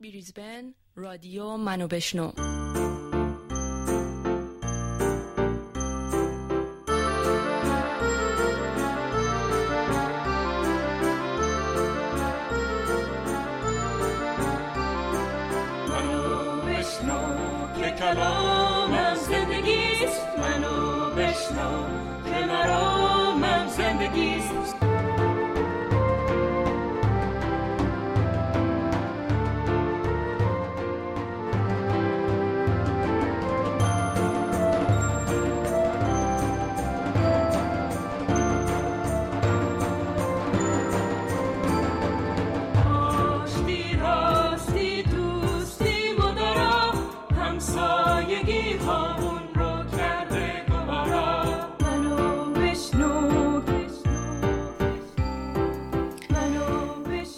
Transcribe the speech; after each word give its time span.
بریزبن 0.00 0.74
رادیو 0.96 1.56
منو 1.56 1.88
بشنو. 1.88 2.32
منو 15.88 16.60
بشنو 16.66 17.20
که 17.80 17.90
کلامم 17.90 19.14
زندگیست 19.14 20.26
منو 20.38 21.10
بشنو 21.10 21.86
که 22.24 22.46
مرامم 22.46 23.68
زندگیست 23.68 24.73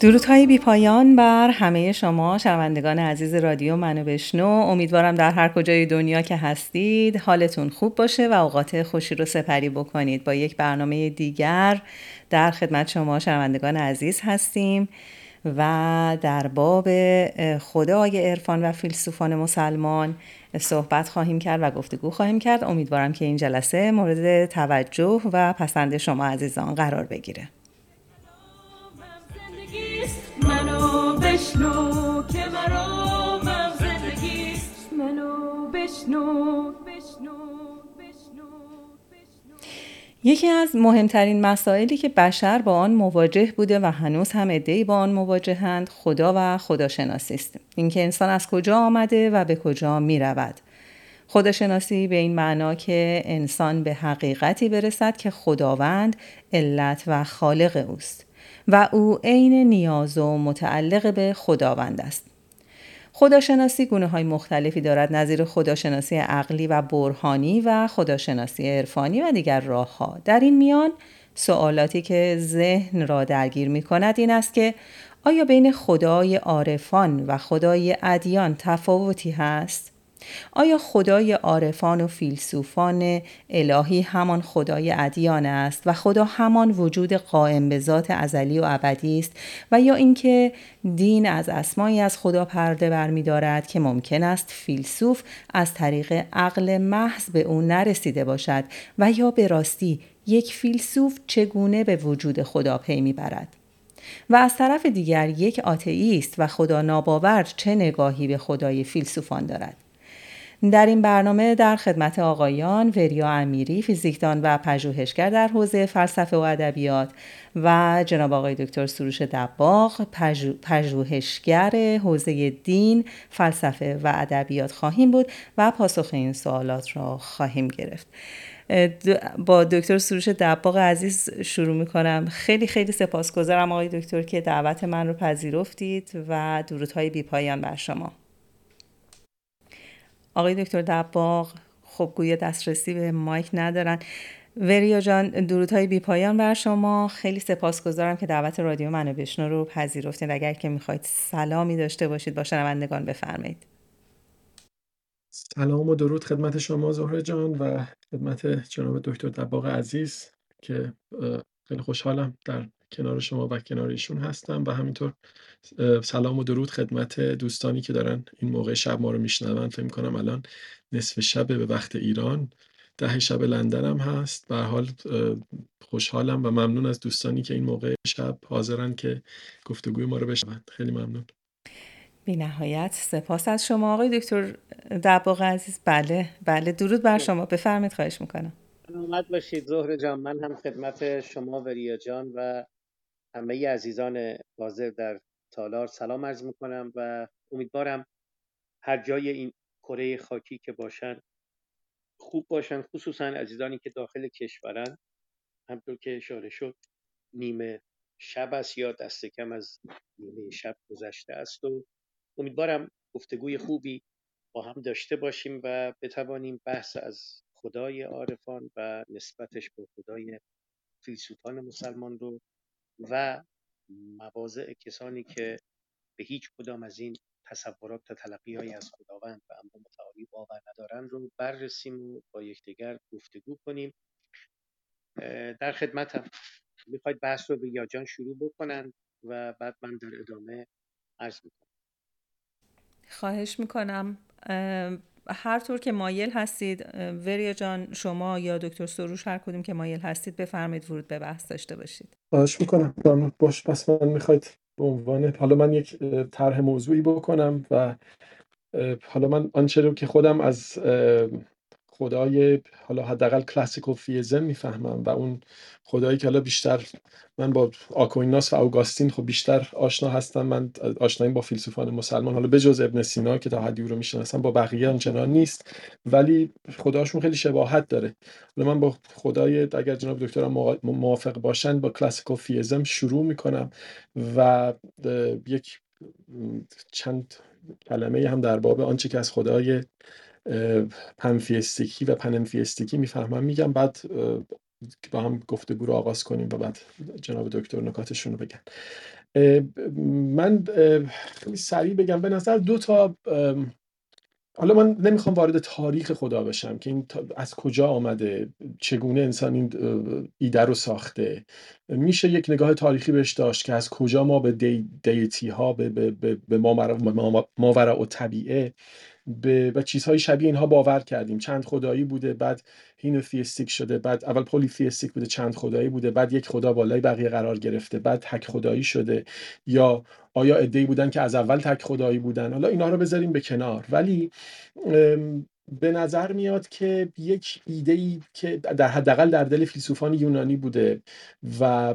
درودهای 0.06 0.46
بی 0.46 0.58
پایان 0.58 1.16
بر 1.16 1.50
همه 1.50 1.92
شما 1.92 2.38
شنوندگان 2.38 2.98
عزیز 2.98 3.34
رادیو 3.34 3.76
منو 3.76 4.04
بشنو. 4.04 4.46
امیدوارم 4.46 5.14
در 5.14 5.30
هر 5.30 5.48
کجای 5.48 5.86
دنیا 5.86 6.22
که 6.22 6.36
هستید 6.36 7.16
حالتون 7.16 7.68
خوب 7.68 7.94
باشه 7.94 8.28
و 8.28 8.32
اوقات 8.32 8.82
خوشی 8.82 9.14
رو 9.14 9.24
سپری 9.24 9.68
بکنید. 9.68 10.24
با 10.24 10.34
یک 10.34 10.56
برنامه 10.56 11.10
دیگر 11.10 11.82
در 12.30 12.50
خدمت 12.50 12.88
شما 12.88 13.18
شنوندگان 13.18 13.76
عزیز 13.76 14.20
هستیم 14.24 14.88
و 15.44 16.18
در 16.20 16.46
باب 16.46 16.88
خدای 17.58 18.30
عرفان 18.30 18.64
و 18.64 18.72
فیلسوفان 18.72 19.34
مسلمان 19.34 20.16
صحبت 20.58 21.08
خواهیم 21.08 21.38
کرد 21.38 21.62
و 21.62 21.70
گفتگو 21.70 22.10
خواهیم 22.10 22.38
کرد. 22.38 22.64
امیدوارم 22.64 23.12
که 23.12 23.24
این 23.24 23.36
جلسه 23.36 23.90
مورد 23.90 24.46
توجه 24.46 25.20
و 25.32 25.52
پسند 25.52 25.96
شما 25.96 26.26
عزیزان 26.26 26.74
قرار 26.74 27.04
بگیره. 27.04 27.48
منو 30.48 31.18
بشنو 31.18 32.22
که 32.22 32.44
مرامم 32.54 33.72
زندگیست 33.80 34.92
منو 34.98 35.68
بشنو 35.70 36.72
یکی 40.26 40.48
از 40.48 40.76
مهمترین 40.76 41.40
مسائلی 41.40 41.96
که 41.96 42.08
بشر 42.08 42.62
با 42.62 42.78
آن 42.78 42.94
مواجه 42.94 43.52
بوده 43.56 43.80
و 43.80 43.90
هنوز 43.90 44.32
هم 44.32 44.50
عدهای 44.50 44.84
با 44.84 44.96
آن 44.96 45.12
مواجهند 45.12 45.88
خدا 45.88 46.32
و 46.36 46.58
خداشناسی 46.58 47.34
است. 47.34 47.56
اینکه 47.76 48.04
انسان 48.04 48.28
از 48.28 48.46
کجا 48.46 48.78
آمده 48.78 49.30
و 49.30 49.44
به 49.44 49.56
کجا 49.56 50.00
می 50.00 50.18
رود 50.18 50.54
خداشناسی 51.28 52.08
به 52.08 52.16
این 52.16 52.34
معنا 52.34 52.74
که 52.74 53.22
انسان 53.24 53.82
به 53.82 53.94
حقیقتی 53.94 54.68
برسد 54.68 55.16
که 55.16 55.30
خداوند 55.30 56.16
علت 56.52 57.02
و 57.06 57.24
خالق 57.24 57.86
اوست. 57.88 58.25
و 58.68 58.88
او 58.92 59.18
عین 59.24 59.68
نیاز 59.68 60.18
و 60.18 60.38
متعلق 60.38 61.14
به 61.14 61.32
خداوند 61.32 62.00
است 62.00 62.24
خداشناسی 63.12 63.86
گونه 63.86 64.06
های 64.06 64.22
مختلفی 64.22 64.80
دارد 64.80 65.16
نظیر 65.16 65.44
خداشناسی 65.44 66.16
عقلی 66.16 66.66
و 66.66 66.82
برهانی 66.82 67.60
و 67.60 67.86
خداشناسی 67.86 68.70
عرفانی 68.70 69.22
و 69.22 69.32
دیگر 69.32 69.60
راه 69.60 69.96
ها. 69.98 70.18
در 70.24 70.40
این 70.40 70.56
میان 70.56 70.90
سوالاتی 71.34 72.02
که 72.02 72.36
ذهن 72.40 73.06
را 73.06 73.24
درگیر 73.24 73.68
می 73.68 73.82
کند 73.82 74.20
این 74.20 74.30
است 74.30 74.54
که 74.54 74.74
آیا 75.24 75.44
بین 75.44 75.72
خدای 75.72 76.36
عارفان 76.36 77.24
و 77.26 77.38
خدای 77.38 77.96
ادیان 78.02 78.56
تفاوتی 78.58 79.30
هست؟ 79.30 79.95
آیا 80.52 80.78
خدای 80.78 81.32
عارفان 81.32 82.00
و 82.00 82.06
فیلسوفان 82.06 83.22
الهی 83.50 84.00
همان 84.00 84.42
خدای 84.42 84.92
ادیان 84.92 85.46
است 85.46 85.82
و 85.86 85.92
خدا 85.92 86.24
همان 86.24 86.70
وجود 86.70 87.12
قائم 87.12 87.68
به 87.68 87.78
ذات 87.78 88.10
ازلی 88.10 88.58
و 88.58 88.64
ابدی 88.66 89.18
است 89.18 89.32
و 89.72 89.80
یا 89.80 89.94
اینکه 89.94 90.52
دین 90.96 91.28
از 91.28 91.48
اسمایی 91.48 92.00
از 92.00 92.18
خدا 92.18 92.44
پرده 92.44 92.90
برمیدارد 92.90 93.66
که 93.66 93.80
ممکن 93.80 94.22
است 94.22 94.46
فیلسوف 94.50 95.22
از 95.54 95.74
طریق 95.74 96.24
عقل 96.32 96.78
محض 96.78 97.30
به 97.30 97.40
او 97.40 97.60
نرسیده 97.60 98.24
باشد 98.24 98.64
و 98.98 99.10
یا 99.10 99.30
به 99.30 99.46
راستی 99.46 100.00
یک 100.26 100.52
فیلسوف 100.52 101.18
چگونه 101.26 101.84
به 101.84 101.96
وجود 101.96 102.42
خدا 102.42 102.78
پی 102.78 103.00
می‌برد 103.00 103.48
و 104.30 104.36
از 104.36 104.56
طرف 104.56 104.86
دیگر 104.86 105.28
یک 105.28 105.58
آتئیست 105.58 106.34
و 106.38 106.46
خدا 106.46 106.82
ناباور 106.82 107.42
چه 107.42 107.74
نگاهی 107.74 108.28
به 108.28 108.38
خدای 108.38 108.84
فیلسوفان 108.84 109.46
دارد؟ 109.46 109.76
در 110.62 110.86
این 110.86 111.02
برنامه 111.02 111.54
در 111.54 111.76
خدمت 111.76 112.18
آقایان 112.18 112.88
وریا 112.88 113.28
امیری 113.28 113.82
فیزیکدان 113.82 114.40
و 114.42 114.58
پژوهشگر 114.58 115.30
در 115.30 115.48
حوزه 115.48 115.86
فلسفه 115.86 116.36
و 116.36 116.40
ادبیات 116.40 117.10
و 117.56 118.04
جناب 118.06 118.32
آقای 118.32 118.54
دکتر 118.54 118.86
سروش 118.86 119.22
دباغ 119.22 120.06
پژو- 120.12 120.54
پژوهشگر 120.62 121.98
حوزه 122.02 122.50
دین 122.50 123.04
فلسفه 123.30 124.00
و 124.02 124.12
ادبیات 124.14 124.72
خواهیم 124.72 125.10
بود 125.10 125.26
و 125.58 125.70
پاسخ 125.70 126.08
این 126.12 126.32
سوالات 126.32 126.96
را 126.96 127.18
خواهیم 127.18 127.68
گرفت. 127.68 128.06
با 129.38 129.64
دکتر 129.64 129.98
سروش 129.98 130.28
دباغ 130.28 130.76
عزیز 130.76 131.30
شروع 131.42 131.76
می 131.76 131.86
کنم 131.86 132.26
خیلی 132.30 132.66
خیلی 132.66 132.92
سپاسگزارم 132.92 133.72
آقای 133.72 133.88
دکتر 133.88 134.22
که 134.22 134.40
دعوت 134.40 134.84
من 134.84 135.06
رو 135.06 135.12
پذیرفتید 135.12 136.10
و 136.28 136.64
درودهای 136.66 137.10
بی 137.10 137.22
پایان 137.22 137.60
بر 137.60 137.74
شما. 137.76 138.12
آقای 140.36 140.54
دکتر 140.54 140.82
دباغ 140.82 141.52
خب 141.82 142.12
گویا 142.16 142.36
دسترسی 142.36 142.94
به 142.94 143.12
مایک 143.12 143.50
ندارن. 143.52 143.98
وریا 144.56 145.00
جان 145.00 145.28
درودهای 145.30 145.86
بی 145.86 146.00
پایان 146.00 146.36
بر 146.36 146.54
شما. 146.54 147.08
خیلی 147.08 147.40
سپاسگزارم 147.40 148.16
که 148.16 148.26
دعوت 148.26 148.60
رادیو 148.60 148.90
منو 148.90 149.12
بشنو 149.12 149.48
رو 149.48 149.64
پذیرفتید 149.64 150.30
اگر 150.30 150.52
که 150.52 150.68
می‌خواید 150.68 151.00
سلامی 151.04 151.76
داشته 151.76 152.08
باشید 152.08 152.34
با 152.34 152.44
شنوندگان 152.44 153.04
بفرمایید. 153.04 153.66
سلام 155.30 155.88
و 155.88 155.94
درود 155.94 156.24
خدمت 156.24 156.58
شما 156.58 156.92
زهره 156.92 157.22
جان 157.22 157.58
و 157.58 157.84
خدمت 158.10 158.46
جناب 158.46 159.02
دکتر 159.02 159.28
دباغ 159.28 159.66
عزیز 159.66 160.30
که 160.62 160.92
خیلی 161.68 161.82
خوشحالم 161.82 162.34
در 162.44 162.68
کنار 162.92 163.20
شما 163.20 163.48
و 163.48 163.58
کنار 163.58 163.88
ایشون 163.88 164.18
هستم 164.18 164.64
و 164.66 164.70
همینطور 164.70 165.12
سلام 166.02 166.38
و 166.38 166.44
درود 166.44 166.70
خدمت 166.70 167.20
دوستانی 167.20 167.80
که 167.80 167.92
دارن 167.92 168.24
این 168.38 168.50
موقع 168.50 168.74
شب 168.74 169.00
ما 169.00 169.10
رو 169.10 169.18
میشنون. 169.18 169.68
فکر 169.68 169.88
کنم 169.88 170.16
الان 170.16 170.42
نصف 170.92 171.20
شب 171.20 171.46
به 171.46 171.66
وقت 171.66 171.96
ایران. 171.96 172.50
ده 172.98 173.18
شب 173.18 173.42
لندن 173.42 173.84
هم 173.84 173.98
هست. 173.98 174.48
به 174.48 174.56
حال 174.56 174.88
خوشحالم 175.84 176.46
و 176.46 176.50
ممنون 176.50 176.86
از 176.86 177.00
دوستانی 177.00 177.42
که 177.42 177.54
این 177.54 177.64
موقع 177.64 177.94
شب 178.06 178.38
حاضرن 178.46 178.94
که 178.94 179.22
گفتگوی 179.64 180.06
ما 180.06 180.16
رو 180.16 180.26
بشنوند 180.26 180.70
خیلی 180.72 180.90
ممنون. 180.90 181.24
بی 182.24 182.36
نهایت. 182.36 182.92
سپاس 182.92 183.48
از 183.48 183.66
شما. 183.66 183.94
آقای 183.94 184.18
دکتر 184.18 184.56
دباغ 185.04 185.42
عزیز 185.42 185.80
بله 185.84 186.28
بله. 186.44 186.72
درود 186.72 187.02
بر 187.02 187.18
شما. 187.18 187.46
بفرمایید 187.46 187.92
خواهش 187.92 188.20
می‌کنم. 188.20 188.52
سلامت 188.88 189.28
باشید. 189.28 189.66
زهر 189.66 189.96
جان 189.96 190.20
من 190.20 190.44
هم 190.44 190.56
خدمت 190.56 191.20
شما 191.20 191.60
و 191.60 191.68
ریا 191.68 191.96
جان 191.96 192.32
و 192.34 192.64
همه 193.34 193.68
عزیزان 193.68 194.36
حاضر 194.58 194.90
در 194.90 195.20
تالار 195.52 195.86
سلام 195.86 196.26
عرض 196.26 196.44
می‌کنم 196.44 196.92
و 196.94 197.28
امیدوارم 197.52 198.06
هر 198.82 199.02
جای 199.02 199.28
این 199.28 199.52
کره 199.82 200.16
خاکی 200.16 200.58
که 200.58 200.72
باشن 200.72 201.20
خوب 202.20 202.46
باشن 202.48 202.82
خصوصا 202.82 203.24
عزیزانی 203.26 203.78
که 203.78 203.90
داخل 203.90 204.28
کشورن. 204.28 204.98
همطور 205.68 205.96
که 205.96 206.16
اشاره 206.16 206.48
شد 206.48 206.76
نیمه 207.34 207.82
شب 208.20 208.54
است 208.54 208.78
یا 208.78 208.92
دست 208.92 209.26
کم 209.26 209.52
از 209.52 209.78
نیمه 210.18 210.50
شب 210.50 210.76
گذشته 210.90 211.32
است 211.32 211.64
و 211.64 211.84
امیدوارم 212.38 212.90
گفتگوی 213.14 213.58
خوبی 213.58 214.02
با 214.54 214.62
هم 214.62 214.82
داشته 214.82 215.16
باشیم 215.16 215.60
و 215.64 215.94
بتوانیم 216.02 216.60
بحث 216.66 216.96
از 216.96 217.42
خدای 217.54 218.02
عارفان 218.02 218.70
و 218.76 219.04
نسبتش 219.08 219.70
به 219.70 219.86
خدای 219.96 220.40
فیلسوفان 221.04 221.60
مسلمان 221.60 222.18
رو 222.18 222.40
و 222.98 223.42
مواضع 223.88 224.72
کسانی 224.72 225.22
که 225.24 225.56
به 226.18 226.24
هیچ 226.24 226.50
کدام 226.58 226.82
از 226.82 226.98
این 226.98 227.16
تصورات 227.46 228.10
و 228.10 228.14
تلقی 228.14 228.74
از 228.74 228.90
خداوند 228.90 229.42
و 229.50 229.52
امر 229.52 229.84
متعالی 229.86 230.28
باور 230.30 230.60
ندارن 230.72 231.08
رو 231.08 231.30
بررسیم 231.36 232.00
و 232.00 232.22
با 232.34 232.42
یکدیگر 232.42 232.98
گفتگو 233.12 233.58
کنیم. 233.66 233.94
در 235.60 235.72
خدمتم. 235.72 236.30
می‌خواید 236.86 237.20
بحث 237.20 237.50
رو 237.50 237.56
به 237.56 237.68
یاجان 237.68 238.04
شروع 238.04 238.36
بکنن 238.40 238.92
و 239.24 239.52
بعد 239.60 239.76
من 239.82 239.96
در 239.96 240.10
ادامه 240.20 240.66
عرض 241.20 241.40
می‌کنم. 241.44 241.68
خواهش 243.08 243.60
می‌کنم. 243.60 244.18
هر 245.28 245.58
طور 245.58 245.78
که 245.78 245.92
مایل 245.92 246.30
هستید 246.30 246.86
وریا 247.26 247.52
جان 247.52 247.88
شما 247.92 248.38
یا 248.38 248.58
دکتر 248.58 248.86
سروش 248.86 249.26
هر 249.28 249.38
کدوم 249.38 249.62
که 249.62 249.74
مایل 249.74 250.00
هستید 250.00 250.36
بفرمایید 250.36 250.90
ورود 250.90 251.08
به 251.08 251.18
بحث 251.18 251.50
داشته 251.50 251.76
باشید. 251.76 252.16
خواهش 252.30 252.60
می‌کنم. 252.60 252.94
باش 253.38 253.64
پس 253.64 253.88
من 253.88 254.08
می‌خواید 254.08 254.58
به 254.78 254.84
عنوان 254.84 255.34
حالا 255.36 255.56
من 255.56 255.72
یک 255.72 255.96
طرح 256.32 256.60
موضوعی 256.60 257.00
بکنم 257.00 257.66
و 257.70 257.94
حالا 259.02 259.28
من 259.28 259.50
آنچه 259.54 259.80
رو 259.80 259.94
که 259.94 260.06
خودم 260.06 260.40
از 260.40 260.78
خدای 261.98 262.60
حالا 262.86 263.04
حداقل 263.04 263.42
کلاسیکال 263.42 263.94
فیزم 263.94 264.42
می‌فهمم 264.42 265.02
و 265.02 265.10
اون 265.10 265.40
خدایی 265.84 266.18
که 266.18 266.26
حالا 266.26 266.40
بیشتر 266.40 266.86
من 267.38 267.52
با 267.52 267.70
آکویناس 267.90 268.52
و 268.52 268.56
اوگاستین 268.56 269.10
خب 269.10 269.26
بیشتر 269.26 269.68
آشنا 269.72 270.08
هستم. 270.08 270.42
من 270.42 270.70
آشنایی 271.00 271.32
با 271.32 271.40
فیلسوفان 271.40 271.90
مسلمان. 271.90 272.34
حالا 272.34 272.48
بجز 272.48 272.80
ابن 272.80 273.02
سینا 273.02 273.38
که 273.38 273.50
تا 273.50 273.62
حدی 273.62 273.82
رو 273.82 273.96
می‌شناسم 273.96 274.42
با 274.42 274.50
بقیه 274.50 274.88
آنچنان 274.88 275.30
نیست. 275.30 275.70
ولی 276.06 276.52
خداشون 276.78 277.20
خیلی 277.20 277.36
شباهت 277.36 277.88
داره. 277.88 278.14
حالا 278.56 278.74
من 278.74 278.80
با 278.80 278.96
خدای 279.14 279.62
اگر 279.62 279.96
جناب 279.96 280.18
دکترم 280.26 280.52
موافق 280.82 281.38
باشن 281.38 281.80
با 281.80 281.90
کلاسیکال 281.90 282.36
فیزم 282.36 282.82
شروع 282.84 283.24
می‌کنم 283.24 283.70
و 284.36 284.72
یک 285.46 285.80
چند 286.92 287.34
کلمه 287.86 288.28
هم 288.28 288.40
در 288.40 288.58
باب 288.58 288.80
آنچه 288.80 289.08
که 289.08 289.18
از 289.18 289.30
خدای 289.32 289.82
پنفیستیکی 291.18 292.04
و 292.04 292.14
پننفیستیکی 292.14 292.98
می‌فهمم. 292.98 293.44
میگم 293.44 293.72
بعد 293.72 294.00
با 295.10 295.20
هم 295.20 295.42
گفتگو 295.48 295.86
رو 295.86 295.92
آغاز 295.92 296.24
کنیم 296.24 296.48
و 296.52 296.56
بعد 296.56 296.78
جناب 297.22 297.48
دکتر 297.48 297.80
نکاتشون 297.80 298.32
رو 298.32 298.38
بگن. 298.38 298.60
من 300.34 300.64
خیلی 301.26 301.56
سریع 301.56 301.94
بگم. 301.94 302.20
به 302.20 302.28
نظر 302.28 302.58
دو 302.58 302.78
تا 302.78 303.16
حالا 304.58 304.74
من 304.74 304.96
نمی‌خوام 305.00 305.34
وارد 305.34 305.58
تاریخ 305.58 306.12
خدا 306.12 306.44
بشم 306.44 306.78
که 306.78 306.90
این 306.90 307.06
از 307.36 307.54
کجا 307.54 307.88
آمده 307.88 308.48
چگونه 308.80 309.20
انسان 309.20 309.54
این 309.54 309.70
ایده 310.38 310.60
رو 310.60 310.74
ساخته. 310.74 311.44
میشه 311.88 312.28
یک 312.28 312.50
نگاه 312.50 312.74
تاریخی 312.74 313.12
بهش 313.12 313.32
داشت 313.32 313.64
که 313.64 313.72
از 313.72 313.90
کجا 313.90 314.24
ما 314.24 314.38
به 314.38 314.52
دی، 314.52 314.88
دیتی 315.02 315.48
ها 315.48 315.72
به, 315.72 315.88
به, 315.88 316.10
به, 316.10 316.38
به 316.48 316.58
ماورا 317.58 318.00
و 318.00 318.06
طبیعه 318.06 318.74
به 319.26 319.72
و 319.74 319.82
چیزهای 319.82 320.18
شبیه 320.18 320.46
اینها 320.46 320.66
باور 320.66 321.00
کردیم. 321.00 321.38
چند 321.38 321.64
خدایی 321.64 322.04
بوده 322.04 322.34
بعد 322.34 322.62
هینوثیستیک 322.96 323.70
شده 323.70 323.98
بعد 323.98 324.24
اول 324.24 324.42
پلیثیستیک 324.42 325.12
بوده 325.12 325.26
چند 325.26 325.54
خدایی 325.54 325.88
بوده 325.88 326.10
بعد 326.10 326.32
یک 326.32 326.48
خدا 326.48 326.72
بالای 326.72 327.00
بقیه 327.00 327.28
قرار 327.28 327.58
گرفته 327.58 327.98
بعد 327.98 328.20
تک 328.20 328.44
خدایی 328.44 328.82
شده. 328.84 329.24
یا 329.66 330.04
آیا 330.34 330.56
ادعی 330.56 330.86
بودن 330.86 331.10
که 331.10 331.20
از 331.20 331.34
اول 331.34 331.56
تک 331.56 331.82
خدایی 331.82 332.18
بودن؟ 332.18 332.52
حالا 332.52 332.68
اینا 332.68 332.88
رو 332.88 332.96
بذاریم 332.96 333.32
به 333.32 333.40
کنار. 333.40 333.84
ولی 333.90 334.30
به 335.80 335.92
نظر 335.92 336.32
میاد 336.32 336.68
که 336.68 337.08
یک 337.18 337.60
ایده 337.66 337.92
ای 337.92 338.20
که 338.34 338.56
در 338.56 338.88
حداقل 338.88 339.30
در 339.30 339.44
دل 339.44 339.64
فیلسوفان 339.64 340.14
یونانی 340.14 340.56
بوده 340.56 341.02
و 341.60 341.94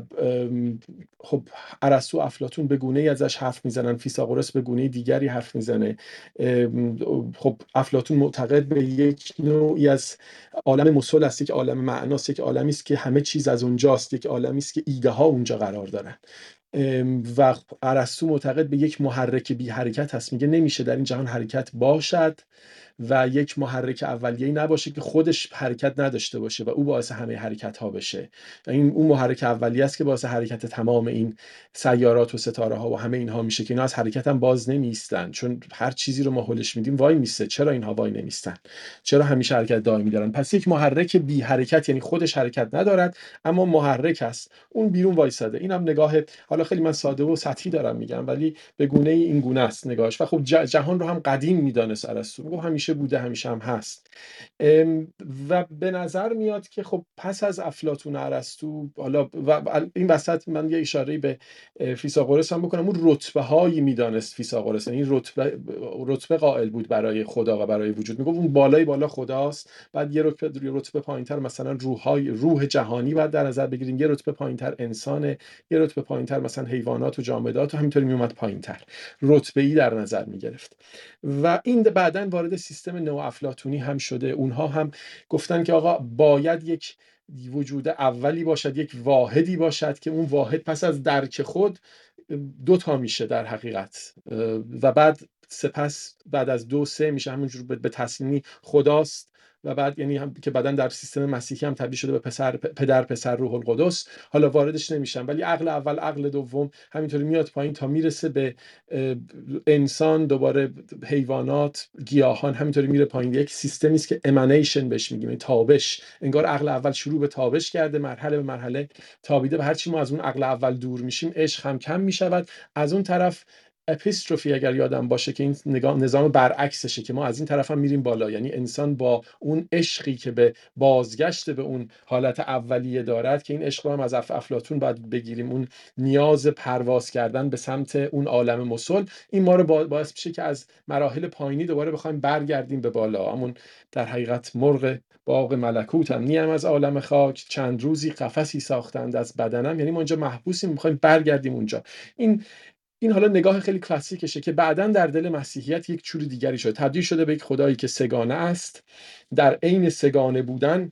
خب 1.19 1.43
ارسطو 1.81 2.19
افلاتون 2.19 2.67
به 2.67 2.77
گونه 2.77 2.99
ای 2.99 3.09
ازش 3.09 3.35
حرف 3.37 3.65
می‌زنن 3.65 3.95
فیثاغورس 3.95 4.51
به 4.51 4.61
گونه 4.61 4.87
دیگری 4.87 5.27
حرف 5.27 5.55
می‌زنه. 5.55 5.97
خب 7.37 7.61
افلاتون 7.75 8.17
معتقد 8.17 8.63
به 8.65 8.83
یک 8.83 9.33
نوعی 9.39 9.87
از 9.87 10.17
عالم 10.65 10.93
مسل 10.93 11.23
است 11.23 11.41
یک 11.41 11.51
عالم 11.51 11.77
معناست 11.77 12.29
یک 12.29 12.39
عالمی 12.39 12.69
است 12.69 12.85
که 12.85 12.95
همه 12.97 13.21
چیز 13.21 13.47
از 13.47 13.63
اونجاست 13.63 14.13
یک 14.13 14.25
عالمی 14.25 14.57
است 14.57 14.73
که 14.73 14.83
ایده 14.85 15.09
ها 15.09 15.25
اونجا 15.25 15.57
قرار 15.57 15.87
دارن. 15.87 16.17
و 17.37 17.55
ارسطو 17.83 18.27
معتقد 18.27 18.67
به 18.67 18.77
یک 18.77 19.01
محرک 19.01 19.51
بی 19.51 19.69
حرکت 19.69 20.15
هست 20.15 20.33
میگه 20.33 20.47
نمیشه 20.47 20.83
در 20.83 20.95
این 20.95 21.03
جهان 21.03 21.27
حرکت 21.27 21.69
باشد. 21.73 22.39
و 23.09 23.27
یک 23.27 23.59
محرک 23.59 24.03
اولیه‌ای 24.03 24.51
نباشه 24.51 24.91
که 24.91 25.01
خودش 25.01 25.49
حرکت 25.53 25.99
نداشته 25.99 26.39
باشه 26.39 26.63
و 26.63 26.69
او 26.69 26.83
باعث 26.83 27.11
همه 27.11 27.35
حرکت 27.35 27.77
ها 27.77 27.89
بشه. 27.89 28.29
این 28.67 28.91
اون 28.91 29.07
محرک 29.07 29.43
اولیه 29.43 29.85
است 29.85 29.97
که 29.97 30.03
باعث 30.03 30.25
حرکت 30.25 30.65
تمام 30.65 31.07
این 31.07 31.35
سیارات 31.73 32.35
و 32.35 32.37
ستاره 32.37 32.75
ها 32.75 32.89
و 32.89 32.99
همه 32.99 33.17
اینها 33.17 33.41
میشه 33.41 33.63
که 33.63 33.73
اینا 33.73 33.83
از 33.83 33.93
حرکت 33.93 34.27
هم 34.27 34.39
باز 34.39 34.69
نمیستن 34.69 35.31
چون 35.31 35.59
هر 35.73 35.91
چیزی 35.91 36.23
رو 36.23 36.31
ما 36.31 36.43
هلش 36.43 36.77
میدیم 36.77 36.95
وای 36.95 37.15
میسته 37.15 37.47
چرا 37.47 37.71
اینها 37.71 37.93
وای 37.93 38.11
نمیستن؟ 38.11 38.53
چرا 39.03 39.23
همیشه 39.23 39.55
حرکت 39.55 39.79
دائمی 39.79 40.09
دارن؟ 40.09 40.31
پس 40.31 40.53
یک 40.53 40.67
محرک 40.67 41.17
بی 41.17 41.41
حرکت 41.41 41.89
یعنی 41.89 42.01
خودش 42.01 42.37
حرکت 42.37 42.69
ندارد 42.73 43.17
اما 43.45 43.65
محرک 43.65 44.21
است. 44.21 44.51
اون 44.69 44.89
بیرون 44.89 45.15
وایساده. 45.15 45.57
اینم 45.57 45.81
نگاه 45.81 46.13
حالا 46.47 46.63
خیلی 46.63 46.81
من 46.81 46.91
ساده 46.91 47.23
و 47.23 47.35
سطحی 47.35 47.71
دارم 47.71 47.95
میگم 47.95 48.27
ولی 48.27 48.55
به 48.77 48.85
گونه 48.85 49.09
این 49.09 49.39
گونه 49.39 49.61
است 49.61 49.87
نگاهش. 49.87 50.21
و 50.21 50.25
خب 50.25 50.43
جهان 50.43 50.99
رو 50.99 51.07
هم 51.07 51.19
قدیم 51.19 51.57
می‌دانست 51.57 52.09
ارسطو 52.09 52.57
همیشه 52.57 52.90
بوده 52.93 53.19
همیشه 53.19 53.49
هم 53.49 53.59
هست. 53.59 54.07
و 55.49 55.65
به 55.79 55.91
نظر 55.91 56.33
میاد 56.33 56.67
که 56.67 56.83
خب 56.83 57.05
پس 57.17 57.43
از 57.43 57.59
افلاتون 57.59 58.15
ارسطو 58.15 58.89
حالا 58.97 59.29
و 59.47 59.61
این 59.95 60.07
وسط 60.07 60.47
من 60.47 60.69
یه 60.69 60.79
اشاره 60.79 61.17
به 61.17 61.37
فیثاغورس 61.95 62.53
هم 62.53 62.61
بکنم. 62.61 62.87
اون 62.87 62.99
رتبه 63.03 63.41
هایی 63.41 63.81
می‌دانست 63.81 64.33
فیثاغورس 64.33 64.87
این 64.87 64.99
یعنی 64.99 65.17
رتبه 65.17 65.59
رتبه 66.07 66.37
قائل 66.37 66.69
بود 66.69 66.87
برای 66.87 67.23
خدا 67.23 67.63
و 67.63 67.65
برای 67.65 67.91
وجود. 67.91 68.19
می‌گفت 68.19 68.37
اون 68.37 68.53
بالای 68.53 68.85
بالا 68.85 69.07
خداست. 69.07 69.69
بعد 69.93 70.15
یه 70.15 70.23
رتبه 70.23 70.51
رتبه 70.63 70.99
پایینتر 70.99 71.39
مثلا 71.39 71.71
روحای 71.71 72.27
روح 72.27 72.65
جهانی 72.65 73.13
بعد 73.13 73.31
در 73.31 73.47
نظر 73.47 73.67
بگیریم. 73.67 73.99
یه 73.99 74.07
رتبه 74.07 74.31
پایینتر 74.31 74.75
انسان 74.79 75.25
یه 75.71 75.79
رتبه 75.79 76.01
پایینتر 76.01 76.39
مثلا 76.39 76.65
حیوانات 76.65 77.19
و 77.19 77.21
جامدات 77.21 77.73
و 77.73 77.77
همینطوری 77.77 78.05
میومد 78.05 78.33
پایینتر. 78.33 78.83
رتبه 79.21 79.61
ای 79.61 79.73
در 79.73 79.93
نظر 79.93 80.25
می‌گرفت. 80.25 80.75
و 81.43 81.61
این 81.63 81.83
بعدا 81.83 82.27
وارد 82.29 82.55
سیستم 82.55 82.80
نو 82.89 83.15
افلاتونی 83.15 83.77
هم 83.77 83.97
شده. 83.97 84.27
اونها 84.27 84.67
هم 84.67 84.91
گفتن 85.29 85.63
که 85.63 85.73
آقا 85.73 85.97
باید 85.97 86.63
یک 86.63 86.97
وجود 87.51 87.87
اولی 87.87 88.43
باشد 88.43 88.77
یک 88.77 88.91
واحدی 89.03 89.57
باشد 89.57 89.99
که 89.99 90.09
اون 90.09 90.25
واحد 90.25 90.63
پس 90.63 90.83
از 90.83 91.03
درک 91.03 91.41
خود 91.41 91.79
دو 92.65 92.77
تا 92.77 92.97
میشه 92.97 93.27
در 93.27 93.45
حقیقت. 93.45 94.13
و 94.81 94.91
بعد 94.91 95.19
سپس 95.47 96.15
بعد 96.25 96.49
از 96.49 96.67
دو 96.67 96.85
سه 96.85 97.11
میشه 97.11 97.31
همونجور 97.31 97.63
به 97.63 97.89
تصمیمی 97.89 98.43
خداست. 98.61 99.30
و 99.63 99.75
بعد 99.75 99.99
یعنی 99.99 100.17
هم 100.17 100.33
که 100.33 100.51
بعدا 100.51 100.71
در 100.71 100.89
سیستم 100.89 101.25
مسیحی 101.25 101.67
هم 101.67 101.73
تبدیل 101.73 101.97
شده 101.97 102.11
به 102.11 102.19
پسر 102.19 102.57
پدر 102.57 103.03
پسر 103.03 103.35
روح 103.35 103.53
القدس. 103.53 104.07
حالا 104.29 104.49
واردش 104.49 104.91
نمیشم 104.91 105.27
ولی 105.27 105.41
عقل 105.41 105.67
اول 105.67 105.99
عقل 105.99 106.29
دوم 106.29 106.71
همینطوری 106.91 107.23
میاد 107.23 107.49
پایین 107.49 107.73
تا 107.73 107.87
می‌رسه 107.87 108.29
به 108.29 108.55
انسان 109.67 110.25
دوباره 110.25 110.73
حیوانات 111.05 111.89
گیاهان 112.05 112.53
همینطوری 112.53 112.87
میره 112.87 113.05
پایین. 113.05 113.33
یک 113.33 113.51
سیستمی 113.51 113.95
است 113.95 114.07
که 114.07 114.21
امانیشن 114.25 114.89
بهش 114.89 115.11
میگیم 115.11 115.29
یعنی 115.29 115.37
تابش. 115.37 116.01
انگار 116.21 116.45
عقل 116.45 116.67
اول 116.67 116.91
شروع 116.91 117.19
به 117.19 117.27
تابش 117.27 117.71
کرده 117.71 117.99
مرحله 117.99 118.37
به 118.37 118.43
مرحله 118.43 118.89
تابیده 119.23 119.57
و 119.57 119.61
هرچی 119.61 119.91
ما 119.91 119.99
از 120.01 120.11
اون 120.11 120.21
عقل 120.21 120.43
اول 120.43 120.73
دور 120.73 121.01
میشیم 121.01 121.31
عشق 121.35 121.65
هم 121.65 121.79
کم 121.79 122.01
می‌شود. 122.01 122.47
از 122.75 122.93
اون 122.93 123.03
طرف 123.03 123.45
اپیستروفی 123.91 124.53
اگر 124.53 124.75
یادم 124.75 125.07
باشه 125.07 125.33
که 125.33 125.43
این 125.43 125.55
نظام 126.03 126.31
برعکسشه 126.31 127.01
که 127.01 127.13
ما 127.13 127.25
از 127.25 127.39
این 127.39 127.47
طرف 127.47 127.71
هم 127.71 127.79
میریم 127.79 128.03
بالا. 128.03 128.31
یعنی 128.31 128.51
انسان 128.51 128.95
با 128.95 129.21
اون 129.39 129.67
عشقی 129.71 130.15
که 130.15 130.31
به 130.31 130.53
بازگشت 130.75 131.49
به 131.49 131.61
اون 131.61 131.89
حالت 132.05 132.39
اولیه 132.39 133.03
دارد 133.03 133.43
که 133.43 133.53
این 133.53 133.63
عشق 133.63 133.87
هم 133.87 133.99
از 133.99 134.13
افلاتون 134.13 134.79
باید 134.79 135.09
بگیریم. 135.09 135.51
اون 135.51 135.67
نیاز 135.97 136.47
پرواز 136.47 137.11
کردن 137.11 137.49
به 137.49 137.57
سمت 137.57 137.95
اون 137.95 138.27
عالم 138.27 138.67
مسل. 138.67 139.03
این 139.29 139.43
ما 139.43 139.55
رو 139.55 139.87
باعث 139.87 140.11
میشه 140.11 140.31
که 140.31 140.41
از 140.41 140.65
مراحل 140.87 141.27
پایینی 141.27 141.65
دوباره 141.65 141.91
بخوایم 141.91 142.19
برگردیم 142.19 142.81
به 142.81 142.89
بالا. 142.89 143.31
همون 143.31 143.53
در 143.91 144.05
حقیقت 144.05 144.55
مرغ 144.55 144.97
باغ 145.25 145.53
ملکوت 145.53 146.11
هم. 146.11 146.23
نیم 146.23 146.49
از 146.49 146.65
عالم 146.65 146.99
خاک 146.99 147.45
چند 147.49 147.83
روزی 147.83 148.09
قفسی 148.09 148.59
ساختند 148.59 149.15
از 149.15 149.33
بدنم. 149.37 149.79
یعنی 149.79 149.91
ما 149.91 149.99
اینجا 149.99 150.15
محبوسیم 150.15 150.69
می‌خوایم 150.69 150.99
برگردیم 151.01 151.53
اونجا. 151.53 151.83
این 152.15 152.43
این 153.03 153.11
حالا 153.11 153.27
نگاه 153.27 153.59
خیلی 153.59 153.79
کلاسیکشه 153.79 154.41
که 154.41 154.51
بعدا 154.51 154.87
در 154.87 155.07
دل 155.07 155.29
مسیحیت 155.29 155.89
یک 155.89 156.01
چور 156.03 156.21
دیگری 156.21 156.57
شده. 156.57 156.71
تبدیل 156.71 157.01
شده 157.01 157.25
به 157.25 157.33
یک 157.33 157.43
خدایی 157.43 157.75
که 157.75 157.87
سگانه 157.87 158.33
است. 158.33 158.83
در 159.35 159.59
عین 159.63 159.89
سگانه 159.89 160.41
بودن 160.41 160.91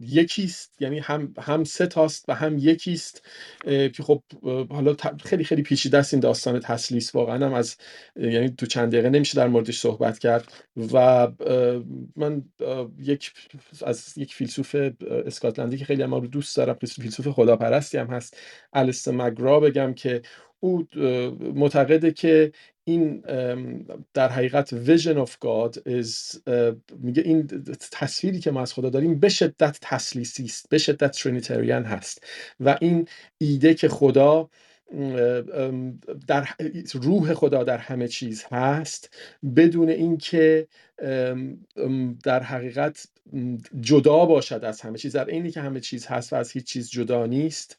یکیست 0.00 0.82
یعنی 0.82 0.98
هم 0.98 1.34
هم 1.38 1.64
سه 1.64 1.86
تاست 1.86 2.24
و 2.28 2.34
هم 2.34 2.58
یکیست. 2.58 3.22
که 3.64 4.02
خب 4.02 4.22
حالا 4.70 4.96
خیلی 5.24 5.44
خیلی 5.44 5.62
پیچیده 5.62 5.98
است 5.98 6.14
این 6.14 6.20
داستان 6.20 6.60
تسلیس 6.60 7.14
واقعا 7.14 7.46
هم 7.46 7.54
از 7.54 7.76
یعنی 8.16 8.48
تو 8.50 8.66
چند 8.66 8.92
دقیقه 8.92 9.10
نمیشه 9.10 9.36
در 9.36 9.48
موردش 9.48 9.78
صحبت 9.80 10.18
کرد. 10.18 10.52
و 10.92 11.28
من 12.16 12.44
یک 12.98 13.32
از 13.86 14.18
یک 14.18 14.34
فیلسوف 14.34 14.76
اسکاتلندی 15.26 15.78
که 15.78 15.84
خیلی 15.84 16.02
هم 16.02 16.14
رو 16.14 16.26
دوست 16.26 16.56
دارم 16.56 16.74
فیلسوف 16.74 17.28
خداپرستی 17.28 17.98
هم 17.98 18.06
هست 18.06 18.36
الیس 18.72 19.08
مگرا 19.08 19.60
بگم 19.60 19.94
که 19.94 20.22
او 20.60 20.86
معتقده 21.54 22.12
که 22.12 22.52
این 22.84 23.22
در 24.14 24.28
حقیقت 24.28 24.74
of 25.26 25.30
God 25.30 25.76
is 25.76 26.40
میگه 26.98 27.22
این 27.22 27.46
تصویری 27.92 28.38
که 28.38 28.50
ما 28.50 28.62
از 28.62 28.72
خدا 28.72 28.90
داریم 28.90 29.20
به 29.20 29.28
شدت 29.28 29.78
تسلیسی 29.80 30.44
است 30.44 30.68
به 30.68 30.78
شدت 30.78 31.10
ترینیتریان 31.10 31.84
هست 31.84 32.24
و 32.60 32.78
این 32.80 33.08
ایده 33.38 33.74
که 33.74 33.88
خدا 33.88 34.50
در 36.26 36.48
روح 36.94 37.34
خدا 37.34 37.64
در 37.64 37.78
همه 37.78 38.08
چیز 38.08 38.44
هست 38.50 39.14
بدون 39.56 39.88
اینکه 39.88 40.68
در 42.24 42.42
حقیقت 42.42 43.06
جدا 43.80 44.26
باشد 44.26 44.64
از 44.64 44.80
همه 44.80 44.98
چیز. 44.98 45.16
در 45.16 45.24
عینی 45.24 45.50
که 45.50 45.60
همه 45.60 45.80
چیز 45.80 46.06
هست 46.06 46.32
و 46.32 46.36
از 46.36 46.50
هیچ 46.50 46.64
چیز 46.64 46.90
جدا 46.90 47.26
نیست 47.26 47.76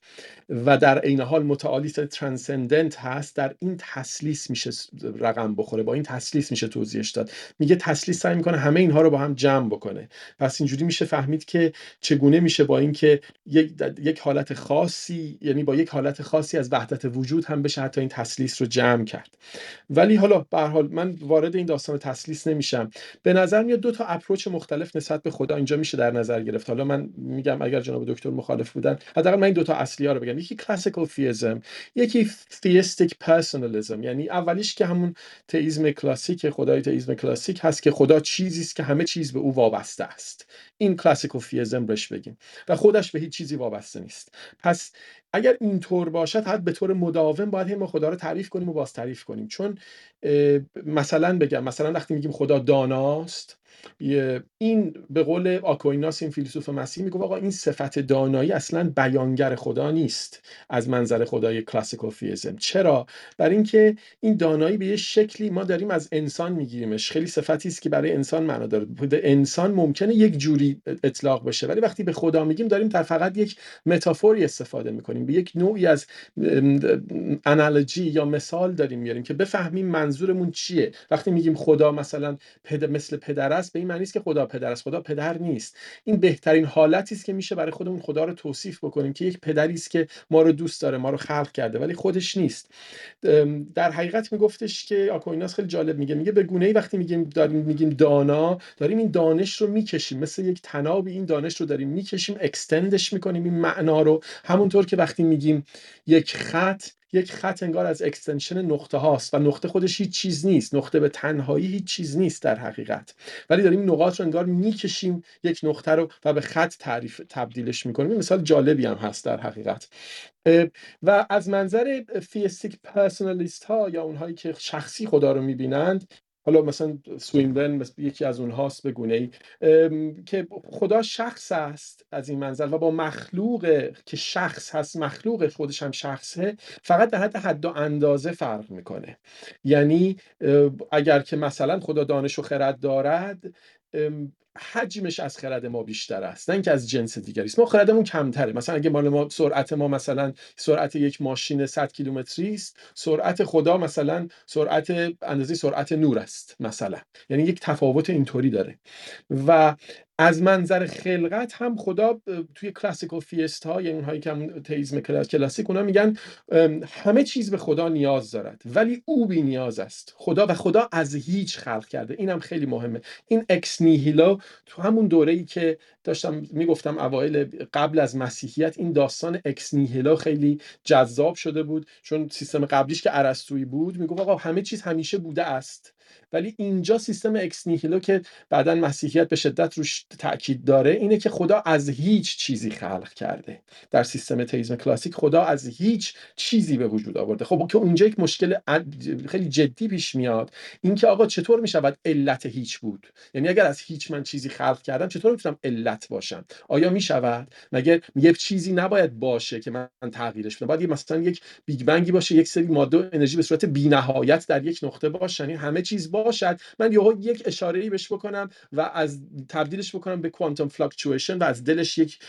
و 0.49 0.77
در 0.77 0.99
عین 0.99 1.21
حال 1.21 1.43
متعالی 1.43 1.89
ترانسندنت 1.89 2.99
هست 2.99 3.35
در 3.35 3.55
این 3.59 3.75
تسلیس 3.79 4.49
میشه 4.49 4.71
رقم 5.19 5.55
بخوره. 5.55 5.83
با 5.83 5.93
این 5.93 6.03
تسلیس 6.03 6.51
میشه 6.51 6.67
توضیحش 6.67 7.11
داد. 7.11 7.31
میگه 7.59 7.75
تسلیس 7.75 8.19
سعی 8.19 8.35
می‌کنه 8.35 8.57
همه 8.57 8.79
اینها 8.79 9.01
رو 9.01 9.09
با 9.09 9.17
هم 9.17 9.33
جمع 9.33 9.67
بکنه. 9.67 10.09
پس 10.39 10.61
اینجوری 10.61 10.83
میشه 10.83 11.05
فهمید 11.05 11.45
که 11.45 11.73
چگونه 12.01 12.39
میشه 12.39 12.63
با 12.63 12.77
اینکه 12.77 13.21
یک 13.45 13.73
یک 13.99 14.19
حالت 14.19 14.53
خاصی 14.53 15.37
یعنی 15.41 15.63
با 15.63 15.75
یک 15.75 15.89
حالت 15.89 16.21
خاصی 16.21 16.57
از 16.57 16.73
وحدت 16.73 17.05
وجود 17.05 17.45
هم 17.45 17.61
بشه 17.61 17.81
حتی 17.81 18.01
این 18.01 18.09
تسلیس 18.09 18.61
رو 18.61 18.67
جمع 18.67 19.05
کرد. 19.05 19.37
ولی 19.89 20.15
حالا 20.15 20.39
به 20.39 20.59
حال 20.59 20.87
من 20.87 21.17
وارد 21.21 21.55
این 21.55 21.65
داستان 21.65 21.97
تسلیس 21.97 22.47
نمیشم. 22.47 22.89
به 23.23 23.33
نظر 23.33 23.63
میاد 23.63 23.79
دو 23.79 23.91
تا 23.91 24.05
اپروچ 24.05 24.47
مختلف 24.47 24.95
نسبت 24.95 25.23
به 25.23 25.31
خدا 25.41 25.55
اینجا 25.55 25.77
میشه 25.77 25.97
در 25.97 26.11
نظر 26.11 26.41
گرفت. 26.43 26.69
حالا 26.69 26.83
من 26.83 27.09
میگم 27.17 27.61
اگر 27.61 27.81
جناب 27.81 28.05
دکتر 28.05 28.29
مخالف 28.29 28.71
بودن 28.71 28.97
حداقل 29.15 29.37
من 29.37 29.43
این 29.43 29.53
دو 29.53 29.63
تا 29.63 29.73
اصلی 29.73 30.07
ها 30.07 30.13
رو 30.13 30.19
بگم. 30.19 30.37
یکی 30.37 30.55
کلاسیکال 30.55 31.05
تئیسم 31.05 31.61
یکی 31.95 32.29
theistic 32.63 33.13
personalism 33.19 34.03
یعنی 34.03 34.29
اولیش 34.29 34.75
که 34.75 34.85
همون 34.85 35.13
تئیسم 35.47 35.91
کلاسیک 35.91 36.49
خدای 36.49 36.81
تئیسم 36.81 37.13
کلاسیک 37.13 37.59
هست 37.61 37.83
که 37.83 37.91
خدا 37.91 38.19
چیزی 38.19 38.61
است 38.61 38.75
که 38.75 38.83
همه 38.83 39.03
چیز 39.03 39.33
به 39.33 39.39
او 39.39 39.55
وابسته 39.55 40.03
است. 40.03 40.45
این 40.77 40.95
classical 40.95 41.41
theism 41.41 41.85
بهش 41.85 42.07
بگیم. 42.07 42.37
و 42.67 42.75
خودش 42.75 43.11
به 43.11 43.19
هیچ 43.19 43.37
چیزی 43.37 43.55
وابسته 43.55 43.99
نیست. 43.99 44.35
پس 44.59 44.91
اگر 45.33 45.57
اینطور 45.61 46.09
باشد 46.09 46.43
حد 46.43 46.63
به 46.63 46.71
طور 46.71 46.93
مداوم 46.93 47.49
باید 47.51 47.71
ما 47.71 47.87
خدا 47.87 48.09
رو 48.09 48.15
تعریف 48.15 48.49
کنیم 48.49 48.69
و 48.69 48.73
باز 48.73 48.93
تعریف 48.93 49.23
کنیم. 49.23 49.47
چون 49.47 49.77
مثلا 50.85 51.37
بگم 51.37 51.63
مثلا 51.63 51.91
وقتی 51.91 52.13
میگیم 52.13 52.31
خدا 52.31 52.59
داناست 52.59 53.60
این 54.57 54.93
به 55.09 55.23
قول 55.23 55.59
آکویناس 55.63 56.21
این 56.21 56.31
فیلسوف 56.31 56.69
مسیح 56.69 57.03
میگه 57.03 57.17
آقا 57.17 57.35
این 57.35 57.51
صفت 57.51 57.99
دانایی 57.99 58.51
اصلا 58.51 58.89
بیانگر 58.95 59.55
خدا 59.55 59.91
نیست 59.91 60.45
از 60.69 60.89
منظر 60.89 61.25
خدای 61.25 61.61
classical 61.61 62.09
theism 62.09 62.55
چرا؟ 62.55 63.05
برای 63.37 63.55
اینکه 63.55 63.95
این 64.19 64.37
دانایی 64.37 64.77
به 64.77 64.85
یه 64.85 64.95
شکلی 64.95 65.49
ما 65.49 65.63
داریم 65.63 65.91
از 65.91 66.09
انسان 66.11 66.51
میگیریمش. 66.53 67.11
خیلی 67.11 67.27
صفتی 67.27 67.69
است 67.69 67.81
که 67.81 67.89
برای 67.89 68.11
انسان 68.11 68.43
معنا 68.43 68.67
داره. 68.67 68.87
انسان 69.11 69.71
ممکنه 69.71 70.15
یک 70.15 70.37
جوری 70.37 70.81
اطلاق 71.03 71.47
بشه 71.47 71.67
ولی 71.67 71.81
وقتی 71.81 72.03
به 72.03 72.13
خدا 72.13 72.45
میگیم 72.45 72.67
داریم 72.67 72.87
در 72.87 73.03
فقط 73.03 73.37
یک 73.37 73.55
متافوری 73.85 74.43
استفاده 74.43 74.91
می‌کنیم. 74.91 75.25
به 75.25 75.33
یک 75.33 75.51
نوعی 75.55 75.85
از 75.85 76.05
انالوجی 77.45 78.03
یا 78.03 78.25
مثال 78.25 78.73
داریم 78.73 78.99
میاریم 78.99 79.23
که 79.23 79.33
بفهمیم 79.33 79.85
منظورمون 79.87 80.51
چیه. 80.51 80.91
وقتی 81.11 81.31
میگیم 81.31 81.55
خدا 81.55 81.91
مثلا 81.91 82.37
پد... 82.63 82.85
مثل 82.85 83.17
پدر 83.17 83.53
است 83.61 83.73
به 83.73 83.79
این 83.79 83.87
معنی 83.87 84.03
است 84.03 84.13
که 84.13 84.19
خدا 84.19 84.45
پدر 84.45 84.71
است. 84.71 84.83
خدا 84.83 85.01
پدر 85.01 85.37
نیست. 85.37 85.77
این 86.03 86.17
بهترین 86.17 86.65
حالتی 86.65 87.15
است 87.15 87.25
که 87.25 87.33
میشه 87.33 87.55
برای 87.55 87.71
خودمون 87.71 87.99
خدا 87.99 88.25
رو 88.25 88.33
توصیف 88.33 88.83
بکنیم 88.83 89.13
که 89.13 89.25
یک 89.25 89.39
پدری 89.39 89.73
است 89.73 89.91
که 89.91 90.07
ما 90.31 90.41
رو 90.41 90.51
دوست 90.51 90.81
داره 90.81 90.97
ما 90.97 91.09
رو 91.09 91.17
خلق 91.17 91.51
کرده 91.51 91.79
ولی 91.79 91.93
خودش 91.93 92.37
نیست. 92.37 92.71
در 93.75 93.91
حقیقت 93.91 94.33
میگفتش 94.33 94.85
که 94.85 95.11
آکویناس 95.11 95.55
خیلی 95.55 95.67
جالب 95.67 95.97
میگه. 95.97 96.15
میگه 96.15 96.31
به 96.31 96.43
گونه 96.43 96.65
ای 96.65 96.73
وقتی 96.73 96.97
میگیم 96.97 97.23
داریم 97.23 97.59
میگیم 97.59 97.89
دانا 97.89 98.57
داریم 98.77 98.97
این 98.97 99.11
دانش 99.11 99.61
رو 99.61 99.67
می‌کشیم. 99.67 100.19
مثل 100.19 100.45
یک 100.45 100.59
طنابی 100.63 101.11
این 101.11 101.25
دانش 101.25 101.61
رو 101.61 101.65
داریم 101.65 101.89
می‌کشیم 101.89 102.37
extend 102.39 102.95
ش 102.95 103.13
می‌کنیم 103.13 103.43
این 103.43 103.53
معنا 103.53 104.01
رو. 104.01 104.23
همونطور 104.45 104.85
که 104.85 104.95
وقتی 104.95 105.23
میگیم 105.23 105.65
یک 106.07 106.37
خط 106.37 106.83
یک 107.13 107.31
خط 107.31 107.63
انگار 107.63 107.85
از 107.85 108.01
extension 108.01 108.61
نقطه 108.65 108.97
هاست 108.97 109.33
و 109.33 109.39
نقطه 109.39 109.67
خودش 109.67 110.01
هیچ 110.01 110.13
چیز 110.13 110.45
نیست. 110.45 110.75
نقطه 110.75 110.99
به 110.99 111.09
تنهایی 111.09 111.67
هیچ 111.67 111.85
چیز 111.85 112.17
نیست 112.17 112.43
در 112.43 112.55
حقیقت. 112.55 113.15
ولی 113.49 113.63
داریم 113.63 113.91
نقاط 113.91 114.19
رو 114.19 114.25
انگار 114.25 114.45
می‌کشیم 114.45 115.23
یک 115.43 115.59
نقطه 115.63 115.91
رو 115.91 116.09
و 116.25 116.33
به 116.33 116.41
خط 116.41 116.75
تعریف 116.79 117.21
تبدیلش 117.29 117.85
می‌کنیم. 117.85 118.09
این 118.09 118.19
مثال 118.19 118.41
جالبی 118.41 118.85
هم 118.85 118.95
هست 118.95 119.25
در 119.25 119.39
حقیقت. 119.39 119.87
و 121.03 121.25
از 121.29 121.49
منظر 121.49 122.03
فیستیک 122.29 122.79
پرسونالیست 122.83 123.63
ها 123.63 123.89
یا 123.89 124.03
اونهایی 124.03 124.35
که 124.35 124.55
شخصی 124.57 125.07
خدا 125.07 125.31
رو 125.31 125.41
می‌بینند 125.41 126.13
حالا 126.45 126.61
مثلا 126.61 126.97
سوینبرن 127.19 127.85
یکی 127.97 128.25
از 128.25 128.39
اونهاست 128.39 128.83
به 128.83 128.91
گونه 128.91 129.13
ای. 129.13 129.29
که 130.25 130.47
خدا 130.63 131.01
شخص 131.01 131.51
است 131.51 132.05
از 132.11 132.29
این 132.29 132.39
منظر 132.39 132.65
و 132.75 132.77
با 132.77 132.91
مخلوق 132.91 133.89
که 134.05 134.17
شخص 134.17 134.75
هست 134.75 134.97
مخلوق 134.97 135.47
خودش 135.47 135.83
هم 135.83 135.91
شخصه 135.91 136.55
فقط 136.83 137.09
در 137.09 137.19
حد 137.19 137.35
حد 137.35 137.65
و 137.65 137.69
اندازه 137.69 138.31
فرق 138.31 138.71
می‌کنه. 138.71 139.17
یعنی 139.63 140.17
اگر 140.91 141.19
که 141.19 141.35
مثلا 141.35 141.79
خدا 141.79 142.03
دانش 142.03 142.39
و 142.39 142.41
خرد 142.41 142.79
دارد 142.79 143.43
حجمش 144.57 145.19
از 145.19 145.37
خرد 145.37 145.65
ما 145.65 145.83
بیشتر 145.83 146.23
است 146.23 146.49
نه 146.49 146.53
اینکه 146.53 146.71
از 146.71 146.89
جنس 146.89 147.17
دیگری 147.17 147.45
است. 147.45 147.59
ما 147.59 147.65
خردمون 147.65 148.03
کمتره. 148.03 148.53
مثلا 148.53 148.75
اگه 148.75 148.89
مال 148.89 149.09
ما 149.09 149.29
سرعت 149.29 149.73
ما 149.73 149.87
مثلا 149.87 150.33
سرعت 150.55 150.95
یک 150.95 151.21
ماشین 151.21 151.65
100 151.65 151.91
کیلومتری 151.91 152.53
است 152.53 152.77
سرعت 152.95 153.43
خدا 153.43 153.77
مثلا 153.77 154.27
سرعت 154.45 154.91
اندازه 155.21 155.53
سرعت 155.55 155.91
نور 155.91 156.19
است 156.19 156.55
مثلا. 156.59 156.97
یعنی 157.29 157.43
یک 157.43 157.59
تفاوت 157.59 158.09
اینطوری 158.09 158.49
داره. 158.49 158.79
و 159.47 159.75
از 160.21 160.41
منظر 160.41 160.85
خلقت 160.85 161.53
هم 161.53 161.75
خدا 161.75 162.21
توی 162.55 162.71
classical 162.71 163.19
theist 163.19 163.65
ها 163.65 163.81
یعنی 163.81 163.95
اونهایی 163.95 164.19
که 164.19 164.31
هم 164.31 164.61
تئیسم 164.61 164.99
کلاسیک 164.99 165.69
اونا 165.69 165.83
میگن 165.83 166.17
همه 166.87 167.23
چیز 167.23 167.51
به 167.51 167.57
خدا 167.57 167.89
نیاز 167.89 168.31
دارد 168.31 168.61
ولی 168.65 169.01
او 169.05 169.27
بی 169.27 169.41
نیاز 169.41 169.79
است. 169.79 170.13
خدا 170.17 170.45
و 170.47 170.53
خدا 170.53 170.89
از 170.91 171.15
هیچ 171.15 171.57
خلق 171.57 171.87
کرده. 171.87 172.15
اینم 172.17 172.39
خیلی 172.39 172.65
مهمه. 172.65 173.01
این 173.27 173.45
ex 173.49 173.81
nihilo 173.81 174.37
تو 174.65 174.81
همون 174.81 175.07
دوره 175.07 175.33
ای 175.33 175.45
که 175.45 175.77
داشتم 176.03 176.43
می‌گفتم 176.51 176.97
اوایل 176.97 177.65
قبل 177.73 177.99
از 177.99 178.17
مسیحیت 178.17 178.77
این 178.77 178.91
داستان 178.91 179.41
ex 179.45 179.73
nihilo 179.73 180.15
خیلی 180.15 180.59
جذاب 180.83 181.35
شده 181.35 181.63
بود. 181.63 181.87
چون 182.03 182.29
سیستم 182.29 182.65
قبلیش 182.65 183.01
که 183.01 183.17
ارسطویی 183.17 183.65
بود 183.65 183.97
می‌گفت 183.97 184.21
آقا 184.21 184.35
همه 184.35 184.61
چیز 184.61 184.81
همیشه 184.81 185.17
بوده 185.17 185.43
است. 185.43 185.93
ولی 186.33 186.53
اینجا 186.57 186.97
سیستم 186.97 187.35
ex 187.35 187.67
nihilo 187.67 187.99
که 187.99 188.21
بعدا 188.49 188.75
مسیحیت 188.75 189.29
به 189.29 189.35
شدت 189.35 189.77
روش 189.77 190.05
تاکید 190.19 190.63
داره 190.63 190.91
اینه 190.91 191.17
که 191.17 191.29
خدا 191.29 191.63
از 191.65 191.89
هیچ 191.89 192.37
چیزی 192.37 192.69
خلق 192.69 193.13
کرده. 193.13 193.61
در 193.91 194.03
سیستم 194.03 194.43
تئیسم 194.43 194.75
کلاسیک 194.75 195.13
خدا 195.15 195.43
از 195.43 195.67
هیچ 195.67 196.13
چیزی 196.35 196.77
به 196.77 196.87
وجود 196.87 197.17
آورده. 197.17 197.45
خب 197.45 197.67
که 197.71 197.77
اونجا 197.77 198.05
یک 198.05 198.19
مشکل 198.19 198.55
خیلی 199.27 199.49
جدی 199.49 199.87
پیش 199.87 200.15
میاد 200.15 200.51
اینکه 200.81 201.07
آقا 201.07 201.25
چطور 201.25 201.59
می‌شود 201.59 201.97
علت 202.05 202.45
هیچ 202.45 202.79
بود؟ 202.79 203.07
یعنی 203.33 203.47
اگر 203.47 203.65
از 203.65 203.79
هیچ 203.79 204.11
من 204.11 204.23
چیزی 204.23 204.49
خلق 204.49 204.81
کردم 204.81 205.07
چطور 205.07 205.31
می‌تونم 205.31 205.57
علت 205.63 206.07
باشم؟ 206.09 206.45
آیا 206.69 206.89
می‌شود؟ 206.89 207.55
مگر 207.71 208.01
یه 208.15 208.33
چیزی 208.33 208.73
نباید 208.73 209.19
باشه 209.19 209.59
که 209.59 209.71
من 209.71 209.89
تغییرش 210.11 210.57
بدم؟ 210.57 210.67
باید 210.67 210.89
مثلا 210.89 211.21
یک 211.21 211.41
big 211.65 211.83
bang 211.83 212.06
ی 212.06 212.11
باشه 212.11 212.35
یک 212.35 212.47
سری 212.47 212.67
ماده 212.67 212.97
و 212.97 213.09
انرژی 213.13 213.37
به 213.37 213.43
صورت 213.43 213.65
بی‌نهایت 213.65 214.47
در 214.47 214.65
یک 214.65 214.79
نقطه 214.83 215.09
باشه 215.09 215.43
یعنی 215.43 215.55
همه 215.55 215.81
چیز 215.81 216.00
باشد 216.07 216.59
من 216.79 216.91
یهو 216.91 217.15
یک 217.19 217.43
اشاره 217.45 217.89
بهش 217.89 218.11
بکنم 218.11 218.49
و 218.71 218.81
از 218.81 219.21
تبدیلش 219.49 219.95
بکنم 219.95 220.21
به 220.21 220.29
quantum 220.29 220.67
fluctuation 220.67 221.37
و 221.37 221.43
از 221.43 221.63
دلش 221.63 221.97
یک 221.97 222.19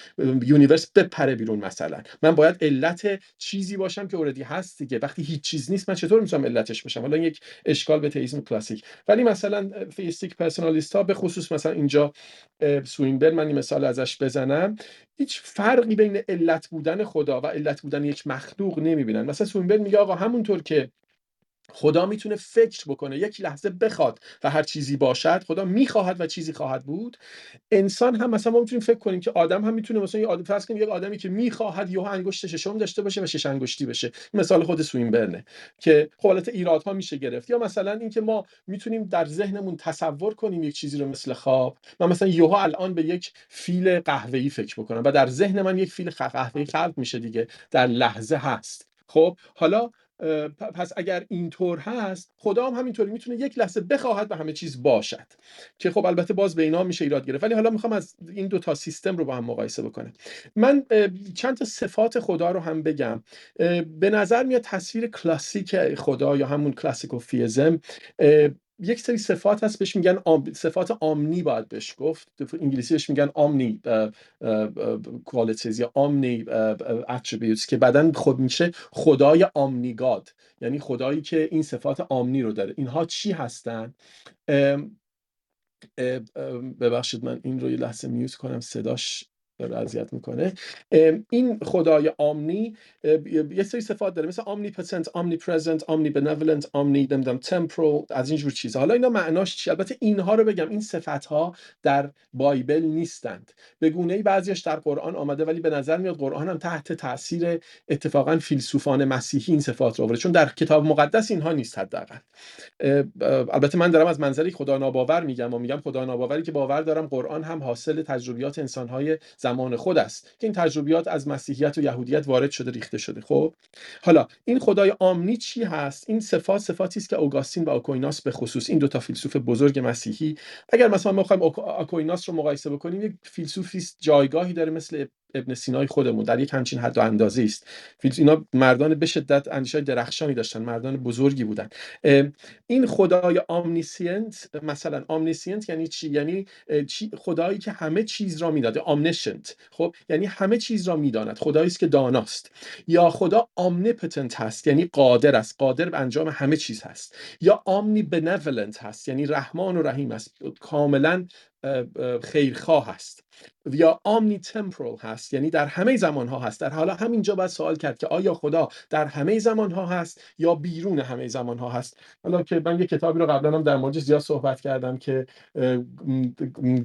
universe 0.42 0.90
بپره 0.90 1.34
بیرون 1.34 1.58
مثلا. 1.58 2.02
من 2.22 2.30
باید 2.30 2.56
علت 2.60 3.22
چیزی 3.38 3.76
باشم 3.76 4.08
که 4.08 4.16
already 4.16 4.42
هست 4.42 4.78
دیگه. 4.78 4.98
وقتی 4.98 5.22
هیچ 5.22 5.40
چیز 5.40 5.70
نیست 5.70 5.88
من 5.88 5.94
چطور 5.94 6.20
می‌تونم 6.20 6.44
علتش 6.44 6.82
باشم 6.82 7.00
حالا 7.00 7.16
یک 7.16 7.40
اشکال 7.66 8.00
به 8.00 8.08
تئیسم 8.08 8.40
کلاسیک. 8.40 8.84
ولی 9.08 9.22
مثلا 9.22 9.70
theistic 9.90 10.36
personalist 10.36 10.96
ها 10.96 11.02
به 11.02 11.14
خصوص 11.14 11.52
مثلا 11.52 11.72
اینجا 11.72 12.12
سوینبرن 12.84 13.30
من 13.30 13.52
مثال 13.52 13.84
ازش 13.84 14.22
بزنم. 14.22 14.76
هیچ 15.18 15.40
فرقی 15.40 15.96
بین 15.96 16.16
علت 16.28 16.68
بودن 16.68 17.04
خدا 17.04 17.40
و 17.40 17.46
علت 17.46 17.80
بودن 17.80 18.04
یک 18.04 18.26
مخلوق 18.26 18.78
نمی‌بینن. 18.78 19.22
مثلا 19.22 19.46
سوینبرن 19.46 19.76
میگه 19.76 19.98
آقا 19.98 20.14
همونطور 20.14 20.62
که 20.62 20.90
خدا 21.70 22.06
می‌تونه 22.06 22.36
فکر 22.36 22.84
بکنه 22.86 23.18
یک 23.18 23.40
لحظه 23.40 23.70
بخواد 23.70 24.18
و 24.44 24.50
هر 24.50 24.62
چیزی 24.62 24.96
باشد 24.96 25.44
خدا 25.44 25.64
می‌خواهد 25.64 26.20
و 26.20 26.26
چیزی 26.26 26.52
خواهد 26.52 26.84
بود. 26.84 27.16
انسان 27.70 28.16
هم 28.16 28.30
مثلا 28.30 28.52
ما 28.52 28.60
می‌تونیم 28.60 28.80
فکر 28.80 28.98
کنیم 28.98 29.20
که 29.20 29.30
آدم 29.30 29.64
هم 29.64 29.74
می‌تونه 29.74 30.00
مثلا 30.00 30.20
یه 30.20 30.26
آدم 30.26 30.44
فرض 30.44 30.66
کنیم 30.66 30.82
یک 30.82 30.88
آدمی 30.88 31.18
که 31.18 31.28
می‌خواهد 31.28 31.90
یه 31.90 32.02
انگشت 32.02 32.46
ششم 32.46 32.78
داشته 32.78 33.02
باشه 33.02 33.22
و 33.22 33.26
شش 33.26 33.46
انگشتی 33.46 33.86
بشه. 33.86 34.12
مثال 34.34 34.64
خود 34.64 34.82
سوینبرنه 34.82 35.44
که 35.78 36.10
خب 36.16 36.28
حالت 36.28 36.48
ایرادها 36.48 36.92
میشه 36.92 37.16
گرفت. 37.16 37.50
یا 37.50 37.58
مثلا 37.58 37.92
اینکه 37.92 38.20
ما 38.20 38.44
می‌تونیم 38.66 39.04
در 39.04 39.24
ذهنمون 39.24 39.76
تصور 39.76 40.34
کنیم 40.34 40.62
یک 40.62 40.74
چیزی 40.74 40.98
رو 40.98 41.08
مثل 41.08 41.32
خواب. 41.32 41.78
من 42.00 42.08
مثلا 42.08 42.28
یهو 42.28 42.52
الان 42.52 42.94
به 42.94 43.04
یک 43.04 43.32
فیل 43.48 44.00
قهوه‌ای 44.00 44.50
فکر 44.50 44.80
بکنم 44.80 45.02
و 45.04 45.12
در 45.12 45.26
ذهن 45.26 45.62
من 45.62 45.78
یک 45.78 45.92
فیل 45.92 46.10
قهوه‌ای 46.10 46.66
خلق 46.66 46.94
میشه 46.96 47.18
دیگه. 47.18 47.46
در 47.70 47.86
لحظه 47.86 48.36
هست. 48.36 48.88
خب 49.06 49.36
حالا 49.54 49.90
پس 50.74 50.92
اگر 50.96 51.24
اینطور 51.28 51.78
هست 51.78 52.32
خدا 52.36 52.66
هم 52.66 52.74
همینطوری 52.74 53.10
می‌تونه 53.10 53.36
یک 53.36 53.58
لحظه 53.58 53.80
بخواهد 53.80 54.30
و 54.30 54.34
همه 54.34 54.52
چیز 54.52 54.82
باشد 54.82 55.26
که 55.78 55.90
خب 55.90 56.06
البته 56.06 56.34
باز 56.34 56.54
به 56.54 56.62
اینا 56.62 56.82
میشه 56.82 57.04
ایراد 57.04 57.26
گرفت. 57.26 57.44
ولی 57.44 57.54
حالا 57.54 57.70
می‌خوام 57.70 57.92
از 57.92 58.14
این 58.28 58.46
دو 58.46 58.58
تا 58.58 58.74
سیستم 58.74 59.16
رو 59.16 59.24
با 59.24 59.36
هم 59.36 59.44
مقایسه 59.44 59.82
بکنم. 59.82 60.12
من 60.56 60.84
چند 61.34 61.56
تا 61.56 61.64
صفات 61.64 62.20
خدا 62.20 62.50
رو 62.50 62.60
هم 62.60 62.82
بگم. 62.82 63.22
به 64.00 64.10
نظر 64.10 64.44
میاد 64.44 64.62
تصویر 64.62 65.06
کلاسیک 65.06 65.94
خدا 65.94 66.36
یا 66.36 66.46
همون 66.46 66.72
کلاسیکوفیزم 66.72 67.80
اه، 68.18 68.48
یک 68.80 69.00
سری 69.00 69.18
صفات 69.18 69.64
هست 69.64 69.78
بهش 69.78 69.96
میگن 69.96 70.18
آم- 70.26 70.52
صفات 70.54 70.90
آمنی 71.00 71.42
باید 71.42 71.68
بهش 71.68 71.94
گفت. 71.98 72.28
انگلیسیش 72.60 73.10
میگن 73.10 73.30
آمنی 73.34 73.80
کوالitiز 75.24 75.80
یا 75.80 75.92
آمنی 75.94 76.44
اتریبیوتس 77.08 77.66
که 77.66 77.76
بعدا 77.76 78.12
خود 78.12 78.38
میشه 78.40 78.72
خدای 78.92 79.46
آمنیگاد 79.54 80.34
یعنی 80.60 80.78
خدایی 80.80 81.22
که 81.22 81.48
این 81.52 81.62
صفات 81.62 82.00
آمنی 82.00 82.42
رو 82.42 82.52
داره. 82.52 82.74
اینها 82.78 83.04
چی 83.04 83.32
هستن؟ 83.32 83.94
ببخشید 86.80 87.24
من 87.24 87.40
این 87.44 87.60
رو 87.60 87.70
یه 87.70 87.78
لحظه 87.78 88.08
میوت 88.08 88.34
کنم 88.34 88.60
صداش 88.60 89.24
داره 89.58 89.76
اذیت 89.76 90.12
می‌کنه. 90.12 90.52
این 91.30 91.58
خدای 91.62 92.12
آمنی 92.18 92.76
یه 93.50 93.62
سری 93.62 93.80
صفات 93.80 94.14
داره 94.14 94.28
مثل 94.28 94.42
omnipotent, 94.42 95.04
omnipresent, 95.04 95.80
omnibenevolent, 95.80 96.64
omni 96.64 97.12
نمی‌دونم 97.12 97.40
temporal 97.40 98.06
از 98.10 98.30
این 98.30 98.38
جور 98.38 98.52
چیزا. 98.52 98.80
حالا 98.80 98.94
اینا 98.94 99.08
معناش 99.08 99.56
چی؟ 99.56 99.70
البته 99.70 99.96
اینها 100.00 100.34
رو 100.34 100.44
بگم 100.44 100.68
این 100.68 100.80
صفت 100.80 101.24
ها 101.24 101.54
در 101.82 102.10
بایبل 102.34 102.82
نیستند. 102.82 103.52
به 103.78 103.90
گونه 103.90 104.14
ای 104.14 104.22
بعضیش 104.22 104.60
در 104.60 104.76
قرآن 104.76 105.16
آمده 105.16 105.44
ولی 105.44 105.60
به 105.60 105.70
نظر 105.70 105.96
میاد 105.96 106.16
قرآن 106.16 106.48
هم 106.48 106.58
تحت 106.58 106.92
تاثیر 106.92 107.60
اتفاقا 107.88 108.38
فیلسوفان 108.38 109.04
مسیحی 109.04 109.52
این 109.52 109.60
صفات 109.60 109.98
رو 109.98 110.04
آورده. 110.04 110.18
چون 110.18 110.32
در 110.32 110.48
کتاب 110.48 110.84
مقدس 110.84 111.30
اینها 111.30 111.52
نیست 111.52 111.78
حداقل. 111.78 112.16
البته 113.20 113.78
من 113.78 113.90
دارم 113.90 114.06
از 114.06 114.20
منظری 114.20 114.50
خدا 114.50 114.78
ناباور 114.78 115.24
میگم 115.24 115.54
و 115.54 115.58
میگم 115.58 115.80
خدا 115.80 116.04
ناباوری 116.04 116.42
که 116.42 116.52
باور 116.52 116.82
دارم 116.82 117.06
قرآن 117.06 117.42
هم 117.42 117.62
حاصل 117.62 118.02
تجربیات 118.02 118.58
انسانهای 118.58 119.18
زمان 119.36 119.51
خود 119.76 119.98
است 119.98 120.24
که 120.24 120.46
این 120.46 120.52
تجربیات 120.52 121.08
از 121.08 121.28
مسیحیت 121.28 121.78
و 121.78 121.80
یهودیت 121.80 122.28
وارد 122.28 122.50
شده 122.50 122.70
ریخته 122.70 122.98
شده. 122.98 123.20
خب 123.20 123.54
حالا 124.02 124.26
این 124.44 124.58
خدای 124.58 124.94
آمنی 125.00 125.36
چی 125.36 125.62
هست؟ 125.64 126.04
این 126.08 126.20
صفات 126.20 126.60
صفاتی 126.60 127.00
است 127.00 127.08
که 127.08 127.16
اوگاستین 127.16 127.64
و 127.64 127.70
آکویناس 127.70 128.22
به 128.22 128.30
خصوص 128.30 128.70
این 128.70 128.78
دو 128.78 128.88
تا 128.88 129.00
فیلسوف 129.00 129.36
بزرگ 129.36 129.80
مسیحی 129.84 130.34
اگر 130.72 130.88
مثلا 130.88 131.12
ما 131.12 131.22
بخوایم 131.22 131.42
آکویناس 131.42 132.28
رو 132.28 132.34
مقایسه 132.34 132.70
بکنیم 132.70 133.02
یک 133.02 133.12
فیلسوفی 133.22 133.82
جایگاهی 134.00 134.52
داره 134.52 134.70
مثل 134.70 135.06
ابن 135.34 135.54
سینای 135.54 135.86
خودمون 135.86 136.24
در 136.24 136.40
یک 136.40 136.54
همچین 136.54 136.78
حد 136.78 136.98
و 136.98 137.00
اندازه 137.00 137.42
است. 137.42 137.66
اینا 138.02 138.46
مردان 138.52 138.94
به 138.94 139.06
شدت 139.06 139.48
اندیشه 139.48 139.80
درخشانی 139.80 140.34
داشتن 140.34 140.62
مردان 140.62 140.96
بزرگی 140.96 141.44
بودن. 141.44 141.68
این 142.66 142.86
خدای 142.86 143.42
omniscient 143.48 144.50
مثلا 144.62 145.04
omniscient 145.08 145.68
یعنی 145.68 145.86
چی؟ 145.86 146.10
یعنی 146.10 146.46
خدایی 147.18 147.58
که 147.58 147.70
همه 147.72 148.02
چیز 148.02 148.42
را 148.42 148.50
می‌دانه 148.50 148.80
omniscient 148.80 149.56
خب 149.70 149.94
یعنی 150.08 150.26
همه 150.26 150.58
چیز 150.58 150.88
را 150.88 150.96
می‌داند 150.96 151.38
خدایی 151.38 151.66
است 151.66 151.78
که 151.78 151.86
داناست. 151.86 152.50
یا 152.86 153.10
خدا 153.10 153.48
omnipotent 153.56 154.40
هست 154.40 154.66
یعنی 154.66 154.84
قادر 154.84 155.36
است. 155.36 155.54
قادر 155.58 155.88
به 155.88 156.00
انجام 156.00 156.28
همه 156.28 156.56
چیز 156.56 156.82
هست. 156.82 157.16
یا 157.40 157.62
omnibenevolent 157.66 158.82
هست 158.82 159.08
یعنی 159.08 159.26
رحمان 159.26 159.76
و 159.76 159.82
رحیم 159.82 160.12
است. 160.12 160.36
کاملا 160.60 161.26
خیرخواه 162.22 162.86
هست 162.86 163.24
یا 163.72 164.00
آمنی 164.04 164.38
تمپرال 164.38 164.96
هست 165.00 165.34
یعنی 165.34 165.50
در 165.50 165.66
همه 165.66 165.96
زمان 165.96 166.28
ها 166.28 166.38
هست. 166.38 166.60
در 166.60 166.70
حالا 166.70 166.94
همینجا 166.94 167.34
باید 167.34 167.50
سوال 167.50 167.76
کرد 167.76 167.98
که 167.98 168.06
آیا 168.06 168.34
خدا 168.34 168.68
در 168.90 169.04
همه 169.04 169.38
زمان 169.38 169.70
ها 169.70 169.86
هست 169.86 170.20
یا 170.38 170.54
بیرون 170.54 170.98
همه 170.98 171.28
زمان 171.28 171.58
ها 171.58 171.68
هست؟ 171.68 171.96
حالا 172.22 172.42
که 172.42 172.62
من 172.64 172.80
یه 172.80 172.86
کتابی 172.86 173.18
رو 173.18 173.26
قبلا 173.26 173.58
هم 173.58 173.62
در 173.62 173.76
موردش 173.76 174.02
زیاد 174.02 174.20
صحبت 174.20 174.60
کردم 174.60 174.98
که 174.98 175.26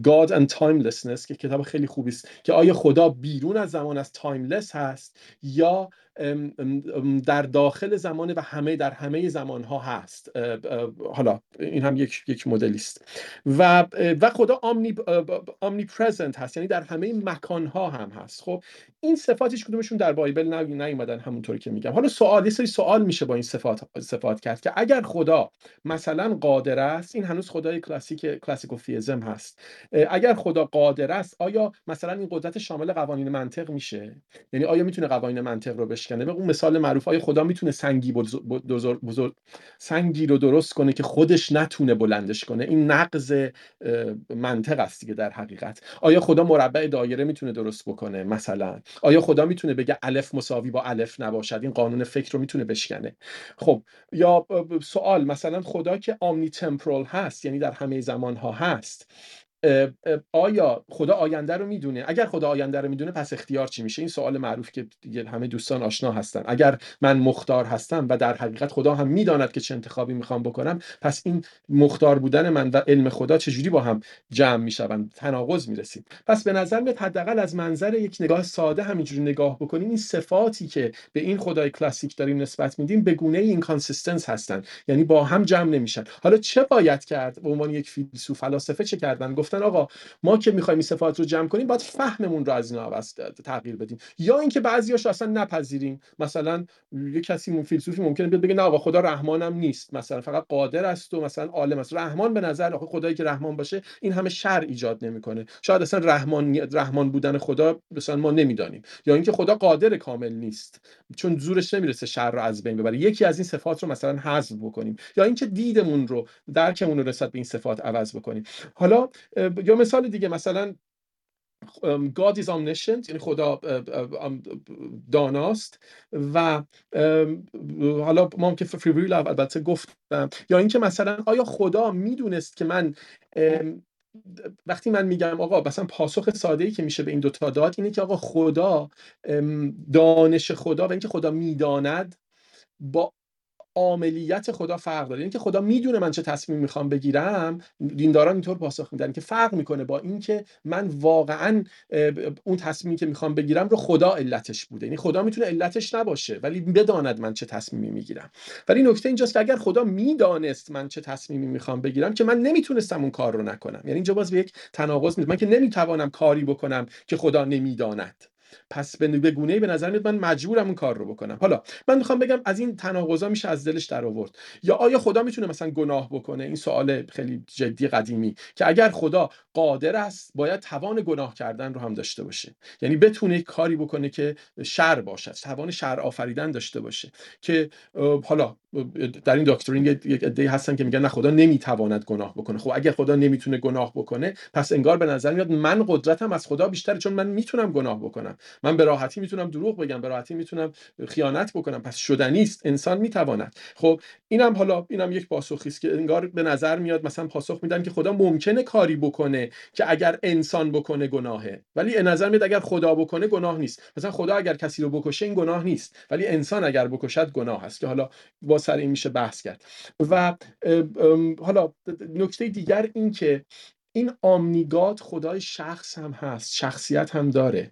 God 0.03 0.29
and 0.29 0.47
Timelessness 0.53 1.25
که 1.25 1.35
کتاب 1.35 1.61
خیلی 1.61 1.87
خوبی 1.87 2.11
است 2.11 2.29
که 2.43 2.53
آیا 2.53 2.73
خدا 2.73 3.09
بیرون 3.09 3.57
از 3.57 3.71
زمان 3.71 3.97
از 3.97 4.11
تایملس 4.11 4.75
هست 4.75 5.19
یا 5.41 5.89
در 7.25 7.41
داخل 7.41 7.95
زمان 7.95 8.31
و 8.33 8.41
همه 8.41 8.75
در 8.75 8.91
همه 8.91 9.29
زمان 9.29 9.63
ها 9.63 9.79
هست 9.79 10.31
حالا 11.13 11.39
این 11.59 11.83
هم 11.83 11.97
یک 11.97 12.23
یک 12.27 12.47
مدلی 12.47 12.75
است 12.75 13.05
و 13.45 13.85
و 14.21 14.29
خدا 14.29 14.59
آمنی 14.63 14.95
آمنی 15.61 15.85
پرزنت 15.85 16.39
هست 16.39 16.57
یعنی 16.57 16.67
در 16.67 16.81
همه 16.81 17.13
مکان 17.13 17.67
ها 17.67 17.89
هم 17.89 18.09
هست. 18.09 18.41
خب 18.41 18.63
این 18.99 19.15
صفات 19.15 19.51
هیچ 19.51 19.65
کدومشون 19.65 19.97
در 19.97 20.13
بایبل 20.13 20.53
نی- 20.53 20.75
نیومدن 20.75 21.19
همونطوری 21.19 21.59
که 21.59 21.71
میگم. 21.71 21.91
حالا 21.91 22.07
سوال 22.07 22.45
یه 22.45 22.51
سری 22.51 22.65
سوال 22.67 23.05
میشه 23.05 23.25
با 23.25 23.33
این 23.33 23.43
صفات 23.43 23.81
صفات 23.99 24.39
کرد 24.39 24.61
که 24.61 24.71
اگر 24.75 25.01
خدا 25.01 25.51
مثلا 25.85 26.33
قادر 26.41 26.79
است 26.79 27.15
این 27.15 27.23
هنوز 27.25 27.49
خدای 27.49 27.79
کلاسیک 27.79 28.25
کلاسیکوفیزم 28.25 29.19
هست. 29.19 29.59
اه، 29.91 30.05
اگر 30.09 30.33
خدا 30.33 30.65
قادر 30.65 31.11
است 31.11 31.35
آیا 31.39 31.71
مثلا 31.87 32.13
این 32.13 32.27
قدرت 32.31 32.57
شامل 32.57 32.93
قوانین 32.93 33.29
منطق 33.29 33.71
میشه؟ 33.71 34.15
یعنی 34.53 34.65
آیا 34.65 34.83
می‌تونه 34.83 35.07
قوانین 35.07 35.41
منطق 35.41 35.77
رو 35.77 35.85
بشکنه 36.07 36.25
به 36.25 36.31
اون 36.31 36.45
مثال 36.45 36.77
معروف 36.77 37.07
آیا 37.07 37.19
خدا 37.19 37.43
می‌تونه 37.43 37.71
سنگی 37.71 38.11
بزرگ, 38.11 39.01
بزرگ, 39.01 39.33
سنگی 39.77 40.27
رو 40.27 40.37
درست 40.37 40.73
کنه 40.73 40.93
که 40.93 41.03
خودش 41.03 41.51
نتونه 41.51 41.93
بلندش 41.93 42.45
کنه. 42.45 42.63
این 42.63 42.91
نقض 42.91 43.49
منطق 44.35 44.79
است 44.79 44.99
دیگه 45.01 45.13
در 45.13 45.29
حقیقت. 45.29 45.81
آیا 46.01 46.19
خدا 46.19 46.43
مربع 46.43 46.87
دایره 46.87 47.23
می‌تونه 47.23 47.51
درست 47.51 47.89
بکنه؟ 47.89 48.23
مثلا. 48.23 48.81
آیا 49.01 49.21
خدا 49.21 49.45
می‌تونه 49.45 49.73
بگه 49.73 49.97
الف 50.01 50.35
مساوی 50.35 50.71
با 50.71 50.81
الف 50.81 51.21
نباشد؟ 51.21 51.59
این 51.61 51.71
قانون 51.71 52.03
فکر 52.03 52.31
رو 52.31 52.39
می‌تونه 52.39 52.63
بشکنه. 52.63 53.15
خب 53.57 53.83
یا 54.11 54.45
سوال 54.83 55.25
مثلا 55.25 55.61
خدا 55.61 55.97
که 55.97 56.17
آمنی 56.19 56.49
تمپرال 56.49 57.03
هست 57.03 57.45
یعنی 57.45 57.59
در 57.59 57.71
همه 57.71 58.01
زمان 58.01 58.35
ها 58.35 58.51
هست. 58.51 59.11
آیا 60.31 60.85
خدا 60.89 61.13
آینده 61.13 61.57
رو 61.57 61.65
می‌دونه؟ 61.65 62.03
اگر 62.07 62.25
خدا 62.25 62.49
آینده 62.49 62.81
رو 62.81 62.89
می‌دونه 62.89 63.11
پس 63.11 63.33
اختیار 63.33 63.67
چی 63.67 63.83
میشه؟ 63.83 64.01
این 64.01 64.09
سوال 64.09 64.37
معروف 64.37 64.71
که 64.71 64.87
دیگه 65.01 65.29
همه 65.29 65.47
دوستان 65.47 65.83
آشنا 65.83 66.11
هستن. 66.11 66.43
اگر 66.45 66.77
من 67.01 67.17
مختار 67.17 67.65
هستم 67.65 68.07
و 68.09 68.17
در 68.17 68.33
حقیقت 68.33 68.71
خدا 68.71 68.95
هم 68.95 69.07
می‌داند 69.07 69.51
که 69.51 69.59
چه 69.59 69.73
انتخابی 69.73 70.13
می‌خوام 70.13 70.43
بکنم 70.43 70.79
پس 71.01 71.21
این 71.25 71.45
مختار 71.69 72.19
بودن 72.19 72.49
من 72.49 72.69
و 72.69 72.77
علم 72.77 73.09
خدا 73.09 73.37
چجوری 73.37 73.69
با 73.69 73.81
هم 73.81 73.99
جمع 74.31 74.63
می‌شوند؟ 74.63 75.13
تناقض 75.15 75.69
می‌رسیم. 75.69 76.05
پس 76.27 76.43
به 76.43 76.53
نظر 76.53 76.79
میاد 76.79 76.97
حداقل 76.97 77.39
از 77.39 77.55
منظر 77.55 77.93
یک 77.93 78.17
نگاه 78.19 78.43
ساده 78.43 78.83
همینجوری 78.83 79.21
نگاه 79.21 79.59
بکنیم 79.59 79.89
این 79.89 79.97
صفاتی 79.97 80.67
که 80.67 80.91
به 81.13 81.19
این 81.19 81.37
خدای 81.37 81.69
کلاسیک 81.69 82.15
داریم 82.15 82.41
نسبت 82.41 82.79
میدیم 82.79 83.03
به 83.03 83.13
گونه 83.13 83.37
این 83.37 83.63
هستن. 84.27 84.61
یعنی 84.87 85.03
با 85.03 85.23
هم 85.23 85.43
جمع 85.43 85.69
نمیشن. 85.69 86.03
حالا 86.23 86.37
چه 86.37 86.63
باید 86.63 87.05
کرد؟ 87.05 87.41
به 87.41 87.49
عنوان 87.49 87.69
یک 87.69 87.89
فیلسوف 87.89 88.37
فلاسفه 88.37 88.83
چه 88.83 88.97
کردن؟ 88.97 89.33
گفتن 89.47 89.63
آقا 89.63 89.87
ما 90.23 90.37
که 90.37 90.51
می‌خوایم 90.51 90.77
این 90.77 90.87
صفات 90.87 91.19
رو 91.19 91.25
جمع 91.25 91.47
کنیم 91.47 91.67
باید 91.67 91.81
فهممون 91.81 92.45
رو 92.45 92.53
از 92.53 92.71
اینا 92.71 92.83
عوض 92.83 93.13
تغییر 93.43 93.75
بدیم. 93.75 93.97
یا 94.19 94.39
اینکه 94.39 94.59
بعضیاش 94.59 95.05
اصلا 95.05 95.27
نپذیریم. 95.27 95.99
مثلا 96.19 96.65
یه 96.91 97.21
کسی 97.21 97.51
مون 97.51 97.63
فیلسوفی 97.63 98.01
ممکنه 98.01 98.27
بیاد 98.27 98.41
بگه 98.41 98.53
نه 98.53 98.61
آقا 98.61 98.77
خدا 98.77 98.99
رحمانم 98.99 99.53
نیست. 99.53 99.93
مثلا 99.93 100.21
فقط 100.21 100.45
قادر 100.49 100.85
است 100.85 101.13
و 101.13 101.21
مثلا 101.21 101.45
عالم 101.45 101.79
است. 101.79 101.93
رحمان 101.93 102.33
به 102.33 102.41
نظر 102.41 102.73
آخه 102.73 102.85
خدایی 102.85 103.15
که 103.15 103.23
رحمان 103.23 103.55
باشه 103.55 103.81
این 104.01 104.13
همه 104.13 104.29
شر 104.29 104.59
ایجاد 104.59 105.05
نمی‌کنه. 105.05 105.45
شاید 105.61 105.81
اصلا 105.81 105.99
رحمان 105.99 106.55
رحمان 106.73 107.11
بودن 107.11 107.37
خدا 107.37 107.79
مثلا 107.91 108.15
ما 108.15 108.31
نمی‌دانیم. 108.31 108.81
یا 109.05 109.13
اینکه 109.13 109.31
خدا 109.31 109.55
قادر 109.55 109.97
کامل 109.97 110.33
نیست. 110.33 110.81
چون 111.15 111.37
زورش 111.39 111.73
نمی‌رسه 111.73 112.05
شر 112.05 112.31
رو 112.31 112.41
از 112.41 112.63
بین 112.63 112.77
ببره. 112.77 112.97
یکی 112.97 113.25
از 113.25 113.37
این 113.37 113.45
صفات 113.45 113.83
رو 113.83 113.89
مثلا 113.89 114.17
حذف 114.17 114.55
بکنیم. 114.61 114.95
یا 115.17 115.23
اینکه 115.23 115.45
دیدمون 115.45 116.07
رو 116.07 116.27
درکمون 116.53 116.97
رو 116.97 117.03
نسبت 117.03 117.31
به 117.31 117.37
این 117.37 117.43
صفات 117.43 117.85
عوض 117.85 118.15
بکنیم. 118.15 118.43
حالا 118.73 119.09
یا 119.63 119.75
مثال 119.75 120.09
دیگه 120.09 120.27
مثلا 120.27 120.75
God 122.19 122.35
is 122.35 122.45
omniscient 122.45 123.09
یعنی 123.09 123.19
خدا 123.19 123.59
داناست 125.11 125.79
و 126.33 126.63
حالا 127.81 128.29
ما 128.37 128.49
هم 128.49 128.55
که 128.55 128.65
فری 128.65 128.91
ویل 128.91 129.13
البته 129.13 129.59
گفتم. 129.59 130.29
یا 130.49 130.57
اینکه 130.57 130.79
مثلا 130.79 131.23
آیا 131.25 131.43
خدا 131.43 131.91
می‌دونست 131.91 132.57
که 132.57 132.65
من 132.65 132.95
وقتی 134.65 134.89
من 134.89 135.05
میگم 135.07 135.41
آقا 135.41 135.61
مثلا 135.61 135.85
پاسخ 135.85 136.29
ساده 136.29 136.63
ای 136.63 136.71
که 136.71 136.83
میشه 136.83 137.03
به 137.03 137.11
این 137.11 137.19
دوتا 137.19 137.49
داد 137.49 137.75
اینه 137.77 137.91
که 137.91 138.01
آقا 138.01 138.17
خدا 138.17 138.89
دانش 139.93 140.51
خدا 140.51 140.87
و 140.87 140.91
اینکه 140.91 141.07
خدا 141.07 141.31
می‌داند 141.31 142.15
با 142.79 143.13
عاملیت 143.77 144.51
خدا 144.51 144.77
فرق 144.77 145.07
داره. 145.07 145.21
اینکه 145.21 145.39
خدا 145.39 145.61
می‌دونه 145.61 145.99
من 145.99 146.11
چه 146.11 146.21
تصمیم 146.21 146.59
می‌خوام 146.59 146.89
بگیرم. 146.89 147.61
دینداران 147.95 148.35
اینطور 148.35 148.57
پاسخ 148.57 148.89
میدن 148.91 149.11
که 149.11 149.21
فرق 149.21 149.53
می‌کنه 149.53 149.83
با 149.83 149.99
اینکه 149.99 150.45
من 150.65 150.87
واقعا 150.87 151.63
اون 152.43 152.57
تصمیمی 152.57 152.97
که 152.97 153.05
می‌خوام 153.05 153.35
بگیرم 153.35 153.67
رو 153.67 153.77
خدا 153.77 154.15
علتش 154.15 154.65
بوده. 154.65 154.85
یعنی 154.85 154.97
خدا 154.97 155.23
می‌تونه 155.23 155.47
علتش 155.47 155.93
نباشه 155.93 156.39
ولی 156.43 156.61
بداند 156.61 157.19
من 157.19 157.33
چه 157.33 157.45
تصمیمی 157.45 157.89
می‌گیرم. 157.89 158.29
ولی 158.67 158.83
نکته 158.83 159.09
اینجاست 159.09 159.33
که 159.33 159.39
اگر 159.39 159.55
خدا 159.55 159.83
می‌دانست 159.83 160.71
من 160.71 160.87
چه 160.87 161.01
تصمیمی 161.01 161.47
می‌خوام 161.47 161.81
بگیرم 161.81 162.13
که 162.13 162.23
من 162.23 162.39
نمی‌تونستم 162.39 163.01
اون 163.01 163.11
کار 163.11 163.33
رو 163.35 163.43
نکنم. 163.43 163.81
یعنی 163.83 163.93
اینجا 163.93 164.13
باز 164.13 164.31
به 164.31 164.39
یک 164.39 164.53
تناقض 164.73 165.17
میاد 165.17 165.29
من 165.29 165.35
که 165.35 165.45
نمی‌توانم 165.45 166.09
کاری 166.09 166.43
بکنم 166.43 166.85
که 167.07 167.17
خدا 167.17 167.45
نمی‌داند. 167.45 168.15
پس 168.69 168.97
به 168.97 169.31
گونه 169.31 169.59
به 169.59 169.67
نظر 169.67 169.89
میاد 169.89 170.07
من 170.07 170.15
مجبورم 170.19 170.65
اون 170.65 170.75
کار 170.75 170.97
رو 170.97 171.05
بکنم. 171.13 171.37
حالا 171.41 171.63
من 171.87 171.97
می‌خوام 171.97 172.19
بگم 172.19 172.41
از 172.45 172.59
این 172.59 172.75
تناقضا 172.75 173.29
میشه 173.29 173.47
از 173.49 173.67
دلش 173.67 173.85
در 173.85 174.05
آورد. 174.05 174.37
یا 174.63 174.75
آیا 174.75 174.99
خدا 174.99 175.23
می‌تونه 175.23 175.47
مثلا 175.47 175.69
گناه 175.69 176.09
بکنه؟ 176.11 176.43
این 176.43 176.55
سوال 176.55 177.05
خیلی 177.05 177.43
جدی 177.47 177.87
قدیمی. 177.87 178.35
که 178.55 178.67
اگر 178.67 178.89
خدا 178.89 179.29
قادر 179.53 179.95
است 179.95 180.31
باید 180.35 180.59
توان 180.59 181.03
گناه 181.05 181.33
کردن 181.33 181.73
رو 181.73 181.81
هم 181.81 181.93
داشته 181.93 182.23
باشه. 182.23 182.55
یعنی 182.81 182.95
بتونه 182.95 183.41
کاری 183.41 183.75
بکنه 183.75 184.09
که 184.09 184.35
شر 184.63 185.01
باشد 185.01 185.31
توان 185.31 185.71
شر 185.71 185.99
آفریدن 185.99 186.51
داشته 186.51 186.79
باشه. 186.79 187.11
که 187.41 187.69
حالا 188.25 188.55
در 189.25 189.35
این 189.35 189.43
داکترین 189.43 189.85
یک 189.85 190.23
عده 190.23 190.49
هستن 190.49 190.75
که 190.75 190.83
میگن 190.83 190.99
نه 190.99 191.07
خدا 191.07 191.29
نمی‌تواند 191.29 192.03
گناه 192.03 192.33
بکنه. 192.33 192.57
خب 192.57 192.71
اگر 192.75 192.91
خدا 192.91 193.15
نمی‌تونه 193.15 193.57
گناه 193.57 193.91
بکنه 193.95 194.33
پس 194.53 194.71
انگار 194.71 194.97
به 194.97 195.05
نظر 195.05 195.33
میاد 195.33 195.51
من 195.51 195.85
قدرتم 195.87 196.31
از 196.31 196.47
خدا 196.47 196.67
بیشتره 196.67 196.97
چون 196.97 197.13
من 197.13 197.27
می‌تونم 197.27 197.71
گناه 197.71 197.99
بکنم. 197.99 198.37
من 198.63 198.77
به 198.77 198.85
راحتی 198.85 199.21
می‌تونم 199.21 199.49
دروغ 199.49 199.77
بگم 199.77 200.01
به 200.01 200.07
راحتی 200.07 200.33
می‌تونم 200.33 200.71
خیانت 201.07 201.51
بکنم. 201.53 201.81
پس 201.81 201.95
شدنی 201.95 202.41
است. 202.41 202.61
انسان 202.65 202.97
می‌تواند. 202.97 203.55
خب 203.75 204.01
اینم 204.27 204.55
حالا 204.55 204.85
اینم 204.89 205.11
یک 205.11 205.27
پاسخی 205.27 205.69
است 205.69 205.81
که 205.81 205.93
انگار 205.93 206.27
به 206.27 206.43
نظر 206.43 206.79
میاد 206.79 207.05
مثلا 207.05 207.27
پاسخ 207.27 207.59
میدن 207.63 207.83
که 207.83 207.89
خدا 207.89 208.13
ممکنه 208.13 208.63
کاری 208.63 208.95
بکنه 208.95 209.49
که 209.73 209.91
اگر 209.91 210.19
انسان 210.23 210.71
بکنه 210.71 211.07
گناهه. 211.07 211.61
ولی 211.75 211.93
به 211.93 212.03
نظر 212.03 212.29
میاد 212.29 212.43
اگر 212.43 212.59
خدا 212.59 212.95
بکنه 212.95 213.27
گناه 213.27 213.57
نیست. 213.57 213.83
مثلا 213.97 214.11
خدا 214.11 214.35
اگر 214.35 214.53
کسی 214.53 214.83
رو 214.83 214.89
بکشه 214.89 215.25
این 215.25 215.35
گناه 215.35 215.63
نیست. 215.63 215.95
ولی 216.11 216.27
انسان 216.27 216.63
اگر 216.63 216.87
بکشد 216.87 217.31
گناه 217.31 217.61
هست 217.61 217.79
که 217.79 217.87
حالا 217.87 218.09
سر 218.67 218.77
این 218.77 218.89
میشه 218.89 219.09
بحث 219.09 219.41
کرد. 219.41 219.63
و 220.09 220.35
حالا 221.41 221.73
نکته 222.09 222.47
دیگر 222.47 222.89
این 222.93 223.11
که 223.11 223.45
این 223.95 224.11
omni-God 224.21 224.99
خدای 225.01 225.41
شخص 225.41 225.97
هم 225.97 226.11
هست 226.11 226.55
شخصیت 226.55 227.15
هم 227.15 227.29
داره. 227.29 227.71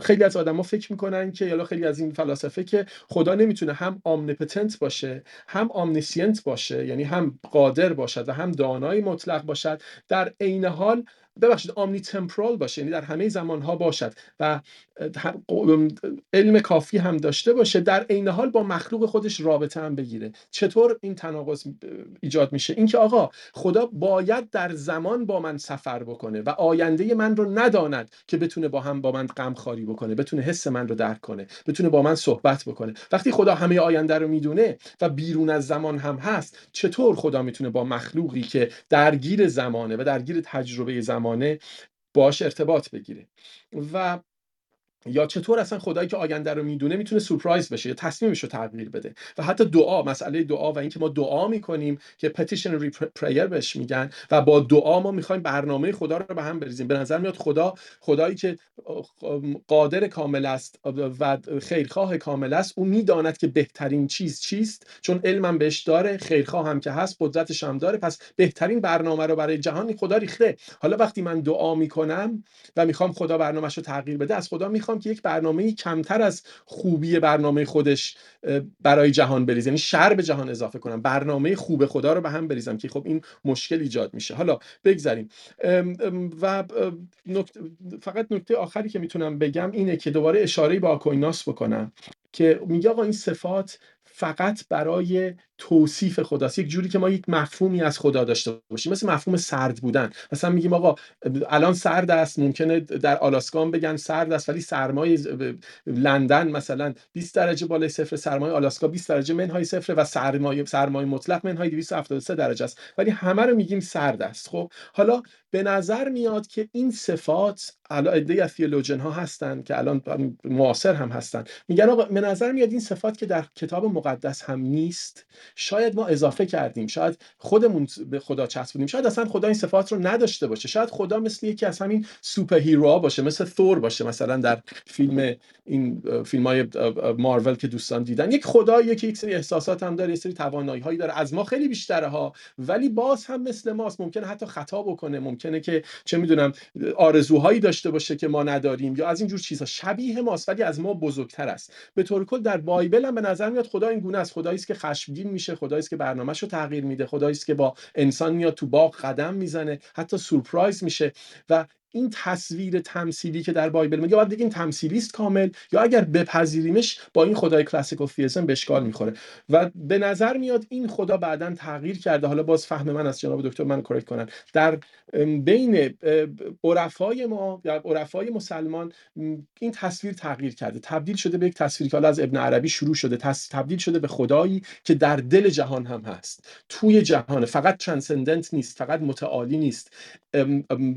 خیلی 0.00 0.24
از 0.24 0.36
آدما 0.36 0.62
فکر 0.62 0.92
می‌کنن 0.92 1.32
که 1.32 1.44
یا 1.46 1.64
خیلی 1.64 1.84
از 1.86 1.98
این 1.98 2.12
فلاسفه 2.12 2.64
که 2.64 2.86
خدا 3.08 3.34
نمی‌تونه 3.34 3.72
هم 3.72 4.00
omnipotent 4.04 4.78
باشه 4.78 5.22
هم 5.48 5.70
omniscient 5.70 6.44
باشه 6.44 6.86
یعنی 6.86 7.02
هم 7.02 7.38
قادر 7.50 7.92
باشد 7.92 8.28
و 8.28 8.32
هم 8.32 8.52
دانای 8.52 9.00
مطلق 9.00 9.42
باشد 9.42 9.82
در 10.08 10.32
عین 10.40 10.64
حال 10.64 11.04
ببخشید 11.40 11.72
omnitemporal 11.76 12.56
باشه 12.56 12.80
یعنی 12.80 12.90
در 12.90 13.00
همه 13.00 13.28
زمان 13.28 13.62
ها 13.62 13.76
باشد 13.76 14.12
و 14.40 14.60
علم 16.32 16.60
کافی 16.60 16.98
هم 16.98 17.16
داشته 17.16 17.52
باشه 17.52 17.80
در 17.80 18.02
عین 18.02 18.28
حال 18.28 18.50
با 18.50 18.62
مخلوق 18.62 19.06
خودش 19.06 19.40
رابطه 19.40 19.80
هم 19.80 19.94
بگیره. 19.94 20.32
چطور 20.50 20.98
این 21.00 21.14
تناقض 21.14 21.64
ایجاد 22.20 22.52
میشه؟ 22.52 22.74
اینکه 22.76 22.98
آقا 22.98 23.30
خدا 23.52 23.86
باید 23.86 24.50
در 24.50 24.74
زمان 24.74 25.26
با 25.26 25.40
من 25.40 25.58
سفر 25.58 26.02
بکنه 26.02 26.40
و 26.40 26.48
آینده 26.48 27.14
من 27.14 27.36
رو 27.36 27.58
نداند 27.58 28.10
که 28.26 28.36
بتونه 28.36 28.68
با 28.68 28.80
هم 28.80 29.00
با 29.00 29.12
من 29.12 29.26
غم 29.26 29.54
خاری 29.54 29.84
بکنه 29.84 30.14
بتونه 30.14 30.42
حس 30.42 30.66
من 30.66 30.88
رو 30.88 30.94
درک 30.94 31.20
کنه 31.20 31.46
بتونه 31.66 31.88
با 31.88 32.02
من 32.02 32.14
صحبت 32.14 32.64
بکنه. 32.64 32.94
وقتی 33.12 33.30
خدا 33.30 33.54
همه 33.54 33.80
آینده 33.80 34.18
رو 34.18 34.28
می‌دونه 34.28 34.76
و 35.00 35.08
بیرون 35.08 35.50
از 35.50 35.66
زمان 35.66 35.98
هم 35.98 36.16
هست 36.16 36.58
چطور 36.72 37.16
خدا 37.16 37.42
می‌تونه 37.42 37.70
با 37.70 37.84
مخلوقی 37.84 38.42
که 38.42 38.70
درگیر 38.88 39.48
زمانه 39.48 39.96
و 39.96 40.04
درگیر 40.04 40.40
تجربه 40.44 41.00
زمانه 41.22 41.58
باش 42.14 42.42
ارتباط 42.42 42.90
بگیره 42.90 43.28
و 43.92 44.20
یا 45.06 45.26
چطور 45.26 45.58
اصلا 45.58 45.78
خدایی 45.78 46.08
که 46.08 46.16
آینده 46.16 46.54
رو 46.54 46.62
می‌دونه 46.62 46.96
می‌تونه 46.96 47.20
سورپرایز 47.20 47.68
بشه 47.68 47.88
یا 47.88 47.94
تصمیمش 47.94 48.42
رو 48.42 48.48
تغییر 48.48 48.90
بده؟ 48.90 49.14
و 49.38 49.42
حتی 49.42 49.64
دعا 49.64 50.02
مسئله 50.02 50.42
دعا 50.42 50.72
و 50.72 50.78
اینکه 50.78 51.00
ما 51.00 51.08
دعا 51.08 51.48
می‌کنیم 51.48 51.98
که 52.18 52.28
پتیشن 52.28 52.90
پریر 53.14 53.46
بهش 53.46 53.76
میگن 53.76 54.10
و 54.30 54.40
با 54.40 54.60
دعا 54.60 55.00
ما 55.00 55.10
می‌خوایم 55.10 55.42
برنامه 55.42 55.92
خدا 55.92 56.16
رو 56.16 56.34
به 56.34 56.42
هم 56.42 56.60
بریزیم. 56.60 56.88
به 56.88 56.98
نظر 56.98 57.18
میاد 57.18 57.36
خدا 57.36 57.74
خدایی 58.00 58.34
که 58.34 58.56
قادر 59.68 60.08
کامل 60.08 60.46
است 60.46 60.78
و 61.20 61.38
خیرخواه 61.62 62.18
کامل 62.18 62.52
است 62.52 62.72
او 62.76 62.84
می‌داند 62.84 63.38
که 63.38 63.46
بهترین 63.46 64.06
چیز 64.06 64.40
چیست 64.40 64.86
چون 65.00 65.20
علمم 65.24 65.58
بهش 65.58 65.80
داره 65.80 66.16
خیرخواه 66.16 66.68
هم 66.68 66.80
که 66.80 66.90
هست 66.90 67.16
قدرتش 67.20 67.64
هم 67.64 67.78
داره. 67.78 67.98
پس 67.98 68.18
بهترین 68.36 68.80
برنامه 68.80 69.26
رو 69.26 69.36
برای 69.36 69.58
جهان 69.58 69.96
خدا 69.96 70.16
ریخته. 70.16 70.56
حالا 70.80 70.96
وقتی 70.96 71.22
من 71.22 71.40
دعا 71.40 71.74
می‌کنم 71.74 72.44
و 72.76 72.86
می‌خوام 72.86 73.12
خدا 73.12 73.38
برنامهش 73.38 73.76
رو 73.76 73.82
تغییر 73.82 74.18
بده 74.18 74.34
از 74.34 74.48
خدا 74.48 74.68
می‌خوام 74.68 74.91
که 74.98 75.10
یک 75.10 75.22
برنامه 75.22 75.72
کمتر 75.72 76.22
از 76.22 76.42
خوبی 76.64 77.18
برنامه 77.18 77.64
خودش 77.64 78.16
برای 78.80 79.10
جهان 79.10 79.46
بریزم 79.46 79.68
یعنی 79.68 79.78
شر 79.78 80.14
به 80.14 80.22
جهان 80.22 80.48
اضافه 80.48 80.78
کنم. 80.78 81.02
برنامه 81.02 81.56
خوب 81.56 81.86
خدا 81.86 82.12
رو 82.12 82.20
به 82.20 82.30
هم 82.30 82.48
بریزم 82.48 82.76
که 82.76 82.88
خب 82.88 83.02
این 83.06 83.20
مشکل 83.44 83.80
ایجاد 83.80 84.14
میشه. 84.14 84.34
حالا 84.34 84.58
بگذریم 84.84 85.28
و 86.42 86.64
فقط 88.02 88.26
نکته 88.32 88.56
آخری 88.56 88.88
که 88.88 88.98
می‌تونم 88.98 89.38
بگم 89.38 89.70
اینه 89.70 89.96
که 89.96 90.10
دوباره 90.10 90.40
اشاره 90.40 90.80
به 90.80 90.88
آکویناس 90.88 91.48
بکنم 91.48 91.92
که 92.32 92.60
میگه 92.66 92.90
آقا 92.90 93.02
این 93.02 93.12
صفات 93.12 93.78
فقط 94.12 94.60
برای 94.68 95.34
توصیف 95.58 96.20
خداست. 96.20 96.58
یک 96.58 96.68
جوری 96.68 96.88
که 96.88 96.98
ما 96.98 97.10
یک 97.10 97.28
مفهومی 97.28 97.82
از 97.82 97.98
خدا 97.98 98.24
داشته 98.24 98.52
باشیم. 98.70 98.92
مثل 98.92 99.06
مفهوم 99.06 99.36
سرد 99.36 99.76
بودن. 99.80 100.10
مثلا 100.32 100.50
میگیم 100.50 100.72
آقا 100.72 100.94
الان 101.48 101.74
سرد 101.74 102.10
است 102.10 102.38
ممکنه 102.38 102.80
در 102.80 103.18
آلاسکا 103.18 103.64
بگن 103.64 103.96
سرد 103.96 104.32
است 104.32 104.48
ولی 104.48 104.60
سرمایه 104.60 105.18
لندن 105.86 106.48
مثلا 106.48 106.94
20 107.12 107.34
درجه 107.34 107.66
بالای 107.66 107.88
صفر 107.88 108.16
سرمایه 108.16 108.52
آلاسکا 108.52 108.88
20 108.88 109.08
درجه 109.08 109.34
منهای 109.34 109.64
صفر 109.64 109.94
و 109.96 110.04
سرمایه 110.04 110.64
سرمایه 110.64 111.08
مطلق 111.08 111.46
منهای 111.46 111.70
273 111.70 112.34
درجه 112.34 112.64
است. 112.64 112.80
ولی 112.98 113.10
همه 113.10 113.42
رو 113.42 113.56
میگیم 113.56 113.80
سرد 113.80 114.22
است. 114.22 114.48
خب 114.48 114.72
حالا 114.92 115.22
به 115.50 115.62
نظر 115.62 116.08
میاد 116.08 116.46
که 116.46 116.68
این 116.72 116.90
صفات 116.90 117.72
الان 117.90 118.14
ایده 118.14 118.44
از 118.44 118.60
ها 119.00 119.10
هستن 119.10 119.62
که 119.62 119.78
الان 119.78 120.02
معاصر 120.44 120.94
هم 120.94 121.08
هستن. 121.08 121.44
میگن 121.68 121.88
آقا 121.88 122.04
به 122.04 122.20
نظر 122.20 122.52
میاد 122.52 122.70
این 122.70 122.80
صفات 122.80 123.18
که 123.18 123.26
در 123.26 123.44
کتاب 123.56 123.84
مقدس 124.02 124.42
هم 124.42 124.60
نیست. 124.60 125.26
شاید 125.56 125.94
ما 125.94 126.06
اضافه 126.06 126.46
کردیم. 126.46 126.86
شاید 126.86 127.18
خودمون 127.38 127.86
به 128.10 128.18
خدا 128.18 128.46
چسبوندیم. 128.46 128.86
شاید 128.86 129.06
اصلا 129.06 129.24
خدا 129.24 129.48
این 129.48 129.56
صفات 129.56 129.92
رو 129.92 130.06
نداشته 130.06 130.46
باشه. 130.46 130.68
شاید 130.68 130.90
خدا 130.90 131.18
مثل 131.20 131.46
یکی 131.46 131.66
از 131.66 131.78
همین 131.78 132.06
superhero 132.20 132.98
باشه 133.00 133.22
مثل 133.22 133.44
ثور 133.44 133.80
باشه 133.80 134.04
مثلا 134.04 134.36
در 134.36 134.60
فیلم 134.86 135.34
این 135.64 136.02
فیلم 136.24 136.46
های 136.46 136.66
مارول 137.18 137.54
که 137.54 137.66
دوستان 137.68 138.02
دیدن. 138.02 138.32
یک 138.32 138.44
خدایی 138.44 138.96
که 138.96 139.06
یک 139.06 139.16
سری 139.16 139.34
احساسات 139.34 139.82
هم 139.82 139.96
داره 139.96 140.12
یک 140.12 140.18
سری 140.18 140.32
توانایی 140.32 140.82
هایی 140.82 140.98
داره. 140.98 141.18
از 141.18 141.34
ما 141.34 141.44
خیلی 141.44 141.68
بیشتره 141.68 142.06
ها. 142.06 142.32
ولی 142.58 142.88
باز 142.88 143.24
هم 143.24 143.42
مثل 143.42 143.72
ماست. 143.72 144.00
ممکنه 144.00 144.26
حتی 144.26 144.46
خطا 144.46 144.82
بکنه. 144.82 145.20
ممکنه 145.20 145.60
که 145.60 145.82
چه 146.04 146.18
می‌دونم 146.18 146.52
آرزوهایی 146.96 147.60
داشته 147.60 147.90
باشه 147.90 148.16
که 148.16 148.28
ما 148.28 148.42
نداریم 148.42 148.96
یا 148.96 149.08
از 149.08 149.20
این 149.20 149.28
جور 149.28 149.38
چیزها 149.38 149.66
شبیه 149.66 150.20
ماست 150.20 150.48
ولی 150.48 150.62
از 150.62 150.80
ما 150.80 150.94
بزرگتر 150.94 151.48
است. 151.48 151.72
به 151.94 152.02
طور 152.02 152.24
کل 152.24 152.42
در 152.42 152.56
بایبل 152.56 153.04
هم 153.04 153.14
به 153.14 153.20
نظر 153.20 153.50
میاد 153.50 153.66
خدا 153.66 153.88
این 153.92 154.00
گونه 154.00 154.18
است. 154.18 154.32
خدایی 154.32 154.56
است 154.56 154.66
که 154.66 154.74
خشمگین 154.74 155.30
میشه 155.30 155.54
خدایی 155.54 155.78
است 155.78 155.90
که 155.90 155.96
برنامهش 155.96 156.42
رو 156.42 156.48
تغییر 156.48 156.84
میده 156.84 157.06
خدایی 157.06 157.32
است 157.32 157.46
که 157.46 157.54
با 157.54 157.74
انسان 157.94 158.34
میاد 158.34 158.54
تو 158.54 158.66
باغ 158.66 158.96
قدم 158.96 159.34
می‌زنه 159.34 159.78
حتی 159.94 160.18
سورپرایز 160.18 160.84
میشه 160.84 161.12
و 161.50 161.66
این 161.92 162.10
تصویر 162.12 162.80
تمثیلی 162.80 163.42
که 163.42 163.52
در 163.52 163.70
بایبل 163.70 164.00
میگه 164.00 164.16
باید 164.16 164.28
بگیم 164.28 164.48
تمثیلی 164.48 164.98
است 164.98 165.12
کامل 165.12 165.50
یا 165.72 165.80
اگر 165.80 166.00
بپذیریمش 166.00 167.00
با 167.14 167.24
این 167.24 167.34
خدای 167.34 167.64
کلاسیک 167.64 168.04
فیزم 168.04 168.46
به 168.46 168.52
اشکال 168.52 168.86
می‌خوره. 168.86 169.12
و 169.48 169.70
به 169.74 169.98
نظر 169.98 170.36
میاد 170.36 170.66
این 170.68 170.88
خدا 170.88 171.16
بعدا 171.16 171.54
تغییر 171.54 171.98
کرده. 171.98 172.26
حالا 172.26 172.42
باز 172.42 172.66
فهم 172.66 172.90
من 172.90 173.06
از 173.06 173.20
جناب 173.20 173.48
دکتر 173.48 173.64
من 173.64 173.82
کرکت 173.82 174.04
کنن 174.04 174.28
در 174.52 174.78
بین 175.44 175.94
عرفای 176.64 177.26
ما 177.26 177.60
یا 177.64 177.74
عرفای 177.74 178.30
مسلمان 178.30 178.92
این 179.60 179.72
تصویر 179.72 180.12
تغییر 180.12 180.54
کرده. 180.54 180.78
تبدیل 180.78 181.16
شده 181.16 181.38
به 181.38 181.46
یک 181.46 181.54
تصویری 181.54 181.90
که 181.90 181.96
حالا 181.96 182.08
از 182.08 182.20
ابن 182.20 182.36
عربی 182.36 182.68
شروع 182.68 182.94
شده. 182.94 183.16
تبدیل 183.50 183.78
شده 183.78 183.98
به 183.98 184.08
خدایی 184.08 184.62
که 184.84 184.94
در 184.94 185.16
دل 185.16 185.48
جهان 185.48 185.86
هم 185.86 186.02
هست. 186.02 186.48
توی 186.68 187.02
جهان 187.02 187.44
فقط 187.44 187.76
ترانسندنت 187.76 188.54
نیست 188.54 188.78
فقط 188.78 189.00
متعالی 189.00 189.58
نیست. 189.58 189.92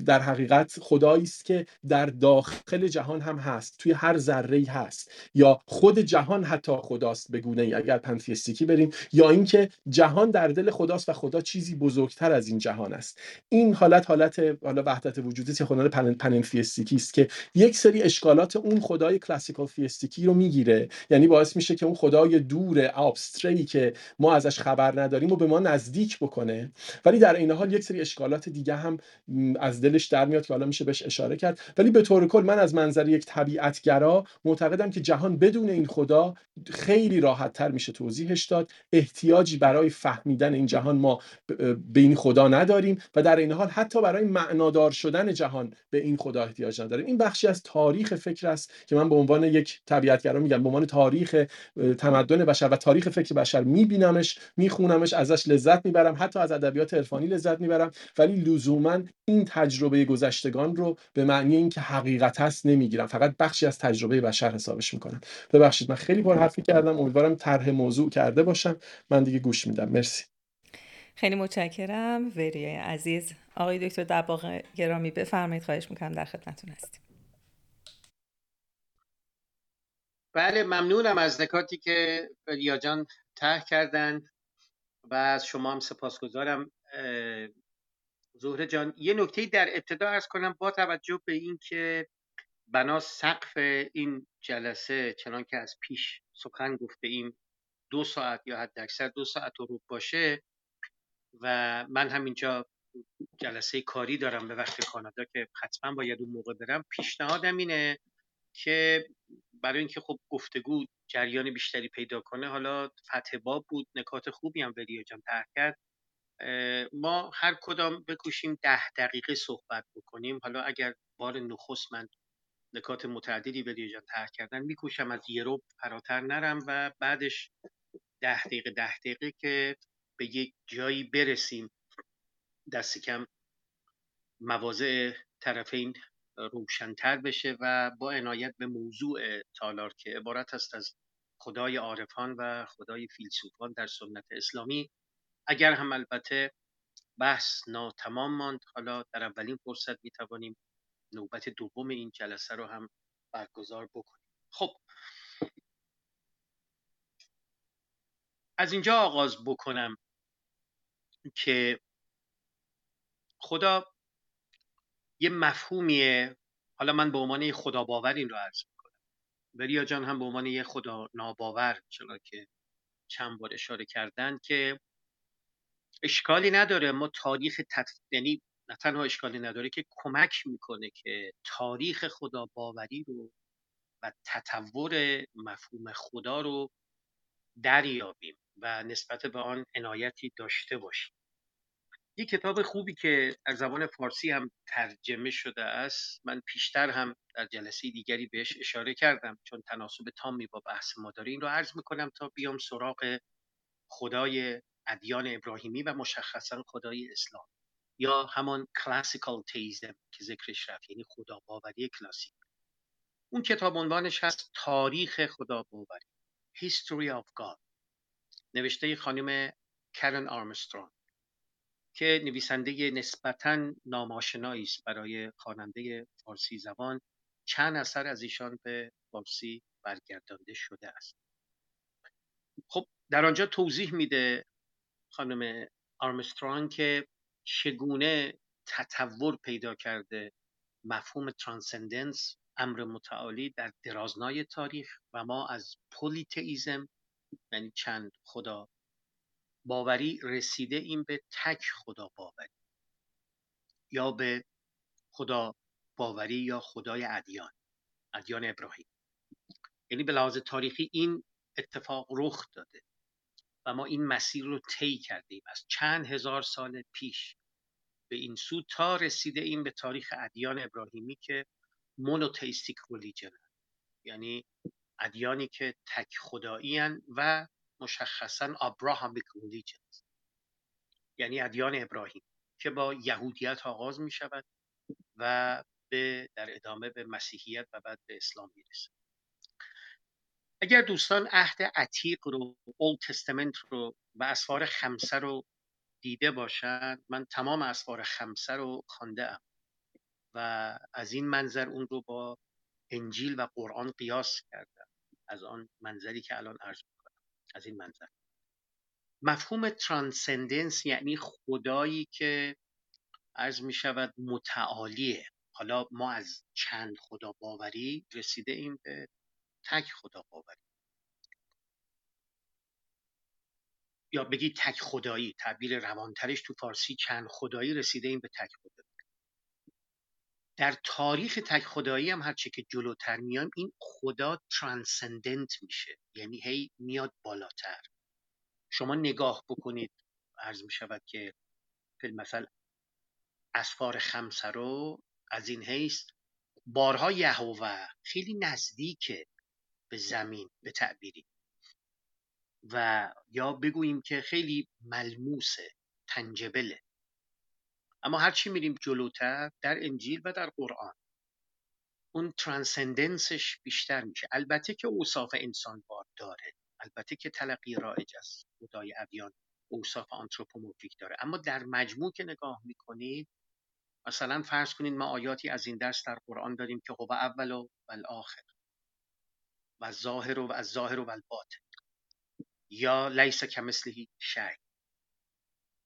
در 0.06 0.20
حقیقت 0.20 0.80
خدایی 0.86 1.24
است 1.24 1.46
که 1.46 1.66
در 1.88 2.06
داخل 2.06 2.88
جهان 2.88 3.22
هم 3.22 3.38
هست 3.38 3.76
توی 3.80 3.92
هر 3.92 4.18
ذره 4.18 4.64
هست. 4.64 5.12
یا 5.34 5.60
خود 5.66 6.00
جهان 6.00 6.44
حتی 6.44 6.72
خداست 6.82 7.32
به 7.32 7.40
گونه 7.40 7.62
ای 7.62 7.74
اگر 7.74 7.98
پنتیستیکی 7.98 8.66
بریم 8.66 8.90
یا 9.14 9.30
اینکه 9.30 9.70
جهان 9.90 10.32
در 10.32 10.48
دل 10.48 10.72
خداست 10.72 11.10
و 11.10 11.14
خدا 11.14 11.42
چیزی 11.42 11.76
بزرگتر 11.76 12.32
از 12.32 12.48
این 12.48 12.58
جهان 12.58 12.94
است. 12.94 13.20
این 13.50 13.74
حالت 13.74 14.10
حالت 14.10 14.40
حالا 14.64 14.84
وحدت 14.86 15.18
وجودی 15.18 15.54
که 15.54 15.66
خدای 15.66 15.90
پننفیستیکی 15.90 16.96
است 16.96 17.14
که 17.14 17.28
یک 17.56 17.78
سری 17.78 18.02
اشکالات 18.02 18.56
اون 18.56 18.80
خدای 18.80 19.20
کلاسیکال 19.20 19.68
فیستیکی 19.68 20.26
رو 20.26 20.34
می‌گیره. 20.34 20.90
یعنی 21.10 21.28
باعث 21.28 21.56
میشه 21.56 21.76
که 21.76 21.86
اون 21.86 21.96
خدای 21.96 22.40
دور 22.40 22.92
ابستری 22.94 23.66
که 23.66 23.94
ما 24.20 24.36
ازش 24.36 24.60
خبر 24.60 25.02
نداریم 25.02 25.32
و 25.32 25.36
به 25.36 25.48
ما 25.48 25.60
نزدیک 25.60 26.20
بکنه. 26.20 26.72
ولی 27.06 27.20
در 27.20 27.36
این 27.36 27.52
حال 27.52 27.74
یک 27.74 27.84
سری 27.84 28.02
اشکالات 28.02 28.50
دیگه 28.50 28.76
هم 28.76 28.98
از 29.60 29.82
دلش 29.82 30.06
در 30.06 30.26
میاد 30.26 30.46
که 30.46 30.54
حالا 30.54 30.66
میشه 30.76 30.86
بهش 30.86 31.04
اشاره 31.04 31.36
کرد. 31.36 31.60
ولی 31.78 31.92
به 31.92 32.02
طور 32.02 32.28
کل 32.28 32.42
من 32.42 32.60
از 32.60 32.76
منظر 32.76 33.10
یک 33.10 33.26
طبیعتگرا 33.26 34.26
معتقدم 34.46 34.90
که 34.90 35.02
جهان 35.02 35.38
بدون 35.38 35.70
این 35.70 35.86
خدا 35.86 36.34
خیلی 36.70 37.20
راحت 37.20 37.54
تر 37.54 37.72
میشه 37.72 37.92
توضیحش 37.92 38.46
داد. 38.46 38.72
احتیاجی 38.94 39.58
برای 39.58 39.90
فهمیدن 39.90 40.54
این 40.54 40.66
جهان 40.66 40.98
ما 40.98 41.20
به 41.94 42.00
این 42.00 42.16
خدا 42.16 42.48
نداریم 42.48 43.02
و 43.16 43.22
در 43.24 43.36
این 43.36 43.52
حال 43.52 43.68
حتی 43.68 44.02
برای 44.02 44.24
معنادار 44.24 44.92
شدن 44.92 45.34
جهان 45.34 45.74
به 45.90 45.98
این 45.98 46.18
خدا 46.18 46.44
احتیاج 46.44 46.82
نداریم. 46.82 47.06
این 47.06 47.18
بخشی 47.18 47.48
از 47.48 47.64
تاریخ 47.64 48.16
فکر 48.16 48.48
است 48.48 48.72
که 48.88 48.96
من 48.96 49.10
به 49.10 49.16
عنوان 49.16 49.44
یک 49.44 49.80
طبیعتگرا 49.86 50.40
میگم 50.40 50.64
به 50.64 50.70
عنوان 50.70 50.86
تاریخ 50.86 51.46
تمدن 51.98 52.46
بشر 52.46 52.70
و 52.70 52.76
تاریخ 52.76 53.10
فکر 53.10 53.34
بشر 53.36 53.64
میبینمش 53.64 54.40
میخونمش 54.58 55.14
ازش 55.14 55.48
لذت 55.48 55.86
می‌برم 55.86 56.16
حتی 56.20 56.40
از 56.40 56.52
ادبیات 56.52 56.94
عرفانی 56.94 57.28
لذت 57.28 57.62
می‌برم. 57.62 57.92
ولی 58.18 58.36
لزوما 58.36 59.00
این 59.26 59.46
تجربه 59.46 60.06
گذشتگان 60.06 60.65
رو 60.74 60.98
به 61.14 61.26
معنی 61.26 61.56
اینکه 61.56 61.82
حقیقت 61.82 62.42
است 62.42 62.66
نمی‌گیرم. 62.66 63.08
فقط 63.08 63.38
بخشی 63.38 63.66
از 63.66 63.80
تجربه 63.80 64.22
بشر 64.22 64.52
حسابش 64.52 64.94
می‌کنم. 64.94 65.22
ببخشید 65.54 65.90
من 65.90 65.96
خیلی 65.96 66.22
پر 66.22 66.38
حرفی 66.40 66.62
کردم. 66.62 67.00
امیدوارم 67.00 67.36
طرح 67.36 67.70
موضوع 67.70 68.10
کرده 68.10 68.44
باشم. 68.44 68.78
من 69.10 69.24
دیگه 69.24 69.40
گوش 69.40 69.68
میدم. 69.68 69.90
مرسی. 69.90 70.24
خیلی 71.16 71.36
متشکرم. 71.36 72.32
وریای 72.36 72.76
عزیز. 72.76 73.34
آقای 73.56 73.90
دکتر 73.90 74.04
دباغ 74.04 74.62
گرامی 74.76 75.12
بفرمایید. 75.12 75.64
خواهش 75.64 75.90
می‌کنم 75.90 76.12
در 76.12 76.26
خدمتتون 76.26 76.70
هستیم. 76.70 77.02
بله 80.34 80.64
ممنونم 80.64 81.18
از 81.18 81.42
نکاتی 81.42 81.78
که 81.78 82.30
وریا 82.48 82.78
جان 82.78 83.06
ته 83.36 83.64
کردن 83.70 84.22
و 85.04 85.16
از 85.16 85.46
شما 85.46 85.72
هم 85.72 85.80
سپاسگزارم. 85.80 86.72
زهره 88.46 88.68
جان 88.68 88.94
یه 88.98 89.14
نکته 89.14 89.46
در 89.46 89.70
ابتدا 89.74 90.10
ارز 90.10 90.28
کنم 90.28 90.56
با 90.60 90.72
توجه 90.72 91.20
به 91.26 91.34
اینکه 91.34 92.08
بنا 92.68 93.00
سقف 93.00 93.58
این 93.94 94.28
جلسه 94.42 95.16
چنان 95.20 95.44
که 95.44 95.58
از 95.58 95.76
پیش 95.82 96.22
سخن 96.34 96.76
گفته 96.76 97.08
ایم 97.08 97.38
دو 97.92 98.04
ساعت 98.04 98.42
یا 98.46 98.58
حد 98.58 98.80
اکثر 98.80 99.08
دو 99.08 99.26
ساعت 99.26 99.60
و 99.60 99.66
روب 99.66 99.82
باشه 99.88 100.44
و 101.42 101.86
من 101.90 102.10
هم 102.10 102.26
اینجا 102.26 102.66
جلسه 103.42 103.82
کاری 103.82 104.18
دارم 104.18 104.48
به 104.48 104.56
وقت 104.56 104.86
کانادا 104.86 105.24
که 105.34 105.48
حتما 105.64 105.94
باید 105.94 106.22
اون 106.22 106.30
موقع 106.30 106.54
برم. 106.54 106.84
پیشنهادم 106.90 107.58
اینه 107.58 107.98
که 108.54 109.06
برای 109.54 109.80
اینکه 109.80 110.02
خب 110.02 110.20
گفتگو 110.30 110.86
جریان 111.08 111.54
بیشتری 111.54 111.90
پیدا 111.90 112.22
کنه 112.22 112.48
حالا 112.48 112.90
فتح 113.08 113.38
باب 113.38 113.66
بود 113.70 113.88
نکات 113.96 114.30
خوبی 114.30 114.62
هم 114.62 114.74
ولی 114.78 115.04
جان 115.04 115.22
کرد. 115.56 115.80
ما 116.94 117.32
هر 117.34 117.56
کدام 117.62 118.04
بکوشیم 118.08 118.60
ده 118.64 118.90
دقیقه 118.98 119.36
صحبت 119.36 119.86
بکنیم. 119.96 120.40
حالا 120.44 120.62
اگر 120.62 120.94
بار 121.20 121.40
نخست 121.40 121.94
من 121.94 122.08
نکات 122.74 123.06
متعددی 123.06 123.64
ولی 123.64 123.92
جان 123.92 124.02
طرح 124.08 124.28
کردن 124.34 124.60
میکوشم 124.60 125.12
از 125.12 125.22
یه 125.30 125.44
رو 125.44 125.62
فراتر 125.82 126.22
نرم 126.22 126.60
و 126.68 126.92
بعدش 127.00 127.52
ده 128.22 128.44
دقیقه 128.44 128.72
ده 128.72 128.98
دقیقه 128.98 129.32
که 129.40 129.76
به 130.20 130.26
یک 130.36 130.54
جایی 130.68 131.04
برسیم. 131.04 131.72
دست 132.74 132.98
کم 132.98 133.26
مواضع 134.42 135.12
طرفین 135.42 135.94
روشنتر 136.38 137.18
بشه 137.18 137.58
و 137.60 137.92
با 138.00 138.12
عنایت 138.12 138.56
به 138.58 138.68
موضوع 138.68 139.20
تالار 139.60 139.94
که 139.98 140.10
عبارت 140.10 140.54
است 140.54 140.76
از 140.76 140.96
خدای 141.42 141.78
عارفان 141.78 142.36
و 142.40 142.66
خدای 142.66 143.08
فیلسوفان 143.08 143.74
در 143.78 143.88
سنت 143.88 144.26
اسلامی 144.32 144.90
اگر 145.48 145.74
هم 145.74 145.94
البته 145.94 146.54
بحث 147.20 147.68
ناتمام 147.68 148.38
ماند 148.38 148.60
حالا 148.76 149.04
در 149.14 149.24
اولین 149.24 149.58
فرصت 149.64 150.04
می 150.04 150.12
توانیم 150.12 150.58
نوبت 151.14 151.50
دوم 151.50 151.88
این 151.88 152.12
جلسه 152.12 152.56
رو 152.56 152.66
هم 152.66 152.90
برگزار 153.34 153.90
بکنیم. 153.94 154.26
خب. 154.54 154.78
از 158.58 158.74
اینجا 158.74 158.96
آغاز 159.00 159.38
بکنم 159.46 159.98
که 161.36 161.80
خدا 163.42 163.86
یه 165.20 165.30
مفهومیه 165.30 166.38
حالا 166.80 166.94
من 166.94 167.12
به 167.12 167.18
عنوان 167.18 167.42
یه 167.42 167.54
خدا 167.54 167.84
باور 167.84 168.14
این 168.14 168.30
رو 168.30 168.36
عرض 168.36 168.64
می‌کنم. 168.70 168.94
وریا 169.56 169.86
جان 169.86 170.04
هم 170.06 170.20
به 170.20 170.26
عنوان 170.26 170.46
یه 170.46 170.64
خدا 170.64 171.10
ناباور 171.14 171.82
چرا 171.90 172.18
که 172.18 172.48
چند 173.08 173.40
بار 173.40 173.54
اشاره 173.54 173.86
کردن 173.86 174.40
که 174.44 174.80
اشکالی 176.04 176.52
نداره. 176.52 176.92
ما 176.92 177.08
تاریخ 177.08 177.62
تط... 177.72 177.90
یعنی 178.12 178.42
نه 178.70 178.76
تنها 178.76 179.04
اشکالی 179.04 179.40
نداره 179.40 179.70
که 179.70 179.86
کمک 179.90 180.44
می‌کنه 180.46 180.90
که 180.90 181.34
تاریخ 181.46 182.08
خدا 182.08 182.46
باوری 182.54 183.04
رو 183.08 183.32
و 184.04 184.12
تطور 184.26 185.24
مفهوم 185.36 185.94
خدا 185.96 186.42
رو 186.42 186.72
دریابیم 187.64 188.38
و 188.58 188.84
نسبت 188.84 189.26
به 189.26 189.40
آن 189.40 189.66
عنایتی 189.76 190.32
داشته 190.38 190.78
باشیم. 190.78 191.16
یک 192.18 192.30
کتاب 192.30 192.62
خوبی 192.62 192.94
که 192.96 193.36
از 193.46 193.58
زبان 193.58 193.88
فارسی 193.88 194.32
هم 194.32 194.52
ترجمه 194.68 195.32
شده 195.32 195.64
است 195.64 196.22
من 196.26 196.42
پیشتر 196.48 196.90
هم 196.90 197.16
در 197.36 197.46
جلسه 197.46 197.92
دیگری 197.92 198.28
بهش 198.28 198.58
اشاره 198.60 198.94
کردم 198.94 199.38
چون 199.44 199.62
تناسب 199.68 200.04
تامی 200.18 200.48
با 200.48 200.62
بحث 200.66 200.98
ما 200.98 201.12
داره. 201.12 201.32
این 201.32 201.42
رو 201.42 201.48
عرض 201.48 201.76
می‌کنم 201.76 202.12
تا 202.16 202.30
بیام 202.30 202.58
سراغ 202.58 203.20
خدای 203.92 204.62
ادیان 204.88 205.28
ابراهیمی 205.28 205.84
و 205.84 205.94
مشخصا 205.94 206.64
خدای 206.68 207.12
اسلام. 207.12 207.46
یا 208.00 208.24
همان 208.26 208.68
کلاسیکال 208.84 209.42
تیزم 209.42 209.96
که 210.12 210.24
ذکرش 210.24 210.70
رفت 210.70 210.90
یعنی 210.90 211.06
خدا 211.10 211.42
باوری 211.46 211.90
کلاسیک. 212.00 212.34
اون 213.30 213.42
کتاب 213.42 213.78
عنوانش 213.78 214.24
هست 214.24 214.52
تاریخ 214.56 215.26
خدا 215.26 215.64
باوری 215.70 216.06
History 216.56 217.10
of 217.22 217.26
God. 217.42 217.60
نوشته 218.54 218.96
خانم 218.96 219.52
کرن 219.94 220.28
آرمسترانگ 220.28 220.92
که 221.96 222.22
نویسنده 222.26 222.92
نسبتا 222.92 223.74
ناماشنایی 223.86 224.64
است 224.64 224.84
برای 224.84 225.32
خواننده 225.38 226.08
فارسی 226.24 226.58
زبان. 226.58 227.02
چند 227.46 227.76
اثر 227.76 228.08
از 228.08 228.22
ایشان 228.22 228.60
به 228.64 228.92
فارسی 229.12 229.62
برگردانده 229.84 230.54
شده 230.54 230.88
است. 230.88 231.16
خب 232.68 232.86
در 233.12 233.26
آنجا 233.26 233.46
توضیح 233.46 233.94
میده 233.94 234.46
خانم 235.16 235.68
آرمسترانگ 236.00 236.72
که 236.72 237.08
چگونه 237.44 238.34
تطور 238.68 239.36
پیدا 239.36 239.76
کرده 239.76 240.32
مفهوم 240.84 241.32
ترانسندنس 241.32 242.38
امر 242.58 242.84
متعالی 242.84 243.50
در 243.50 243.74
درازنای 243.84 244.44
تاریخ 244.44 245.00
و 245.14 245.26
ما 245.26 245.48
از 245.48 245.76
پولیتئیزم 245.92 246.90
یعنی 247.52 247.72
چند 247.76 248.12
خدا 248.24 248.68
باوری 249.66 250.20
رسیده 250.24 250.76
این 250.76 251.04
به 251.04 251.22
تک 251.44 251.62
خدا 251.76 252.12
باوری 252.16 252.56
یا 253.92 254.12
به 254.12 254.44
خدا 255.12 255.56
باوری 255.98 256.36
یا 256.36 256.60
خدای 256.60 257.06
ادیان 257.06 257.52
ادیان 258.14 258.46
ابراهیم. 258.46 258.88
یعنی 259.92 260.04
به 260.04 260.14
لحاظ 260.14 260.38
تاریخی 260.38 260.90
این 260.94 261.24
اتفاق 261.58 262.08
رخ 262.12 262.46
داده. 262.54 262.85
و 263.66 263.74
ما 263.74 263.86
این 263.86 264.06
مسیر 264.06 264.46
رو 264.46 264.60
طی 264.60 264.98
کردیم. 264.98 265.42
از 265.48 265.66
چند 265.68 266.06
هزار 266.06 266.42
سال 266.42 266.84
پیش 266.94 267.36
به 268.12 268.16
این 268.16 268.36
سو 268.36 268.62
تا 268.70 268.96
رسیده 268.96 269.42
این 269.42 269.64
به 269.64 269.72
تاریخ 269.72 270.14
ادیان 270.18 270.60
ابراهیمی 270.60 271.16
که 271.22 271.46
مونوتئیستیک 271.98 272.78
ریلیجن 272.92 273.32
یعنی 274.06 274.46
ادیانی 275.00 275.48
که 275.48 275.76
تک 275.88 276.18
خدایی 276.22 276.80
و 277.18 277.48
مشخصا 277.80 278.56
ابراهامیک 278.62 279.24
ریلیجنز 279.44 280.02
یعنی 281.18 281.42
ادیان 281.42 281.76
ابراهیم 281.76 282.24
که 282.60 282.70
با 282.70 282.94
یهودیت 282.94 283.66
آغاز 283.66 284.00
می 284.00 284.12
شود 284.12 284.46
و 285.18 285.64
به 285.92 286.30
در 286.36 286.56
ادامه 286.56 286.90
به 286.90 287.04
مسیحیت 287.04 287.68
و 287.74 287.80
بعد 287.80 288.00
به 288.08 288.16
اسلام 288.18 288.52
می‌رسه 288.56 288.92
اگر 290.66 290.82
دوستان 290.82 291.28
عهد 291.32 291.64
عتیق 291.76 292.28
رو 292.28 292.58
اول 292.78 292.96
تستمنت 293.08 293.58
رو 293.72 293.96
و 294.16 294.24
اسفار 294.24 294.66
خمسه 294.66 295.20
رو 295.20 295.46
دیده 296.02 296.32
باشند 296.32 297.04
من 297.10 297.26
تمام 297.26 297.62
اسفار 297.62 298.04
خمسه 298.04 298.54
رو 298.54 298.84
خانده 298.88 299.32
ام 299.32 299.40
و 300.36 300.40
از 300.94 301.14
این 301.14 301.26
منظر 301.28 301.70
اون 301.70 301.88
رو 301.92 302.02
با 302.02 302.38
انجیل 302.92 303.40
و 303.40 303.48
قرآن 303.56 303.92
قیاس 303.98 304.42
کردم 304.52 304.88
از 305.28 305.44
آن 305.44 305.70
منظری 305.82 306.22
که 306.22 306.38
الان 306.38 306.58
عرض 306.62 306.82
می‌کنم. 306.92 307.16
از 307.56 307.66
این 307.66 307.78
منظر. 307.78 308.08
مفهوم 309.22 309.70
ترانسندنس 309.70 310.86
یعنی 310.86 311.18
خدایی 311.18 312.08
که 312.12 312.56
عرض 313.36 313.62
می 313.62 313.74
شود 313.74 314.14
متعالیه. 314.18 315.26
حالا 315.56 315.86
ما 315.92 316.12
از 316.12 316.44
چند 316.54 316.96
خدا 317.00 317.34
باوری 317.40 318.06
رسیده 318.14 318.52
ایم 318.52 318.80
به 318.84 319.08
تک 319.66 319.92
خدا 319.92 320.22
باوری 320.30 320.60
یا 324.12 324.24
بگی 324.24 324.54
تک 324.58 324.82
خدایی 324.82 325.36
تعبیر 325.40 325.80
روانترش 325.80 326.42
تو 326.42 326.54
فارسی 326.60 326.96
چند 326.96 327.28
خدایی 327.30 327.74
رسیده 327.74 328.08
این 328.08 328.20
به 328.20 328.28
تک 328.28 328.50
خدایی 328.62 328.96
در 330.58 330.76
تاریخ 330.84 331.40
تک 331.46 331.64
خدایی 331.64 332.10
هم 332.10 332.22
هرچه 332.22 332.50
که 332.50 332.66
جلوتر 332.72 333.18
میایم 333.18 333.50
این 333.56 333.72
خدا 333.80 334.42
ترانسندنت 334.60 335.54
میشه. 335.62 335.98
یعنی 336.16 336.42
هی 336.42 336.72
میاد 336.80 337.14
بالاتر. 337.22 337.82
شما 338.72 338.96
نگاه 338.96 339.44
بکنید 339.50 339.92
عرض 340.38 340.64
می 340.64 340.72
شود 340.72 341.02
که 341.06 341.34
فیلم 342.02 342.16
مثل 342.16 342.46
اسفار 343.56 344.00
خمسه 344.00 344.48
رو 344.48 345.00
از 345.32 345.50
این 345.50 345.64
حیث 345.64 346.04
بارها 346.66 347.12
یهوه 347.12 347.88
خیلی 348.04 348.34
نزدیکه. 348.34 349.26
به 349.96 350.00
زمین 350.00 350.50
به 350.64 350.72
تعبیری. 350.72 351.26
و 352.74 353.08
یا 353.30 353.54
بگوییم 353.54 354.02
که 354.02 354.22
خیلی 354.22 354.68
ملموسه 354.82 355.70
تنجبله 356.08 356.82
اما 358.04 358.18
هرچی 358.20 358.50
میریم 358.50 358.76
جلوتر 358.82 359.52
در 359.62 359.78
انجیل 359.86 360.22
و 360.26 360.32
در 360.32 360.50
قرآن 360.58 360.94
اون 362.16 362.34
ترانسندنسش 362.38 363.60
بیشتر 363.64 364.04
میشه. 364.04 364.28
البته 364.32 364.74
که 364.74 364.88
اوصاف 364.88 365.30
انسان 365.34 365.84
بار 365.88 366.06
داره. 366.18 366.54
البته 366.80 367.16
که 367.16 367.30
تلقی 367.30 367.76
رایج 367.76 368.16
از 368.18 368.46
خدای 368.60 368.94
ادیان 368.98 369.34
اوصاف 369.72 370.14
آنتروپومورفیک 370.14 370.96
داره. 371.00 371.16
اما 371.20 371.38
در 371.38 371.64
مجموع 371.64 372.12
که 372.12 372.24
نگاه 372.24 372.62
می‌کنید 372.66 373.28
مثلا 374.08 374.42
فرض 374.42 374.74
کنید 374.74 374.94
ما 374.94 375.06
آیاتی 375.06 375.50
از 375.50 375.68
این 375.68 375.78
دست 375.78 376.06
در 376.06 376.20
قرآن 376.28 376.56
داریم 376.56 376.82
که 376.88 376.94
هو 377.00 377.14
اول 377.14 377.52
و 377.52 377.68
آخر 378.10 378.42
و 379.82 379.92
ظاهر 379.92 380.40
و 380.40 380.52
از 380.52 380.66
ظاهر 380.66 381.00
و 381.00 381.10
الباطن. 381.10 381.60
یا 382.70 383.08
لیس 383.08 383.44
کمثله 383.44 384.08
شی. 384.20 384.56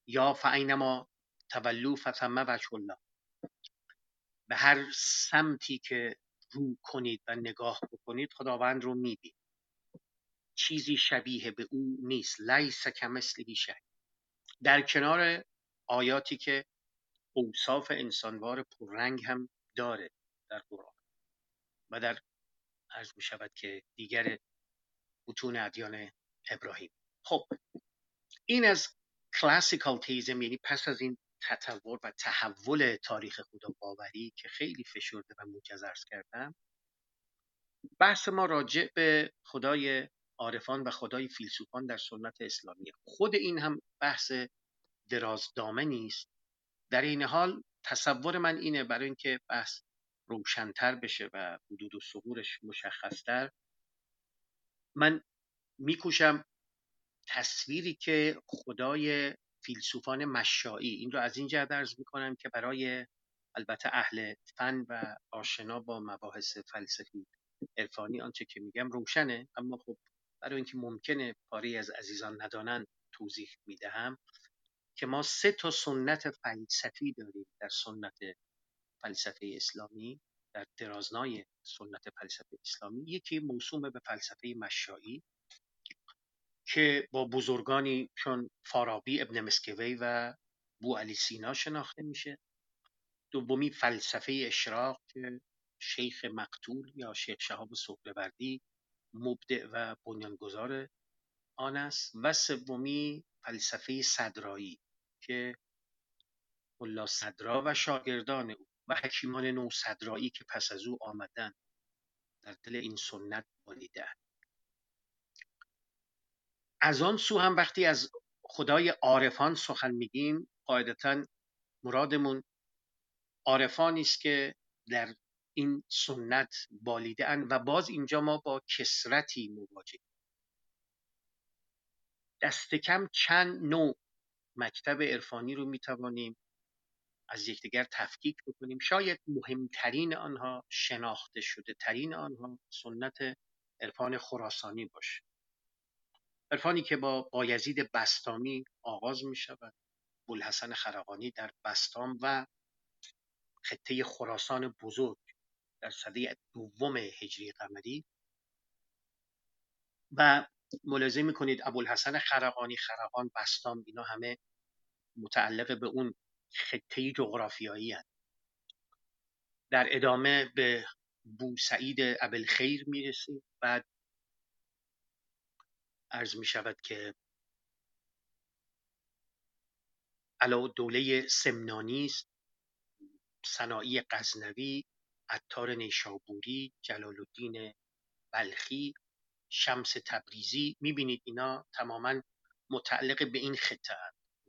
یا 0.07 0.33
فعینما 0.33 1.09
تولو 1.49 1.95
فثم 1.95 2.45
وجه 2.47 2.73
الله. 2.73 2.97
به 4.49 4.55
هر 4.55 4.91
سمتی 5.29 5.79
که 5.79 6.15
رو 6.51 6.77
کنید 6.81 7.21
و 7.27 7.35
نگاه 7.35 7.79
بکنید 7.91 8.33
خداوند 8.33 8.83
رو 8.83 8.95
می‌بینید. 8.95 9.35
چیزی 10.55 10.97
شبیه 10.97 11.51
به 11.51 11.67
او 11.71 11.97
نیست. 12.03 12.41
لیس 12.41 12.87
کمثله 12.87 13.53
شی. 13.53 13.71
در 14.63 14.81
کنار 14.81 15.43
آیاتی 15.87 16.37
که 16.37 16.65
اوصاف 17.33 17.91
انسانوار 17.91 18.63
پررنگ 18.63 19.25
هم 19.25 19.49
داره 19.75 20.09
در 20.49 20.59
قرآن 20.69 20.93
و 21.91 21.99
در 21.99 22.19
عرض 22.95 23.11
می 23.15 23.23
شود 23.23 23.51
که 23.55 23.81
دیگر 23.95 24.37
بتون 25.27 25.57
ادیان 25.57 26.11
ابراهیم. 26.49 26.91
خب 27.25 27.47
این 28.45 28.65
از 28.65 28.87
کلاسیکال 29.41 29.97
تیزم 29.97 30.41
یعنی 30.41 30.59
پس 30.63 30.87
از 30.87 31.01
این 31.01 31.17
تطور 31.41 31.99
و 32.03 32.11
تحول 32.11 32.97
تاریخ 33.03 33.41
خدا 33.41 33.69
باوری 33.79 34.33
که 34.35 34.47
خیلی 34.47 34.83
فشرده 34.83 35.35
و 35.37 35.45
موجز 35.45 35.83
کردم 36.09 36.55
بحث 37.99 38.27
ما 38.27 38.45
راجع 38.45 38.87
به 38.95 39.33
خدای 39.45 40.09
عارفان 40.39 40.83
و 40.83 40.91
خدای 40.91 41.27
فیلسوفان 41.27 41.85
در 41.85 41.97
سنت 41.97 42.41
اسلامی. 42.41 42.91
خود 43.03 43.35
این 43.35 43.59
هم 43.59 43.81
بحث 44.01 44.31
درازدامه 45.09 45.85
نیست 45.85 46.29
در 46.91 47.01
این 47.01 47.21
حال 47.21 47.63
تصور 47.83 48.37
من 48.37 48.57
اینه 48.57 48.83
برای 48.83 49.05
اینکه 49.05 49.39
بحث 49.49 49.81
روشنتر 50.29 50.95
بشه 50.95 51.29
و 51.33 51.59
حدود 51.71 51.95
و 51.95 51.99
سهورش 51.99 52.59
مشخصتر 52.63 53.51
من 54.95 55.21
میکوشم 55.79 56.45
تصویری 57.27 57.93
که 57.93 58.41
خدای 58.47 59.33
فیلسوفان 59.63 60.25
مشایی 60.25 60.95
این 60.95 61.11
رو 61.11 61.19
از 61.19 61.37
این 61.37 61.47
جهت 61.47 61.71
ارز 61.71 61.95
می‌کنم 61.97 62.35
که 62.35 62.49
برای 62.49 63.05
البته 63.55 63.89
اهل 63.93 64.33
فن 64.57 64.85
و 64.89 65.15
آشنا 65.31 65.79
با 65.79 65.99
مباحث 65.99 66.57
فلسفی 66.57 67.27
عرفانی 67.77 68.21
آنچه 68.21 68.45
که 68.45 68.59
میگم 68.59 68.89
روشنه 68.91 69.47
اما 69.57 69.77
خب 69.77 69.97
برای 70.41 70.55
اینکه 70.55 70.77
ممکنه 70.77 71.35
پاری 71.51 71.77
از 71.77 71.89
عزیزان 71.89 72.41
ندانند 72.41 72.87
توضیح 73.11 73.49
می‌دهم 73.67 74.17
که 74.97 75.05
ما 75.05 75.21
سه 75.21 75.51
تا 75.51 75.71
سنت 75.71 76.29
فلسفی 76.31 77.13
داریم 77.13 77.45
در 77.61 77.69
سنت 77.69 78.19
فلسفه 79.01 79.51
اسلامی 79.55 80.19
در 80.53 80.65
درازنای 80.77 81.45
سنت 81.63 82.03
فلسفه 82.19 82.57
اسلامی 82.65 83.03
یکی 83.07 83.39
موسوم 83.39 83.81
به 83.81 83.99
فلسفه 84.05 84.53
مشایی 84.57 85.23
که 86.67 87.07
با 87.11 87.25
بزرگانی 87.25 88.09
چون 88.17 88.49
فارابی 88.65 89.21
ابن 89.21 89.41
مسکوی 89.41 89.97
و 90.01 90.33
بو 90.81 90.97
علی 90.97 91.15
سینا 91.15 91.53
شناخته 91.53 92.03
میشه. 92.03 92.37
دومی 93.31 93.69
فلسفه 93.69 94.43
اشراق 94.47 95.01
که 95.13 95.41
شیخ 95.81 96.25
مقتول 96.25 96.91
یا 96.95 97.13
شیخ 97.13 97.37
شهاب 97.41 97.73
سهروردی 97.73 98.61
مبدع 99.13 99.67
و 99.71 99.95
بنیانگذار 100.05 100.89
آن 101.55 101.77
است. 101.77 102.11
و 102.23 102.33
سومی 102.33 103.23
فلسفه 103.45 104.01
صدرایی 104.01 104.79
که 105.23 105.55
ملا 106.81 107.05
صدرا 107.05 107.63
و 107.65 107.73
شاگردان 107.73 108.51
او 108.51 108.68
و 108.89 108.95
حکیمان 108.95 109.45
نو 109.45 109.69
صدرایی 109.69 110.29
که 110.29 110.45
پس 110.49 110.71
از 110.71 110.85
او 110.87 110.97
آمدن 111.01 111.53
در 112.43 112.55
دل 112.63 112.75
این 112.75 112.95
سنت 112.95 113.45
بالیده 113.67 114.07
از 116.81 117.01
آن 117.01 117.17
سو 117.17 117.39
هم 117.39 117.55
وقتی 117.55 117.85
از 117.85 118.11
خدای 118.43 118.89
عارفان 118.89 119.55
سخن 119.55 119.91
میگیم 119.91 120.49
قاعدتا 120.65 121.25
مرادمون 121.83 122.43
عارفانی 123.45 124.01
است 124.01 124.21
که 124.21 124.55
در 124.89 125.15
این 125.53 125.83
سنت 125.87 126.55
بالیده 126.71 127.29
اند 127.29 127.51
و 127.51 127.59
باز 127.59 127.89
اینجا 127.89 128.21
ما 128.21 128.37
با 128.37 128.61
کسرتی 128.77 129.47
مواجه 129.47 129.99
دست 132.41 132.75
کم 132.75 133.07
چند 133.13 133.63
نوع 133.63 133.97
مکتب 134.55 135.01
عرفانی 135.01 135.55
رو 135.55 135.65
می‌توانیم 135.65 136.37
از 137.29 137.47
یکدیگر 137.47 137.85
تفکیک 137.91 138.37
بکنیم. 138.47 138.79
شاید 138.79 139.19
مهمترین 139.27 140.15
آنها 140.15 140.65
شناخته 140.69 141.41
شده 141.41 141.73
ترین 141.79 142.13
آنها 142.13 142.59
سنت 142.69 143.37
عرفان 143.81 144.17
خراسانی 144.17 144.85
باشه. 144.85 145.21
عرفانی 146.51 146.81
که 146.81 146.97
با 146.97 147.21
بایزید 147.21 147.91
بستامی 147.91 148.65
آغاز 148.81 149.25
می 149.25 149.35
شود 149.35 149.73
بولحسن 150.25 150.73
خرقانی 150.73 151.31
در 151.31 151.51
بستام 151.65 152.17
و 152.21 152.45
خطه 153.63 154.03
خراسان 154.03 154.75
بزرگ 154.81 155.17
در 155.81 155.89
سده 155.89 156.37
دوم 156.53 156.97
هجری 156.97 157.51
قمری. 157.51 158.05
و 160.11 160.47
ملاحظه 160.83 161.21
می‌کنید 161.21 161.61
ابوالحسن 161.63 162.19
خرقانی 162.19 162.77
خرقان 162.77 163.31
بستام 163.35 163.83
اینا 163.87 164.03
همه 164.03 164.37
متعلق 165.17 165.79
به 165.79 165.87
اون 165.87 166.13
خطه 166.55 167.11
جغرافیایی 167.11 167.91
هست. 167.91 168.09
در 169.71 169.87
ادامه 169.91 170.51
به 170.55 170.85
بو 171.23 171.57
سعید 171.57 171.97
ابلخیر 172.21 172.83
می‌رسیم 172.89 173.43
بعد 173.61 173.85
عرض 176.11 176.35
می 176.35 176.45
شود 176.45 176.81
که 176.81 177.15
علا 180.41 180.67
دوله 180.67 181.27
سمنانی 181.27 182.05
است. 182.05 182.29
صناعی 183.45 184.01
غزنوی 184.11 184.85
عطار 185.29 185.75
نیشابوری 185.75 186.73
جلال 186.81 187.15
الدین 187.19 187.73
بلخی 188.33 188.93
شمس 189.49 189.93
تبریزی. 190.05 190.77
می‌بینید 190.81 191.21
اینا 191.25 191.67
تماما 191.73 192.21
متعلق 192.69 193.31
به 193.31 193.39
این 193.39 193.55
خطه 193.55 193.95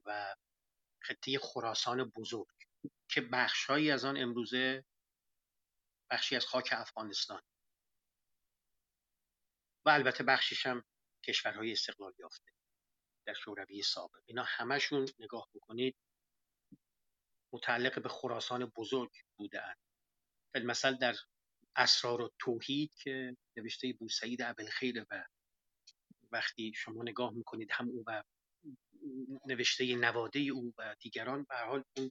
و 0.04 0.36
خطه 1.02 1.38
خراسان 1.38 2.04
بزرگ 2.04 2.56
که 3.08 3.20
بخشهایی 3.20 3.90
از 3.90 4.04
آن 4.04 4.16
امروزه 4.16 4.84
بخشی 6.10 6.36
از 6.36 6.46
خاک 6.46 6.68
افغانستان. 6.72 7.42
و 9.86 9.90
البته 9.90 10.24
بخشش 10.24 10.66
هم 10.66 10.84
کشورهای 11.24 11.72
استقلال 11.72 12.14
یافته 12.18 12.52
در 13.26 13.34
شوروی 13.34 13.82
سابق. 13.82 14.20
اینا 14.26 14.44
همشون 14.46 15.08
نگاه 15.18 15.48
بکنید 15.54 15.96
متعلق 17.52 18.02
به 18.02 18.08
خراسان 18.08 18.66
بزرگ 18.66 19.10
بودن 19.36 19.74
مثل 20.54 20.96
در 20.96 21.14
اسرار 21.76 22.20
و 22.20 22.32
توحید 22.38 22.94
که 22.94 23.36
نوشته 23.56 23.92
بوسعید 23.92 24.42
ابلخیر 24.42 25.06
و 25.10 25.26
وقتی 26.32 26.72
شما 26.74 27.02
نگاه 27.02 27.32
می‌کنید 27.32 27.70
هم 27.72 27.88
او 27.88 28.04
و 28.06 28.22
نوشته 29.46 29.96
نواده 29.96 30.40
او 30.40 30.74
و 30.78 30.96
دیگران 31.00 31.46
به 31.48 31.56
حال 31.56 31.84
اون 31.96 32.10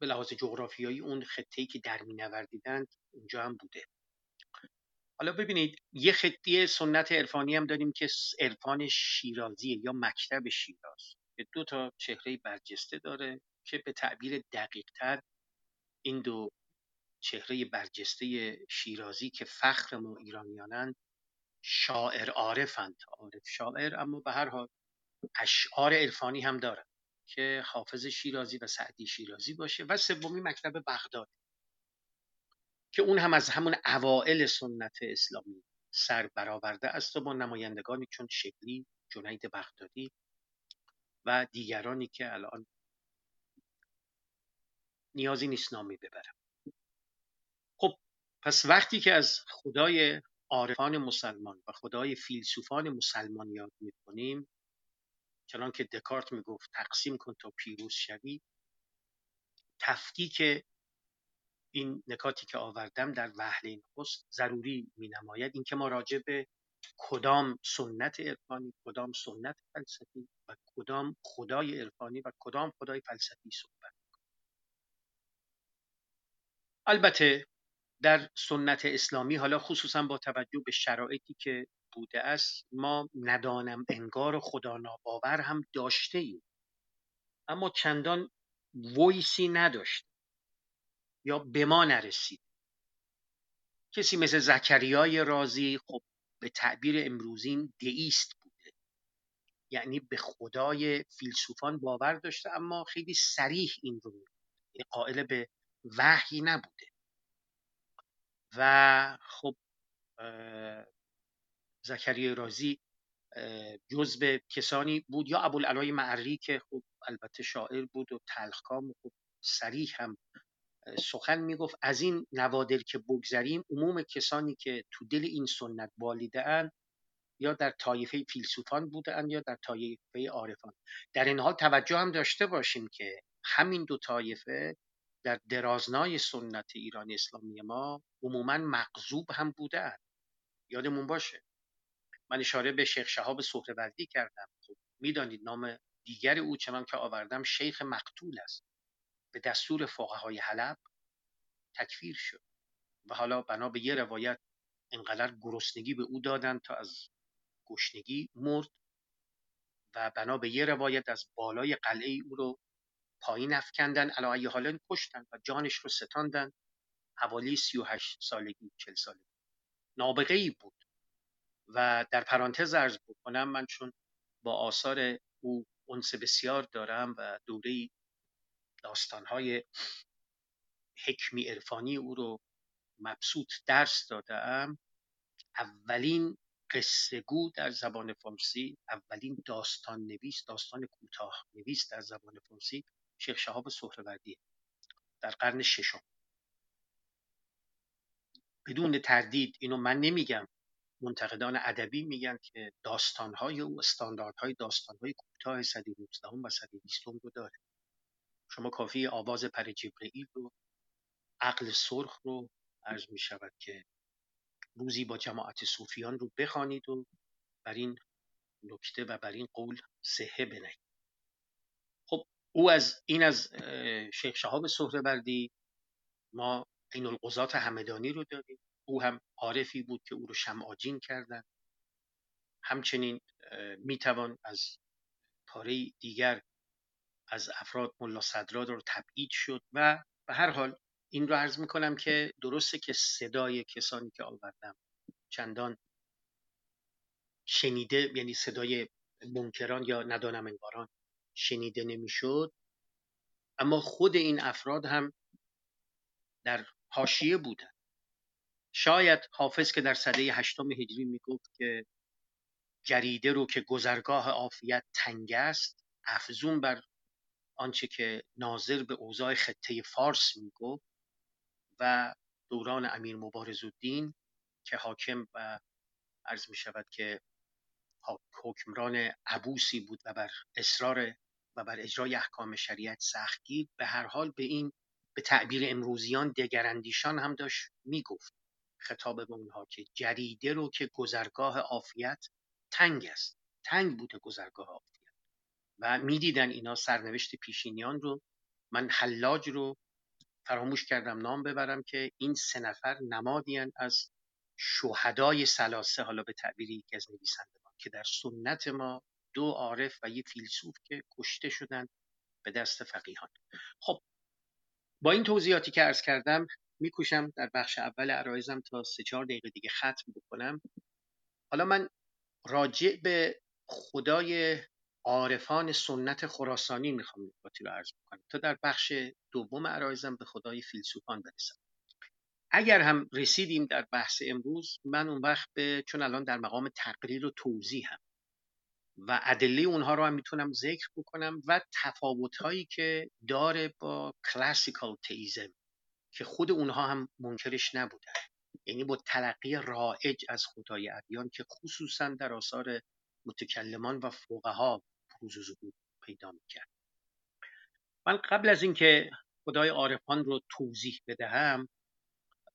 به 0.00 0.06
لحاظ 0.06 0.32
جغرافیایی 0.32 1.00
اون 1.00 1.24
خطه‌ای 1.24 1.66
که 1.66 1.78
در 1.78 2.02
مینوردیدند 2.02 2.88
اونجا 3.14 3.42
هم 3.42 3.56
بوده. 3.56 3.84
حالا 5.18 5.32
ببینید 5.32 5.78
یه 5.92 6.12
خطی 6.12 6.66
سنت 6.66 7.12
عرفانی 7.12 7.56
هم 7.56 7.66
داریم 7.66 7.92
که 7.92 8.08
عرفان 8.40 8.88
شیرازی 8.88 9.80
یا 9.84 9.92
مکتب 9.94 10.48
شیراز. 10.48 11.16
که 11.36 11.46
دو 11.52 11.64
تا 11.64 11.92
چهره 11.98 12.36
برجسته 12.36 12.98
داره 12.98 13.40
که 13.66 13.82
به 13.86 13.92
تعبیر 13.92 14.42
دقیق 14.52 14.84
تر 14.96 15.20
این 16.02 16.22
دو 16.22 16.50
چهره 17.20 17.64
برجسته 17.64 18.58
شیرازی 18.70 19.30
که 19.30 19.44
فخر 19.44 19.96
ما 19.96 20.16
ایرانیانند 20.16 20.96
شاعر 21.68 22.30
عارفند. 22.30 22.96
عارف 23.18 23.48
شاعر 23.48 24.00
اما 24.00 24.20
به 24.20 24.32
هر 24.32 24.48
حال 24.48 24.68
اشعار 25.40 25.94
عرفانی 25.94 26.40
هم 26.40 26.56
دارند 26.58 26.86
که 27.26 27.62
حافظ 27.66 28.06
شیرازی 28.06 28.58
و 28.58 28.66
سعدی 28.66 29.06
شیرازی 29.06 29.54
باشه. 29.54 29.84
و 29.84 29.96
سومی 29.96 30.40
مکتب 30.40 30.72
بغداد 30.86 31.28
که 32.92 33.02
اون 33.02 33.18
هم 33.18 33.34
از 33.34 33.48
همون 33.48 33.76
اوائل 33.86 34.46
سنت 34.46 34.98
اسلامی 35.02 35.64
سر 35.90 36.30
برآورده 36.34 36.88
است 36.88 37.16
و 37.16 37.20
با 37.20 37.32
نمایندگانی 37.32 38.06
چون 38.10 38.26
شکلی 38.30 38.86
جنید 39.12 39.50
بغدادی 39.52 40.12
و 41.24 41.46
دیگرانی 41.52 42.08
که 42.08 42.32
الان 42.32 42.66
نیازی 45.14 45.48
نیست 45.48 45.72
نامی 45.72 45.96
ببرم. 45.96 46.34
خب 47.76 47.98
پس 48.42 48.64
وقتی 48.64 49.00
که 49.00 49.12
از 49.12 49.40
خدای 49.48 50.22
عارفان 50.50 50.98
مسلمان 50.98 51.62
و 51.68 51.72
خدای 51.72 52.14
فیلسوفان 52.14 52.88
مسلمان 52.88 53.50
یاد 53.50 53.72
می‌کنیم. 53.80 54.48
چنان 55.50 55.70
که 55.72 55.84
دکارت 55.84 56.32
می‌گفت 56.32 56.70
تقسیم 56.74 57.16
کن 57.16 57.34
تا 57.40 57.52
پیروز 57.56 57.92
شوی. 57.92 58.40
تفکیک 59.80 60.42
این 61.74 62.02
نکاتی 62.06 62.46
که 62.46 62.58
آوردم 62.58 63.12
در 63.12 63.32
وهله 63.38 63.82
نخست 63.98 64.26
ضروری 64.32 64.92
می 64.96 65.08
نماید 65.08 65.52
اینکه 65.54 65.76
ما 65.76 65.88
راجع 65.88 66.18
به 66.26 66.46
کدام 66.96 67.58
سنت 67.64 68.20
عرفانی 68.20 68.72
کدام 68.84 69.12
سنت 69.12 69.56
فلسفی 69.74 70.28
و 70.48 70.56
کدام 70.76 71.16
خدای 71.24 71.80
عرفانی 71.80 72.20
و 72.20 72.32
کدام 72.38 72.72
خدای 72.78 73.00
فلسفی 73.00 73.50
صحبت 73.52 73.92
البته 76.86 77.46
در 78.02 78.30
سنت 78.36 78.84
اسلامی 78.84 79.36
حالا 79.36 79.58
خصوصا 79.58 80.02
با 80.02 80.18
توجه 80.18 80.60
به 80.66 80.72
شرایطی 80.72 81.34
که 81.38 81.66
بوده 81.92 82.20
است 82.20 82.66
ما 82.72 83.08
ندانم 83.14 83.84
انگار 83.88 84.40
خدا 84.40 84.76
ناباور 84.76 85.40
هم 85.40 85.62
داشته 85.74 86.18
ایم. 86.18 86.42
اما 87.48 87.70
چندان 87.70 88.30
ویسی 88.74 89.48
نداشت 89.48 90.04
یا 91.24 91.38
به 91.38 91.64
ما 91.64 91.84
نرسید. 91.84 92.40
کسی 93.92 94.16
مثل 94.16 94.38
زکریای 94.38 95.24
رازی 95.24 95.78
خب 95.78 96.02
به 96.40 96.48
تعبیر 96.48 97.06
امروزین 97.06 97.72
دیست 97.78 98.32
بوده. 98.42 98.72
یعنی 99.72 100.00
به 100.00 100.16
خدای 100.16 101.04
فیلسوفان 101.18 101.78
باور 101.78 102.14
داشته 102.14 102.50
اما 102.50 102.84
خیلی 102.84 103.14
سریح 103.14 103.70
این 103.82 104.00
رو 104.04 104.24
قائل 104.90 105.22
به 105.22 105.48
وحی 105.98 106.40
نبوده. 106.40 106.86
و 108.56 109.18
خب 109.20 109.56
زکریای 111.84 112.34
رازی 112.34 112.80
جزء 113.90 114.38
کسانی 114.48 115.04
بود 115.08 115.28
یا 115.28 115.40
ابوالعلای 115.40 115.92
معری 115.92 116.36
که 116.36 116.62
خب 116.70 116.82
البته 117.08 117.42
شاعر 117.42 117.84
بود 117.92 118.12
و 118.12 118.18
تلخکام 118.28 118.90
و 118.90 118.94
خب 119.02 119.12
سریح 119.44 119.90
هم 119.98 120.16
سخن 120.98 121.38
می‌گفت. 121.40 121.74
از 121.82 122.00
این 122.00 122.26
نوادر 122.32 122.78
که 122.78 122.98
بگذریم 122.98 123.64
عموم 123.70 124.02
کسانی 124.02 124.54
که 124.54 124.84
تو 124.90 125.04
دل 125.04 125.24
این 125.24 125.46
سنت 125.46 125.92
بالیده 125.98 126.70
یا 127.40 127.52
در 127.52 127.70
طایفه 127.70 128.24
فیلسوفان 128.28 128.90
بوده 128.90 129.16
اند 129.16 129.30
یا 129.30 129.40
در 129.46 129.56
طایفه 129.64 130.30
عارفان. 130.30 130.72
در 131.14 131.24
این 131.24 131.38
حال 131.38 131.52
توجه 131.52 131.96
هم 131.98 132.12
داشته 132.12 132.46
باشیم 132.46 132.88
که 132.92 133.20
همین 133.44 133.84
دو 133.84 133.98
طایفه 133.98 134.76
در 135.26 135.40
درازنای 135.48 136.18
سنت 136.18 136.70
ایران 136.74 137.12
اسلامی 137.12 137.60
ما 137.60 138.02
عموما 138.22 138.58
مغضوب 138.58 139.30
هم 139.30 139.50
بوده 139.50 139.80
اند 139.80 140.00
یادمون 140.70 141.06
باشه. 141.06 141.42
من 142.30 142.40
اشاره 142.40 142.72
به 142.72 142.84
شیخ 142.84 143.08
شهاب 143.08 143.40
سهروردی 143.40 144.06
کردم. 144.06 144.48
خب 144.66 144.76
می‌دانید 145.00 145.40
نام 145.44 145.78
دیگر 146.04 146.38
او 146.38 146.56
چنان 146.56 146.84
که 146.84 146.96
آوردم 146.96 147.42
شیخ 147.42 147.82
مقتول 147.82 148.40
است. 148.40 148.64
به 149.34 149.40
دستور 149.40 149.86
فقهای 149.86 150.38
حلب 150.38 150.78
تکفیر 151.76 152.16
شد. 152.18 152.42
و 153.06 153.14
حالا 153.14 153.42
بنا 153.42 153.68
به 153.68 153.80
یه 153.80 153.94
روایت 153.94 154.38
انقدر 154.92 155.34
گرسنگی 155.42 155.94
به 155.94 156.02
او 156.02 156.20
دادند 156.20 156.60
تا 156.60 156.74
از 156.74 157.08
گشنگی 157.66 158.30
مرد 158.34 158.68
و 159.94 160.10
بنا 160.16 160.38
به 160.38 160.50
یه 160.50 160.64
روایت 160.64 161.08
از 161.08 161.24
بالای 161.34 161.74
قلعه 161.74 162.18
او 162.24 162.36
رو 162.36 162.58
پایین 163.20 163.54
افکندن 163.54 164.10
علا 164.10 164.50
حالا 164.50 164.78
کشتن 164.90 165.26
و 165.32 165.38
جانش 165.44 165.74
رو 165.74 165.90
ستاندن. 165.90 166.52
حوالی 167.18 167.56
38 167.56 168.18
سالگی 168.22 168.72
40 168.76 168.94
سالگی. 168.94 169.20
نابغه 169.98 170.34
ای 170.34 170.50
بود. 170.50 170.72
و 171.68 172.06
در 172.10 172.24
پرانتز 172.24 172.74
ارز 172.74 172.98
بکنم 173.08 173.48
من 173.48 173.66
چون 173.66 173.92
با 174.42 174.56
آثار 174.56 175.18
او 175.40 175.66
انس 175.88 176.14
بسیار 176.14 176.62
دارم 176.62 177.14
و 177.18 177.38
دوره 177.46 177.90
داستانهای 178.82 179.64
حکمی 181.06 181.44
عرفانی 181.44 181.96
او 181.96 182.14
رو 182.14 182.40
مبسوط 182.98 183.52
درس 183.66 184.06
دادم 184.10 184.78
اولین 185.58 186.36
قصه 186.70 187.20
گو 187.20 187.50
در 187.54 187.70
زبان 187.70 188.12
فارسی 188.12 188.78
اولین 188.90 189.42
داستان 189.46 190.00
نویس 190.00 190.44
داستان 190.48 190.86
کوتاه 190.86 191.46
نویس 191.54 191.92
در 191.92 192.00
زبان 192.00 192.34
فارسی 192.48 192.84
شیخ 193.18 193.38
شهاب 193.38 193.68
سهروردی. 193.68 194.38
در 195.22 195.30
قرن 195.30 195.62
ششم. 195.62 196.00
بدون 198.66 198.98
تردید 198.98 199.56
اینو 199.60 199.76
من 199.76 200.00
نمیگم. 200.00 200.48
منتقدان 201.00 201.56
ادبی 201.56 202.04
میگن 202.04 202.38
که 202.42 202.72
داستانهای 202.82 203.60
او 203.60 203.78
استانداردهای 203.78 204.54
داستانهای 204.58 205.14
کوتاه 205.18 205.62
صده 205.62 205.94
19 205.98 206.28
و 206.44 206.50
صده 206.50 206.78
20 206.82 207.06
رو 207.06 207.30
داره. 207.34 207.58
شما 208.50 208.70
کافی 208.70 209.06
آواز 209.06 209.44
پر 209.44 209.72
جبرئیل 209.72 210.26
رو 210.32 210.52
عقل 211.40 211.70
سرخ 211.70 212.20
رو 212.24 212.48
عرض 212.86 213.10
می 213.10 213.18
شود 213.18 213.52
که 213.58 213.84
روزی 214.74 215.04
با 215.04 215.18
جماعت 215.18 215.64
صوفیان 215.64 216.18
رو 216.18 216.30
بخوانید 216.38 216.88
و 216.88 217.06
بر 217.66 217.74
این 217.74 217.98
نکته 218.62 219.04
و 219.04 219.18
بر 219.18 219.32
این 219.32 219.46
قول 219.52 219.80
صحه 220.02 220.44
بنهید 220.44 220.85
او 222.56 222.70
از 222.70 223.02
این 223.06 223.22
از 223.22 223.48
شیخ 224.14 224.36
شهاب 224.36 224.66
سهروردی 224.66 225.50
ما 226.32 226.66
این 226.94 227.06
القضات 227.06 227.56
همدانی 227.56 228.12
رو 228.12 228.24
داریم. 228.30 228.58
او 228.88 229.02
هم 229.02 229.20
عارفی 229.38 229.82
بود 229.82 230.02
که 230.08 230.14
او 230.14 230.26
رو 230.26 230.34
شمعاجین 230.34 231.00
کردن. 231.00 231.42
همچنین 232.62 233.20
می‌توان 233.78 234.38
از 234.44 234.78
پاره 235.48 235.86
دیگر 236.00 236.42
از 237.28 237.50
افراد 237.60 237.94
ملا 238.00 238.20
صدراد 238.20 238.68
رو 238.68 238.80
تبعید 238.86 239.28
شد 239.32 239.62
و 239.72 240.02
به 240.28 240.34
هر 240.34 240.50
حال 240.50 240.76
این 241.12 241.28
رو 241.28 241.34
عرض 241.34 241.58
می‌کنم 241.58 241.96
که 241.96 242.32
درسته 242.42 242.78
که 242.78 242.92
صدای 242.92 243.64
کسانی 243.64 244.10
که 244.10 244.24
آوردم 244.24 244.76
چندان 245.30 245.76
شنیده 247.46 248.12
یعنی 248.14 248.34
صدای 248.34 248.88
منکران 249.34 249.84
یا 249.84 250.02
ندانم 250.02 250.46
انگاران 250.46 250.88
شنیده 251.36 251.84
نمی‌شد. 251.84 252.52
اما 253.58 253.80
خود 253.80 254.16
این 254.16 254.40
افراد 254.40 254.86
هم 254.86 255.12
در 256.44 256.66
حاشیه 256.88 257.36
بودن. 257.36 257.70
شاید 258.72 259.20
حافظ 259.32 259.72
که 259.72 259.80
در 259.80 259.94
سده 259.94 260.22
هشتم 260.22 260.72
هجری 260.72 261.04
می‌گفت 261.04 261.54
که 261.56 261.86
جریده 262.86 263.32
رو 263.32 263.46
که 263.46 263.60
گذرگاه 263.60 264.28
عافیت 264.30 264.84
تنگ 264.94 265.32
است 265.32 265.84
افزون 266.04 266.60
بر 266.60 266.80
آنچه 267.58 267.86
که 267.86 268.22
ناظر 268.36 268.82
به 268.82 268.94
اوضاع 268.94 269.34
خطه 269.34 269.82
فارس 269.82 270.36
می‌گفت 270.36 270.84
و 271.80 272.14
دوران 272.50 272.88
امیر 272.90 273.16
مبارز 273.16 273.64
الدین 273.64 274.14
که 274.66 274.76
حاکم 274.76 275.26
و 275.34 275.58
عرض 276.26 276.50
می 276.50 276.56
شود 276.56 276.86
که 276.90 277.20
حکمران 278.42 279.10
عبوسی 279.26 279.80
بود 279.80 280.00
و 280.06 280.14
بر 280.14 280.30
اصرار 280.56 281.14
و 281.56 281.64
بر 281.64 281.80
اجرای 281.80 282.14
احکام 282.14 282.56
شریعت 282.56 282.98
سختگیر 283.00 283.68
به 283.76 283.86
هر 283.86 284.06
حال 284.06 284.30
به 284.30 284.42
این 284.42 284.72
به 285.16 285.22
تعبیر 285.22 285.62
امروزیان 285.70 286.32
دگراندیشان 286.32 287.18
هم 287.18 287.34
داشت 287.34 287.70
می‌گفت. 287.84 288.34
خطاب 288.80 289.16
به 289.16 289.34
اونها 289.34 289.66
که 289.70 289.84
جریده 289.94 290.52
رو 290.52 290.70
که 290.70 290.90
گذرگاه 290.94 291.58
عافیت 291.58 292.26
تنگ 292.70 293.06
است. 293.06 293.38
تنگ 293.64 293.98
بوده 293.98 294.18
گذرگاه 294.18 294.66
عافیت. 294.66 295.02
و 295.78 295.98
می‌دیدن 295.98 296.50
اینا 296.50 296.74
سرنوشت 296.74 297.36
پیشینیان 297.36 298.00
رو. 298.00 298.22
من 298.72 298.88
حلاج 298.90 299.48
رو 299.48 299.76
فراموش 300.46 300.84
کردم 300.84 301.18
نام 301.18 301.42
ببرم 301.42 301.82
که 301.82 302.10
این 302.18 302.34
سه 302.34 302.60
نفر 302.60 302.98
نمادیان 303.08 303.72
از 303.76 304.10
شهدای 304.58 305.46
سلاسه 305.46 306.02
حالا 306.02 306.22
به 306.22 306.32
تعبیر 306.32 306.70
یکی 306.70 306.96
از 306.96 307.06
نویسندگان 307.10 307.72
که 307.78 307.90
در 307.90 308.02
سنت 308.22 308.68
ما 308.68 309.02
دو 309.36 309.50
عارف 309.50 309.98
و 310.02 310.08
یه 310.08 310.22
فیلسوف 310.26 310.74
که 310.84 311.02
کشته 311.18 311.48
شدن 311.48 311.88
به 312.44 312.50
دست 312.50 312.84
فقیهان. 312.84 313.28
خب 313.80 314.02
با 315.02 315.10
این 315.12 315.24
توضیحاتی 315.24 315.70
که 315.70 315.82
عرض 315.82 316.02
کردم 316.02 316.46
میکوشم 316.80 317.32
در 317.36 317.50
بخش 317.54 317.78
اول 317.78 318.10
عرایزم 318.10 318.60
تا 318.60 318.82
سه 318.82 319.02
چهار 319.02 319.24
دقیقه 319.24 319.48
دیگه 319.48 319.70
ختم 319.70 320.12
بکنم. 320.16 320.60
حالا 321.52 321.64
من 321.64 321.88
راجع 322.46 322.96
به 323.02 323.40
خدای 323.68 324.58
عارفان 325.04 325.72
سنت 325.72 326.26
خراسانی 326.26 326.92
می‌خوام 326.92 327.26
نکاتی 327.26 327.64
رو 327.64 327.70
عرض 327.70 327.92
بکنم 327.92 328.22
تا 328.30 328.38
در 328.38 328.58
بخش 328.62 328.92
دوم 329.32 329.66
عرایزم 329.66 330.16
به 330.16 330.24
خدای 330.24 330.62
فیلسوفان 330.62 331.22
برسم. 331.22 331.54
اگر 332.50 332.80
هم 332.80 333.08
رسیدیم 333.12 333.66
در 333.66 333.86
بحث 333.92 334.22
امروز 334.26 334.78
من 334.84 335.08
اون 335.08 335.20
وقت 335.20 335.48
به 335.54 335.84
چون 335.86 336.02
الان 336.02 336.24
در 336.24 336.38
مقام 336.38 336.68
تقریر 336.68 337.26
و 337.26 337.30
توضیح 337.36 337.86
هم 337.92 337.98
و 338.98 339.20
ادله 339.22 339.62
اونها 339.62 339.94
رو 339.94 340.04
هم 340.04 340.14
می‌تونم 340.14 340.52
ذکر 340.52 340.88
بکنم 340.96 341.40
و 341.46 341.60
تفاوت 341.82 342.36
هایی 342.36 342.64
که 342.64 343.10
داره 343.28 343.74
با 343.78 344.14
کلاسیکال 344.32 344.96
تئیزم 345.04 345.54
که 346.12 346.24
خود 346.24 346.50
اونها 346.50 346.86
هم 346.86 347.08
منکرش 347.18 347.74
نبودن. 347.74 348.12
یعنی 348.66 348.84
با 348.84 348.96
تلقی 348.96 349.54
رائج 349.54 350.24
از 350.28 350.46
خدای 350.46 350.88
ادیان 350.88 351.28
که 351.28 351.44
خصوصا 351.44 352.08
در 352.08 352.32
آثار 352.32 352.80
متکلمان 353.26 353.98
و 353.98 354.10
فقها 354.10 354.82
بروز 355.12 355.36
و 355.36 355.42
ظهور 355.42 355.72
پیدا 356.02 356.32
می‌کرد. 356.32 356.68
من 358.06 358.16
قبل 358.16 358.48
از 358.48 358.62
اینکه 358.62 359.10
خدای 359.44 359.68
عارفان 359.68 360.24
رو 360.24 360.40
توضیح 360.50 361.00
بدهم 361.08 361.68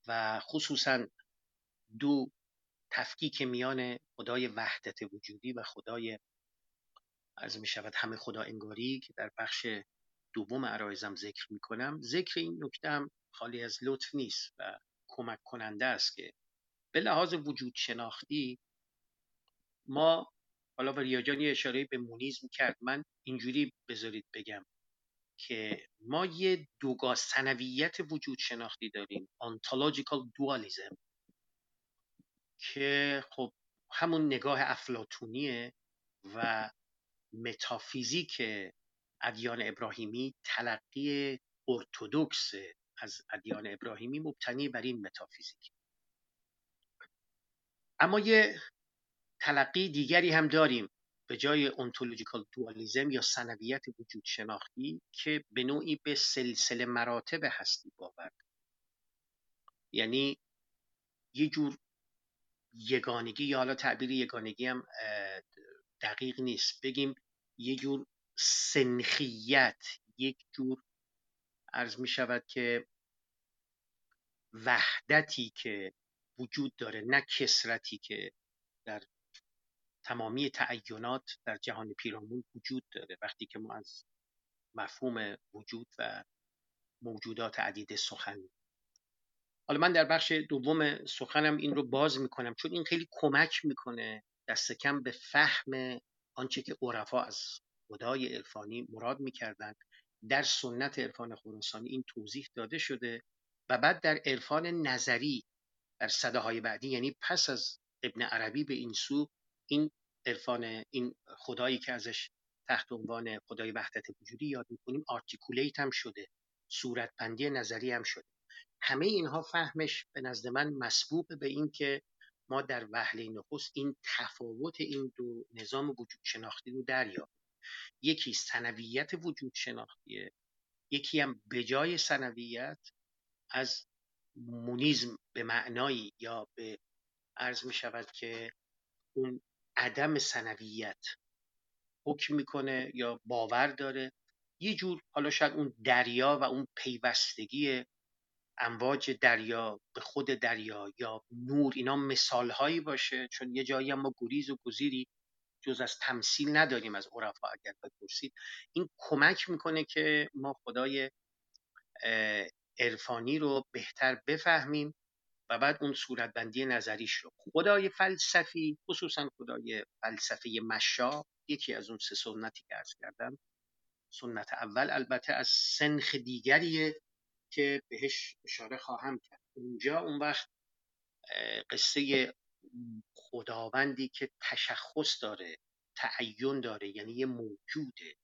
و 0.08 0.40
خصوصا 0.40 1.08
دو 2.00 2.32
تفکیک 2.92 3.42
میان 3.42 3.98
خدای 4.16 4.48
وحدت 4.48 5.14
وجودی 5.14 5.54
و 5.54 5.64
خدای 5.64 6.20
از 7.42 7.60
می 7.60 7.68
شود 7.68 7.94
همه 7.96 8.18
خدا 8.18 8.42
انگاری 8.42 9.00
که 9.00 9.14
در 9.18 9.32
بخش 9.38 9.68
دوم 10.34 10.66
عرایزم 10.66 11.16
ذکر 11.16 11.48
می 11.50 11.60
کنم. 11.60 12.02
ذکر 12.02 12.40
این 12.40 12.64
نکته 12.64 12.90
هم 12.90 13.12
خالی 13.34 13.64
از 13.64 13.78
لطف 13.82 14.16
نیست 14.16 14.56
و 14.60 14.80
کمک 15.08 15.40
کننده 15.44 15.86
است 15.86 16.16
که 16.16 16.34
به 16.94 17.00
لحاظ 17.00 17.34
وجود 17.34 17.74
شناختی 17.76 18.60
ما 19.88 20.32
حالا 20.78 20.94
به 20.94 21.02
ریاجان 21.02 21.42
یه 21.42 21.52
اشاره 21.52 21.88
به 21.92 21.98
مونیزم 21.98 22.48
کرد 22.52 22.78
من 22.82 23.04
اینجوری 23.24 23.74
بذارید 23.90 24.26
بگم 24.34 24.66
که 25.38 25.88
ما 26.02 26.26
یه 26.26 26.68
دوگاه 26.80 27.16
سنویت 27.16 27.98
وجود 28.12 28.38
شناختی 28.40 28.90
داریم. 28.90 29.30
ontological 29.44 30.30
dualism 30.38 30.96
که 32.60 33.24
خب 33.32 33.54
همون 33.92 34.26
نگاه 34.26 34.60
افلاتونیه 34.62 35.74
و 36.36 36.70
متافیزیک 37.34 38.42
ادیان 39.22 39.62
ابراهیمی 39.62 40.36
تلقی 40.44 41.40
ارتودکس 41.68 42.52
از 43.02 43.22
ادیان 43.34 43.68
ابراهیمی 43.68 44.20
مبتنی 44.20 44.70
بر 44.70 44.82
این 44.82 45.02
متافیزیک. 45.08 45.72
اما 48.00 48.20
یه 48.20 48.62
تلقی 49.42 49.90
دیگری 49.90 50.30
هم 50.32 50.48
داریم 50.48 50.90
به 51.30 51.38
جای 51.38 51.68
اونتولوژیکال 51.68 52.46
دوالیزم 52.54 53.12
یا 53.12 53.22
سنویت 53.22 53.82
وجود 54.00 54.24
شناختی 54.26 55.02
که 55.14 55.44
به 55.52 55.64
نوعی 55.64 56.00
به 56.04 56.16
سلسله 56.16 56.86
مراتب 56.86 57.40
هستی 57.44 57.92
باور 57.98 58.32
یعنی 59.94 60.40
یه 61.36 61.50
جور 61.50 61.78
یگانگی 62.74 63.46
یا 63.46 63.58
حالا 63.58 63.76
تعبیر 63.76 64.12
یگانگی 64.12 64.66
هم 64.66 64.84
دقیق 66.02 66.42
نیست. 66.42 66.80
بگیم 66.84 67.16
یه 67.62 67.76
جور 67.76 68.06
سنخیت 68.38 69.84
یک 70.18 70.46
جور 70.52 70.84
عرض 71.74 72.00
می 72.00 72.08
شود 72.08 72.46
که 72.48 72.88
وحدتی 74.54 75.54
که 75.56 75.94
وجود 76.40 76.76
داره 76.76 77.02
نه 77.02 77.26
کسرتی 77.38 77.98
که 77.98 78.32
در 78.86 79.04
تمامی 80.06 80.50
تعینات 80.50 81.32
در 81.46 81.58
جهان 81.58 81.94
پیرامون 81.94 82.44
وجود 82.56 82.84
داره. 82.92 83.18
وقتی 83.22 83.46
که 83.46 83.60
ما 83.60 83.76
از 83.76 84.06
مفهوم 84.76 85.38
وجود 85.54 85.88
و 86.00 86.24
موجودات 87.02 87.60
عدیده 87.60 87.96
سخن 87.96 88.50
حالا 89.68 89.80
من 89.80 89.94
در 89.94 90.06
بخش 90.06 90.32
دوم 90.32 91.06
سخنم 91.06 91.58
این 91.58 91.76
رو 91.76 91.84
باز 91.84 92.20
می‌کنم 92.20 92.54
چون 92.54 92.72
این 92.72 92.84
خیلی 92.84 93.08
کمک 93.12 93.66
می‌کنه 93.66 94.24
دست 94.48 94.72
کم 94.72 95.04
به 95.04 95.12
فهم 95.12 96.02
آنچه 96.36 96.62
که 96.62 96.78
عرفا 96.82 97.22
از 97.22 97.40
خدای 97.88 98.36
عرفانی 98.36 98.88
مراد 98.90 99.20
می‌کردند 99.20 99.76
در 100.30 100.44
سنت 100.44 101.00
عرفان 101.00 101.36
خراسانی 101.36 101.90
این 101.90 102.04
توضیح 102.08 102.48
داده 102.56 102.78
شده 102.78 103.24
و 103.70 103.78
بعد 103.78 104.02
در 104.02 104.22
عرفان 104.26 104.68
نظری 104.68 105.44
در 106.00 106.08
صده 106.08 106.40
های 106.40 106.62
بعدی 106.62 106.90
یعنی 106.90 107.16
پس 107.22 107.50
از 107.50 107.80
ابن 108.04 108.22
عربی 108.22 108.64
به 108.64 108.74
این 108.74 108.94
سو 108.94 109.30
این 109.70 109.92
عرفان 110.26 110.84
این 110.90 111.16
خدایی 111.38 111.80
که 111.80 111.94
ازش 111.94 112.30
تحت 112.68 112.92
عنوان 112.92 113.40
خدای 113.48 113.72
وحدت 113.72 114.04
وجودی 114.22 114.48
یاد 114.48 114.66
می‌کنیم 114.70 115.04
articulate 115.08 115.80
هم 115.80 115.90
شده 115.90 116.28
صورتبندی 116.72 117.50
نظری 117.50 117.92
هم 117.92 118.04
شده. 118.04 118.26
همه 118.82 119.06
اینها 119.06 119.42
فهمش 119.42 120.06
به 120.14 120.22
نزد 120.22 120.48
من 120.48 120.74
مسبوق 120.74 121.40
به 121.40 121.48
این 121.48 121.72
که 121.72 122.02
ما 122.52 122.62
در 122.62 122.88
وهله 122.92 123.30
نخست 123.30 123.72
این 123.76 123.96
تفاوت 124.18 124.82
این 124.82 125.14
دو 125.16 125.46
نظام 125.54 125.90
وجود 125.90 126.22
شناختی 126.24 126.72
رو 126.72 126.84
دریابیم. 126.84 127.36
یکی 128.02 128.34
ثنویت 128.34 129.12
وجود 129.24 129.52
شناختیه 129.56 130.32
یکی 130.92 131.20
هم 131.20 131.42
به 131.46 131.64
جای 131.64 131.98
ثنویت 131.98 132.80
از 133.52 133.86
مونیزم 134.36 135.18
به 135.34 135.44
معنایی 135.44 136.14
یا 136.20 136.48
به 136.56 136.80
عرض 137.38 137.66
می 137.66 137.74
شود 137.74 138.12
که 138.12 138.52
اون 139.16 139.42
عدم 139.78 140.18
سنویت 140.20 141.06
حکم 142.06 142.36
می‌کنه 142.36 142.92
یا 142.94 143.20
باور 143.26 143.68
داره. 143.68 144.12
یه 144.60 144.76
جور 144.76 145.02
حالا 145.12 145.30
شاید 145.30 145.54
اون 145.54 145.74
دریا 145.84 146.40
و 146.42 146.44
اون 146.44 146.68
پیوستگی 146.76 147.86
امواج 148.62 149.12
دریا 149.12 149.80
به 149.96 150.02
خود 150.02 150.26
دریا 150.26 150.94
یا 151.00 151.24
نور 151.32 151.74
اینا 151.76 151.96
مثال 151.96 152.52
هایی 152.52 152.80
باشه. 152.80 153.28
چون 153.32 153.56
یه 153.56 153.64
جایی 153.64 153.92
هم 153.92 154.02
ما 154.02 154.14
گریز 154.18 154.50
و 154.50 154.58
گزیری 154.66 155.08
جز 155.64 155.82
از 155.82 155.98
تمثیل 156.02 156.58
نداریم 156.58 156.96
از 156.96 157.08
عرفا 157.14 157.48
اگر 157.48 157.74
بپرسید. 157.84 158.34
این 158.74 158.90
کمک 158.98 159.50
می‌کنه 159.50 159.84
که 159.84 160.30
ما 160.36 160.56
خدای 160.64 161.12
عرفانی 162.80 163.40
رو 163.40 163.66
بهتر 163.72 164.22
بفهمیم 164.28 164.96
و 165.50 165.60
بعد 165.60 165.78
اون 165.82 165.94
صورتبندی 165.94 166.66
نظریش 166.66 167.14
رو. 167.14 167.32
خدای 167.38 167.90
فلسفی 167.90 168.78
خصوصا 168.90 169.30
خدای 169.38 169.86
فلسفه 170.02 170.50
مشا 170.64 171.24
یکی 171.48 171.74
از 171.74 171.90
اون 171.90 171.98
سه 172.02 172.16
سنتی 172.16 172.64
که 172.68 172.78
ارز 172.78 172.94
کردم 173.02 173.38
سنت 174.14 174.54
اول 174.54 174.90
البته 174.90 175.34
از 175.34 175.48
سنخ 175.48 176.16
دیگریه 176.16 177.02
که 177.52 177.82
بهش 177.90 178.36
اشاره 178.46 178.78
خواهم 178.78 179.20
کرد. 179.20 179.42
اونجا 179.54 180.00
اون 180.00 180.20
وقت 180.20 180.50
قصه 181.70 182.34
خداوندی 183.16 184.08
که 184.08 184.30
تشخص 184.42 185.24
داره 185.24 185.58
تعین 185.96 186.62
داره 186.62 186.98
یعنی 186.98 187.14
یه 187.14 187.26
موجوده 187.26 188.16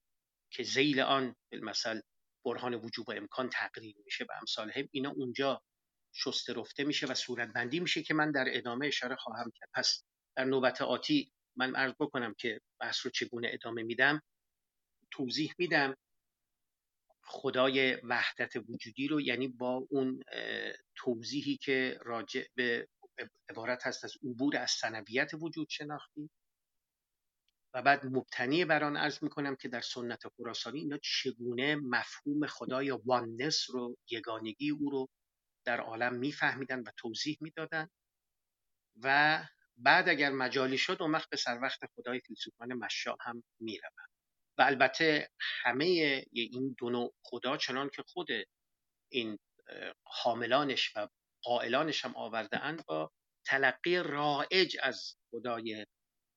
که 0.52 0.64
زیل 0.64 1.00
آن 1.00 1.36
مثلا 1.52 2.02
برهان 2.46 2.74
وجوب 2.74 3.10
و 3.10 3.12
امکان 3.12 3.50
تقریر 3.50 3.96
میشه 4.06 4.26
به 4.26 4.38
امثال 4.38 4.72
هم 4.72 4.90
اینا 4.92 5.10
اونجا 5.10 5.64
شسته 6.14 6.54
رفته 6.54 6.84
میشه 6.84 7.08
و 7.08 7.14
صورت 7.14 7.54
بندی 7.54 7.80
میشه 7.80 8.04
که 8.04 8.14
من 8.14 8.32
در 8.32 8.46
ادامه 8.48 8.88
اشاره 8.88 9.16
خواهم 9.16 9.52
کرد. 9.56 9.70
پس 9.74 10.04
در 10.36 10.44
نوبت 10.44 10.82
آتی 10.82 11.34
من 11.56 11.76
عرض 11.76 11.94
بکنم 12.00 12.34
که 12.34 12.62
بحث 12.80 13.06
رو 13.06 13.12
چگونه 13.12 13.50
ادامه 13.54 13.84
میدم؟ 13.84 14.22
توضیح 15.12 15.54
میدم 15.58 15.96
خدای 17.28 17.96
وحدت 17.96 18.56
وجودی 18.56 19.08
رو 19.08 19.22
یعنی 19.22 19.48
با 19.48 19.88
اون 19.90 20.24
توضیحی 20.96 21.58
که 21.58 22.00
راجع 22.02 22.44
به 22.56 22.88
عبارت 23.50 23.88
هست 23.88 24.04
از 24.04 24.14
عبور 24.24 24.58
از 24.58 24.72
سنویت 24.72 25.32
وجود 25.34 25.68
شناختی. 25.70 26.30
و 27.74 27.82
بعد 27.82 28.06
مبتنی 28.06 28.66
بر 28.66 28.84
آن 28.84 28.98
عرض 28.98 29.24
می‌کنم 29.24 29.56
که 29.56 29.68
در 29.68 29.82
سنت 29.82 30.22
خراسانی 30.38 30.80
اینا 30.80 30.98
چگونه 31.04 31.76
مفهوم 31.76 32.48
خدا 32.48 32.84
یا 32.84 33.02
واننس 33.06 33.66
رو 33.70 33.98
یگانگی 34.12 34.70
او 34.70 34.90
رو 34.90 35.10
در 35.66 35.80
عالم 35.80 36.14
میفهمیدن 36.16 36.80
و 36.80 36.92
توضیح 36.98 37.38
می‌دادن. 37.42 37.90
و 39.04 39.44
بعد 39.78 40.10
اگر 40.10 40.30
مجالی 40.30 40.78
شد 40.78 40.98
اون 41.02 41.12
وقت 41.12 41.30
به 41.30 41.38
سر 41.38 41.60
وقت 41.62 41.80
خدای 41.96 42.20
فیلسوفان 42.20 42.74
مشا 42.74 43.16
هم 43.22 43.44
می‌روند. 43.60 44.17
و 44.58 44.62
البته 44.62 45.30
همه 45.40 45.86
این 46.32 46.76
دو 46.80 46.90
نوع 46.90 47.14
خدا 47.24 47.58
چنان 47.58 47.90
که 47.90 48.04
خود 48.08 48.28
این 49.12 49.40
حاملانش 50.04 50.92
و 50.96 51.08
قائلانش 51.44 52.06
هم 52.06 52.16
آورده 52.16 52.60
اند 52.60 52.86
با 52.86 53.12
تلقی 53.46 53.98
رائج 53.98 54.78
از 54.84 55.16
خدای 55.32 55.86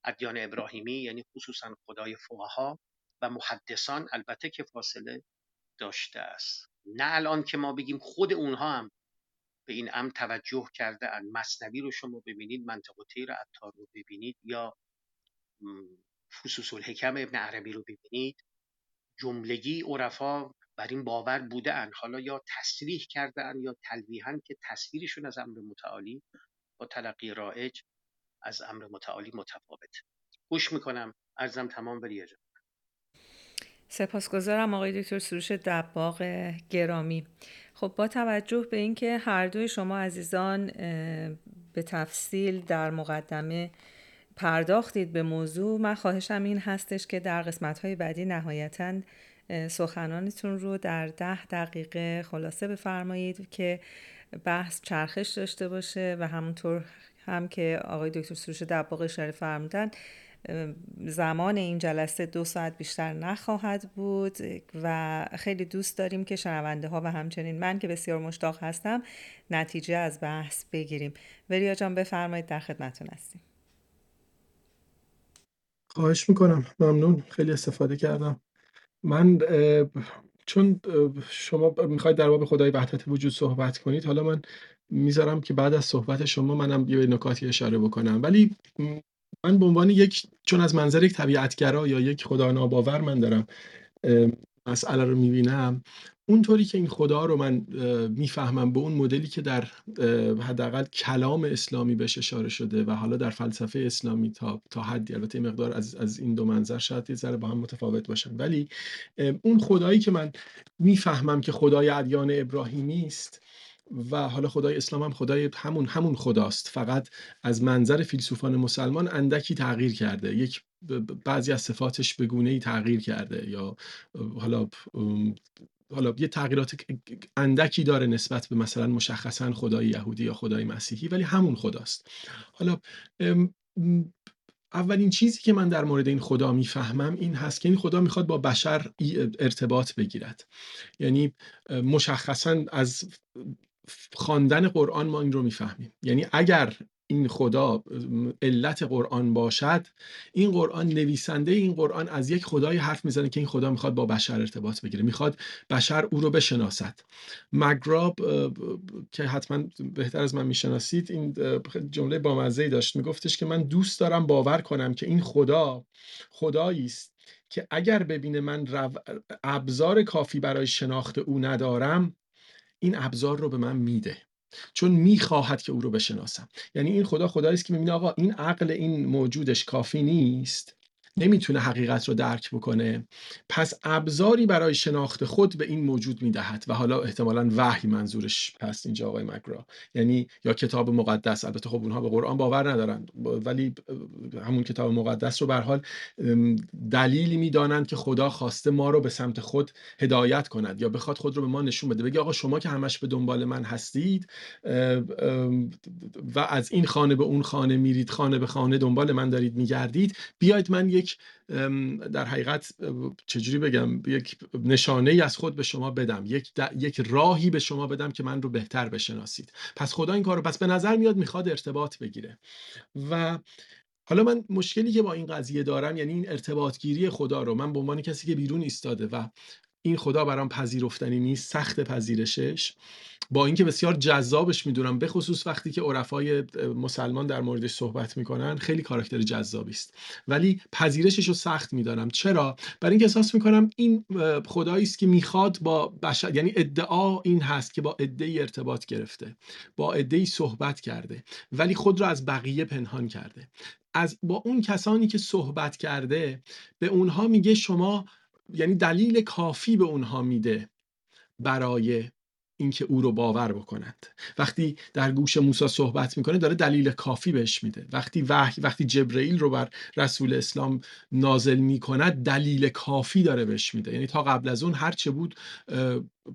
ادیان 0.04 0.38
ابراهیمی 0.38 0.92
یعنی 0.92 1.24
خصوصا 1.36 1.76
خدای 1.86 2.16
فقها 2.16 2.78
و 3.22 3.30
محدثان 3.30 4.08
البته 4.12 4.50
که 4.50 4.64
فاصله 4.64 5.22
داشته 5.78 6.20
است. 6.20 6.66
نه 6.86 7.14
الان 7.14 7.44
که 7.44 7.56
ما 7.56 7.72
بگیم 7.72 7.98
خود 7.98 8.32
اونها 8.32 8.72
هم 8.72 8.90
به 9.68 9.74
این 9.74 9.90
امر 9.92 10.10
توجه 10.10 10.64
کرده 10.74 11.14
ان 11.14 11.30
مصنوی 11.32 11.80
رو 11.80 11.90
شما 11.90 12.22
ببینید 12.26 12.66
منطق 12.66 12.94
تیر 13.10 13.32
عطار 13.32 13.72
رو 13.76 13.86
ببینید 13.94 14.36
یا 14.44 14.76
فصوص 16.32 16.74
الحکم 16.74 17.16
ابن 17.16 17.36
عربی 17.36 17.72
رو 17.72 17.84
ببینید 17.88 18.44
جملگی 19.18 19.82
عرفا 19.82 20.50
بر 20.76 20.86
این 20.86 21.04
باور 21.04 21.38
بوده 21.38 21.74
ان 21.74 21.90
حالا 21.94 22.20
یا 22.20 22.42
تصریح 22.58 23.06
کرده 23.10 23.44
ان 23.44 23.62
یا 23.62 23.76
تلویحا 23.82 24.38
که 24.44 24.56
تصویرشون 24.70 25.26
از 25.26 25.38
امر 25.38 25.58
متعالی 25.70 26.22
با 26.80 26.86
تلقی 26.86 27.34
رایج 27.34 27.80
از 28.42 28.62
امر 28.62 28.86
متعالی 28.90 29.30
متفاوت. 29.34 29.96
گوش 30.50 30.72
می‌کنم. 30.72 31.14
ارزم 31.38 31.68
تمام 31.68 32.00
بریه 32.00 32.26
جان. 32.26 32.38
سپاسگزارم 33.88 34.74
آقای 34.74 35.02
دکتر 35.02 35.18
سروش 35.18 35.50
دباغ 35.50 36.22
گرامی. 36.70 37.26
خب 37.74 37.94
با 37.96 38.08
توجه 38.08 38.66
به 38.70 38.76
اینکه 38.76 39.18
هر 39.18 39.46
دوی 39.46 39.68
شما 39.68 39.98
عزیزان 39.98 40.66
به 41.72 41.82
تفصیل 41.86 42.60
در 42.60 42.90
مقدمه 42.90 43.70
پرداختید 44.40 45.12
به 45.12 45.22
موضوع 45.22 45.80
من 45.80 45.94
خواهشم 45.94 46.42
این 46.42 46.58
هستش 46.58 47.06
که 47.06 47.20
در 47.20 47.42
قسمت 47.42 47.78
های 47.78 47.96
بعدی 47.96 48.24
نهایتا 48.24 48.94
سخنانتون 49.68 50.58
رو 50.58 50.78
در 50.78 51.06
ده 51.06 51.46
دقیقه 51.46 52.22
خلاصه 52.22 52.68
بفرمایید 52.68 53.50
که 53.50 53.80
بحث 54.44 54.80
چرخش 54.80 55.28
داشته 55.28 55.68
باشه 55.68 56.16
و 56.20 56.28
همونطور 56.28 56.84
هم 57.26 57.48
که 57.48 57.80
آقای 57.84 58.10
دکتر 58.10 58.34
سروش 58.34 58.62
دباغ 58.62 59.00
اشاره 59.00 59.30
فرمودن 59.30 59.90
زمان 61.06 61.56
این 61.56 61.78
جلسه 61.78 62.26
دو 62.26 62.44
ساعت 62.44 62.78
بیشتر 62.78 63.12
نخواهد 63.12 63.90
بود 63.94 64.38
و 64.82 65.26
خیلی 65.36 65.64
دوست 65.64 65.98
داریم 65.98 66.24
که 66.24 66.36
شنونده 66.36 66.88
ها 66.88 67.00
و 67.00 67.12
همچنین 67.12 67.58
من 67.58 67.78
که 67.78 67.88
بسیار 67.88 68.18
مشتاق 68.18 68.62
هستم 68.62 69.02
نتیجه 69.50 69.96
از 69.96 70.18
بحث 70.20 70.64
بگیریم. 70.72 71.14
وریا 71.50 71.74
جان 71.74 71.94
بفرمایید 71.94 72.46
در 72.46 72.60
خدمتون 72.60 73.08
هستیم. 73.12 73.40
خواهش 75.94 76.28
می‌کنم. 76.28 76.66
ممنون. 76.80 77.22
خیلی 77.30 77.52
استفاده 77.52 77.96
کردم. 77.96 78.40
من 79.02 79.38
چون 80.46 80.80
شما 81.30 81.74
می‌خواید 81.88 82.16
در 82.16 82.28
باب 82.28 82.44
خدای 82.44 82.70
وحدت 82.70 83.08
وجود 83.08 83.32
صحبت 83.32 83.78
کنید 83.78 84.04
حالا 84.04 84.22
من 84.22 84.42
می‌ذارم 84.90 85.40
که 85.40 85.54
بعد 85.54 85.74
از 85.74 85.84
صحبت 85.84 86.24
شما 86.24 86.54
منم 86.54 86.88
یه 86.88 87.06
نکاتی 87.06 87.46
اشاره 87.46 87.78
بکنم. 87.78 88.22
ولی 88.22 88.56
من 89.44 89.58
به 89.58 89.66
عنوان 89.66 89.90
یک 89.90 90.26
چون 90.42 90.60
از 90.60 90.74
منظر 90.74 91.02
یک 91.02 91.12
طبیعتگرا 91.12 91.86
یا 91.86 92.00
یک 92.00 92.24
خدا 92.24 92.52
ناباور 92.52 93.00
من 93.00 93.20
دارم 93.20 93.46
مسئله 94.66 95.04
رو 95.04 95.16
می‌بینم 95.16 95.82
اونطوری 96.30 96.64
که 96.64 96.78
این 96.78 96.88
خدا 96.88 97.24
رو 97.24 97.36
من 97.36 97.66
می‌فهمم 98.16 98.72
به 98.72 98.80
اون 98.80 98.92
مدلی 98.92 99.26
که 99.28 99.42
در 99.42 99.64
حداقل 100.40 100.84
کلام 100.84 101.44
اسلامی 101.44 101.94
بهش 101.94 102.18
اشاره 102.18 102.48
شده 102.48 102.84
و 102.84 102.90
حالا 102.90 103.16
در 103.16 103.30
فلسفه 103.30 103.78
اسلامی 103.78 104.32
تا 104.32 104.62
تا 104.70 104.82
حدی 104.82 105.14
البته 105.14 105.40
مقدار 105.40 105.72
از 105.72 105.94
از 105.94 106.18
این 106.18 106.34
دو 106.34 106.44
منظر 106.44 106.78
شاید 106.78 107.10
یه 107.10 107.16
ذره 107.16 107.36
با 107.36 107.48
هم 107.48 107.58
متفاوت 107.58 108.08
باشن. 108.08 108.36
ولی 108.36 108.68
اون 109.42 109.58
خدایی 109.58 109.98
که 109.98 110.10
من 110.10 110.32
می‌فهمم 110.78 111.40
که 111.40 111.52
خدای 111.52 111.88
ادیان 111.88 112.30
ابراهیمی 112.32 113.06
است 113.06 113.42
و 114.10 114.28
حالا 114.28 114.48
خدای 114.48 114.76
اسلام 114.76 115.02
هم 115.02 115.12
خدای 115.12 115.50
همون 115.54 115.86
همون 115.86 116.14
خداست 116.14 116.68
فقط 116.68 117.08
از 117.42 117.62
منظر 117.62 118.02
فیلسوفان 118.02 118.56
مسلمان 118.56 119.08
اندکی 119.08 119.54
تغییر 119.54 119.94
کرده. 119.94 120.36
یک 120.36 120.62
بعضی 121.24 121.52
از 121.52 121.62
صفاتش 121.62 122.14
به 122.14 122.26
گونه 122.26 122.50
ای 122.50 122.58
تغییر 122.58 123.00
کرده 123.00 123.48
یا 123.48 123.76
حالا 124.38 124.68
حالا 125.94 126.14
یه 126.18 126.28
تغییرات 126.28 126.74
اندکی 127.36 127.84
داره 127.84 128.06
نسبت 128.06 128.48
به 128.48 128.56
مثلا 128.56 128.86
مشخصا 128.86 129.52
خدای 129.52 129.88
یهودی 129.88 130.24
یا 130.24 130.34
خدای 130.34 130.64
مسیحی 130.64 131.08
ولی 131.08 131.22
همون 131.22 131.54
خداست. 131.54 132.06
حالا 132.52 132.78
اولین 134.72 135.10
چیزی 135.10 135.40
که 135.40 135.52
من 135.52 135.68
در 135.68 135.84
مورد 135.84 136.08
این 136.08 136.20
خدا 136.20 136.52
می‌فهمم 136.52 137.14
این 137.14 137.34
هست 137.34 137.60
که 137.60 137.68
این 137.68 137.78
خدا 137.78 138.00
می‌خواد 138.00 138.26
با 138.26 138.38
بشر 138.38 138.90
ارتباط 139.38 139.94
بگیرد. 139.94 140.46
یعنی 140.98 141.34
مشخصا 141.70 142.64
از 142.72 143.08
خواندن 144.12 144.68
قرآن 144.68 145.06
ما 145.06 145.20
این 145.20 145.32
رو 145.32 145.42
می‌فهمیم. 145.42 145.92
یعنی 146.02 146.26
اگر 146.32 146.76
این 147.10 147.28
خدا 147.28 147.82
علت 148.42 148.82
قرآن 148.82 149.34
باشد 149.34 149.86
این 150.32 150.50
قرآن 150.50 150.88
نویسنده 150.88 151.52
این 151.52 151.74
قرآن 151.74 152.08
از 152.08 152.30
یک 152.30 152.44
خدای 152.44 152.76
حرف 152.76 153.04
می‌زنه 153.04 153.28
که 153.28 153.40
این 153.40 153.46
خدا 153.46 153.70
می‌خواد 153.70 153.94
با 153.94 154.06
بشر 154.06 154.40
ارتباط 154.40 154.80
بگیره 154.80 155.02
می‌خواد 155.02 155.36
بشر 155.70 156.08
او 156.10 156.20
رو 156.20 156.30
بشناسد. 156.30 157.00
مگراب 157.52 158.16
که 159.12 159.24
حتما 159.24 159.64
بهتر 159.94 160.20
از 160.20 160.34
من 160.34 160.46
می‌شناسید 160.46 161.10
این 161.10 161.34
جمله 161.90 162.18
بامزه 162.18 162.68
داشت. 162.68 162.96
میگفتش 162.96 163.36
که 163.36 163.46
من 163.46 163.62
دوست 163.62 164.00
دارم 164.00 164.26
باور 164.26 164.60
کنم 164.60 164.94
که 164.94 165.06
این 165.06 165.20
خدا 165.20 165.84
خدایی 166.30 166.84
است 166.84 167.14
که 167.48 167.66
اگر 167.70 168.02
ببینه 168.02 168.40
من 168.40 168.66
ابزار 169.44 170.02
کافی 170.02 170.40
برای 170.40 170.66
شناخت 170.66 171.18
او 171.18 171.38
ندارم 171.38 172.16
این 172.78 172.96
ابزار 172.98 173.38
رو 173.38 173.48
به 173.48 173.56
من 173.56 173.76
میده. 173.76 174.16
چون 174.72 174.90
می‌خواهد 174.90 175.62
که 175.62 175.72
او 175.72 175.80
رو 175.80 175.90
بشناسم. 175.90 176.48
یعنی 176.74 176.90
این 176.90 177.04
خدا 177.04 177.28
خدایی 177.28 177.54
است 177.54 177.64
که 177.64 177.72
می‌بینه 177.72 177.92
آقا 177.92 178.14
این 178.18 178.32
عقل 178.32 178.70
این 178.70 179.06
موجودش 179.06 179.64
کافی 179.64 180.02
نیست. 180.02 180.76
نمی‌تونه 181.16 181.60
حقیقت 181.60 182.08
رو 182.08 182.14
درک 182.14 182.50
بکنه. 182.50 183.06
پس 183.48 183.74
ابزاری 183.82 184.46
برای 184.46 184.74
شناخت 184.74 185.24
خود 185.24 185.58
به 185.58 185.66
این 185.66 185.84
موجود 185.84 186.22
می‌دهد 186.22 186.64
و 186.68 186.74
حالا 186.74 187.00
احتمالا 187.00 187.48
وحی 187.56 187.88
منظورش 187.88 188.54
هست 188.62 188.86
اینجا 188.86 189.08
آقای 189.08 189.24
مکرا. 189.24 189.66
یعنی 189.94 190.26
یا 190.44 190.52
کتاب 190.52 190.90
مقدس 190.90 191.44
البته 191.44 191.68
خب 191.68 191.82
اونها 191.82 192.00
به 192.00 192.08
قرآن 192.08 192.36
باور 192.36 192.70
ندارن 192.70 193.06
ولی 193.24 193.74
همون 194.44 194.64
کتاب 194.64 194.92
مقدس 194.92 195.42
رو 195.42 195.48
به 195.48 195.54
حال 195.54 195.82
دلیلی 196.90 197.36
می‌دانند 197.36 197.86
که 197.86 197.96
خدا 197.96 198.30
خواسته 198.30 198.70
ما 198.70 198.90
رو 198.90 199.00
به 199.00 199.08
سمت 199.10 199.40
خود 199.40 199.70
هدایت 200.00 200.48
کند 200.48 200.82
یا 200.82 200.88
بخواد 200.88 201.18
خود 201.18 201.36
رو 201.36 201.42
به 201.42 201.48
ما 201.48 201.62
نشون 201.62 201.90
بده. 201.90 202.02
بگه 202.02 202.20
آقا 202.20 202.32
شما 202.32 202.58
که 202.58 202.68
همش 202.68 202.98
به 202.98 203.06
دنبال 203.06 203.44
من 203.44 203.64
هستید 203.64 204.26
و 206.34 206.38
از 206.48 206.72
این 206.72 206.86
خانه 206.86 207.14
به 207.14 207.24
اون 207.24 207.42
خانه 207.42 207.76
میرید 207.76 208.10
خانه 208.10 208.38
به 208.38 208.46
خانه 208.46 208.78
دنبال 208.78 209.12
من 209.12 209.30
دارید 209.30 209.56
میگردید 209.56 210.16
بیاید 210.38 210.70
من 210.70 210.90
یک 210.90 211.09
در 212.12 212.24
حقیقت 212.24 212.72
چجوری 213.26 213.58
بگم 213.58 214.02
یک 214.06 214.36
نشانه 214.64 215.10
ای 215.10 215.20
از 215.20 215.36
خود 215.36 215.56
به 215.56 215.62
شما 215.62 215.90
بدم 215.90 216.22
یک, 216.26 216.52
یک 216.76 217.00
راهی 217.00 217.50
به 217.50 217.58
شما 217.58 217.86
بدم 217.86 218.10
که 218.10 218.22
من 218.22 218.42
رو 218.42 218.48
بهتر 218.48 218.88
بشناسید. 218.88 219.52
پس 219.76 219.92
خدا 219.92 220.12
این 220.12 220.22
کار 220.22 220.36
رو 220.36 220.42
پس 220.42 220.58
به 220.58 220.66
نظر 220.66 220.96
میاد 220.96 221.16
می‌خواد 221.16 221.48
ارتباط 221.48 221.98
بگیره. 221.98 222.38
و 223.10 223.38
حالا 224.04 224.22
من 224.22 224.44
مشکلی 224.48 224.92
که 224.92 225.02
با 225.02 225.12
این 225.12 225.26
قضیه 225.26 225.62
دارم 225.62 225.96
یعنی 225.96 226.12
این 226.12 226.28
ارتباطگیری 226.28 227.10
خدا 227.10 227.42
رو 227.42 227.54
من 227.54 227.72
به 227.72 227.78
عنوان 227.78 228.02
کسی 228.02 228.26
که 228.26 228.34
بیرون 228.34 228.62
ایستاده 228.62 229.06
و 229.06 229.28
این 229.82 229.96
خدا 229.96 230.24
برام 230.24 230.48
پذیرفتنی 230.48 231.20
نیست 231.20 231.52
سخت 231.52 231.80
پذیرشش. 231.80 232.72
با 233.30 233.46
اینکه 233.46 233.64
بسیار 233.64 233.94
جذابش 233.94 234.66
می‌دونم 234.66 234.98
به 234.98 235.06
خصوص 235.06 235.46
وقتی 235.46 235.70
که 235.70 235.82
عرفای 235.82 236.44
مسلمان 236.76 237.26
در 237.26 237.40
موردش 237.40 237.74
صحبت 237.74 238.16
می‌کنن 238.16 238.56
خیلی 238.56 238.82
کاراکتر 238.82 239.18
جذابی 239.18 239.70
است. 239.70 239.94
ولی 240.28 240.60
پذیرشش 240.72 241.28
رو 241.28 241.34
سخت 241.34 241.72
می‌دانم. 241.72 242.10
چرا؟ 242.10 242.56
برای 242.80 242.92
اینکه 242.92 243.04
احساس 243.04 243.34
می‌کنم 243.34 243.70
این 243.76 244.04
خدایی 244.46 244.82
است 244.82 244.98
که 244.98 245.06
می‌خواد 245.06 245.58
با 245.60 245.88
بشر 245.88 246.34
یعنی 246.34 246.52
ادعا 246.56 247.20
این 247.20 247.42
هست 247.42 247.74
که 247.74 247.82
با 247.82 247.96
عده 248.00 248.36
ارتباط 248.40 248.86
گرفته 248.86 249.36
با 249.76 249.92
عده 249.92 250.24
صحبت 250.24 250.80
کرده 250.80 251.24
ولی 251.52 251.74
خود 251.74 252.00
را 252.00 252.06
از 252.06 252.26
بقیه 252.26 252.64
پنهان 252.64 253.08
کرده. 253.08 253.48
از 253.94 254.18
با 254.22 254.42
اون 254.44 254.60
کسانی 254.60 255.06
که 255.06 255.18
صحبت 255.18 255.76
کرده 255.76 256.42
به 256.78 256.86
اونها 256.86 257.28
میگه 257.28 257.54
شما 257.54 258.04
یعنی 258.54 258.74
دلیل 258.74 259.20
کافی 259.20 259.76
به 259.76 259.84
اونها 259.84 260.22
میده 260.22 260.68
برای 261.38 262.10
اینکه 262.60 262.84
او 262.84 263.00
رو 263.02 263.12
باور 263.12 263.52
بکنند 263.52 264.06
وقتی 264.38 264.76
در 264.94 265.12
گوش 265.12 265.36
موسی 265.36 265.68
صحبت 265.68 266.18
می‌کنه 266.18 266.38
داره 266.38 266.54
دلیل 266.54 266.90
کافی 266.90 267.32
بهش 267.32 267.64
میده. 267.64 267.86
وقتی 267.92 268.22
وحی 268.22 268.62
وقتی 268.62 268.84
جبرئیل 268.84 269.38
رو 269.38 269.50
بر 269.50 269.68
رسول 269.96 270.34
اسلام 270.34 270.80
نازل 271.12 271.56
می‌کند 271.56 272.22
دلیل 272.22 272.68
کافی 272.68 273.22
داره 273.22 273.44
بهش 273.44 273.74
میده. 273.74 273.92
یعنی 273.92 274.06
تا 274.06 274.22
قبل 274.22 274.48
از 274.48 274.62
اون 274.62 274.74
هر 274.74 274.92
چه 274.92 275.10
بود 275.10 275.34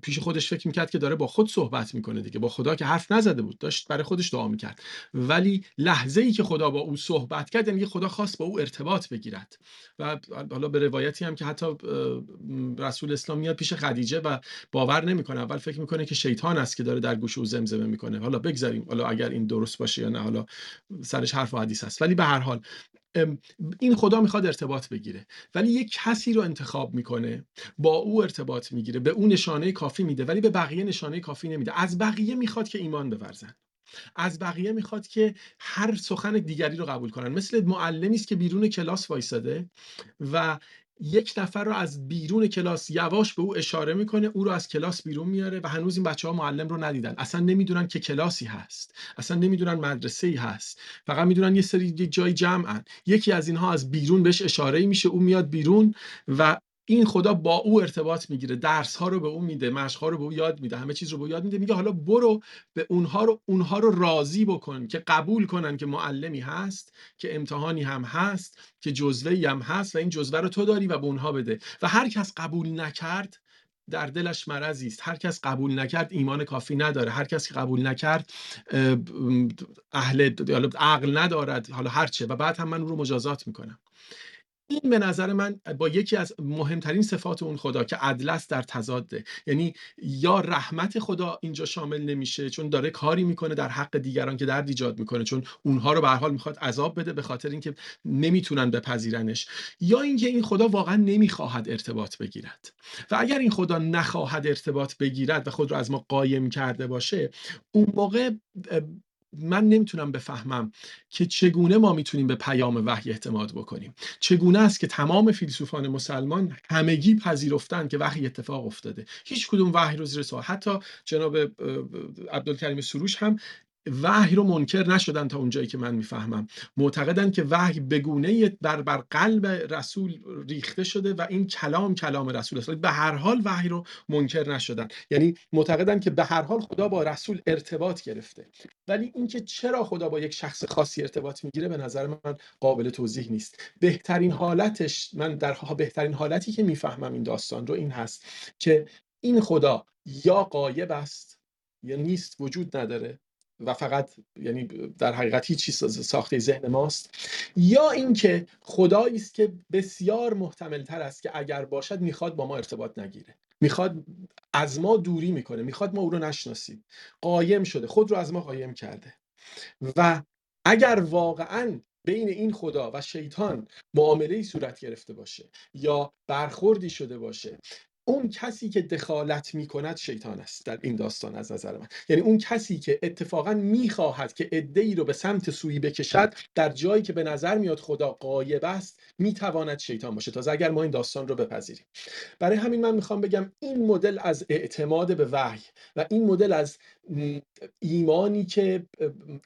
پیش 0.02 0.18
خودش 0.18 0.48
فکر 0.48 0.66
می‌کرد 0.66 0.90
که 0.90 0.98
داره 0.98 1.14
با 1.14 1.26
خود 1.26 1.50
صحبت 1.50 1.94
می‌کنه 1.94 2.20
دیگه 2.20 2.38
با 2.38 2.48
خدا 2.48 2.74
که 2.74 2.84
حرف 2.84 3.12
نزده 3.12 3.42
بود 3.42 3.58
داشت 3.58 3.88
برای 3.88 4.02
خودش 4.02 4.34
دعا 4.34 4.48
می‌کرد. 4.48 4.82
ولی 5.14 5.64
لحظه 5.78 6.20
ای 6.20 6.32
که 6.32 6.42
خدا 6.42 6.70
با 6.70 6.80
او 6.80 6.96
صحبت 6.96 7.50
کرد 7.50 7.68
یعنی 7.68 7.86
خدا 7.86 8.08
خواست 8.08 8.38
با 8.38 8.44
او 8.44 8.60
ارتباط 8.60 9.08
بگیرد. 9.08 9.58
و 9.98 10.20
حالا 10.50 10.68
به 10.68 10.78
روایتی 10.78 11.24
هم 11.24 11.34
که 11.34 11.44
حتی 11.44 11.66
رسول 12.78 13.12
اسلام 13.12 13.38
میاد 13.38 13.56
پیش 13.56 13.72
خدیجه 13.72 14.20
و 14.20 14.38
باور 14.72 15.04
نمی‌کنه. 15.04 15.40
اول 15.40 15.58
فکر 15.58 15.80
می‌کنه 15.80 16.04
که 16.04 16.14
شیطان 16.14 16.58
است 16.58 16.76
که 16.76 16.82
داره 16.82 17.00
در 17.00 17.14
گوش 17.14 17.38
او 17.38 17.44
زمزمه 17.44 17.86
می‌کنه. 17.86 18.18
حالا 18.18 18.38
بگذاریم 18.38 18.84
حالا 18.88 19.06
اگر 19.06 19.28
این 19.28 19.46
درست 19.46 19.78
باشه 19.78 20.02
یا 20.02 20.08
نه 20.08 20.18
حالا 20.18 20.46
سرش 21.02 21.34
حرف 21.34 21.54
و 21.54 21.58
حدیث 21.58 21.84
هست 21.84 22.02
ولی 22.02 22.14
به 22.14 22.24
هر 22.24 22.38
حال 22.38 22.60
این 23.78 23.94
خدا 23.94 24.20
می‌خواد 24.20 24.46
ارتباط 24.46 24.88
بگیره 24.88 25.26
ولی 25.54 25.72
یک 25.72 25.90
کسی 25.92 26.32
رو 26.32 26.40
انتخاب 26.42 26.94
می‌کنه 26.94 27.44
با 27.78 27.94
او 27.94 28.22
ارتباط 28.22 28.72
می‌گیره 28.72 29.00
به 29.00 29.10
اون 29.10 29.32
نشانه 29.32 29.72
کافی 29.72 30.02
میده 30.02 30.24
ولی 30.24 30.40
به 30.40 30.50
بقیه 30.50 30.84
نشانه 30.84 31.20
کافی 31.20 31.48
نمیده. 31.48 31.80
از 31.80 31.98
بقیه 31.98 32.34
می‌خواد 32.34 32.68
که 32.68 32.78
ایمان 32.78 33.10
بورزن. 33.10 33.54
از 34.16 34.38
بقیه 34.38 34.72
می‌خواد 34.72 35.06
که 35.06 35.34
هر 35.58 35.94
سخن 35.94 36.32
دیگری 36.32 36.76
رو 36.76 36.84
قبول 36.84 37.10
کنن. 37.10 37.28
مثل 37.28 37.64
معلمی 37.64 38.14
است 38.14 38.28
که 38.28 38.36
بیرون 38.36 38.68
کلاس 38.68 39.10
وایساده 39.10 39.70
و 40.32 40.58
یک 41.00 41.34
نفر 41.36 41.64
رو 41.64 41.72
از 41.72 42.08
بیرون 42.08 42.46
کلاس 42.46 42.90
یواش 42.90 43.34
به 43.34 43.42
او 43.42 43.56
اشاره 43.56 43.94
می‌کنه 43.94 44.26
او 44.26 44.44
رو 44.44 44.50
از 44.50 44.68
کلاس 44.68 45.02
بیرون 45.02 45.28
میاره 45.28 45.60
و 45.64 45.68
هنوز 45.68 45.96
این 45.96 46.04
بچه 46.04 46.28
ها 46.28 46.34
معلم 46.34 46.68
رو 46.68 46.84
ندیدن. 46.84 47.14
اصلا 47.18 47.40
نمی‌دونن 47.40 47.88
که 47.88 48.00
کلاسی 48.00 48.44
هست. 48.44 48.94
اصلا 49.16 49.36
نمی‌دونن 49.36 49.74
مدرسه 49.74 50.26
ای 50.26 50.34
هست. 50.34 50.80
فقط 51.06 51.26
می‌دونن 51.26 51.56
یه 51.56 51.62
سری 51.62 51.90
جای 51.92 52.32
جمعن. 52.32 52.84
یکی 53.06 53.32
از 53.32 53.48
اینها 53.48 53.72
از 53.72 53.90
بیرون 53.90 54.22
بهش 54.22 54.42
اشاره 54.42 54.86
میشه. 54.86 55.08
او 55.08 55.20
میاد 55.20 55.50
بیرون 55.50 55.94
و 56.28 56.56
این 56.88 57.04
خدا 57.04 57.34
با 57.34 57.56
او 57.56 57.80
ارتباط 57.80 58.30
می‌گیره 58.30 58.56
درس 58.56 58.96
ها 58.96 59.08
رو 59.08 59.20
به 59.20 59.28
او 59.28 59.40
میده 59.40 59.70
مشق 59.70 60.00
ها 60.00 60.08
رو 60.08 60.18
به 60.18 60.24
او 60.24 60.32
یاد 60.32 60.60
میده 60.60 60.76
همه 60.76 60.94
چیز 60.94 61.12
رو 61.12 61.18
به 61.18 61.24
او 61.24 61.30
یاد 61.30 61.44
میده 61.44 61.58
میگه 61.58 61.74
حالا 61.74 61.92
برو 61.92 62.42
به 62.74 62.86
اونها 62.88 63.24
رو 63.24 63.40
اونها 63.46 63.78
رو 63.78 63.90
راضی 63.90 64.44
بکن 64.44 64.86
که 64.86 64.98
قبول 64.98 65.46
کنن 65.46 65.76
که 65.76 65.86
معلمی 65.86 66.40
هست 66.40 66.92
که 67.18 67.34
امتحانی 67.36 67.82
هم 67.82 68.04
هست 68.04 68.58
که 68.80 68.92
جزوه 68.92 69.48
هم 69.50 69.60
هست 69.60 69.94
و 69.94 69.98
این 69.98 70.08
جزوه 70.08 70.40
رو 70.40 70.48
تو 70.48 70.64
داری 70.64 70.86
و 70.86 70.98
به 70.98 71.06
اونها 71.06 71.32
بده. 71.32 71.58
و 71.82 71.88
هر 71.88 72.08
کس 72.08 72.32
قبول 72.36 72.80
نکرد 72.80 73.38
در 73.90 74.06
دلش 74.06 74.48
مرضی 74.48 74.86
است. 74.86 75.00
هر 75.02 75.16
کس 75.16 75.40
قبول 75.44 75.78
نکرد 75.78 76.08
ایمان 76.10 76.44
کافی 76.44 76.76
نداره. 76.76 77.10
هر 77.10 77.24
کس 77.24 77.48
که 77.48 77.54
قبول 77.54 77.86
نکرد 77.86 78.30
اهل 79.92 80.30
عقل 80.78 81.18
ندارد 81.18 81.70
حالا 81.70 81.90
هرچه 81.90 82.26
و 82.26 82.36
بعد 82.36 82.56
هم 82.56 82.68
من 82.68 82.80
رو 82.80 82.96
مجازات 82.96 83.46
می‌کنم. 83.46 83.78
این 84.68 84.90
به 84.90 84.98
نظر 84.98 85.32
من 85.32 85.60
با 85.78 85.88
یکی 85.88 86.16
از 86.16 86.32
مهمترین 86.38 87.02
صفات 87.02 87.42
اون 87.42 87.56
خدا 87.56 87.84
که 87.84 87.96
عدل 87.96 88.28
است 88.28 88.50
در 88.50 88.62
تضاده 88.62 89.24
یعنی 89.46 89.74
یا 90.02 90.40
رحمت 90.40 90.98
خدا 90.98 91.38
اینجا 91.42 91.64
شامل 91.64 92.02
نمیشه 92.02 92.50
چون 92.50 92.68
داره 92.68 92.90
کاری 92.90 93.24
می‌کنه 93.24 93.54
در 93.54 93.68
حق 93.68 93.98
دیگران 93.98 94.36
که 94.36 94.46
درد 94.46 94.68
ایجاد 94.68 94.98
می‌کنه 94.98 95.24
چون 95.24 95.44
اونها 95.62 95.92
رو 95.92 96.00
به 96.00 96.08
حال 96.08 96.32
می‌خواد 96.32 96.58
عذاب 96.58 97.00
بده 97.00 97.12
به 97.12 97.22
خاطر 97.22 97.50
اینکه 97.50 97.74
نمی‌تونن 98.04 98.70
بپذیرنش. 98.70 99.48
یا 99.80 100.00
اینکه 100.00 100.26
این 100.26 100.42
خدا 100.42 100.68
واقعا 100.68 100.96
نمی‌خواهد 100.96 101.68
ارتباط 101.68 102.16
بگیرد. 102.18 102.72
و 103.10 103.16
اگر 103.18 103.38
این 103.38 103.50
خدا 103.50 103.78
نخواهد 103.78 104.46
ارتباط 104.46 104.96
بگیرد 104.96 105.48
و 105.48 105.50
خود 105.50 105.70
رو 105.70 105.76
از 105.76 105.90
ما 105.90 106.06
قایم 106.08 106.50
کرده 106.50 106.86
باشه 106.86 107.30
اون 107.72 107.86
موقع 107.94 108.30
من 109.40 109.68
نمی‌تونم 109.68 110.12
بفهمم 110.12 110.72
که 111.10 111.26
چگونه 111.26 111.78
ما 111.78 111.92
می‌تونیم 111.92 112.26
به 112.26 112.34
پیام 112.34 112.86
وحی 112.86 113.10
اعتماد 113.10 113.52
بکنیم. 113.52 113.94
چگونه 114.20 114.58
است 114.58 114.80
که 114.80 114.86
تمام 114.86 115.32
فیلسوفان 115.32 115.88
مسلمان 115.88 116.56
همگی 116.70 117.14
پذیرفتن 117.16 117.88
که 117.88 117.98
وحی 117.98 118.26
اتفاق 118.26 118.66
افتاده؟ 118.66 119.06
هیچ 119.24 119.48
کدوم 119.48 119.72
وحی 119.72 119.96
رو 119.96 120.04
زیر 120.04 120.22
سوال. 120.22 120.42
حتی 120.42 120.78
جناب 121.04 121.36
عبدالکریم 122.32 122.80
سروش 122.80 123.16
هم 123.16 123.38
وحی 124.02 124.36
رو 124.36 124.42
منکر 124.42 124.88
نشدن 124.88 125.28
تا 125.28 125.38
اونجایی 125.38 125.66
که 125.66 125.78
من 125.78 125.94
می‌فهمم. 125.94 126.46
معتقدن 126.76 127.30
که 127.30 127.42
وحی 127.42 127.80
بگونه 127.80 128.48
بر 128.60 128.82
بر 128.82 128.96
قلب 129.10 129.46
رسول 129.46 130.20
ریخته 130.48 130.84
شده 130.84 131.14
و 131.14 131.26
این 131.30 131.46
کلام 131.46 131.94
کلام 131.94 132.28
رسول 132.28 132.58
است. 132.58 132.70
به 132.70 132.90
هر 132.90 133.14
حال 133.14 133.42
وحی 133.44 133.68
رو 133.68 133.84
منکر 134.08 134.48
نشدن. 134.48 134.88
یعنی 135.10 135.34
معتقدن 135.52 136.00
که 136.00 136.10
به 136.10 136.24
هر 136.24 136.42
حال 136.42 136.60
خدا 136.60 136.88
با 136.88 137.02
رسول 137.02 137.40
ارتباط 137.46 138.02
گرفته. 138.02 138.46
ولی 138.88 139.12
اینکه 139.14 139.40
چرا 139.40 139.84
خدا 139.84 140.08
با 140.08 140.20
یک 140.20 140.34
شخص 140.34 140.64
خاصی 140.64 141.02
ارتباط 141.02 141.44
می‌گیره 141.44 141.68
به 141.68 141.76
نظر 141.76 142.06
من 142.06 142.36
قابل 142.60 142.90
توضیح 142.90 143.30
نیست. 143.30 143.60
بهترین 143.80 144.32
حالتش 144.32 145.10
من 145.14 145.34
در 145.34 145.56
بهترین 145.78 146.14
حالتی 146.14 146.52
که 146.52 146.62
می‌فهمم 146.62 147.12
این 147.12 147.22
داستان 147.22 147.66
رو 147.66 147.74
این 147.74 147.90
هست 147.90 148.24
که 148.58 148.86
این 149.20 149.40
خدا 149.40 149.86
یا 150.24 150.44
قایب 150.44 150.92
است 150.92 151.40
یا 151.82 151.96
نیست 151.96 152.36
وجود 152.40 152.76
نداره. 152.76 153.18
و 153.60 153.74
فقط 153.74 154.10
یعنی 154.36 154.64
در 154.98 155.12
حقیقت 155.12 155.46
هیچ 155.46 155.58
چیز 155.64 156.06
ساخته 156.06 156.38
ذهن 156.38 156.68
ماست. 156.68 157.10
یا 157.56 157.90
اینکه 157.90 158.46
خدایی 158.60 159.16
است 159.16 159.34
که 159.34 159.52
بسیار 159.72 160.34
محتمل 160.34 160.82
تر 160.82 161.00
است 161.02 161.22
که 161.22 161.30
اگر 161.34 161.64
باشد 161.64 162.00
می‌خواد 162.00 162.36
با 162.36 162.46
ما 162.46 162.56
ارتباط 162.56 162.98
نگیره. 162.98 163.34
می‌خواد 163.60 164.04
از 164.52 164.80
ما 164.80 164.96
دوری 164.96 165.32
می‌کنه. 165.32 165.62
می‌خواد 165.62 165.94
ما 165.94 166.00
او 166.00 166.10
رو 166.10 166.18
نشناسیم. 166.18 166.84
قایم 167.20 167.64
شده. 167.64 167.86
خود 167.86 168.10
رو 168.10 168.16
از 168.16 168.32
ما 168.32 168.40
قایم 168.40 168.74
کرده. 168.74 169.14
و 169.96 170.22
اگر 170.64 171.00
واقعا 171.10 171.80
بین 172.04 172.28
این 172.28 172.52
خدا 172.52 172.90
و 172.94 173.00
شیطان 173.00 173.68
معامله 173.94 174.42
صورت 174.42 174.80
گرفته 174.80 175.12
باشه 175.12 175.48
یا 175.74 176.12
برخوردی 176.26 176.90
شده 176.90 177.18
باشه 177.18 177.58
اون 178.08 178.28
کسی 178.28 178.68
که 178.68 178.82
دخالت 178.82 179.54
می 179.54 179.66
کند 179.66 179.96
شیطان 179.96 180.40
است 180.40 180.66
در 180.66 180.78
این 180.82 180.96
داستان 180.96 181.34
از 181.34 181.52
نظر 181.52 181.78
من. 181.78 181.88
یعنی 182.08 182.22
اون 182.22 182.38
کسی 182.38 182.78
که 182.78 182.98
اتفاقا 183.02 183.54
می‌خواهد 183.54 184.34
که 184.34 184.68
ای 184.76 184.94
رو 184.94 185.04
به 185.04 185.12
سمت 185.12 185.50
سویی 185.50 185.78
بکشد 185.78 186.34
در 186.54 186.68
جایی 186.68 187.02
که 187.02 187.12
به 187.12 187.22
نظر 187.22 187.58
میاد 187.58 187.80
خدا 187.80 188.12
قایب 188.12 188.64
است 188.64 189.00
می‌تواند 189.18 189.78
شیطان 189.78 190.14
باشه. 190.14 190.30
تا 190.30 190.52
اگر 190.52 190.70
ما 190.70 190.82
این 190.82 190.90
داستان 190.90 191.28
رو 191.28 191.34
بپذیریم. 191.34 191.84
برای 192.38 192.56
همین 192.56 192.80
من 192.80 192.94
می‌خوام 192.94 193.20
بگم 193.20 193.52
این 193.58 193.86
مدل 193.86 194.18
از 194.22 194.46
اعتماد 194.48 195.16
به 195.16 195.28
وحی 195.32 195.60
و 195.96 196.06
این 196.10 196.26
مدل 196.26 196.52
از 196.52 196.78
ایمانی 197.78 198.44
که 198.44 198.86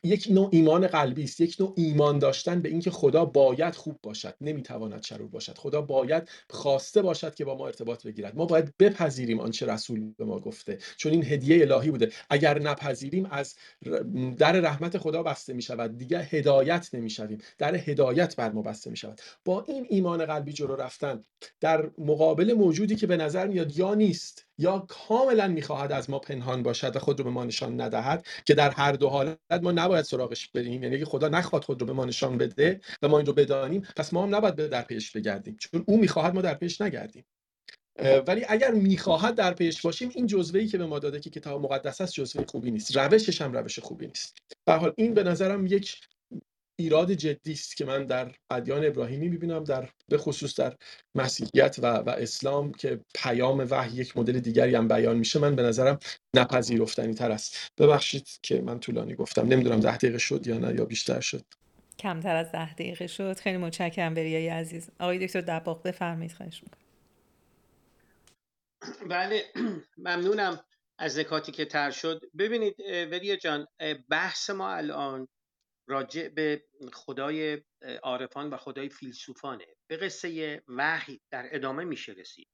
یک 0.04 0.26
نوع 0.30 0.48
ایمان 0.52 0.86
قلبی 0.86 1.24
است 1.24 1.40
یک 1.40 1.56
نوع 1.60 1.74
ایمان 1.76 2.18
داشتن 2.18 2.62
به 2.62 2.68
اینکه 2.68 2.90
خدا 2.90 3.24
باید 3.24 3.74
خوب 3.74 3.98
باشد 4.02 4.34
نمی‌تواند 4.40 5.02
شرور 5.02 5.28
باشد. 5.28 5.58
خدا 5.58 5.82
باید 5.82 6.28
خواسته 6.50 7.02
باشد 7.02 7.34
که 7.34 7.44
با 7.44 7.56
ما 7.56 7.66
ارتباط 7.66 8.06
بگیرد. 8.06 8.36
ما 8.36 8.46
باید 8.50 8.74
بپذیریم 8.78 9.40
آنچه 9.40 9.66
رسول 9.66 10.12
به 10.18 10.24
ما 10.24 10.38
گفته. 10.38 10.78
چون 10.96 11.12
این 11.12 11.24
هدیه 11.24 11.60
الهی 11.60 11.90
بوده. 11.90 12.12
اگر 12.30 12.58
نپذیریم 12.58 13.26
از 13.30 13.54
در 14.38 14.52
رحمت 14.52 14.98
خدا 14.98 15.22
بسته 15.22 15.52
می 15.52 15.62
شود 15.62 15.98
دیگه 15.98 16.18
هدایت 16.18 16.88
نمی 16.94 17.10
شویم 17.10 17.38
در 17.58 17.74
هدایت 17.74 18.36
بر 18.36 18.52
ما 18.52 18.62
بسته 18.62 18.90
می 18.90 18.96
شود 18.96 19.20
با 19.44 19.64
این 19.68 19.86
ایمان 19.88 20.26
قلبی 20.26 20.52
جلو 20.52 20.76
رفتن 20.76 21.24
در 21.60 21.90
مقابل 21.98 22.52
موجودی 22.52 22.96
که 22.96 23.06
به 23.06 23.16
نظر 23.16 23.46
میاد 23.46 23.78
یا 23.78 23.94
نیست 23.94 24.46
یا 24.58 24.78
کاملا 24.88 25.48
می‌خواهد 25.48 25.92
از 25.92 26.10
ما 26.10 26.18
پنهان 26.18 26.62
باشد 26.62 26.96
و 26.96 26.98
خود 26.98 27.18
رو 27.18 27.24
به 27.24 27.30
ما 27.30 27.44
نشان 27.44 27.80
ندهد 27.80 28.26
که 28.44 28.54
در 28.54 28.70
هر 28.70 28.92
دو 28.92 29.08
حالت 29.08 29.38
ما 29.62 29.72
نباید 29.72 30.04
سراغش 30.04 30.48
بریم. 30.48 30.82
یعنی 30.82 31.04
خدا 31.04 31.28
نخواد 31.28 31.64
خود 31.64 31.80
رو 31.80 31.86
به 31.86 31.92
ما 31.92 32.04
نشان 32.04 32.38
بده 32.38 32.80
و 33.02 33.08
ما 33.08 33.18
این 33.18 33.26
رو 33.26 33.32
بدانیم 33.32 33.82
پس 33.96 34.12
ما 34.12 34.22
هم 34.22 34.34
نباید 34.34 34.54
در 34.54 34.82
پیش 34.82 35.12
بگردیم. 35.12 35.56
چون 35.60 35.84
او 35.86 36.00
می‌خواهد 36.00 36.34
ما 36.34 36.42
در 36.42 36.54
پیش 36.54 36.80
نگردیم. 36.80 37.24
ولی 38.26 38.44
اگر 38.48 38.70
می‌خواهد 38.70 39.34
در 39.34 39.54
پیش 39.54 39.82
باشیم 39.82 40.10
این 40.14 40.26
جزوه 40.26 40.60
ای 40.60 40.66
که 40.66 40.78
به 40.78 40.86
ما 40.86 40.98
داده 40.98 41.20
که 41.20 41.30
کتاب 41.30 41.62
مقدس 41.62 42.00
است 42.00 42.12
جزوه 42.12 42.44
خوبی 42.48 42.70
نیست. 42.70 42.96
روشش 42.96 43.42
هم 43.42 43.52
روش 43.52 43.78
خوبی 43.78 44.06
نیست. 44.06 44.38
به 44.64 44.72
حال 44.72 44.92
این 44.96 45.14
به 45.14 45.22
نظرم 45.22 45.66
یک 45.66 45.96
ایراد 46.78 47.12
جدی 47.12 47.52
است 47.52 47.76
که 47.76 47.84
من 47.84 48.06
در 48.06 48.32
ادیان 48.50 48.86
ابراهیمی 48.86 49.28
می‌بینم 49.28 49.64
در 49.64 49.88
به 50.08 50.18
خصوص 50.18 50.60
در 50.60 50.76
مسیحیت 51.14 51.76
و, 51.82 51.86
و 51.86 52.10
اسلام 52.10 52.72
که 52.72 53.00
پیام 53.14 53.66
وحی 53.70 53.96
یک 53.96 54.16
مدل 54.16 54.40
دیگری 54.40 54.74
هم 54.74 54.88
بیان 54.88 55.16
میشه 55.16 55.38
من 55.38 55.56
به 55.56 55.62
نظرم 55.62 55.98
نپذیرفتنی 56.36 57.14
تر 57.14 57.30
است. 57.30 57.56
ببخشید 57.78 58.28
که 58.42 58.60
من 58.60 58.80
طولانی 58.80 59.14
گفتم. 59.14 59.48
نمی‌دونم 59.48 59.80
ده 59.80 59.96
دقیقه 59.96 60.18
شد 60.18 60.46
یا 60.46 60.58
نه 60.58 60.74
یا 60.74 60.84
بیشتر 60.84 61.20
شد. 61.20 61.44
کمتر 61.98 62.36
از 62.36 62.52
ده 62.52 62.74
دقیقه 62.74 63.06
شد. 63.06 63.36
خیلی 63.36 63.56
متشکرم 63.56 64.14
بریای 64.14 64.48
عزیز. 64.48 64.90
آقای 65.00 65.26
دکتر 65.26 65.40
دباغ 65.40 65.82
بفرمایید 65.82 66.32
خواهش 66.32 66.62
می‌کنم. 66.62 66.79
بله 69.10 69.52
ممنونم 69.98 70.64
از 70.98 71.18
نکاتی 71.18 71.52
که 71.52 71.64
تر 71.64 71.90
شد. 71.90 72.20
ببینید 72.38 72.80
وریا 72.80 73.36
جان 73.36 73.66
بحث 74.10 74.50
ما 74.50 74.70
الان 74.70 75.28
راجع 75.88 76.28
به 76.28 76.64
خدای 76.92 77.62
عارفان 78.02 78.50
و 78.50 78.56
خدای 78.56 78.88
فیلسوفانه. 78.88 79.66
به 79.90 79.96
قصه 79.96 80.62
وحی 80.68 81.20
در 81.30 81.48
ادامه 81.52 81.84
میشه 81.84 82.12
رسید. 82.12 82.48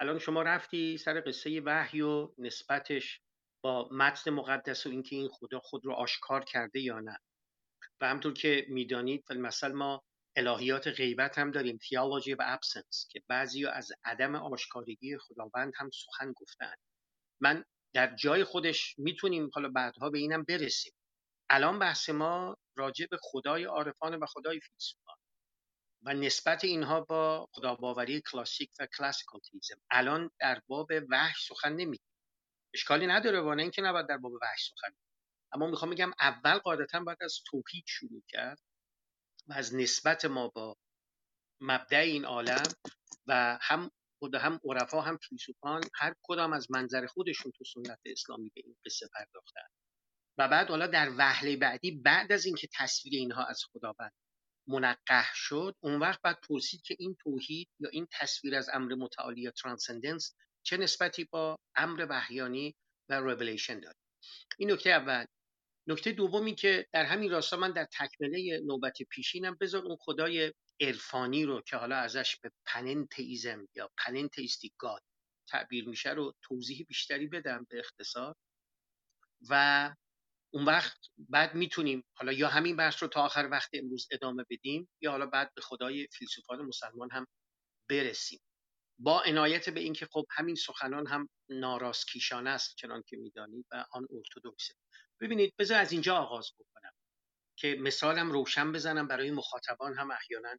الان 0.00 0.18
شما 0.18 0.42
رفتی 0.42 0.98
سر 0.98 1.20
قصه 1.26 1.62
وحی 1.64 2.00
و 2.00 2.28
نسبتش 2.38 3.20
با 3.64 3.88
متن 3.92 4.30
مقدس 4.30 4.86
و 4.86 4.90
اینکه 4.90 5.16
این 5.16 5.28
خدا 5.28 5.58
خود 5.58 5.86
رو 5.86 5.92
آشکار 5.92 6.44
کرده 6.44 6.80
یا 6.80 7.00
نه. 7.00 7.18
و 8.00 8.08
همطور 8.08 8.32
که 8.32 8.66
می‌دانید 8.68 9.24
مثلا 9.32 9.74
ما 9.74 10.04
الهیات 10.36 10.88
غیبت 10.88 11.38
هم 11.38 11.50
داریم 11.50 11.78
تیالوجی 11.78 12.34
و 12.34 12.42
ابسنس 12.46 13.08
که 13.10 13.22
بعضی 13.28 13.66
از 13.66 13.92
عدم 14.04 14.34
آشکارگی 14.34 15.18
خداوند 15.18 15.72
هم 15.76 15.90
سخن 15.90 16.32
گفتن 16.32 16.74
من 17.40 17.64
در 17.94 18.16
جای 18.16 18.44
خودش 18.44 18.94
می‌تونیم 18.98 19.50
حالا 19.54 19.68
بعدها 19.68 20.10
به 20.10 20.18
اینم 20.18 20.42
برسیم. 20.42 20.92
الان 21.50 21.78
بحث 21.78 22.08
ما 22.08 22.56
راجع 22.76 23.06
به 23.10 23.18
خدای 23.22 23.64
عارفان 23.64 24.14
و 24.14 24.26
خدای 24.26 24.60
فیلسوفان 24.60 25.16
و 26.02 26.14
نسبت 26.14 26.64
اینها 26.64 27.00
با 27.00 27.48
خداباوری 27.52 28.22
کلاسیک 28.32 28.70
و 28.78 28.86
کلاسیکال 28.98 29.40
تیزم 29.40 29.80
الان 29.90 30.30
در 30.40 30.62
باب 30.66 30.88
وحش 31.10 31.46
سخن 31.48 31.72
نمیگیم. 31.72 32.06
اشکالی 32.74 33.06
نداره 33.06 33.40
وانه 33.40 33.62
اینکه 33.62 33.82
نباید 33.82 34.06
در 34.06 34.16
باب 34.16 34.32
وحش 34.32 34.70
سخن 34.70 34.94
اما 35.52 35.66
می‌خوام 35.66 35.90
بگم 35.90 36.12
اول 36.20 36.58
قاعدتا 36.58 37.00
باید 37.00 37.22
از 37.22 37.40
توحید 37.46 37.84
شروع 37.86 38.22
کرد. 38.28 38.58
و 39.48 39.52
از 39.52 39.74
نسبت 39.74 40.24
ما 40.24 40.48
با 40.48 40.76
مبدع 41.60 41.98
این 41.98 42.24
عالم 42.24 42.72
و 43.26 43.58
هم 43.60 43.90
خود 44.18 44.34
هم 44.34 44.60
عرفا 44.64 45.00
هم 45.00 45.16
فیلسوفان 45.16 45.82
هر 45.94 46.14
کدام 46.22 46.52
از 46.52 46.70
منظر 46.70 47.06
خودشون 47.06 47.52
تو 47.52 47.64
سنت 47.64 48.00
اسلامی 48.04 48.50
به 48.54 48.62
این 48.64 48.76
قصه 48.86 49.08
پرداختن. 49.14 49.66
و 50.38 50.48
بعد 50.48 50.68
حالا 50.68 50.86
در 50.86 51.10
وهله 51.18 51.56
بعدی 51.56 51.90
بعد 51.90 52.32
از 52.32 52.46
اینکه 52.46 52.68
تصویر 52.74 53.14
اینها 53.14 53.44
از 53.44 53.64
خداوند 53.72 54.12
منقح 54.66 55.30
شد 55.34 55.76
اون 55.80 56.00
وقت 56.00 56.20
بعد 56.22 56.38
پرسید 56.48 56.82
که 56.82 56.96
این 56.98 57.16
توحید 57.22 57.68
یا 57.80 57.88
این 57.88 58.06
تصویر 58.12 58.54
از 58.54 58.68
امر 58.72 58.94
متعالی 58.94 59.40
یا 59.40 59.50
transcendence 59.50 60.34
چه 60.62 60.76
نسبتی 60.76 61.24
با 61.24 61.58
امر 61.76 62.06
وحیانی 62.10 62.74
و 63.08 63.20
ریولیشن 63.20 63.80
داره. 63.80 63.96
این 64.58 64.72
نکته 64.72 64.90
اول. 64.90 65.24
نکته 65.86 66.12
دومی 66.12 66.54
که 66.54 66.86
در 66.92 67.04
همین 67.04 67.30
راستا 67.30 67.56
من 67.56 67.72
در 67.72 67.88
تکمله 67.92 68.60
نوبت 68.66 69.02
پیشینم 69.02 69.56
بذار 69.60 69.82
اون 69.82 69.96
خدای 70.00 70.52
عرفانی 70.80 71.44
رو 71.44 71.62
که 71.62 71.76
حالا 71.76 71.96
ازش 71.96 72.36
به 72.36 72.50
پننتئیزم 72.66 73.68
یا 73.74 73.90
پننتئیستیک 73.98 74.72
گاد 74.78 75.02
تعبیر 75.48 75.88
میشه 75.88 76.10
رو 76.10 76.34
توضیح 76.42 76.84
بیشتری 76.88 77.26
بدم 77.26 77.66
به 77.70 77.78
اختصار. 77.78 78.34
و 79.50 79.94
اون 80.54 80.64
وقت 80.64 80.98
بعد 81.28 81.54
می‌تونیم 81.54 82.04
حالا 82.14 82.32
یا 82.32 82.48
همین 82.48 82.76
بحث 82.76 83.02
رو 83.02 83.08
تا 83.08 83.24
آخر 83.24 83.48
وقت 83.52 83.70
امروز 83.72 84.08
ادامه 84.10 84.44
بدیم 84.50 84.88
یا 85.00 85.10
حالا 85.10 85.26
بعد 85.26 85.54
به 85.54 85.60
خدای 85.60 86.08
فیلسوفان 86.12 86.62
مسلمان 86.62 87.10
هم 87.12 87.26
برسیم. 87.90 88.40
با 88.98 89.22
عنایت 89.22 89.70
به 89.70 89.80
اینکه 89.80 90.06
خب 90.12 90.26
همین 90.30 90.54
سخنان 90.54 91.06
هم 91.06 91.28
ناراستکیشانه 91.48 92.50
است 92.50 92.76
چنان 92.76 93.02
که 93.06 93.16
می‌دانید 93.16 93.66
و 93.72 93.84
آن 93.92 94.06
ارتودکسه 94.10 94.74
ببینید 95.20 95.54
بذار 95.58 95.80
از 95.80 95.92
اینجا 95.92 96.16
آغاز 96.16 96.50
بکنم 96.58 96.92
که 97.56 97.76
مثالم 97.80 98.32
روشن 98.32 98.72
بزنم 98.72 99.08
برای 99.08 99.30
مخاطبان 99.30 99.98
هم 99.98 100.10
احیانا 100.10 100.56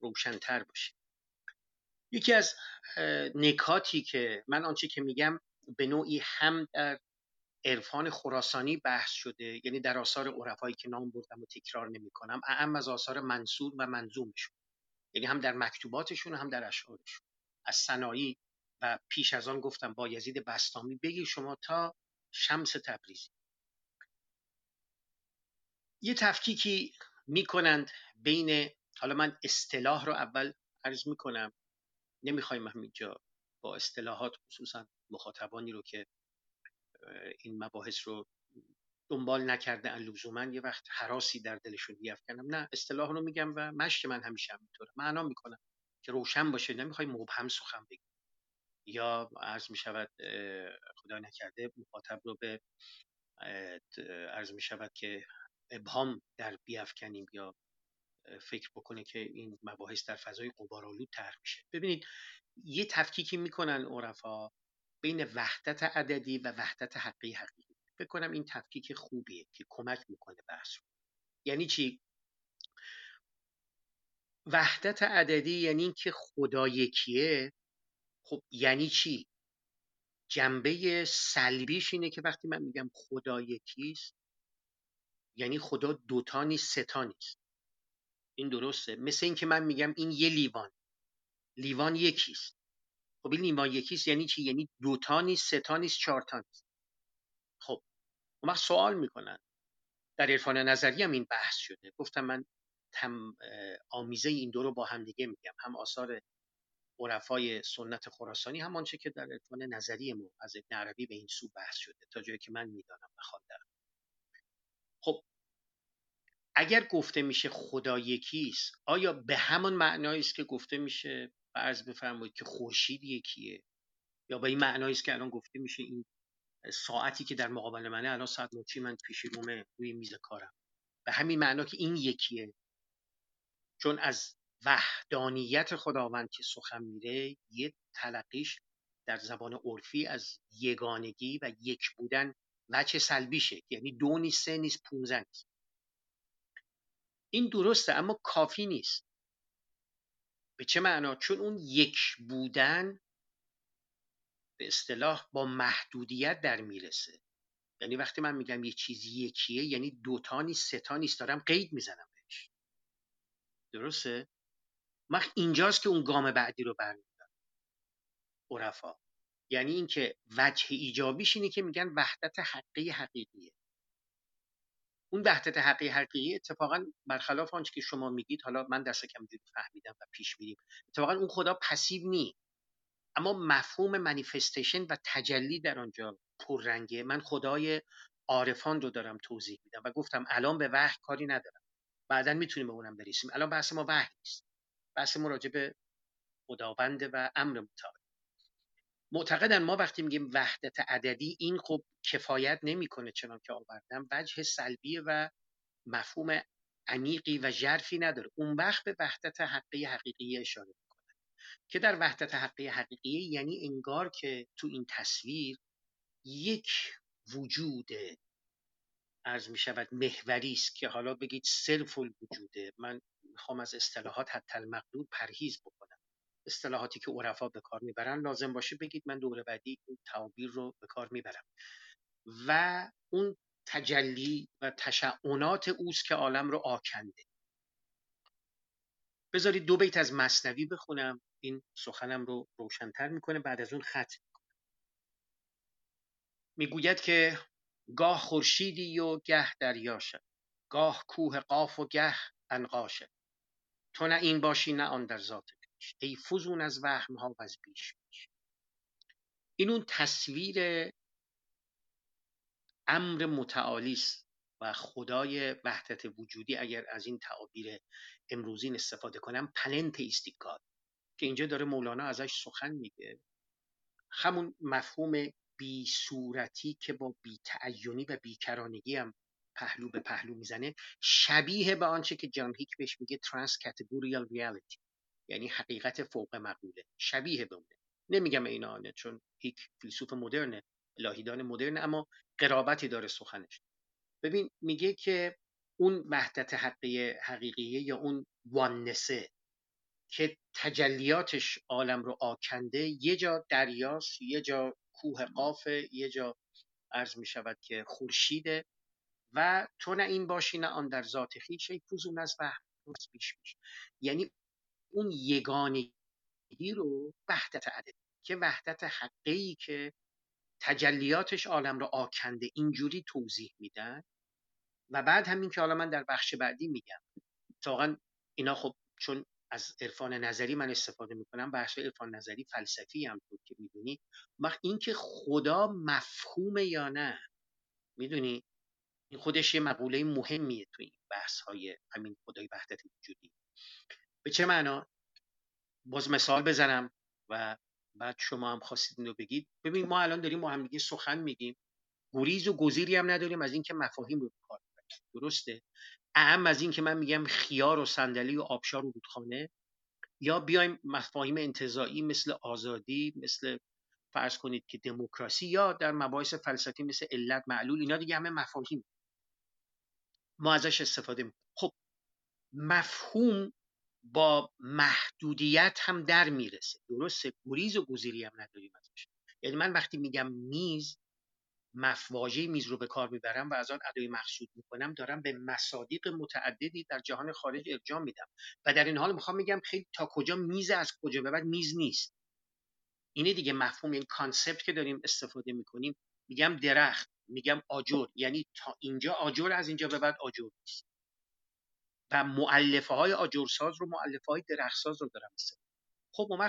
روشنتر 0.00 0.62
باشه. 0.62 0.92
یکی 2.12 2.32
از 2.32 2.54
نکاتی 3.34 4.02
که 4.02 4.44
من 4.48 4.64
آنچه 4.64 4.88
که 4.88 5.00
میگم 5.00 5.40
به 5.78 5.86
نوعی 5.86 6.20
هم 6.24 6.68
در 6.72 6.98
عرفان 7.64 8.10
خراسانی 8.10 8.76
بحث 8.76 9.10
شده 9.10 9.60
یعنی 9.64 9.80
در 9.80 9.98
آثار 9.98 10.28
عرفایی 10.28 10.74
که 10.74 10.88
نام 10.88 11.10
بردم 11.10 11.42
و 11.42 11.46
تکرار 11.46 11.88
نمی 11.88 12.10
کنم 12.10 12.40
اهم 12.46 12.76
از 12.76 12.88
آثار 12.88 13.20
منصور 13.20 13.72
و 13.78 13.86
منظومشون 13.86 14.54
یعنی 15.14 15.26
هم 15.26 15.40
در 15.40 15.52
مکتوباتشون 15.52 16.34
هم 16.34 16.48
در 16.48 16.64
اشعارشون. 16.64 17.26
از 17.64 17.76
سنایی 17.76 18.38
و 18.82 18.98
پیش 19.08 19.34
از 19.34 19.48
آن 19.48 19.60
گفتم 19.60 19.92
با 19.92 20.08
یزید 20.08 20.44
بستامی 20.44 20.96
بگیر 20.96 21.24
شما 21.24 21.56
تا 21.62 21.94
شمس 22.32 22.72
تبریزی. 22.72 23.30
یه 26.04 26.14
تفکیکی 26.14 26.92
می‌کنند 27.26 27.90
بین 28.16 28.70
حالا 28.98 29.14
من 29.14 29.38
اصطلاح 29.44 30.04
رو 30.04 30.12
اول 30.12 30.52
عرض 30.84 31.08
می‌کنم. 31.08 31.52
نمی‌خوایم 32.22 32.68
همینجا 32.68 33.20
با 33.60 33.76
اصطلاحات 33.76 34.32
خصوصا 34.46 34.86
مخاطبانی 35.10 35.72
رو 35.72 35.82
که 35.82 36.06
این 37.40 37.64
مباحث 37.64 38.08
رو 38.08 38.26
دنبال 39.10 39.50
نکرده 39.50 39.96
لزوما 39.96 40.44
یه 40.44 40.60
وقت 40.60 40.86
حراسی 40.90 41.42
در 41.42 41.56
دلشون 41.56 41.96
بیافکنم 41.96 42.54
نه 42.54 42.68
اصطلاح 42.72 43.10
رو 43.12 43.22
میگم 43.22 43.54
و 43.56 43.72
مشک 43.72 44.06
من 44.06 44.22
همیشه 44.22 44.52
همینطوره. 44.52 44.90
معنا 44.96 45.22
می‌کنم 45.22 45.58
که 46.02 46.12
روشن 46.12 46.52
باشه. 46.52 46.74
نمی‌خوای 46.74 47.08
مبهم 47.08 47.48
سخن 47.48 47.86
بگی. 47.90 48.02
یا 48.86 49.30
عرض 49.40 49.70
می‌شود 49.70 50.10
خدا 50.96 51.18
نکرده 51.18 51.72
مخاطب 51.76 52.20
رو 52.24 52.36
به 52.40 52.60
عرض 54.32 54.52
می‌شود 54.52 54.92
که 54.92 55.26
ابهام 55.70 56.22
در 56.38 56.58
بیافکنیم 56.64 57.26
یا 57.32 57.56
فکر 58.40 58.68
بکنه 58.74 59.04
که 59.04 59.18
این 59.18 59.58
مباحث 59.62 60.08
در 60.08 60.16
فضای 60.16 60.52
قبارالود 60.58 61.08
طرح 61.12 61.34
میشه. 61.40 61.60
ببینید 61.72 62.04
یه 62.64 62.84
تفکیکی 62.84 63.36
می‌کنن 63.36 63.84
عرفا 63.84 64.50
بین 65.02 65.24
وحدت 65.24 65.82
عددی 65.82 66.38
و 66.38 66.52
وحدت 66.58 66.96
حقی 66.96 67.32
حقیقی 67.32 67.76
فکر 67.98 68.08
کنم 68.08 68.30
این 68.30 68.44
تفکیک 68.44 68.92
خوبیه 68.92 69.46
که 69.52 69.64
کمک 69.68 69.98
می‌کنه 70.08 70.36
بحث. 70.48 70.68
یعنی 71.44 71.66
چی؟ 71.66 72.00
وحدت 74.46 75.02
عددی 75.02 75.58
یعنی 75.60 75.82
اینکه 75.82 76.12
خدا 76.14 76.68
یکیه. 76.68 77.52
خب 78.24 78.42
یعنی 78.50 78.88
چی؟ 78.88 79.26
جنبه 80.28 81.04
سلبیش 81.04 81.94
اینه 81.94 82.10
که 82.10 82.22
وقتی 82.24 82.48
من 82.48 82.62
میگم 82.62 82.90
خدا 82.94 83.40
یکیست 83.40 84.14
یعنی 85.36 85.58
خدا 85.58 85.92
دوتا 85.92 86.44
نیست 86.44 86.78
ستا 86.78 87.04
نیست. 87.04 87.38
این 88.38 88.48
درسته؟ 88.48 88.96
مثل 88.96 89.26
اینکه 89.26 89.46
من 89.46 89.64
میگم 89.64 89.94
این 89.96 90.10
یه 90.10 90.28
لیوان. 90.28 90.70
لیوان 91.56 91.96
یکیست. 91.96 92.56
خب 93.22 93.32
این 93.32 93.40
لیوان 93.40 93.72
یکیست 93.72 94.08
یعنی 94.08 94.26
چی؟ 94.26 94.42
یعنی 94.42 94.68
دوتا 94.82 95.20
نیست 95.20 95.54
ستا 95.54 95.76
نیست 95.76 95.98
چهارتا 95.98 96.36
نیست. 96.36 96.64
خب 97.60 97.82
اون 98.42 98.54
سوال 98.54 98.94
می‌کنن. 98.94 99.38
در 100.18 100.30
عرفان 100.30 100.56
نظری 100.56 101.02
هم 101.02 101.10
این 101.10 101.26
بحث 101.30 101.56
شده. 101.56 101.92
گفتم 101.96 102.24
من 102.24 102.44
تم 102.92 103.36
آمیزه 103.90 104.28
این 104.28 104.50
دو 104.50 104.62
رو 104.62 104.72
با 104.74 104.84
هم 104.84 105.04
دیگه 105.04 105.26
میگم. 105.26 105.54
هم 105.58 105.76
آثار 105.76 106.20
عرفای 107.00 107.62
سنت 107.62 108.08
خراسانی 108.08 108.60
هم 108.60 108.76
آنچه 108.76 108.96
که 108.96 109.10
در 109.10 109.32
عرفان 109.32 109.62
نظری 109.62 110.12
ما 110.12 110.30
از 110.40 110.56
ابن 110.56 110.76
عربی 110.76 111.06
به 111.06 111.14
این 111.14 111.26
سو 111.26 111.48
بحث 111.56 111.76
شده. 111.76 112.06
تا 112.10 112.22
جایی 112.22 112.38
که 112.38 112.52
من 112.52 112.68
می‌دانم 112.68 113.08
خواندم 113.18 113.56
خب 113.58 113.63
اگر 116.56 116.86
گفته 116.86 117.22
میشه 117.22 117.48
خدا 117.48 117.98
یکیست 117.98 118.72
آیا 118.86 119.12
به 119.12 119.36
همون 119.36 119.72
معنایی 119.72 120.20
است 120.20 120.34
که 120.34 120.44
گفته 120.44 120.78
میشه؟ 120.78 121.32
فرض 121.54 121.88
بفرمایید 121.88 122.34
که 122.34 122.44
خورشید 122.44 123.04
یکیه. 123.04 123.62
یا 124.30 124.38
به 124.38 124.48
این 124.48 124.58
معنایی 124.58 124.92
است 124.92 125.04
که 125.04 125.12
الان 125.14 125.30
گفته 125.30 125.58
میشه 125.58 125.82
این 125.82 126.04
ساعتی 126.72 127.24
که 127.24 127.34
در 127.34 127.48
مقابل 127.48 127.88
منه 127.88 128.10
الان 128.10 128.26
ساعت 128.26 128.54
نوچی 128.54 128.80
من 128.80 128.96
پیش 129.06 129.18
رومه 129.18 129.64
روی 129.78 129.92
میز 129.92 130.14
کارم. 130.14 130.52
به 131.06 131.12
همین 131.12 131.38
معنا 131.38 131.64
که 131.64 131.76
این 131.76 131.96
یکیه. 131.96 132.52
چون 133.80 133.98
از 133.98 134.36
وحدانیت 134.64 135.76
خداوند 135.76 136.30
که 136.30 136.42
سخن 136.42 136.82
میره 136.82 137.36
یه 137.50 137.72
تلقیش 137.94 138.58
در 139.06 139.16
زبان 139.16 139.54
عرفی 139.64 140.06
از 140.06 140.38
یگانگی 140.52 141.38
و 141.42 141.52
یک 141.60 141.90
بودن 141.96 142.34
وچه 142.68 142.98
سلبیشه. 142.98 143.62
یعنی 143.70 143.92
دو 143.92 144.18
نیست 144.18 144.44
سه 144.44 144.58
نیست 144.58 144.82
پونزه 144.82 145.18
نیست. 145.18 145.53
این 147.34 147.48
درسته 147.48 147.92
اما 147.92 148.20
کافی 148.22 148.66
نیست. 148.66 149.06
به 150.58 150.64
چه 150.64 150.80
معنا؟ 150.80 151.14
چون 151.14 151.38
اون 151.38 151.58
یک 151.58 151.98
بودن 152.28 153.00
به 154.58 154.66
اصطلاح 154.66 155.28
با 155.32 155.44
محدودیت 155.44 156.40
در 156.40 156.60
می‌رسه. 156.60 157.20
یعنی 157.80 157.96
وقتی 157.96 158.20
من 158.20 158.34
میگم 158.34 158.64
یه 158.64 158.72
چیزی 158.72 159.10
یکیه 159.10 159.64
یعنی 159.64 159.90
دوتا 159.90 160.42
نیست 160.42 160.76
ستا 160.76 160.96
نیست 160.96 161.20
دارم 161.20 161.38
قید 161.38 161.72
می‌زنم 161.72 162.08
بهش. 162.14 162.50
درسته؟ 163.72 164.28
وقت 165.10 165.30
اینجاست 165.36 165.82
که 165.82 165.88
اون 165.88 166.04
گام 166.04 166.32
بعدی 166.32 166.62
رو 166.62 166.74
برمیدارم. 166.74 167.30
عرفا. 168.50 168.94
یعنی 169.50 169.72
اینکه 169.74 170.18
وجه 170.36 170.66
ایجابیش 170.70 171.36
اینه 171.36 171.48
که 171.48 171.62
میگن 171.62 171.88
وحدت 171.96 172.38
حقی 172.38 172.90
حقیقیه. 172.90 173.52
اون 175.14 175.22
وحدت 175.26 175.58
حقی 175.58 175.88
حقیقی 175.88 176.34
اتفاقا 176.34 176.84
برخلاف 177.06 177.54
آنچه 177.54 177.72
که 177.74 177.80
شما 177.80 178.10
میگید 178.10 178.42
حالا 178.42 178.66
من 178.70 178.82
دست 178.82 179.06
کم 179.06 179.26
فهمیدم 179.54 179.94
و 180.00 180.04
پیش 180.12 180.40
میریم. 180.40 180.56
اتفاقا 180.88 181.12
اون 181.12 181.28
خدا 181.28 181.58
پسیو 181.62 182.10
نی. 182.10 182.36
اما 183.16 183.32
مفهوم 183.32 183.98
منیفستیشن 183.98 184.82
و 184.82 184.96
تجلی 185.04 185.60
در 185.60 185.78
آنجا 185.78 186.18
پررنگه. 186.40 187.02
من 187.02 187.20
خدای 187.20 187.82
عارفان 188.28 188.80
رو 188.80 188.90
دارم 188.90 189.18
توضیح 189.22 189.60
میدم 189.64 189.82
و 189.84 189.90
گفتم 189.92 190.24
الان 190.28 190.58
به 190.58 190.68
وحی 190.72 190.96
کاری 191.02 191.26
ندارم. 191.26 191.60
بعدا 192.10 192.34
می‌تونیم 192.34 192.66
به 192.66 192.72
اونم 192.72 192.96
برسیم. 192.96 193.30
الان 193.34 193.50
بحث 193.50 193.72
ما 193.72 193.84
وحی 193.88 194.08
نیست. 194.24 194.44
بحث 194.96 195.16
ما 195.16 195.28
راجع 195.28 195.50
به 195.50 195.74
خداوند 196.46 197.10
و 197.12 197.30
امر 197.36 197.60
متعال 197.60 197.94
معتقدن 199.14 199.62
ما 199.62 199.76
وقتی 199.76 200.02
میگیم 200.02 200.30
وحدت 200.34 200.80
عددی 200.80 201.36
این 201.40 201.58
خب 201.58 201.84
کفایت 202.02 202.60
نمی‌کنه 202.62 203.12
چنان 203.12 203.40
که 203.46 203.52
آوردم. 203.52 204.08
وجه 204.12 204.42
سلبی 204.42 204.98
و 204.98 205.30
مفهوم 205.86 206.40
عمیقی 206.88 207.38
و 207.38 207.50
ژرفی 207.50 207.98
نداره. 207.98 208.30
اون 208.34 208.56
وقت 208.56 208.84
به 208.84 208.96
وحدت 208.98 209.40
حقی 209.40 209.84
حقیقی 209.84 210.38
اشاره 210.38 210.66
می‌کنه. 210.68 211.14
که 211.68 211.78
در 211.78 212.00
وحدت 212.00 212.34
حقی 212.34 212.66
حقیقی 212.66 213.28
یعنی 213.30 213.66
انگار 213.66 214.10
که 214.10 214.46
تو 214.56 214.66
این 214.66 214.86
تصویر 214.88 215.58
یک 216.24 216.68
وجود 217.34 217.88
عرض 219.24 219.48
می 219.48 219.58
شود 219.58 219.88
محوری 219.92 220.52
است 220.52 220.76
که 220.76 220.88
حالا 220.88 221.14
بگید 221.14 221.42
صرف 221.46 221.98
الوجوده 221.98 222.72
من 222.78 223.00
می‌خوام 223.22 223.60
از 223.60 223.74
اصطلاحات 223.74 224.28
حتی 224.30 224.58
المقدور 224.58 225.06
پرهیز 225.12 225.60
بکنم. 225.64 225.98
اصطلاحاتی 226.46 227.00
که 227.00 227.10
عرفا 227.10 227.48
به 227.48 227.60
کار 227.60 227.80
می‌برن 227.82 228.20
لازم 228.20 228.52
باشه 228.52 228.76
بگید 228.76 229.02
من 229.06 229.18
دور 229.18 229.42
بعدی 229.42 229.78
این 229.88 229.98
تعابیر 230.06 230.50
رو 230.50 230.74
به 230.80 230.86
کار 230.86 231.08
می‌برم. 231.10 231.44
و 232.46 232.90
اون 233.12 233.36
تجلی 233.66 234.48
و 234.62 234.70
تشعونات 234.70 235.68
اوست 235.68 236.04
که 236.04 236.14
عالم 236.14 236.50
رو 236.50 236.58
آکنده. 236.64 237.22
بذارید 239.34 239.64
دو 239.64 239.76
بیت 239.76 239.96
از 239.96 240.12
مصنوی 240.12 240.66
بخونم. 240.66 241.20
این 241.40 241.62
سخنم 241.78 242.24
رو 242.24 242.48
روشنتر 242.58 243.08
می‌کنه 243.08 243.38
بعد 243.38 243.60
از 243.60 243.72
اون 243.72 243.82
ختم 243.82 244.22
می‌گوید 246.58 247.00
که 247.00 247.38
گاه 247.96 248.20
خورشیدی 248.20 248.98
و 248.98 249.18
گه 249.18 249.54
دریاشه 249.54 250.20
گاه 250.70 251.04
کوه 251.08 251.40
قاف 251.40 251.78
و 251.78 251.86
گه 251.86 252.14
انقاشه 252.50 253.10
تو 253.94 254.06
نه 254.06 254.14
این 254.14 254.40
باشی 254.40 254.72
نه 254.72 254.84
آن 254.84 255.06
در 255.06 255.18
ذات 255.18 255.50
ای 255.98 256.16
فزون 256.16 256.60
از 256.60 256.84
وهم 256.84 257.14
ها 257.14 257.28
و 257.38 257.42
از 257.42 257.58
بیش 257.62 257.94
بیش. 257.94 258.28
این 259.56 259.70
اون 259.70 259.84
تصویر 259.88 260.90
امر 262.86 263.26
متعالی 263.26 263.92
است 263.92 264.26
و 264.60 264.72
خدای 264.72 265.56
وحدت 265.64 266.04
وجودی 266.18 266.56
اگر 266.56 266.84
از 266.88 267.06
این 267.06 267.18
تعابیر 267.18 267.78
امروزین 268.30 268.74
استفاده 268.74 269.18
کنم 269.18 269.52
pantheistical 269.56 270.58
که 271.18 271.26
اینجا 271.26 271.46
داره 271.46 271.64
مولانا 271.64 272.04
ازش 272.04 272.42
سخن 272.44 272.70
میگه. 272.70 273.20
همون 274.10 274.54
مفهوم 274.60 275.32
بی 275.56 275.86
صورتی 275.86 276.76
که 276.80 276.92
با 276.92 277.14
بی 277.22 277.40
تعینی 277.44 278.04
و 278.04 278.18
بیکرانگی 278.22 278.96
هم 278.96 279.14
پهلو 279.56 279.90
به 279.90 280.00
پهلو 280.00 280.34
می‌زنه 280.34 280.74
شبیه 281.00 281.74
به 281.74 281.86
آنچه 281.86 282.16
که 282.16 282.28
جان 282.28 282.54
هیک 282.58 282.70
بهش 282.78 283.00
میگه 283.00 283.18
transcategorial 283.18 284.28
reality 284.28 284.78
یعنی 285.28 285.48
حقیقت 285.48 286.02
فوق 286.02 286.36
مقوله 286.36 286.84
شبیه 286.98 287.44
به 287.44 287.54
اونه. 287.56 287.76
نمیگم 288.08 288.44
این 288.44 288.64
آنه 288.64 288.92
چون 288.92 289.20
هیک 289.38 289.60
فیلسوف 289.80 290.12
مدرنه 290.12 290.62
الهیدان 290.98 291.42
مدرن 291.42 291.78
اما 291.78 292.06
قرابتی 292.38 292.88
داره 292.88 293.08
سخنش. 293.08 293.60
ببین 294.22 294.50
میگه 294.60 294.94
که 294.94 295.36
اون 295.80 296.04
وحدت 296.08 296.54
حقیقی 296.54 297.18
حقیقیه 297.22 297.80
یا 297.80 297.96
اون 297.96 298.26
واننسه 298.44 299.30
که 300.08 300.36
تجلیاتش 300.54 301.58
عالم 301.68 302.02
رو 302.02 302.16
آکنده 302.20 302.88
یه 303.00 303.16
جا 303.16 303.46
دریاست 303.48 304.22
یه 304.22 304.40
جا 304.40 304.76
کوه 304.92 305.24
قافه 305.24 305.88
یه 305.92 306.08
جا 306.08 306.36
عرض 306.92 307.16
می 307.18 307.26
شود 307.26 307.58
که 307.60 307.84
خورشیده 307.86 308.64
و 309.32 309.68
تو 309.78 309.94
نه 309.94 310.02
این 310.02 310.26
باشی 310.26 310.58
نه 310.58 310.66
آن 310.66 310.88
در 310.88 311.02
ذات 311.02 311.38
خویش 311.46 311.70
ای 311.70 311.80
فزون 311.92 312.18
از 312.18 312.36
وهم 312.40 312.62
بیش 313.12 313.34
بیش 313.34 313.56
یعنی 314.00 314.30
اون 314.94 315.10
یگانگی 315.10 315.92
رو 316.76 317.12
وحدت 317.28 317.68
عدد 317.68 317.94
که 318.26 318.36
وحدت 318.36 318.84
حقیقی 318.84 319.56
که 319.60 319.92
تجلیاتش 320.62 321.46
عالم 321.46 321.78
رو 321.78 321.86
آکنده 321.92 322.50
اینجوری 322.54 323.04
توضیح 323.06 323.54
میدن. 323.58 324.02
و 324.90 325.02
بعد 325.02 325.26
همین 325.28 325.50
که 325.50 325.60
حالا 325.60 325.74
من 325.74 325.90
در 325.90 326.04
بخش 326.08 326.34
بعدی 326.34 326.68
میگم 326.68 327.00
واقعا 327.66 327.96
اینا 328.34 328.54
خب 328.54 328.74
چون 329.00 329.24
از 329.50 329.76
عرفان 329.80 330.12
نظری 330.14 330.54
من 330.54 330.70
استفاده 330.70 331.14
می‌کنم 331.14 331.50
بحث 331.50 331.78
عرفان 331.78 332.14
نظری 332.14 332.44
فلسفی 332.44 333.06
هم 333.06 333.20
بود 333.30 333.40
که 333.44 333.54
می‌دونی. 333.58 334.00
وقت 334.38 334.58
اینکه 334.62 334.94
خدا 334.96 335.66
مفهومه 335.66 336.64
یا 336.64 336.88
نه 336.88 337.18
می‌دونی؟ 337.98 338.44
این 339.12 339.20
خودش 339.20 339.54
یه 339.54 339.60
مقوله 339.60 340.04
مهمیه 340.04 340.66
تو 340.72 340.82
این 340.82 340.92
بحث 341.10 341.40
های 341.40 341.76
همین 341.92 342.16
خدای 342.24 342.48
وحدت 342.52 342.78
وجودی. 342.84 343.32
به 344.24 344.30
چه 344.30 344.46
معنا؟ 344.46 344.86
باز 345.86 346.10
مثال 346.10 346.42
بزنم 346.42 346.90
و 347.28 347.56
بعد 347.94 348.16
شما 348.18 348.52
هم 348.52 348.60
خواستید 348.60 349.00
اینو 349.00 349.14
بگید. 349.18 349.48
ببین 349.64 349.86
ما 349.86 350.00
الان 350.00 350.20
داریم 350.20 350.40
با 350.40 350.50
هم 350.50 350.62
دیگه 350.62 350.78
سخن 350.78 351.18
میگیم. 351.18 351.56
گریز 352.12 352.48
و 352.48 352.52
گزیری 352.52 352.96
هم 352.96 353.10
نداریم 353.10 353.42
از 353.42 353.52
اینکه 353.52 353.74
مفاهیم 353.74 354.20
رو 354.20 354.32
کار 354.42 354.60
درسته؟ 355.14 355.62
اهم 356.14 356.46
از 356.46 356.62
اینکه 356.62 356.82
من 356.82 356.98
میگم 356.98 357.24
خیار 357.24 357.78
و 357.78 357.84
صندلی 357.84 358.36
و 358.36 358.42
آبشار 358.42 358.86
و 358.86 358.90
رودخانه. 358.90 359.50
یا 360.20 360.40
بیایم 360.40 360.78
مفاهیم 360.84 361.36
انتظایی 361.36 362.02
مثل 362.02 362.34
آزادی 362.42 363.12
مثل 363.16 363.58
فرض 364.12 364.38
کنید 364.38 364.64
که 364.66 364.78
دموکراسی 364.78 365.46
یا 365.46 365.72
در 365.72 365.92
مباحث 365.92 366.34
فلسفی 366.34 366.82
مثل 366.82 367.06
علت 367.10 367.44
معلول 367.46 367.80
اینا 367.80 367.96
دیگه 367.96 368.16
همه 368.16 368.30
مفاهیم. 368.30 368.84
ما 370.38 370.54
ازش 370.54 370.80
استفاده 370.80 371.22
می‌کنیم. 371.22 371.44
خب 371.56 371.72
مفهوم 372.52 373.52
با 374.04 374.50
محدودیت 374.58 375.78
هم 375.82 376.04
در 376.04 376.30
می‌رسه. 376.30 376.78
درسته؟ 376.88 377.32
گریز 377.46 377.76
و 377.76 377.84
گزیری 377.84 378.24
هم 378.24 378.32
نداریم 378.34 378.72
ازش. 378.74 379.06
یعنی 379.42 379.56
من 379.56 379.72
وقتی 379.72 379.96
میگم 379.96 380.32
میز 380.32 380.98
واژه 381.74 382.46
میز 382.46 382.66
رو 382.66 382.76
به 382.76 382.86
کار 382.86 383.08
می‌برم 383.08 383.50
و 383.50 383.54
از 383.54 383.70
آن 383.70 383.78
ادای 383.88 384.08
مقصود 384.08 384.48
می‌کنم 384.54 384.94
دارم 384.94 385.22
به 385.22 385.32
مصادیق 385.32 386.08
متعددی 386.08 386.86
در 386.90 386.98
جهان 386.98 387.32
خارج 387.32 387.70
ارجاع 387.70 388.00
میدم. 388.00 388.26
و 388.66 388.74
در 388.74 388.84
این 388.84 388.96
حال 388.96 389.12
می‌خوام 389.14 389.36
میگم 389.36 389.60
خیلی 389.64 389.86
تا 389.94 390.08
کجا 390.10 390.36
میز 390.36 390.70
از 390.70 390.92
کجا 391.02 391.22
به 391.22 391.30
بعد 391.30 391.44
میز 391.44 391.76
نیست. 391.76 392.14
اینه 393.16 393.32
دیگه 393.32 393.52
مفهوم 393.52 393.92
این 393.92 394.04
concept 394.08 394.62
که 394.62 394.72
داریم 394.72 395.00
استفاده 395.04 395.52
می‌کنیم. 395.52 395.96
میگم 396.28 396.56
درخت 396.56 397.10
میگم 397.28 397.62
آجر. 397.68 398.06
یعنی 398.14 398.46
تا 398.56 398.76
اینجا 398.80 399.12
آجر 399.12 399.52
از 399.52 399.68
اینجا 399.68 399.88
به 399.88 399.98
بعد 399.98 400.16
آجر 400.20 400.48
نیست. 400.60 400.86
و 402.10 402.24
معلفه 402.24 402.94
های 402.94 403.12
آجرساز 403.12 403.74
رو 403.80 403.86
معلفه 403.86 404.24
های 404.28 404.42
درختساز 404.48 405.02
رو 405.02 405.10
دارم 405.14 405.30
خب 406.14 406.26
اون 406.30 406.48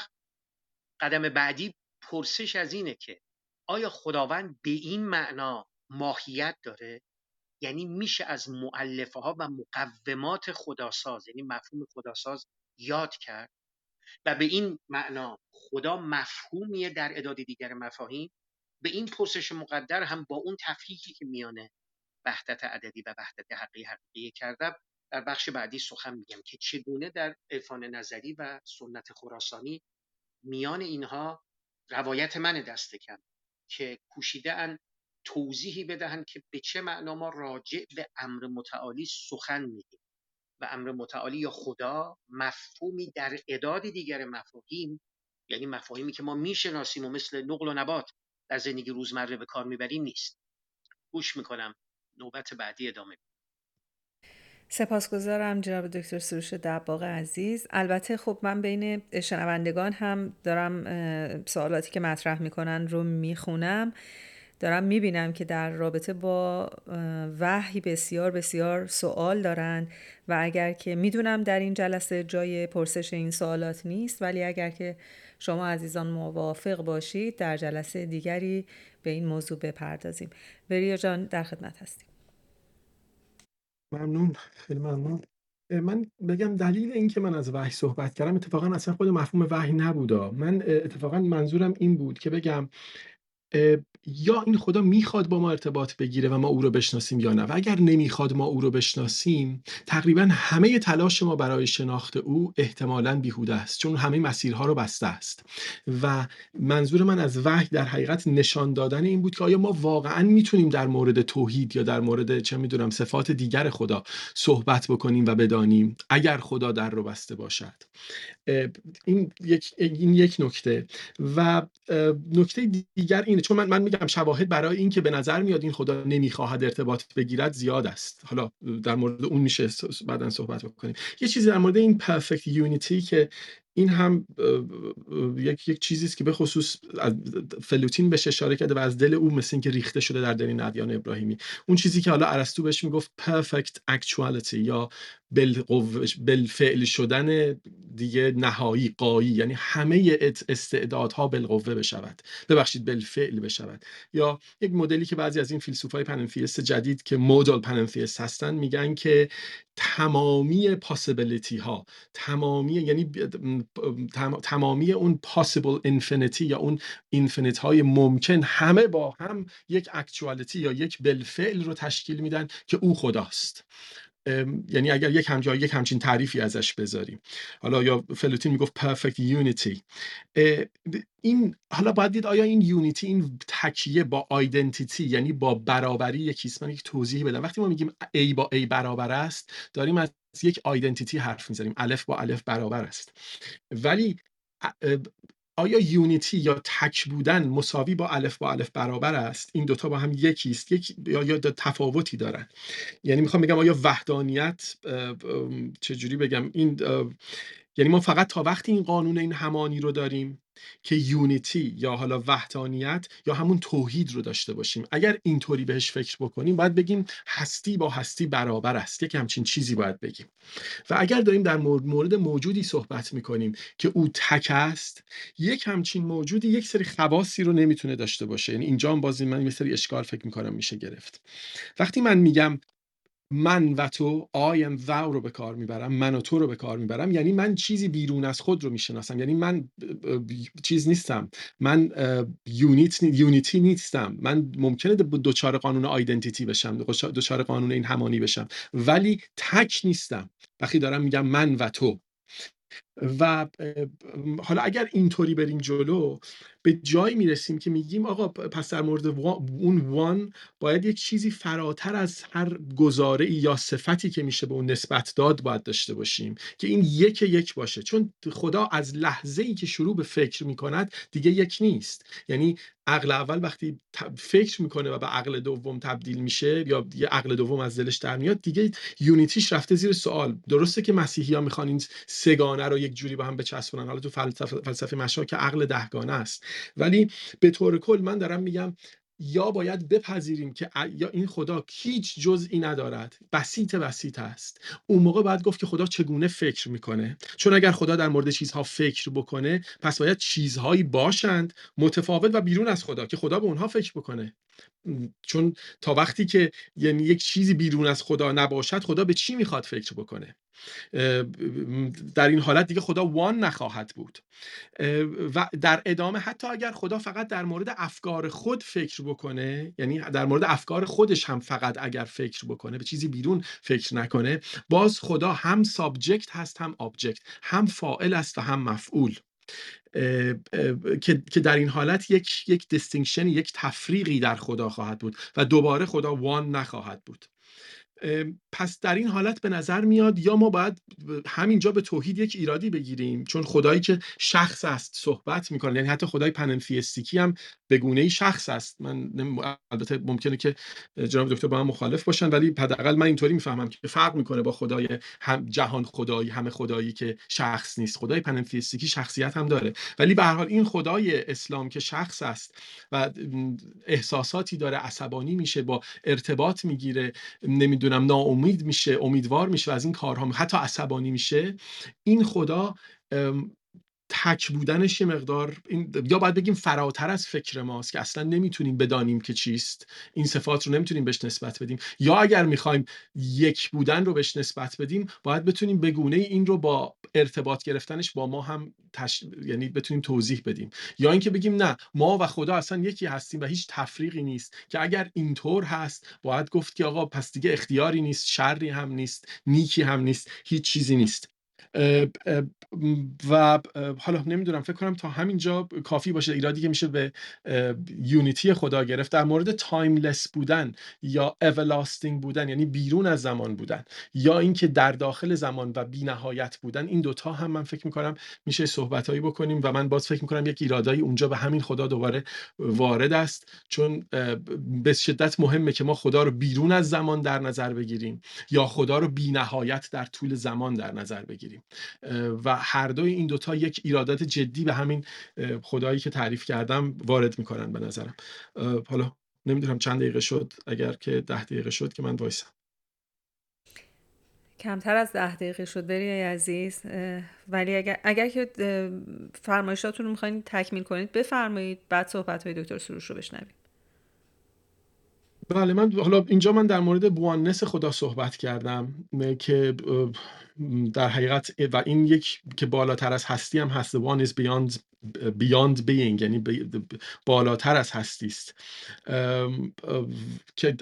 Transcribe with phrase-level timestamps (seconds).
[0.99, 3.22] قدم بعدی پرسش از اینه که
[3.68, 7.01] آیا خداوند به این معنا ماهیت داره؟
[7.62, 12.45] یعنی میشه از معلفه ها و مقومات خداساز یعنی مفهوم خداساز
[12.78, 13.49] یاد کرد
[14.26, 18.32] و به این معنا خدا مفهومیه در اداد دیگر مفاهیم
[18.82, 21.72] به این پرسش مقدر هم با اون تفکیکی که میانه
[22.26, 24.76] وحدت عددی و وحدت حقیقی حقیقی کردم
[25.12, 29.82] در بخش بعدی سخن میگم که چگونه در عرفان نظری و سنت خراسانی
[30.43, 31.43] میان اینها
[31.89, 33.18] روایت من دست کم
[33.70, 34.80] که کوشیده ان
[35.24, 39.99] توضیحی بدهند که به چه معنا ما راجع به امر متعالی سخن میگیم
[40.62, 45.01] و امر متعالی یا خدا مفهومی در اداد دیگر مفاهیم
[45.49, 48.12] یعنی مفاهیمی که ما می‌شناسیم و مثل نقل و نبات
[48.49, 50.39] در زندگی روزمره به کار می‌بریم نیست.
[51.12, 51.76] گوش می‌کنم.
[52.18, 53.18] نوبت بعدی ادامه.
[54.70, 57.68] سپاسگزارم جناب دکتر سروش دباغ عزیز.
[57.70, 63.93] البته خب من بین شنوندگان هم دارم سوالاتی که مطرح می‌کنن رو می‌خونم.
[64.59, 66.70] دارم می‌بینم که در رابطه با
[67.39, 69.88] وحی بسیار بسیار سوال دارن
[70.28, 74.95] و اگر که می‌دونم در این جلسه جای پرسش این سوالات نیست ولی اگر که
[75.39, 78.66] شما عزیزان موافق باشید در جلسه دیگری
[79.03, 80.30] به این موضوع بپردازیم.
[80.70, 82.07] وریا جان در خدمت هستیم.
[83.97, 85.21] ممنون خیلی ممنون.
[85.69, 89.73] من بگم دلیل این که من از وحی صحبت کردم اتفاقا اصلا خود مفهوم وحی
[89.73, 90.31] نبودا.
[90.31, 92.69] من اتفاقا منظورم این بود که بگم
[94.08, 97.43] یا این خدا می‌خواد با ما ارتباط بگیره و ما او رو بشناسیم یا نه؟
[97.43, 103.20] و اگر نمی‌خواد ما او رو بشناسیم تقریبا همه تلاش ما برای شناخت او احتمالا
[103.20, 105.45] بیهوده است چون همه مسیرها رو بسته است.
[106.01, 106.28] و
[106.60, 110.70] منظور من از وحی در حقیقت نشان دادن این بود که آیا ما واقعا می‌تونیم
[110.70, 114.03] در مورد توحید یا در مورد چه می‌دونم صفات دیگر خدا
[114.36, 117.74] صحبت بکنیم و بدانیم اگر خدا در رو بسته باشد.
[119.06, 120.86] این یک این یک نکته.
[121.36, 121.62] و
[122.32, 125.71] نکته دیگر اینه چون من من میگم شواهد برای این که به نظر میاد این
[125.71, 128.21] خدا نمی‌خواهد ارتباط بگیرد زیاد است.
[128.25, 128.51] حالا
[128.83, 129.69] در مورد اون میشه
[130.07, 130.95] بعدا صحبت بکنیم.
[131.21, 133.29] یه چیزی در مورد این perfect unity که
[133.78, 134.28] این هم
[135.38, 136.78] یک یک چیزی است که به خصوص
[137.61, 140.91] فلوتین بهش اشاره کرده و از دل او مثل اینکه ریخته شده در دل ادیان
[140.91, 141.38] ابراهیمی.
[141.67, 144.89] اون چیزی که حالا ارسطو بهش می‌گفت perfect actuality یا
[146.19, 147.59] بالفعل شدن
[147.95, 150.17] دیگه نهایی غایی یعنی همه
[150.49, 152.21] استعدادها بالقوه بشود.
[152.49, 153.86] ببخشید بالفعل بشود.
[154.13, 158.95] یا یک مدلی که بعضی از این فیلسوفای panentheist جدید که modal panentheist هستن میگن
[158.95, 159.30] که
[159.76, 163.11] تمامی possibility ها تمامی یعنی
[164.43, 170.71] تمامی اون possible infinity یا اون infinite های ممکن همه با هم یک actuality یا
[170.71, 173.65] یک بالفعل رو تشکیل میدن که او خداست.
[174.69, 177.19] یعنی اگر یک همجا یک همچین تعریفی ازش بذاریم.
[177.61, 179.84] حالا یا فلوتین می‌گفت perfect unity
[181.21, 186.63] این حالا باید دید آیا این unity این تکیه با identity یعنی با برابری یکیست
[186.63, 187.43] من یک توضیحی بدم.
[187.43, 190.09] وقتی ما میگیم A با A برابر است داریم از
[190.43, 191.73] یک آیدنتیتی حرف می‌زنیم.
[191.78, 193.13] الف با الف برابر است.
[193.71, 194.15] ولی
[195.58, 199.97] آیا یونیتی یا تک بودن مساوی با الف با الف برابر است؟ این دوتا با
[199.97, 200.72] هم یکی است.
[200.72, 202.49] یک یا, یا تفاوتی دارن.
[203.03, 204.76] یعنی می‌خوام بگم آیا وحدانیت
[205.82, 206.80] چجوری بگم؟ این
[207.78, 210.41] یعنی ما فقط تا وقتی این قانون این همانی رو داریم
[210.84, 214.84] که یونیتی یا حالا وحدانیت یا همون توحید رو داشته باشیم.
[214.91, 219.03] اگر اینطوری بهش فکر بکنیم باید بگیم هستی با هستی برابر است.
[219.03, 220.26] یک همچین چیزی باید بگیم.
[220.89, 225.03] و اگر داریم در مورد موجودی صحبت می‌کنیم که او تک است
[225.38, 228.53] یک همچین موجودی یک سری خواصی رو نمی‌تونه داشته باشه.
[228.53, 231.21] یعنی اینجا هم بازی من یه سری اشکال فکر می‌کنم میشه گرفت.
[231.80, 232.59] وقتی من میگم
[233.32, 236.55] من و تو آی ام thou رو به کار می‌برم من و تو رو به
[236.55, 237.11] کار می‌برم.
[237.11, 239.19] یعنی من چیزی بیرون از خود رو می‌شناسم.
[239.19, 239.69] یعنی من
[240.63, 241.30] چیز نیستم.
[241.59, 241.91] من
[242.45, 244.17] یونیت یونیتی نیستم.
[244.19, 246.78] من ممکنه دوچار قانون آیدنتیتی بشم
[247.11, 248.47] دوچار قانون این همانی بشم.
[248.73, 250.30] ولی تک نیستم.
[250.59, 251.99] وقتی دارم میگم من و تو.
[253.19, 253.47] و
[254.43, 256.19] حالا اگر اینطوری بریم جلو
[256.66, 261.95] به جایی می‌رسیم که میگیم آقا پس در مورد اون وان باید یک چیزی فراتر
[261.95, 266.68] از هر گزاره یا صفتی که میشه به اون نسبت داد باید داشته باشیم که
[266.68, 267.84] این یک یک باشه.
[267.84, 272.05] چون خدا از لحظه ای که شروع به فکر می‌کند دیگه یک نیست.
[272.28, 272.55] یعنی
[272.88, 273.80] عقل اول وقتی
[274.18, 278.18] فکر می‌کنه و به عقل دوم تبدیل میشه یا یه عقل دوم از دلش در
[278.18, 280.38] میاد دیگه یونیتیش رفته زیر سوال.
[280.49, 283.88] درسته که مسیحی ها می‌خوان این سگانه رو یک جوری به هم بچسبونن.
[283.88, 286.43] حالا تو فلسفه, فلسفه مشا که عقل دهگانه است.
[286.78, 288.76] ولی به طور کل من دارم میگم
[289.20, 293.18] یا باید بپذیریم که یا این خدا هیچ جزئی ندارد.
[293.34, 294.62] بسیط بسیط است.
[294.88, 297.18] اون موقع باید گفت که خدا چگونه فکر می‌کنه.
[297.38, 302.68] چون اگر خدا در مورد چیزها فکر بکنه پس باید چیزهایی باشند متفاوت و بیرون
[302.68, 304.36] از خدا که خدا به اونها فکر بکنه.
[305.22, 309.64] چون تا وقتی که یعنی یک چیزی بیرون از خدا نباشد خدا به چی می‌خواد
[309.64, 310.36] فکر بکنه؟
[312.16, 314.20] در این حالت دیگه خدا one نخواهد بود.
[315.36, 320.26] و در ادامه حتی اگر خدا فقط در مورد افکار خود فکر بکنه یعنی در
[320.26, 324.39] مورد افکار خودش هم فقط اگر فکر بکنه به چیزی بیرون فکر نکنه
[324.70, 329.16] باز خدا هم subject هست هم object هم فاعل است و هم مفعول.
[331.01, 335.85] که در این حالت یک یک دستینکشن یک تفریقی در خدا خواهد بود و دوباره
[335.85, 337.25] خدا وان نخواهد بود.
[338.51, 340.81] پس در این حالت به نظر میاد یا ما باید
[341.27, 346.05] همینجا به توحید یک ایرادی بگیریم چون خدایی که شخص است صحبت می‌کنه یعنی حتی
[346.05, 347.33] خدای پننفیستیکی هم
[347.68, 348.82] به گونه ای شخص است.
[348.82, 349.11] من
[349.72, 350.55] البته ممکنه که
[351.09, 354.51] جناب دکتر با هم مخالف باشن ولی حداقل من اینطوری می‌فهمم که فرق می‌کنه با
[354.51, 354.88] خدای
[355.22, 357.97] هم جهان خدایی همه خدایی که شخص نیست.
[357.97, 359.74] خدای پننفیستیکی شخصیت هم داره.
[359.99, 362.57] ولی به هر حال این خدای اسلام که شخص است
[362.91, 363.11] و
[363.88, 367.13] احساساتی داره عصبانی میشه با ارتباط می‌گیره
[367.43, 371.55] نمی‌دونم ناامید میشه امیدوار میشه و از این کارها حتی عصبانی میشه.
[372.03, 372.76] این خدا
[374.10, 378.77] تک بودنش یه مقدار این یا باید بگیم فراتر از فکر ماست که اصلا نمی‌تونیم
[378.77, 379.88] بدانیم که چیست.
[380.14, 381.77] این صفات رو نمی‌تونیم بهش نسبت بدیم.
[381.99, 386.95] یا اگر می‌خوایم یک بودن رو بهش نسبت بدیم باید بتونیم بگونه این رو با
[387.15, 389.23] ارتباط گرفتنش با ما هم تش...
[389.45, 390.69] یعنی بتونیم توضیح بدیم.
[390.99, 394.56] یا اینکه بگیم نه ما و خدا اصلا یکی هستیم و هیچ تفریقی نیست.
[394.69, 399.27] که اگر اینطور هست باید گفت که آقا پس دیگه اختیاری نیست شری هم نیست
[399.48, 401.35] نیکی هم نیست هیچ چیزی نیست.
[403.30, 403.60] و
[403.99, 407.11] حالا نمی‌دونم فکر کنم تا همینجا کافی باشه ایرادی که میشه به
[407.97, 410.72] unity خدا گرفت در مورد timeless بودن
[411.02, 413.84] یا everlasting بودن یعنی بیرون از زمان بودن
[414.14, 418.15] یا اینکه در داخل زمان و بی نهایت بودن این دوتا هم من فکر می‌کنم
[418.45, 422.23] میشه صحبتهایی بکنیم و من باز فکر می‌کنم یک ایرادایی اونجا به همین خدا دوباره
[422.60, 423.52] وارد است.
[423.69, 424.06] چون
[424.84, 428.22] به شدت مهمه که ما خدا رو بیرون از زمان در نظر بگیریم
[428.52, 431.64] یا خدا رو بی نهایت در طول زمان در نظر بگیریم.
[432.43, 435.05] و هر دوی این دوتا یک ایرادات جدی به همین
[435.61, 438.15] خدایی که تعریف کردم وارد می‌کنن به نظرم.
[438.87, 439.11] حالا
[439.45, 442.47] نمی‌دونم چند دقیقه شد اگر که ده دقیقه شد که من وایسم.
[444.59, 446.81] کمتر از ده دقیقه شد بری عزیز
[447.47, 448.51] ولی اگر, اگر که
[449.33, 453.64] فرمایشاتون رو می‌خواین تکمیل کنید بفرمایید بعد صحبت های دکتر سروش رو بشنوید
[455.49, 458.93] بله من حالا اینجا من در مورد بوانس خدا صحبت کردم
[459.39, 459.76] که
[460.93, 464.77] در حقیقت و این یک که بالاتر از هستی هم هست one is beyond
[465.39, 466.43] beyond being یعنی
[467.26, 468.55] بالاتر از هستی است.
[470.55, 470.77] که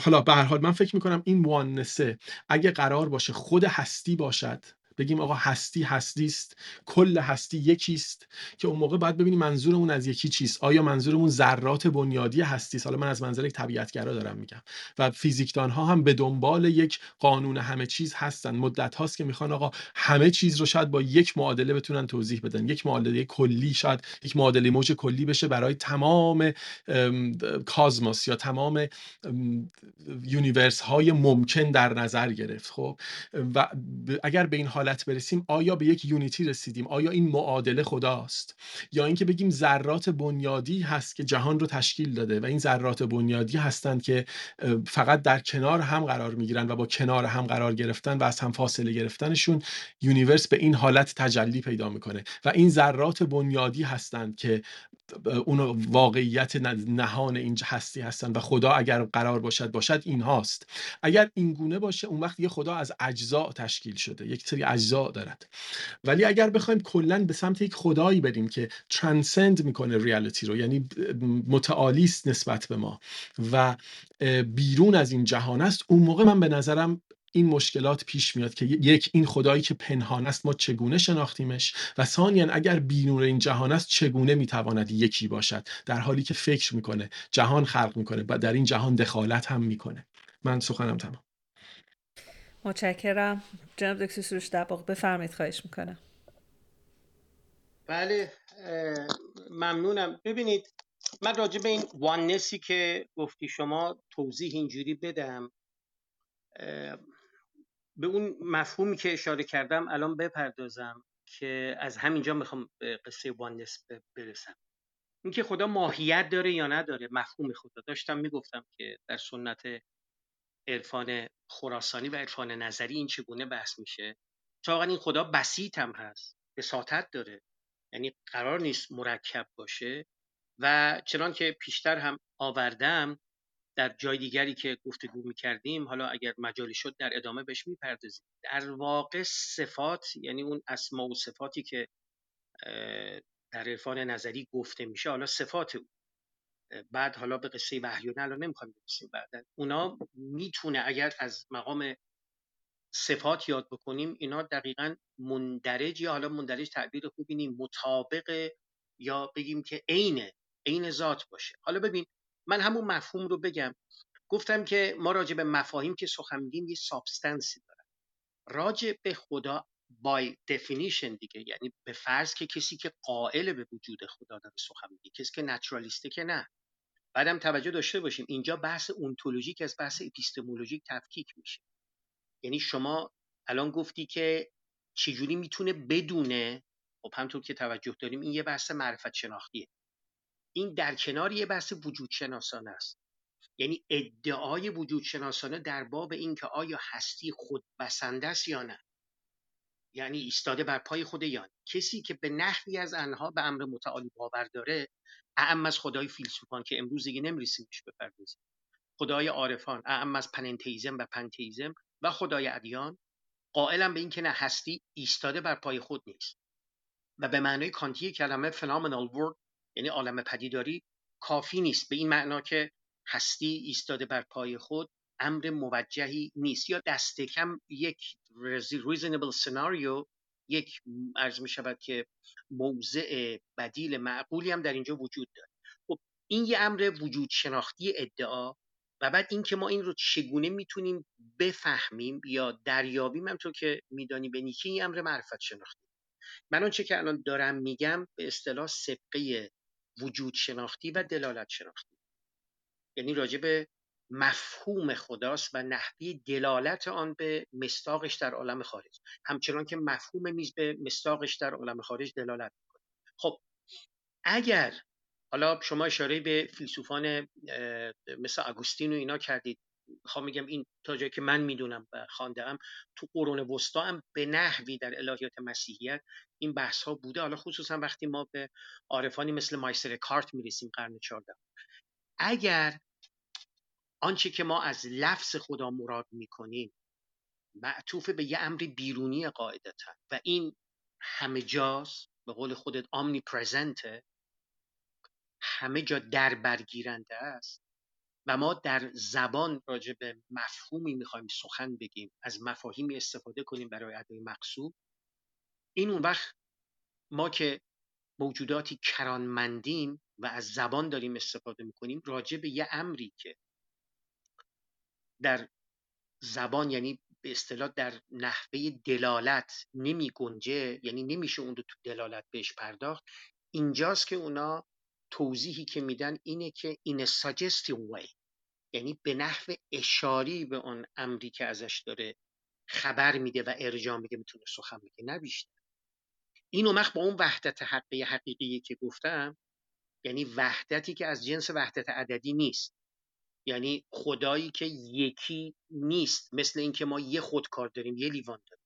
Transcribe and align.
حالا 0.00 0.20
به 0.20 0.32
هر 0.32 0.42
حال 0.42 0.60
من 0.60 0.72
فکر 0.72 0.96
می‌کنم 0.96 1.22
این 1.24 1.42
وانسه 1.42 2.18
اگه 2.48 2.70
قرار 2.70 3.08
باشه 3.08 3.32
خود 3.32 3.64
هستی 3.64 4.16
باشد 4.16 4.64
بگیم 4.98 5.20
آقا 5.20 5.34
هستی 5.34 5.82
هستی 5.82 6.24
است 6.24 6.56
کل 6.84 7.18
هستی 7.18 7.58
یکی 7.58 7.94
است 7.94 8.26
که 8.58 8.68
اون 8.68 8.78
موقع 8.78 8.96
باید 8.96 9.16
ببینیم 9.16 9.38
منظورمون 9.38 9.90
از 9.90 10.06
یکی 10.06 10.28
چیست. 10.28 10.64
آیا 10.64 10.82
منظورمون 10.82 11.28
ذرات 11.28 11.86
بنیادی 11.86 12.40
هستی 12.40 12.78
حالا 12.78 12.96
من 12.96 13.08
از 13.08 13.22
منظر 13.22 13.44
یک 13.44 13.52
طبیعتگرا 13.52 14.14
دارم 14.14 14.36
میگم. 14.36 14.62
و 14.98 15.10
فیزیکدان 15.10 15.70
ها 15.70 15.86
هم 15.86 16.02
به 16.02 16.14
دنبال 16.14 16.64
یک 16.64 16.98
قانون 17.18 17.56
همه 17.56 17.86
چیز 17.86 18.14
هستن. 18.14 18.56
مدت 18.56 18.94
هاست 18.94 19.16
که 19.16 19.24
می‌خوان 19.24 19.52
آقا 19.52 19.70
همه 19.94 20.30
چیز 20.30 20.56
رو 20.56 20.66
شاید 20.66 20.90
با 20.90 21.02
یک 21.02 21.38
معادله 21.38 21.74
بتونن 21.74 22.06
توضیح 22.06 22.40
بدن. 22.40 22.68
یک 22.68 22.86
معادله 22.86 23.24
کلی 23.24 23.74
شاید 23.74 24.00
یک 24.22 24.36
معادله 24.36 24.70
موج 24.70 24.92
کلی 24.92 25.24
بشه 25.24 25.48
برای 25.48 25.74
تمام 25.74 26.52
cosmos 27.66 28.28
یا 28.28 28.36
تمام 28.36 28.86
universe 30.22 30.80
های 30.80 31.12
ممکن 31.12 31.70
در 31.70 31.94
نظر 31.94 32.32
گرفت. 32.32 32.70
خب 32.70 33.00
و 33.54 33.68
اگر 34.22 34.46
به 34.46 34.56
این 34.56 34.66
حال 34.66 34.83
حالت 34.84 35.04
برسیم 35.04 35.44
آیا 35.48 35.76
به 35.76 35.86
یک 35.86 36.04
unity 36.04 36.44
رسیدیم؟ 36.44 36.86
آیا 36.86 37.10
این 37.10 37.28
معادله 37.28 37.82
خداست؟ 37.82 38.54
یا 38.92 39.04
اینکه 39.04 39.24
بگیم 39.24 39.50
ذرات 39.50 40.10
بنیادی 40.10 40.80
هست 40.80 41.16
که 41.16 41.24
جهان 41.24 41.60
رو 41.60 41.66
تشکیل 41.66 42.14
داده 42.14 42.40
و 42.40 42.44
این 42.44 42.58
ذرات 42.58 43.02
بنیادی 43.02 43.58
هستند 43.58 44.02
که 44.02 44.24
فقط 44.86 45.22
در 45.22 45.38
کنار 45.38 45.80
هم 45.80 46.04
قرار 46.04 46.34
می‌گیرن 46.34 46.70
و 46.70 46.76
با 46.76 46.86
کنار 46.86 47.24
هم 47.24 47.46
قرار 47.46 47.74
گرفتن 47.74 48.18
و 48.18 48.24
از 48.24 48.40
هم 48.40 48.52
فاصله 48.52 48.92
گرفتنشون 48.92 49.62
universe 50.00 50.48
به 50.48 50.56
این 50.56 50.74
حالت 50.74 51.14
تجلی 51.14 51.60
پیدا 51.60 51.88
می‌کنه 51.88 52.24
و 52.44 52.48
این 52.48 52.70
ذرات 52.70 53.22
بنیادی 53.22 53.82
هستند 53.82 54.36
که 54.36 54.62
اون 55.44 55.60
واقعیت 55.90 56.56
نهان 56.56 57.36
این 57.36 57.58
هستی 57.64 58.00
هستند 58.00 58.36
و 58.36 58.40
خدا 58.40 58.70
اگر 58.72 59.04
قرار 59.04 59.40
باشد 59.40 59.70
باشد 59.70 60.02
این 60.04 60.20
هاست 60.20 60.66
اگر 61.02 61.30
این 61.34 61.52
گونه 61.52 61.78
باشه 61.78 62.06
اون 62.06 62.20
وقت 62.20 62.40
یه 62.40 62.48
خدا 62.48 62.74
از 62.74 62.92
اجزا 63.00 63.52
تشکیل 63.52 63.94
شده. 63.94 64.26
یک 64.26 64.48
سری 64.48 64.62
اجزا 64.74 65.10
دارد. 65.10 65.46
ولی 66.04 66.24
اگر 66.24 66.50
بخوایم 66.50 66.80
کلا 66.80 67.24
به 67.24 67.32
سمت 67.32 67.62
یک 67.62 67.74
خدایی 67.74 68.20
بریم 68.20 68.48
که 68.48 68.68
ترانسند 68.90 69.64
می‌کنه 69.64 69.98
ریالیتی 69.98 70.46
رو 70.46 70.56
یعنی 70.56 70.88
متعالی 71.48 72.04
است 72.04 72.28
نسبت 72.28 72.66
به 72.66 72.76
ما 72.76 73.00
و 73.52 73.76
بیرون 74.42 74.94
از 74.94 75.12
این 75.12 75.24
جهان 75.24 75.60
است 75.60 75.84
اون 75.86 76.02
موقع 76.02 76.24
من 76.24 76.40
به 76.40 76.48
نظرم 76.48 77.00
این 77.32 77.46
مشکلات 77.46 78.04
پیش 78.04 78.36
میاد 78.36 78.54
که 78.54 78.64
یک 78.64 79.10
این 79.12 79.26
خدایی 79.26 79.62
که 79.62 79.74
پنهان 79.74 80.26
است 80.26 80.46
ما 80.46 80.52
چگونه 80.52 80.98
شناختیمش؟ 80.98 81.74
و 81.98 82.04
ثانیا 82.04 82.52
اگر 82.52 82.78
بیرون 82.78 83.22
این 83.22 83.38
جهان 83.38 83.72
است 83.72 83.88
چگونه 83.88 84.34
می‌تواند 84.34 84.90
یکی 84.90 85.28
باشد؟ 85.28 85.68
در 85.86 85.98
حالی 86.00 86.22
که 86.22 86.34
فکر 86.34 86.76
می‌کنه 86.76 87.10
جهان 87.30 87.64
خلق 87.64 87.96
می‌کنه 87.96 88.24
و 88.28 88.38
در 88.38 88.52
این 88.52 88.64
جهان 88.64 88.94
دخالت 88.94 89.46
هم 89.46 89.62
می‌کنه. 89.62 90.06
من 90.44 90.60
سخنم 90.60 90.96
تمام. 90.96 91.22
متشکرم. 92.64 93.42
جناب 93.76 94.04
دکتر 94.04 94.22
سروش 94.22 94.48
دباغ 94.48 94.86
بفرمایید 94.86 95.34
خواهش 95.34 95.64
می‌کنم. 95.64 95.98
بله 97.86 98.32
ممنونم. 99.50 100.20
ببینید 100.24 100.74
من 101.22 101.34
راجع 101.34 101.60
به 101.62 101.68
این 101.68 101.82
واننسی 101.94 102.58
که 102.58 103.08
گفتی 103.16 103.48
شما 103.48 103.98
توضیح 104.10 104.54
اینجوری 104.54 104.94
بدم 104.94 105.52
به 107.96 108.06
اون 108.06 108.36
مفهومی 108.40 108.96
که 108.96 109.12
اشاره 109.12 109.44
کردم 109.44 109.88
الان 109.88 110.16
بپردازم 110.16 111.04
که 111.26 111.76
از 111.80 111.96
همینجا 111.96 112.34
می‌خوام 112.34 112.70
به 112.78 113.00
قصه 113.06 113.32
واننس 113.32 113.86
برسم. 114.16 114.56
اینکه 115.24 115.42
خدا 115.42 115.66
ماهیت 115.66 116.28
داره 116.28 116.52
یا 116.52 116.66
نداره 116.66 117.08
مفهوم 117.10 117.52
خدا. 117.52 117.82
داشتم 117.86 118.18
می‌گفتم 118.18 118.64
که 118.76 118.98
در 119.08 119.16
سنت 119.16 119.62
عرفان 120.68 121.28
خراسانی 121.50 122.08
و 122.08 122.16
عرفان 122.16 122.50
نظری 122.52 122.94
این 122.96 123.06
چگونه 123.06 123.46
بحث 123.46 123.78
میشه؟ 123.78 124.16
تا 124.64 124.82
این 124.82 124.96
خدا 124.96 125.24
بسیط 125.24 125.78
هم 125.78 125.92
هست 125.92 126.38
بساطت 126.56 127.08
داره 127.12 127.42
یعنی 127.92 128.14
قرار 128.26 128.60
نیست 128.60 128.92
مرکب 128.92 129.46
باشه. 129.56 130.06
و 130.58 131.02
چنان 131.06 131.32
که 131.32 131.56
پیشتر 131.60 131.98
هم 131.98 132.18
آوردم 132.38 133.18
در 133.76 133.94
جای 133.98 134.18
دیگری 134.18 134.54
که 134.54 134.78
گفتگو 134.84 135.22
می‌کردیم 135.22 135.88
حالا 135.88 136.06
اگر 136.06 136.34
مجالی 136.38 136.74
شد 136.74 136.96
در 136.98 137.10
ادامه 137.16 137.42
بهش 137.42 137.66
می‌پردازیم. 137.66 138.26
در 138.42 138.70
واقع 138.70 139.22
صفات 139.26 140.16
یعنی 140.16 140.42
اون 140.42 140.62
اسما 140.68 141.08
و 141.08 141.14
صفاتی 141.14 141.62
که 141.62 141.88
در 143.52 143.68
عرفان 143.68 143.98
نظری 143.98 144.48
گفته 144.52 144.84
میشه 144.84 145.10
حالا 145.10 145.26
صفات 145.26 145.76
بعد 146.90 147.16
حالا 147.16 147.38
به 147.38 147.48
قصه 147.48 147.80
وحیونه 147.82 148.22
الان 148.22 148.44
نمی‌خوایم 148.44 148.74
برسیم 148.80 149.10
بعد 149.12 149.46
اونا 149.54 149.98
می‌تونه 150.14 150.82
اگر 150.86 151.12
از 151.18 151.46
مقام 151.50 151.94
صفات 152.94 153.48
یاد 153.48 153.68
بکنیم 153.70 154.16
اینا 154.18 154.42
دقیقا 154.42 154.94
مندرج 155.18 156.00
یا 156.00 156.10
حالا 156.12 156.28
مندرج 156.28 156.70
تعبیر 156.70 157.08
خوبی 157.08 157.34
نیم 157.34 157.56
مطابق 157.58 158.50
یا 158.98 159.32
بگیم 159.36 159.62
که 159.62 159.82
عین 159.88 160.30
عین 160.66 160.90
ذات 160.90 161.28
باشه. 161.28 161.54
حالا 161.62 161.80
ببین 161.80 162.06
من 162.46 162.60
همون 162.60 162.84
مفهوم 162.84 163.26
رو 163.26 163.38
بگم. 163.38 163.74
گفتم 164.28 164.64
که 164.64 164.96
ما 164.98 165.12
راجع 165.12 165.34
به 165.34 165.44
مفاهیم 165.44 165.94
که 165.94 166.06
سخن 166.06 166.40
میگیم 166.40 166.68
یه 166.68 166.74
سابستنسی 166.74 167.60
دارن 167.68 167.84
راجع 168.46 168.92
به 169.02 169.14
خدا 169.14 169.66
by 169.90 170.34
definition 170.52 171.18
دیگه 171.20 171.44
یعنی 171.46 171.72
به 171.84 171.92
فرض 171.92 172.34
که 172.34 172.46
کسی 172.46 172.76
که 172.76 172.92
قائل 173.02 173.52
به 173.52 173.66
وجود 173.72 173.98
خدا 174.08 174.38
داره 174.38 174.54
سخن 174.58 174.88
میگه 174.90 175.10
کسی 175.14 175.32
که 175.34 175.42
نچرالیسته 175.42 176.08
که 176.08 176.24
نه. 176.24 176.48
بعدم 177.14 177.38
توجه 177.38 177.70
داشته 177.70 178.00
باشیم 178.00 178.26
اینجا 178.28 178.56
بحث 178.56 178.90
اونتولوژیک 178.90 179.62
از 179.62 179.76
بحث 179.78 180.02
اپیستمولوژیک 180.02 180.82
تفکیک 180.88 181.26
میشه. 181.36 181.60
یعنی 182.42 182.60
شما 182.60 183.12
الان 183.46 183.70
گفتی 183.70 184.06
که 184.06 184.50
چجوری 184.94 185.36
می‌تونه 185.36 185.72
بدونه 185.72 186.62
خب 187.02 187.10
همطور 187.14 187.42
که 187.42 187.54
توجه 187.54 187.96
داریم 188.00 188.20
این 188.20 188.32
یه 188.32 188.42
بحث 188.42 188.70
معرفت 188.70 189.14
شناختیه. 189.14 189.68
این 190.56 190.74
در 190.74 190.94
کنار 190.94 191.32
یه 191.32 191.46
بحث 191.46 191.72
وجود 191.84 192.08
شناسانه 192.12 192.70
است. 192.70 193.00
یعنی 193.58 193.84
ادعای 193.90 194.68
وجود 194.68 195.02
شناسانه 195.02 195.58
در 195.58 195.84
باب 195.84 196.12
اینکه 196.12 196.46
آیا 196.46 196.78
هستی 196.80 197.32
خود 197.36 197.64
بسنده 197.78 198.26
است 198.26 198.48
یا 198.48 198.62
نه. 198.62 198.78
یعنی 199.94 200.18
ایستاده 200.18 200.64
بر 200.64 200.78
پای 200.78 201.04
خود 201.04 201.22
یا 201.22 201.48
کسی 201.66 202.02
که 202.02 202.14
به 202.14 202.28
نحوی 202.28 202.78
از 202.78 202.94
انها 202.94 203.30
به 203.30 203.42
امر 203.42 203.64
متعالی 203.64 204.10
باور 204.14 204.44
داره 204.44 204.88
اعم 205.36 205.66
از 205.66 205.78
خدای 205.78 206.08
فیلسوفان 206.08 206.62
که 206.62 206.78
امروز 206.78 207.04
دیگه 207.04 207.20
نمی‌رسیم 207.20 207.66
بهش 207.70 207.82
بپردازیم 207.82 208.40
خدای 208.98 209.26
عارفان 209.26 209.82
اعم 209.86 210.16
از 210.16 210.32
پننتیزم 210.32 210.98
و 210.98 211.06
پنتیزم 211.12 211.74
و 212.02 212.10
خدای 212.10 212.48
ادیان 212.48 212.98
قائلم 213.52 213.94
به 213.94 214.00
اینکه 214.00 214.22
نه 214.22 214.30
هستی 214.30 214.82
ایستاده 214.94 215.40
بر 215.40 215.54
پای 215.54 215.80
خود 215.80 216.02
نیست. 216.06 216.38
و 217.18 217.28
به 217.28 217.40
معنای 217.40 217.70
کانتی 217.70 218.12
کلمه 218.12 218.50
فنامنال 218.50 219.06
ورد 219.06 219.36
یعنی 219.76 219.88
عالم 219.88 220.22
پدیداری 220.22 220.82
کافی 221.20 221.60
نیست. 221.60 221.88
به 221.88 221.96
این 221.96 222.08
معنا 222.08 222.40
که 222.40 222.70
هستی 223.06 223.46
ایستاده 223.46 224.06
بر 224.06 224.22
پای 224.22 224.58
خود 224.58 224.90
امر 225.20 225.50
موجهی 225.50 226.32
نیست. 226.36 226.70
یا 226.70 226.82
دست 226.86 227.20
کم 227.20 227.60
یک 227.68 228.16
reasonable 228.84 229.30
سناریو 229.34 230.06
یک 230.48 230.82
عرض 231.16 231.40
می 231.40 231.48
شود 231.48 231.78
که 231.78 232.06
موضع 232.50 233.38
بدیل 233.58 233.96
معقولی 233.96 234.50
هم 234.50 234.62
در 234.62 234.72
اینجا 234.72 234.96
وجود 234.96 235.28
داره. 235.36 235.48
خب 235.86 235.98
این 236.26 236.44
یه 236.44 236.58
امر 236.58 236.92
وجود 237.00 237.28
شناختی 237.30 237.92
ادعا 237.96 238.54
و 239.00 239.10
بعد 239.10 239.26
اینکه 239.30 239.56
ما 239.56 239.68
این 239.68 239.82
رو 239.82 239.94
چگونه 239.98 240.48
می‌تونیم 240.48 241.06
بفهمیم 241.38 242.20
یا 242.24 242.60
دریابیم 242.64 243.28
همطور 243.28 243.52
که 243.52 243.80
میدانی 243.90 244.28
به 244.28 244.40
نیکی 244.40 244.68
این 244.68 244.82
امر 244.82 245.00
معرفت 245.00 245.40
شناختی 245.40 245.80
من 246.50 246.64
آنچه 246.64 246.84
که 246.84 246.98
الان 246.98 247.22
دارم 247.26 247.54
میگم 247.54 248.06
به 248.16 248.26
اصطلاح 248.26 248.66
سبقه 248.66 249.50
وجود 250.00 250.34
شناختی 250.34 250.90
و 250.90 251.02
دلالت 251.02 251.48
شناختی 251.50 251.96
یعنی 252.96 253.14
راجع 253.14 253.38
به 253.38 253.68
مفهوم 254.10 254.94
خداست 254.94 255.50
و 255.54 255.62
نحوه 255.62 256.12
دلالت 256.26 256.88
آن 256.88 257.14
به 257.14 257.46
مستاقش 257.52 258.14
در 258.14 258.34
عالم 258.34 258.62
خارج. 258.62 259.00
همچنان 259.24 259.64
که 259.64 259.76
مفهوم 259.76 260.34
میز 260.34 260.54
به 260.54 260.76
مستاقش 260.80 261.36
در 261.36 261.54
عالم 261.54 261.80
خارج 261.80 262.12
دلالت 262.16 262.52
می‌کنه. 262.62 262.82
خب 263.18 263.40
اگر 264.24 264.74
حالا 265.32 265.60
شما 265.60 265.84
اشاره 265.84 266.20
به 266.20 266.48
فیلسوفان 266.54 267.28
مثل 268.18 268.42
اگوستین 268.46 268.92
و 268.92 268.96
اینا 268.96 269.18
کردید. 269.18 269.58
می‌خوام 270.04 270.24
میگم 270.24 270.46
این 270.46 270.66
تا 270.84 270.96
جایی 270.96 271.10
که 271.10 271.20
من 271.20 271.40
می‌دونم 271.40 271.86
و 271.92 272.06
خواندم 272.10 272.58
تو 272.96 273.08
قرون 273.12 273.40
وسطا 273.40 273.82
هم 273.82 274.02
به 274.14 274.26
نحوی 274.26 274.78
در 274.78 274.98
الهیات 274.98 275.32
مسیحیت 275.42 276.00
این 276.38 276.54
بحث 276.54 276.82
ها 276.82 276.94
بوده. 276.94 277.20
حالا 277.20 277.36
خصوصا 277.36 277.78
وقتی 277.78 278.06
ما 278.06 278.28
به 278.32 278.48
عارفانی 278.90 279.32
مثل 279.32 279.56
مایسر 279.56 279.96
کارت 279.96 280.34
می‌رسیم 280.34 280.70
قرن 280.74 280.98
14 280.98 281.34
اگر 282.18 282.78
آنچه 284.04 284.30
که 284.30 284.44
ما 284.44 284.62
از 284.62 284.86
لفظ 284.86 285.36
خدا 285.36 285.70
مراد 285.70 286.06
می‌کنیم 286.12 286.74
معطوف 287.54 288.10
به 288.10 288.24
یه 288.24 288.38
امری 288.38 288.66
بیرونی 288.66 289.28
قاعدتا 289.28 289.92
و 290.10 290.20
این 290.24 290.56
همه 291.00 291.42
جاست 291.42 292.10
به 292.26 292.32
قول 292.32 292.54
خودت 292.54 292.84
آمنی 292.92 293.20
پرزنته 293.20 294.02
همه 295.42 295.82
جا 295.82 295.98
در 295.98 296.34
برگیرنده 296.34 297.14
است 297.14 297.62
و 298.26 298.36
ما 298.36 298.54
در 298.54 298.90
زبان 298.92 299.62
راجع 299.68 299.92
به 300.00 300.22
مفهومی 300.30 300.94
می‌خوایم 300.94 301.26
سخن 301.26 301.76
بگیم 301.76 302.12
از 302.22 302.42
مفاهیمی 302.42 302.96
استفاده 302.96 303.42
کنیم 303.42 303.68
برای 303.68 303.94
ادای 303.94 304.20
مقصود. 304.20 304.74
این 305.76 305.90
اون 305.90 306.02
وقت 306.02 306.34
ما 307.10 307.28
که 307.28 307.60
موجوداتی 308.18 308.78
کرانمندیم 308.82 310.02
و 310.18 310.26
از 310.26 310.44
زبان 310.44 310.88
داریم 310.88 311.16
استفاده 311.16 311.64
می‌کنیم 311.64 312.02
راجع 312.04 312.38
به 312.38 312.48
یه 312.48 312.68
امری 312.70 313.12
که 313.16 313.36
در 315.24 315.48
زبان 316.22 316.70
یعنی 316.70 317.00
به 317.20 317.30
اصطلاح 317.30 317.68
در 317.76 318.00
نحوه 318.10 318.70
دلالت 318.84 319.52
نمی 319.74 320.10
گنجه 320.14 320.80
یعنی 320.82 321.02
نمیشه 321.02 321.42
اون 321.42 321.56
رو 321.56 321.62
تو 321.68 321.76
دلالت 321.84 322.24
بهش 322.30 322.52
پرداخت. 322.52 323.04
اینجاست 323.54 324.06
که 324.06 324.16
اونا 324.16 324.66
توضیحی 325.10 325.64
که 325.64 325.80
میدن 325.80 326.16
اینه 326.22 326.50
که 326.50 326.76
این 326.82 327.06
suggestive 327.06 327.78
way 327.92 328.08
یعنی 328.74 328.98
به 329.02 329.14
نحو 329.14 329.54
اشاری 329.72 330.44
به 330.44 330.56
اون 330.56 330.86
امری 330.96 331.30
که 331.30 331.44
ازش 331.44 331.82
داره 331.86 332.16
خبر 332.68 333.18
میده 333.18 333.42
و 333.42 333.54
ارجاع 333.58 333.98
میده 333.98 334.16
می‌تونه 334.16 334.44
سخن 334.48 334.78
بگه. 334.78 335.04
نه 335.04 335.18
بیشتر. 335.18 335.60
این 336.50 336.66
وقت 336.66 336.92
با 336.92 337.02
اون 337.02 337.16
وحدت 337.18 337.62
حقی 337.62 338.02
حقیقی 338.02 338.60
که 338.60 338.74
گفتم 338.74 339.36
یعنی 340.04 340.24
وحدتی 340.24 340.94
که 340.94 341.06
از 341.06 341.26
جنس 341.26 341.50
وحدت 341.50 341.88
عددی 341.88 342.32
نیست. 342.32 342.74
یعنی 343.46 343.84
خدایی 343.90 344.50
که 344.50 344.64
یکی 344.92 345.54
نیست 345.70 346.34
مثل 346.34 346.60
اینکه 346.60 346.84
ما 346.84 347.00
یه 347.00 347.20
خودکار 347.20 347.68
داریم 347.68 347.98
یه 347.98 348.08
لیوان 348.08 348.38
داریم. 348.50 348.64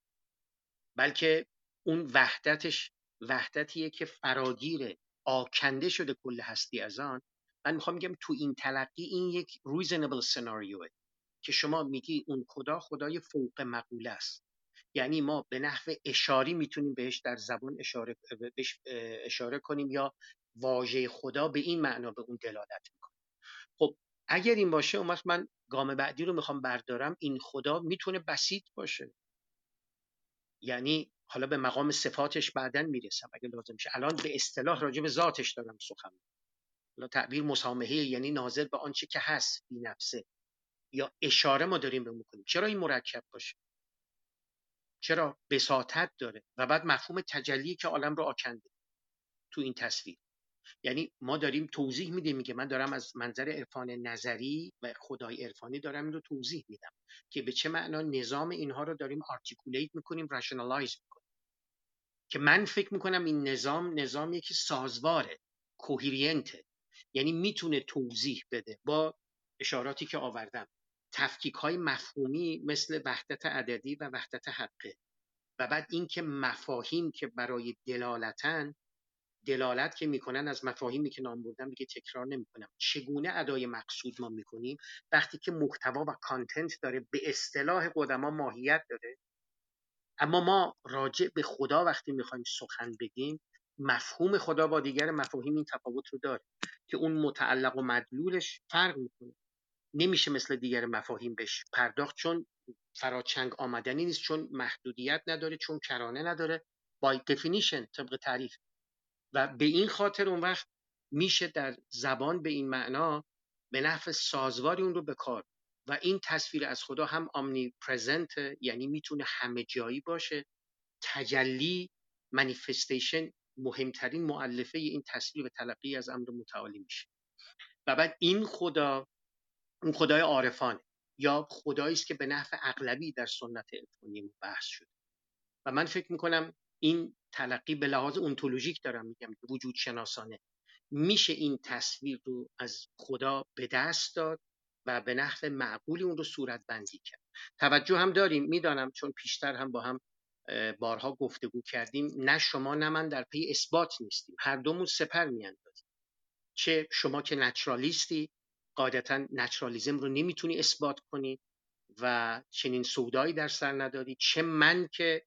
بلکه 0.96 1.46
اون 1.86 2.10
وحدتش 2.14 2.92
وحدتیه 3.20 3.90
که 3.90 4.04
فراگیره 4.04 4.98
آکنده 5.24 5.88
شده 5.88 6.14
کل 6.22 6.40
هستی 6.40 6.80
از 6.80 7.00
آن. 7.00 7.22
من 7.66 7.74
می‌خوام 7.74 7.96
میگم 7.96 8.14
تو 8.20 8.34
این 8.38 8.54
تلقی 8.54 9.02
این 9.02 9.28
یک 9.30 9.60
reasonable 9.66 10.20
سناریوه 10.20 10.86
که 11.44 11.52
شما 11.52 11.82
میگی 11.82 12.24
اون 12.26 12.44
خدا 12.48 12.80
خدای 12.80 13.20
فوق 13.20 13.60
مقوله 13.60 14.10
است. 14.10 14.44
یعنی 14.94 15.20
ما 15.20 15.46
به 15.48 15.58
نحو 15.58 15.92
اشاری 16.04 16.54
می‌تونیم 16.54 16.94
بهش 16.94 17.18
در 17.18 17.36
زبان 17.36 17.76
اشاره, 17.80 18.16
بهش 18.56 18.80
اشاره 19.24 19.58
کنیم 19.58 19.90
یا 19.90 20.14
واژه 20.56 21.08
خدا 21.08 21.48
به 21.48 21.60
این 21.60 21.80
معنا 21.80 22.10
به 22.10 22.22
اون 22.22 22.38
دلالت 22.42 22.88
می‌کنه. 22.94 23.17
اگر 24.28 24.54
این 24.54 24.70
باشه 24.70 24.98
اون 24.98 25.16
من 25.26 25.48
گام 25.70 25.94
بعدی 25.94 26.24
رو 26.24 26.32
می‌خوام 26.32 26.60
بردارم 26.60 27.16
این 27.18 27.38
خدا 27.40 27.78
می‌تونه 27.78 28.18
بسیط 28.18 28.64
باشه. 28.74 29.12
یعنی 30.62 31.12
حالا 31.26 31.46
به 31.46 31.56
مقام 31.56 31.90
صفاتش 31.90 32.50
بعدا 32.50 32.82
می‌رسم 32.82 33.30
اگه 33.32 33.48
لازم 33.48 33.76
شه 33.76 33.90
الان 33.94 34.16
به 34.16 34.34
اصطلاح 34.34 34.80
راجع 34.80 35.02
به 35.02 35.08
ذاتش 35.08 35.52
دارم 35.52 35.78
سخن. 35.80 36.10
حالا 36.96 37.08
تعبیر 37.08 37.42
مسامحه 37.42 37.94
یعنی 37.94 38.30
ناظر 38.30 38.64
به 38.64 38.78
آنچه 38.78 39.06
که 39.06 39.18
هست 39.22 39.64
بی 39.70 39.80
نفسه. 39.80 40.24
یا 40.92 41.12
اشاره 41.22 41.66
ما 41.66 41.78
داریم 41.78 42.04
به 42.04 42.10
می‌کنیم 42.10 42.44
چرا 42.46 42.66
این 42.66 42.78
مرکب 42.78 43.24
باشه؟ 43.32 43.56
چرا 45.00 45.38
بساطت 45.50 46.12
داره؟ 46.18 46.44
و 46.56 46.66
بعد 46.66 46.86
مفهوم 46.86 47.22
تجلی 47.28 47.76
که 47.76 47.88
عالم 47.88 48.14
رو 48.14 48.24
آکنده 48.24 48.70
تو 49.52 49.60
این 49.60 49.74
تصویر. 49.74 50.18
یعنی 50.82 51.12
ما 51.20 51.36
داریم 51.36 51.66
توضیح 51.72 52.12
میدیم 52.12 52.36
میگه 52.36 52.54
من 52.54 52.68
دارم 52.68 52.92
از 52.92 53.16
منظر 53.16 53.48
عرفان 53.48 53.90
نظری 53.90 54.72
و 54.82 54.94
خدای 55.00 55.44
عرفانی 55.44 55.80
دارم 55.80 56.04
این 56.04 56.12
رو 56.12 56.20
توضیح 56.20 56.64
میدم 56.68 56.90
که 57.30 57.42
به 57.42 57.52
چه 57.52 57.68
معنا 57.68 58.02
نظام 58.02 58.48
اینها 58.48 58.82
رو 58.82 58.94
داریم 58.94 59.20
articulate 59.28 59.90
می‌کنیم 59.94 60.28
rationalize 60.30 60.96
می‌کنیم. 61.02 61.28
که 62.30 62.38
من 62.38 62.64
فکر 62.64 62.94
می‌کنم 62.94 63.24
این 63.24 63.48
نظام 63.48 64.00
نظامی 64.00 64.40
که 64.40 64.54
سازواره 64.54 65.38
coherent 65.78 66.55
ه 66.55 66.64
یعنی 67.14 67.32
می‌تونه 67.32 67.80
توضیح 67.80 68.42
بده. 68.50 68.78
با 68.84 69.14
اشاراتی 69.60 70.06
که 70.06 70.18
آوردم 70.18 70.66
تفکیک 71.12 71.54
های 71.54 71.76
مفهومی 71.76 72.62
مثل 72.64 73.02
وحدت 73.04 73.46
عددی 73.46 73.94
و 73.94 74.10
وحدت 74.12 74.48
حقه. 74.48 74.94
و 75.58 75.66
بعد 75.66 75.86
اینکه 75.90 76.22
مفاهیم 76.22 77.10
که 77.10 77.26
برای 77.26 77.76
دلالتن 77.86 78.74
دلالت 79.48 79.96
که 79.96 80.06
می‌کنن 80.06 80.48
از 80.48 80.64
مفاهیمی 80.64 81.10
که 81.10 81.22
نام 81.22 81.42
بردم 81.42 81.70
دیگه 81.70 81.86
تکرار 81.86 82.26
نمی‌کنم. 82.26 82.68
چگونه 82.78 83.30
ادای 83.32 83.66
مقصود 83.66 84.20
ما 84.20 84.28
می‌کنیم 84.28 84.76
وقتی 85.12 85.38
که 85.38 85.52
محتوا 85.52 86.04
و 86.08 86.16
کانتنت 86.22 86.72
داره 86.82 87.06
به 87.10 87.20
اصطلاح 87.24 87.88
قدما 87.96 88.30
ماهیت 88.30 88.82
داره 88.90 89.16
اما 90.18 90.40
ما 90.40 90.76
راجع 90.84 91.28
به 91.34 91.42
خدا 91.42 91.84
وقتی 91.84 92.12
می‌خوایم 92.12 92.44
سخن 92.58 92.92
بگیم 93.00 93.40
مفهوم 93.78 94.38
خدا 94.38 94.66
با 94.66 94.80
دیگر 94.80 95.10
مفاهیم 95.10 95.56
این 95.56 95.64
تفاوت 95.64 96.08
رو 96.08 96.18
داره 96.22 96.42
که 96.88 96.96
اون 96.96 97.12
متعلق 97.12 97.76
و 97.76 97.82
مدلولش 97.82 98.60
فرق 98.70 98.96
می‌کنه. 98.96 99.34
نمیشه 99.94 100.30
مثل 100.30 100.56
دیگر 100.56 100.86
مفاهیم 100.86 101.34
بهش 101.34 101.64
پرداخت 101.72 102.16
چون 102.16 102.46
فراچنگ 102.96 103.54
آمدنی 103.58 104.04
نیست 104.04 104.20
چون 104.20 104.48
محدودیت 104.50 105.22
نداره 105.26 105.56
چون 105.56 105.78
کرانه 105.88 106.22
نداره. 106.22 106.64
By 107.06 107.18
definition 107.32 107.86
طبق 107.96 108.16
تعریف 108.22 108.56
و 109.32 109.48
به 109.48 109.64
این 109.64 109.88
خاطر 109.88 110.28
اون 110.28 110.40
وقت 110.40 110.66
میشه 111.12 111.48
در 111.48 111.76
زبان 111.88 112.42
به 112.42 112.50
این 112.50 112.68
معنا 112.68 113.24
به 113.72 113.80
نحو 113.80 114.12
سازواری 114.12 114.82
اون 114.82 114.94
رو 114.94 115.02
به 115.02 115.14
کار. 115.14 115.44
و 115.88 115.98
این 116.02 116.20
تصویر 116.24 116.66
از 116.66 116.82
خدا 116.82 117.06
هم 117.06 117.28
آمنی 117.34 117.74
پرزنت 117.86 118.32
یعنی 118.60 118.86
می‌تونه 118.86 119.24
همه 119.26 119.64
جایی 119.64 120.00
باشه. 120.00 120.44
تجلی 121.02 121.90
منیفستیشن 122.32 123.30
مهمترین 123.56 124.24
معلفه 124.24 124.78
این 124.78 125.02
تصویر 125.06 125.46
و 125.46 125.48
تلقی 125.48 125.96
از 125.96 126.08
امر 126.08 126.30
متعالی 126.30 126.78
میشه. 126.78 127.08
و 127.86 127.96
بعد 127.96 128.16
این 128.20 128.44
خدا 128.44 129.06
اون 129.82 129.92
خدای 129.92 130.20
عارفانه 130.20 130.80
یا 131.18 131.48
خدایی 131.50 131.92
است 131.92 132.06
که 132.06 132.14
به 132.14 132.26
نحو 132.26 132.58
اغلبی 132.62 133.12
در 133.12 133.26
سنت 133.26 133.66
عرفانی 133.74 134.32
بحث 134.42 134.64
شده. 134.64 134.88
و 135.66 135.72
من 135.72 135.84
فکر 135.84 136.12
می‌کنم 136.12 136.54
این 136.82 137.16
تلقی 137.32 137.74
به 137.74 137.86
لحاظ 137.86 138.18
اونتولوژیک 138.18 138.82
دارم 138.82 139.06
میگم 139.06 139.34
وجود 139.50 139.74
شناسانه. 139.74 140.38
میشه 140.90 141.32
این 141.32 141.58
تصویر 141.64 142.20
رو 142.24 142.50
از 142.58 142.86
خدا 142.96 143.44
به 143.54 143.66
دست 143.66 144.16
داد 144.16 144.40
و 144.86 145.00
به 145.00 145.14
نحو 145.14 145.48
معقولی 145.48 146.02
اون 146.02 146.16
رو 146.16 146.24
صورت 146.24 146.64
بندی 146.66 147.00
کرد. 147.04 147.20
توجه 147.58 147.98
هم 147.98 148.12
داریم. 148.12 148.44
می‌دانم 148.44 148.90
چون 148.90 149.12
پیشتر 149.12 149.54
هم 149.54 149.72
با 149.72 149.80
هم 149.80 150.00
بارها 150.78 151.12
گفتگو 151.14 151.62
کردیم 151.62 152.10
نه 152.16 152.38
شما 152.38 152.74
نه 152.74 152.88
من 152.88 153.08
در 153.08 153.22
پی 153.22 153.50
اثبات 153.50 153.94
نیستیم. 154.00 154.36
هر 154.38 154.56
دومون 154.56 154.86
سپر 154.86 155.26
میاندازیم. 155.26 155.86
چه 156.54 156.88
شما 156.92 157.22
که 157.22 157.36
نچرالیستی 157.36 158.30
قاعدتا 158.74 159.26
نچرالیزم 159.32 159.98
رو 159.98 160.08
نمی‌تونی 160.08 160.58
اثبات 160.58 161.00
کنی 161.10 161.38
و 162.00 162.42
چنین 162.50 162.82
سودایی 162.82 163.32
در 163.32 163.48
سر 163.48 163.82
نداری. 163.82 164.16
چه 164.20 164.42
من 164.42 164.88
که 164.92 165.24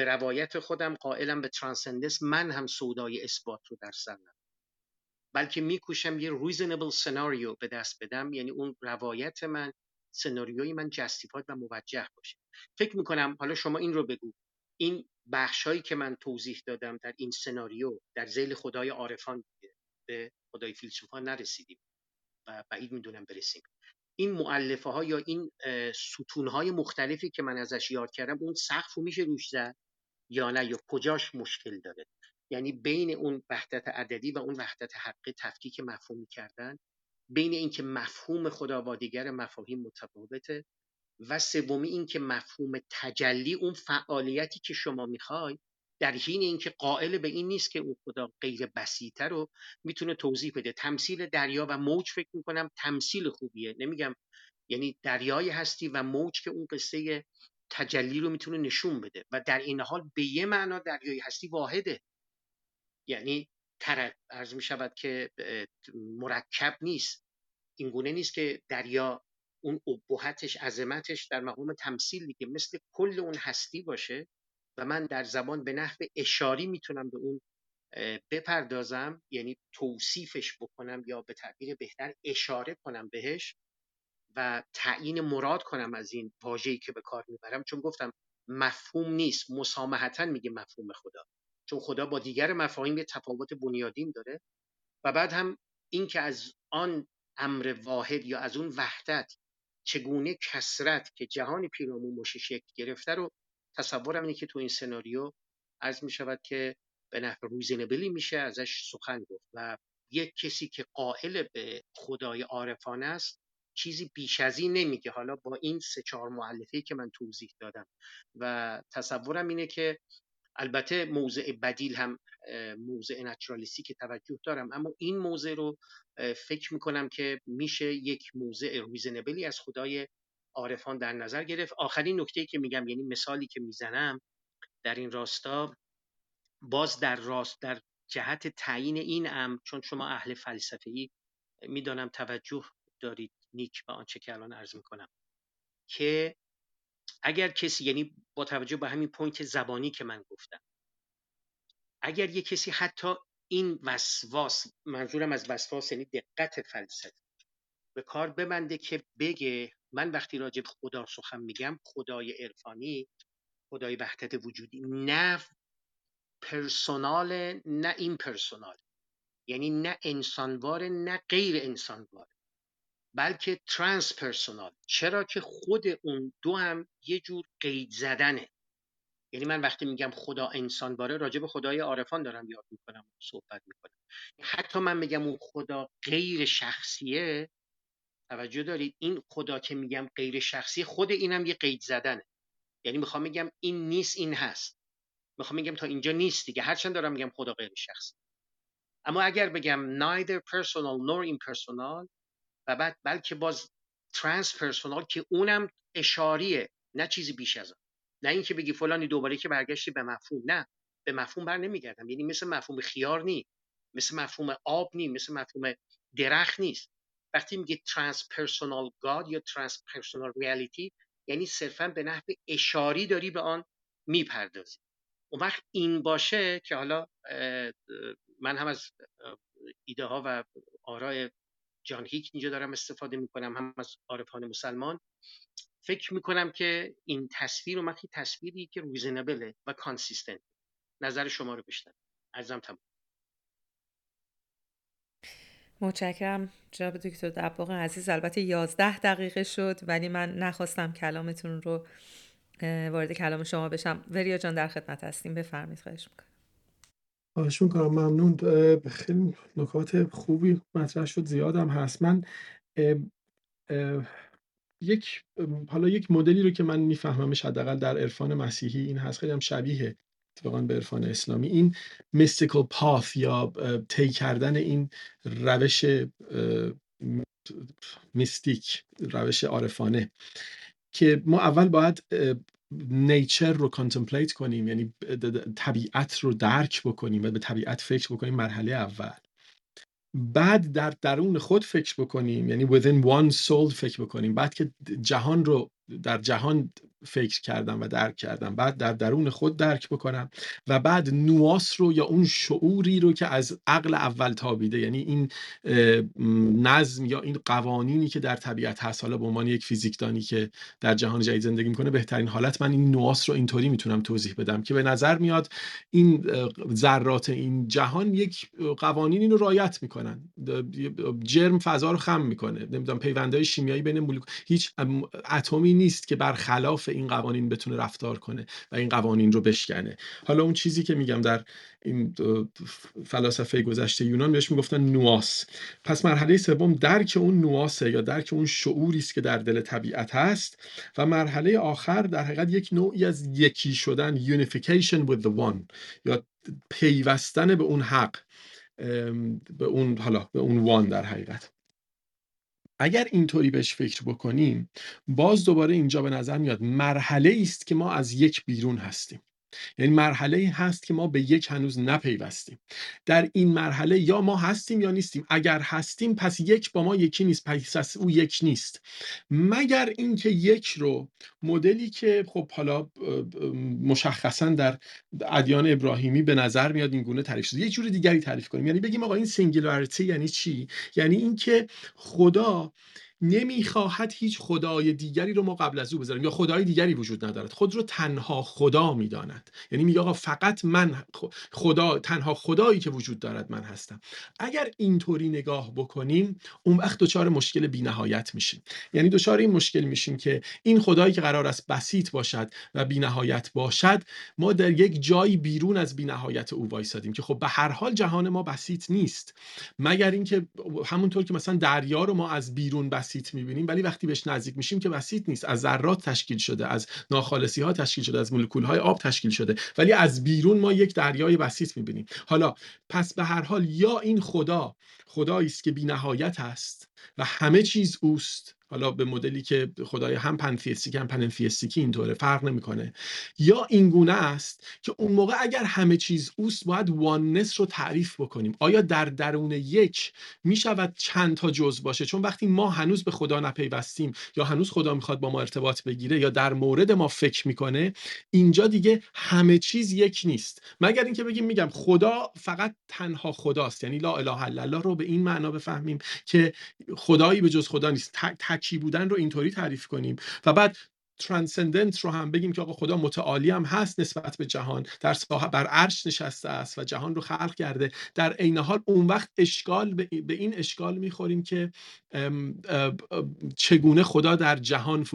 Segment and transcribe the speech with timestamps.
[0.00, 4.34] به روایت خودم قائلم به ترانسندس من هم سودای اثبات رو در سر ندارم.
[5.34, 9.72] بلکه میکوشم یه reasonable سناریو به دست بدم یعنی اون روایت من
[10.14, 12.36] سناریوی من جستیفاید و موجه باشه.
[12.78, 14.32] فکر می‌کنم حالا شما این رو بگو.
[14.80, 19.44] این بخشهایی که من توضیح دادم در این سناریو در زیل خدای عارفان
[20.08, 21.78] به خدای فیلسوفان نرسیدیم
[22.48, 23.62] و بعید می‌دونم برسیم.
[24.18, 25.50] این معلفه ها یا این
[25.94, 29.76] ستون های مختلفی که من ازش یاد کردم اون سقف رو میشه روش زد؟
[30.30, 32.06] یا نه یا کجاش مشکل داره؟
[32.50, 36.78] یعنی بین اون وحدت عددی و اون وحدت حقی تفکیک مفهومی کردن
[37.30, 40.64] بین اینکه مفهوم خدا با دیگر مفاهیم متفاوته
[41.20, 45.58] و سومی اینکه مفهوم تجلی اون فعالیتی که شما می‌خوای
[46.00, 49.48] در حین اینکه قائل به این نیست که اون خدا غیر بسیطه رو
[49.84, 50.72] می‌تونه توضیح بده.
[50.72, 53.76] تمثیل دریا و موج فکر می‌کنم تمثیل خوبیه.
[53.78, 54.14] نمیگم
[54.68, 57.24] یعنی دریای هستی و موج که اون قصه
[57.70, 62.00] تجلی رو می‌تونه نشون بده و در این حال به یه معنا دریای هستی واحده.
[63.08, 63.48] یعنی
[63.80, 65.30] تر ارز می شود که
[65.94, 67.24] مرکب نیست.
[67.78, 69.24] اینگونه نیست که دریا
[69.64, 74.26] اون ابهتش عظمتش در مقام تمثیل دیگه مثل کل اون هستی باشه
[74.78, 77.40] و من در زبان به نحو اشاری می‌تونم به اون
[78.30, 83.56] بپردازم یعنی توصیفش بکنم یا به تعبیر بهتر اشاره کنم بهش
[84.36, 88.12] و تعیین مراد کنم از این واژه‌ای که به کار می‌برم چون گفتم
[88.48, 89.50] مفهوم نیست.
[89.50, 91.24] مسامحتا میگه مفهوم خدا
[91.68, 94.40] چون خدا با دیگر مفاهیم یه تفاوت بنیادین داره.
[95.04, 95.58] و بعد هم
[95.92, 99.32] این که از آن امر واحد یا از اون وحدت
[99.84, 103.30] چگونه کسرت که جهان پیرامون شکل گرفته رو
[103.76, 105.32] تصورم اینه که تو این سناریو
[105.80, 106.76] عرض می شود که
[107.12, 109.44] به نحو روزینبلی میشه ازش سخن گفت.
[109.54, 109.76] و
[110.10, 113.40] یک کسی که قائل به خدای عارفانه است
[113.74, 115.10] چیزی بیش از این نمیگه.
[115.10, 117.86] حالا با این سه چهار معلفه که من توضیح دادم.
[118.34, 119.98] و تصورم اینه که
[120.56, 122.18] البته موضع بدیل هم
[122.78, 124.72] موضع نچرالیستی که توجه دارم.
[124.72, 125.78] اما این موضع رو
[126.46, 130.08] فکر می‌کنم که میشه یک موضع reasonable ی از خدای
[130.54, 131.72] عارفان در نظر گرفت.
[131.78, 134.20] آخرین نکته که میگم یعنی مثالی که می‌زنم
[134.82, 135.74] در این راستا
[136.62, 141.10] باز در راست در جهت تبیین این ام چون شما اهل فلسفه ای
[141.62, 142.64] می‌دانم توجه
[143.00, 143.32] دارید.
[143.54, 145.08] نیک به آنچه که الان عرض می‌کنم.
[145.88, 146.36] که
[147.22, 150.60] اگر کسی یعنی با توجه به همین point زبانی که من گفتم
[152.02, 153.14] اگر یه کسی حتی
[153.48, 157.16] این وسواس منظورم از وسواس یعنی دقت فلسفی
[157.96, 163.08] به کار ببنده که بگه من وقتی راجع به خدا سخن میگم خدای عرفانی
[163.70, 165.44] خدای وحدت وجودی نه
[166.42, 168.76] پرسونال نه این پرسونال
[169.48, 172.26] یعنی نه انسانوار نه غیر انسانوار.
[173.14, 178.50] بلکه ترانس پرسونال چرا که خود اون دو هم یه جور قید زدنه.
[179.32, 183.62] یعنی من وقتی میگم خدا انسان باره راجع به خدای عارفان دارم یاد می‌کنم صحبت
[183.66, 183.92] می‌کنم.
[184.42, 187.50] حتی من میگم اون خدا غیر شخصیه
[188.30, 192.26] توجه دارید؟ این خدا که میگم غیر شخصی خود اینم یه قید زدنه.
[192.84, 194.78] یعنی می‌خوام میگم این نیست این هست.
[195.38, 196.62] می‌خوام میگم تا اینجا نیست دیگه.
[196.62, 198.14] هرچند دارم میگم خدا غیر شخصی.
[199.04, 202.19] اما اگر بگم neither personal nor impersonal
[202.66, 203.70] و بعد بلکه باز
[204.14, 207.78] ترانس پرسونال که اونم اشاریه نه چیزی بیش از آن
[208.22, 210.66] نه اینکه بگی فلانی دوباره که برگشتی به مفهوم نه.
[211.06, 212.10] به مفهوم بر نمیگردم.
[212.10, 213.46] یعنی مثل مفهوم خیار نی.
[213.94, 215.08] مثل مفهوم آب نی.
[215.08, 215.74] مثل مفهوم
[216.16, 216.90] درخت نیست.
[217.34, 220.92] وقتی میگه ترانس پرسونال گاد یا ترانس پرسونال ریالیتی
[221.28, 223.64] یعنی صرفا به نحو اشاری داری به آن
[224.06, 224.78] می‌پردازی.
[225.32, 227.06] اون وقت این باشه که حالا
[228.40, 228.92] من هم از
[229.84, 230.44] ایده ها و
[230.84, 231.28] آراء
[231.90, 235.00] جان هیک اینجا دارم استفاده می‌کنم هم از عارفان مسلمان.
[235.80, 240.40] فکر می‌کنم که این تصویر و تصویری که reasonable ه و consistent
[241.00, 241.94] نظر شما رو بشنوم
[242.34, 242.78] عرضم تمام.
[245.80, 248.08] متشکرم جناب دکتر دباغ عزیز.
[248.08, 251.86] البته یازده دقیقه شد ولی من نخواستم کلامتون رو
[252.62, 254.04] وارد کلام شما بشم.
[254.10, 255.34] وریا جان در خدمت هستیم.
[255.34, 256.29] بفرمایید خواهش می‌کنم.
[257.34, 258.36] خواهش می‌کنم ممنون.
[258.88, 262.02] خیلی نکات خوبی مطرح شد زیادم هست.
[262.02, 262.24] من
[264.82, 265.24] یک
[265.68, 269.40] حالا یک مدلی رو که من میفهممش حداقل در عرفان مسیحی این هست خیلی هم
[269.40, 269.96] شبیه
[270.36, 271.48] اتفاقا به عرفان اسلامی.
[271.48, 271.74] این
[272.12, 273.52] میستیکل پاث یا
[273.88, 274.90] طی کردن این
[275.24, 275.84] روش
[278.14, 280.10] میستیک روش عارفانه
[280.92, 282.02] که ما اول باید
[282.90, 284.94] نیچر رو کانتمپلیت کنیم یعنی
[285.56, 289.12] طبیعت رو درک بکنیم و به طبیعت فکر بکنیم مرحله اول.
[290.14, 294.34] بعد در درون خود فکر بکنیم یعنی within one soul فکر بکنیم.
[294.34, 294.70] بعد که
[295.00, 295.70] جهان رو
[296.02, 296.72] در جهان
[297.04, 298.56] فکر کردم و درک کردم.
[298.56, 300.30] بعد در درون خود درک بکنم
[300.66, 305.28] و بعد نواس رو یا اون شعوری رو که از عقل اول تابیده یعنی این
[306.62, 309.04] نظم یا این قوانینی که در طبیعت هست.
[309.04, 310.50] حالا به عنوان یک فیزیکدانی که
[310.80, 314.62] در جهان جدید زندگی می‌کنه بهترین حالت من این نواس رو اینطوری می‌تونم توضیح بدم
[314.62, 315.48] که به نظر میاد
[315.90, 316.26] این
[316.74, 320.20] ذرات این جهان یک قوانینی رو رعایت می‌کنن.
[321.22, 322.60] جرم فضا رو خم می‌کنه.
[322.60, 324.72] نمی‌دونم پیوندهای شیمیایی بین مولکول هیچ
[325.30, 329.96] اتمی نیست که برخلاف این قوانین بتونه رفتار کنه و این قوانین رو بشکنه.
[330.26, 331.44] حالا اون چیزی که میگم در
[331.84, 332.14] این
[333.06, 335.44] فلاسفه گذشته یونان بهش می‌گفتن نواس.
[335.84, 340.14] پس مرحله سوم درک اون نواسه یا درک اون شعوری است که در دل طبیعت
[340.14, 340.58] هست
[340.98, 345.74] و مرحله آخر در حقیقت یک نوعی از یکی شدن unification with the one
[346.04, 346.24] یا
[346.70, 348.16] پیوستن به اون حق
[349.58, 351.50] به اون حالا به اون وان در حقیقت.
[352.80, 354.70] اگر اینطوری بهش فکر بکنیم
[355.08, 359.20] باز دوباره اینجا به نظر میاد مرحله است که ما از یک بیرون هستیم.
[359.78, 362.58] یعنی مرحله هست که ما به یک هنوز نپیوستیم.
[363.06, 365.26] در این مرحله یا ما هستیم یا نیستیم.
[365.30, 368.80] اگر هستیم پس یک با ما یکی نیست پس او یک نیست.
[369.30, 371.08] مگر اینکه یک رو
[371.42, 372.90] مدلی که خب حالا
[373.82, 374.78] مشخصا در
[375.26, 377.60] ادیان ابراهیمی به نظر میاد این گونه تعریف شده.
[377.60, 378.66] یه جور دیگری تعریف کنیم.
[378.66, 382.72] یعنی بگیم آقا این singularity یعنی چی؟ یعنی اینکه خدا
[383.22, 387.52] نمی‌خواهد هیچ خدای دیگری رو ما قبل از او بذاریم یا خدای دیگری وجود ندارد.
[387.52, 389.50] خود رو تنها خدا می‌داند.
[389.70, 391.02] یعنی میگه آقا فقط من
[391.52, 394.00] خدا تنها خدایی که وجود دارد من هستم.
[394.38, 398.62] اگر اینطوری نگاه بکنیم اون وقت دچار مشکل بینهایت میشیم.
[398.92, 403.50] یعنی دچار این مشکل میشیم که این خدایی که قرار است بسیط باشد و بینهایت
[403.52, 404.02] باشد
[404.38, 408.28] ما در یک جایی بیرون از بینهایت او وایسادیم که خب به هر حال جهان
[408.28, 409.34] ما بسیط نیست.
[409.78, 410.46] مگر اینکه
[410.86, 414.56] همونطور که مثلا دریا رو ما از بیرون بسیط بسیط می‌بینیم ولی وقتی بهش نزدیک
[414.56, 415.44] میشیم که بسیط نیست.
[415.44, 419.54] از ذرات تشکیل شده از ناخالصی ها تشکیل شده از مولکول های آب تشکیل شده.
[419.78, 422.06] ولی از بیرون ما یک دریای بسیط می‌بینیم.
[422.26, 422.54] حالا
[422.88, 424.76] پس به هر حال یا این خدا
[425.12, 426.88] خدایی است که بینهایت است
[427.18, 428.54] و همه چیز اوست.
[428.72, 432.92] حالا به مدلی که خدای هم پنفیستیک هم پنفیستیکی اینطوره فرق نمی‌کنه.
[433.38, 438.20] یا این گونه است که اون موقع اگر همه چیز اوست باید واننس رو تعریف
[438.20, 438.56] بکنیم.
[438.60, 440.12] آیا در درون یک
[440.44, 444.94] می‌شود چند تا جز باشه؟ چون وقتی ما هنوز به خدا نپیوستیم یا هنوز خدا
[444.94, 447.92] می‌خواد با ما ارتباط بگیره یا در مورد ما فکر می‌کنه
[448.30, 450.62] اینجا دیگه همه چیز یک نیست.
[450.80, 455.06] مگر اینکه بگیم میگم خدا فقط تنها خداست یعنی لا اله الا الله رو به
[455.06, 456.52] این معنا بفهمیم که
[456.96, 458.16] خدایی به جز خدا نیست.
[458.56, 460.16] کی بودن رو اینطوری تعریف کنیم.
[460.46, 460.76] و بعد
[461.20, 464.86] ترانسندنت رو هم بگیم که آقا خدا متعالی هم هست نسبت به جهان.
[465.00, 465.16] در
[465.52, 467.90] بر عرش نشسته است و جهان رو خلق کرده.
[468.14, 471.72] در عین حال اون وقت اشکال به این اشکال می‌خوریم که
[473.56, 475.06] چگونه خدا در جهان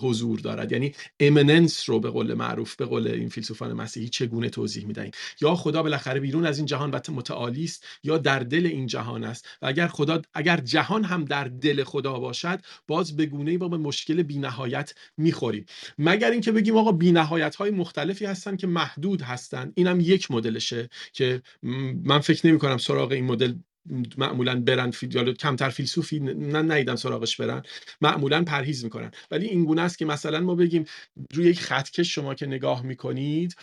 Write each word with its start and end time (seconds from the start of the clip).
حضور 0.00 0.38
دارد. 0.38 0.72
یعنی 0.72 0.94
امننس 1.20 1.88
رو 1.88 2.00
به 2.00 2.10
قول 2.10 2.34
معروف 2.34 2.76
به 2.76 2.84
قول 2.84 3.08
این 3.08 3.28
فیلسوفان 3.28 3.72
مسیحی 3.72 4.08
چگونه 4.08 4.48
توضیح 4.48 4.86
می‌دهیم؟ 4.86 5.10
یا 5.40 5.54
خدا 5.54 5.82
بالاخره 5.82 6.20
بیرون 6.20 6.46
از 6.46 6.58
این 6.58 6.66
جهان 6.66 6.90
و 6.90 7.00
متعالی 7.12 7.64
است 7.64 7.84
یا 8.02 8.18
در 8.18 8.38
دل 8.38 8.66
این 8.66 8.86
جهان 8.86 9.24
است؟ 9.24 9.48
و 9.62 9.66
اگر 9.66 9.86
خدا 9.86 10.22
اگر 10.34 10.56
جهان 10.56 11.04
هم 11.04 11.24
در 11.24 11.44
دل 11.44 11.84
خدا 11.84 12.18
باشد 12.18 12.60
باز 12.86 13.16
به 13.16 13.26
گونه 13.26 13.58
با 13.58 13.68
به 13.68 13.76
مشکل 13.76 14.22
بینهایت 14.22 14.94
می‌خوریم. 15.34 15.66
مگر 15.98 16.30
اینکه 16.30 16.52
بگیم 16.52 16.76
آقا 16.76 16.92
بینهایت 16.92 17.56
های 17.56 17.70
مختلفی 17.70 18.24
هستن 18.24 18.56
که 18.56 18.66
محدود 18.66 19.22
هستن؟ 19.22 19.72
اینم 19.74 20.00
یک 20.00 20.30
مدلشه 20.30 20.88
که 21.12 21.42
من 22.04 22.18
فکر 22.18 22.46
نمی 22.46 22.58
کنم 22.58 22.78
سراغ 22.78 23.12
این 23.12 23.24
مدل 23.24 23.54
معمولا 24.18 24.60
برن 24.60 24.92
یا 25.10 25.32
کمتر 25.32 25.68
فیلسوفی 25.68 26.18
من 26.20 26.70
ندیدم 26.70 26.96
سراغش 26.96 27.36
برن 27.36 27.62
معمولا 28.00 28.44
پرهیز 28.44 28.84
می‌کنن. 28.84 29.10
ولی 29.30 29.46
این 29.46 29.64
گونه 29.64 29.82
است 29.82 29.98
که 29.98 30.04
مثلا 30.04 30.40
ما 30.40 30.54
بگیم 30.54 30.84
روی 31.34 31.46
یک 31.46 31.60
خطکش 31.60 32.14
شما 32.14 32.34
که 32.34 32.46
نگاه 32.46 32.82
می‌کنید 32.82 33.56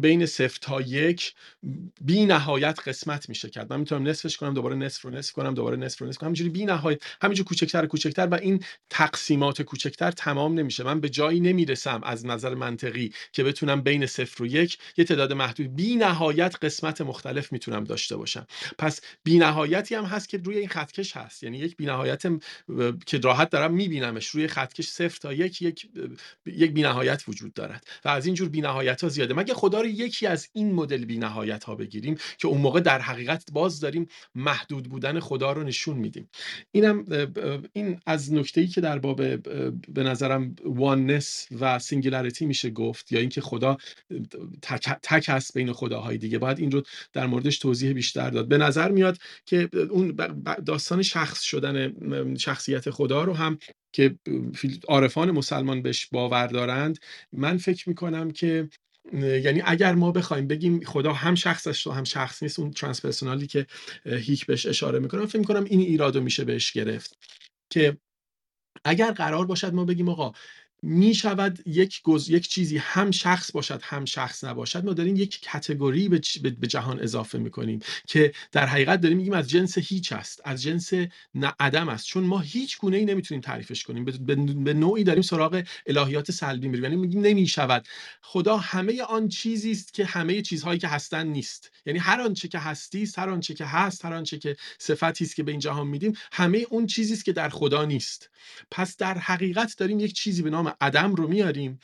بین 0.00 0.26
صفر 0.26 0.58
تا 0.60 0.80
یک 0.80 1.34
بی 2.00 2.26
نهایت 2.26 2.78
قسمت 2.86 3.28
میشه 3.28 3.50
کرد. 3.50 3.72
من 3.72 3.80
می‌تونم 3.80 4.08
نصفش 4.08 4.36
کنم 4.36 4.54
دوباره 4.54 4.76
نصف 4.76 5.02
رو 5.02 5.10
نصف 5.10 5.32
کنم 5.32 5.54
دوباره 5.54 5.76
نصف 5.76 6.02
رو 6.02 6.08
نصف 6.08 6.18
کنم. 6.18 6.26
همینجوری 6.26 6.50
بی 6.50 6.64
نهایت 6.64 7.02
همینجوری 7.22 7.46
کوچکتر 7.46 7.86
کوچکتر 7.86 8.26
و 8.26 8.34
این 8.34 8.64
تقسیمات 8.90 9.62
کوچکتر 9.62 10.10
تمام 10.10 10.58
نمیشه. 10.58 10.84
من 10.84 11.00
به 11.00 11.08
جایی 11.08 11.40
نمی‌رسم 11.40 12.00
از 12.04 12.26
نظر 12.26 12.54
منطقی 12.54 13.12
که 13.32 13.44
بتونم 13.44 13.82
بین 13.82 14.06
صفر 14.06 14.42
و 14.42 14.46
یک 14.46 14.78
یه 14.96 15.04
تعداد 15.04 15.32
محدود 15.32 15.76
بی 15.76 15.96
نهایت 15.96 16.56
قسمت 16.62 17.00
مختلف 17.00 17.52
می‌تونم 17.52 17.84
داشته 17.84 18.16
باشم. 18.16 18.46
پس 18.78 19.00
بی 19.24 19.38
بینهایتی 19.54 19.94
هم 19.94 20.04
هست 20.04 20.28
که 20.28 20.38
روی 20.38 20.58
این 20.58 20.68
خطکش 20.68 21.16
هست. 21.16 21.42
یعنی 21.42 21.58
یک 21.58 21.76
بینهایت 21.76 22.22
که 23.06 23.18
راحت 23.18 23.50
دارم 23.50 23.74
میبینمش. 23.74 24.26
روی 24.26 24.48
خطکش 24.48 24.88
صفر 24.88 25.18
تا 25.18 25.32
یک 25.32 25.62
یک 25.62 25.88
یک 26.46 26.72
بینهایت 26.72 27.22
وجود 27.28 27.54
دارد. 27.54 27.86
و 28.04 28.08
از 28.08 28.26
اینجور 28.26 28.48
بینهایت 28.48 29.02
ها 29.02 29.08
زیاده. 29.08 29.34
مگه 29.34 29.54
خدا 29.54 29.80
رو 29.80 29.86
یکی 29.86 30.26
از 30.26 30.48
این 30.52 30.72
مدل 30.72 31.04
بینهایت 31.04 31.64
ها 31.64 31.74
بگیریم 31.74 32.16
که 32.38 32.48
اون 32.48 32.60
موقع 32.60 32.80
در 32.80 33.00
حقیقت 33.00 33.44
باز 33.52 33.80
داریم 33.80 34.08
محدود 34.34 34.84
بودن 34.84 35.20
خدا 35.20 35.52
رو 35.52 35.62
نشون 35.62 35.96
میدیم؟ 35.96 36.28
اینم 36.72 37.04
این 37.72 38.00
از 38.06 38.32
نکته 38.32 38.60
ای 38.60 38.66
که 38.66 38.80
در 38.80 38.98
باب 38.98 39.36
به 39.94 40.02
نظرم 40.02 40.56
oneness 40.64 41.46
و 41.60 41.78
singularity 41.78 42.46
میشه 42.46 42.70
گفت 42.70 43.12
یا 43.12 43.20
اینکه 43.20 43.40
خدا 43.40 43.76
تک, 44.62 44.88
تک 45.02 45.52
بین 45.54 45.72
خداهای 45.72 46.18
دیگه. 46.18 46.38
باید 46.38 46.58
این 46.58 46.70
رو 46.70 46.82
در 47.12 47.26
موردش 47.26 47.58
توضیح 47.58 47.92
بیشتر 47.92 48.30
داد. 48.30 48.48
به 48.48 48.58
نظر 48.58 48.90
میاد 48.90 49.18
که 49.46 49.68
اون 49.90 50.16
داستان 50.66 51.02
شخص 51.02 51.40
شدن 51.42 51.94
شخصیت 52.36 52.90
خدا 52.90 53.24
رو 53.24 53.34
هم 53.34 53.58
که 53.92 54.18
عارفان 54.88 55.30
مسلمان 55.30 55.82
بهش 55.82 56.06
باور 56.06 56.46
دارند. 56.46 56.98
من 57.32 57.56
فکر 57.56 57.88
می‌کنم 57.88 58.30
که 58.30 58.68
یعنی 59.12 59.62
اگر 59.64 59.94
ما 59.94 60.12
بخوایم 60.12 60.46
بگیم 60.46 60.84
خدا 60.84 61.12
هم 61.12 61.34
شخصش 61.34 61.86
و 61.86 61.90
هم 61.90 62.04
شخص 62.04 62.42
نیست 62.42 62.58
اون 62.58 62.70
ترانسپرسونالی 62.70 63.46
که 63.46 63.66
هیک 64.06 64.46
بهش 64.46 64.66
اشاره 64.66 64.98
می‌کنم 64.98 65.26
فکر 65.26 65.38
می‌کنم 65.38 65.64
این 65.64 65.80
ایرادو 65.80 66.20
میشه 66.20 66.44
بهش 66.44 66.72
گرفت. 66.72 67.18
که 67.70 67.96
اگر 68.84 69.12
قرار 69.12 69.46
باشد 69.46 69.74
ما 69.74 69.84
بگیم 69.84 70.08
آقا 70.08 70.32
می 70.86 71.14
شود 71.14 71.58
یک, 71.66 72.02
گز... 72.02 72.30
یک 72.30 72.48
چیزی 72.48 72.78
هم 72.78 73.10
شخص 73.10 73.52
باشد 73.52 73.80
هم 73.82 74.04
شخص 74.04 74.44
نباشد. 74.44 74.84
ما 74.84 74.92
داریم 74.92 75.16
یک 75.16 75.40
کتگوری 75.40 76.08
به, 76.08 76.18
چ... 76.18 76.38
به 76.38 76.66
جهان 76.66 77.00
اضافه 77.00 77.38
می 77.38 77.50
کنیم 77.50 77.80
که 78.06 78.32
در 78.52 78.66
حقیقت 78.66 79.00
داریم 79.00 79.18
میگیم 79.18 79.32
از 79.32 79.50
جنس 79.50 79.78
هیچ 79.78 80.12
است 80.12 80.40
از 80.44 80.62
جنس 80.62 80.92
عدم 81.60 81.88
است. 81.88 82.06
چون 82.06 82.24
ما 82.24 82.38
هیچ 82.38 82.78
گونه 82.78 82.96
ای 82.96 83.04
نمی‌تونیم 83.04 83.40
تعریفش 83.40 83.82
کنیم. 83.82 84.04
به, 84.04 84.12
به... 84.36 84.74
نوعی 84.74 85.04
داریم 85.04 85.22
سراغ 85.22 85.62
الهیات 85.86 86.30
سلبی 86.30 86.68
میریم. 86.68 86.84
یعنی 86.84 86.96
میگیم 86.96 87.20
نمی 87.20 87.46
شود 87.46 87.88
خدا 88.22 88.56
همه 88.56 89.02
آن 89.02 89.28
چیزی 89.28 89.70
است 89.70 89.94
که 89.94 90.04
همه 90.04 90.42
چیزهایی 90.42 90.78
که 90.78 90.88
هستن 90.88 91.26
نیست. 91.26 91.70
یعنی 91.86 91.98
هر 91.98 92.20
آنچه 92.20 92.48
که 92.48 92.58
هستی 92.58 93.08
هر 93.16 93.30
آنچه 93.30 93.54
که 93.54 93.64
هست 93.64 94.04
هر 94.04 94.14
آنچه 94.14 94.38
که 94.38 94.56
صفتی 94.78 95.24
است 95.24 95.36
که 95.36 95.42
به 95.42 95.50
این 95.50 95.60
جهان 95.60 95.86
میدیم 95.86 96.12
همه 96.32 96.66
اون 96.70 96.86
چیزی 96.86 97.12
است 97.12 97.24
که 97.24 97.32
در 97.32 97.48
خدا 97.48 97.84
نیست. 97.84 98.30
پس 98.70 98.96
در 98.96 99.18
حقیقت 99.18 99.74
داریم 99.78 100.00
یک 100.00 100.12
چیزی 100.12 100.42
به 100.42 100.50
نام 100.50 100.73
عدم 100.80 101.14
رو 101.14 101.28
میاریم 101.28 101.78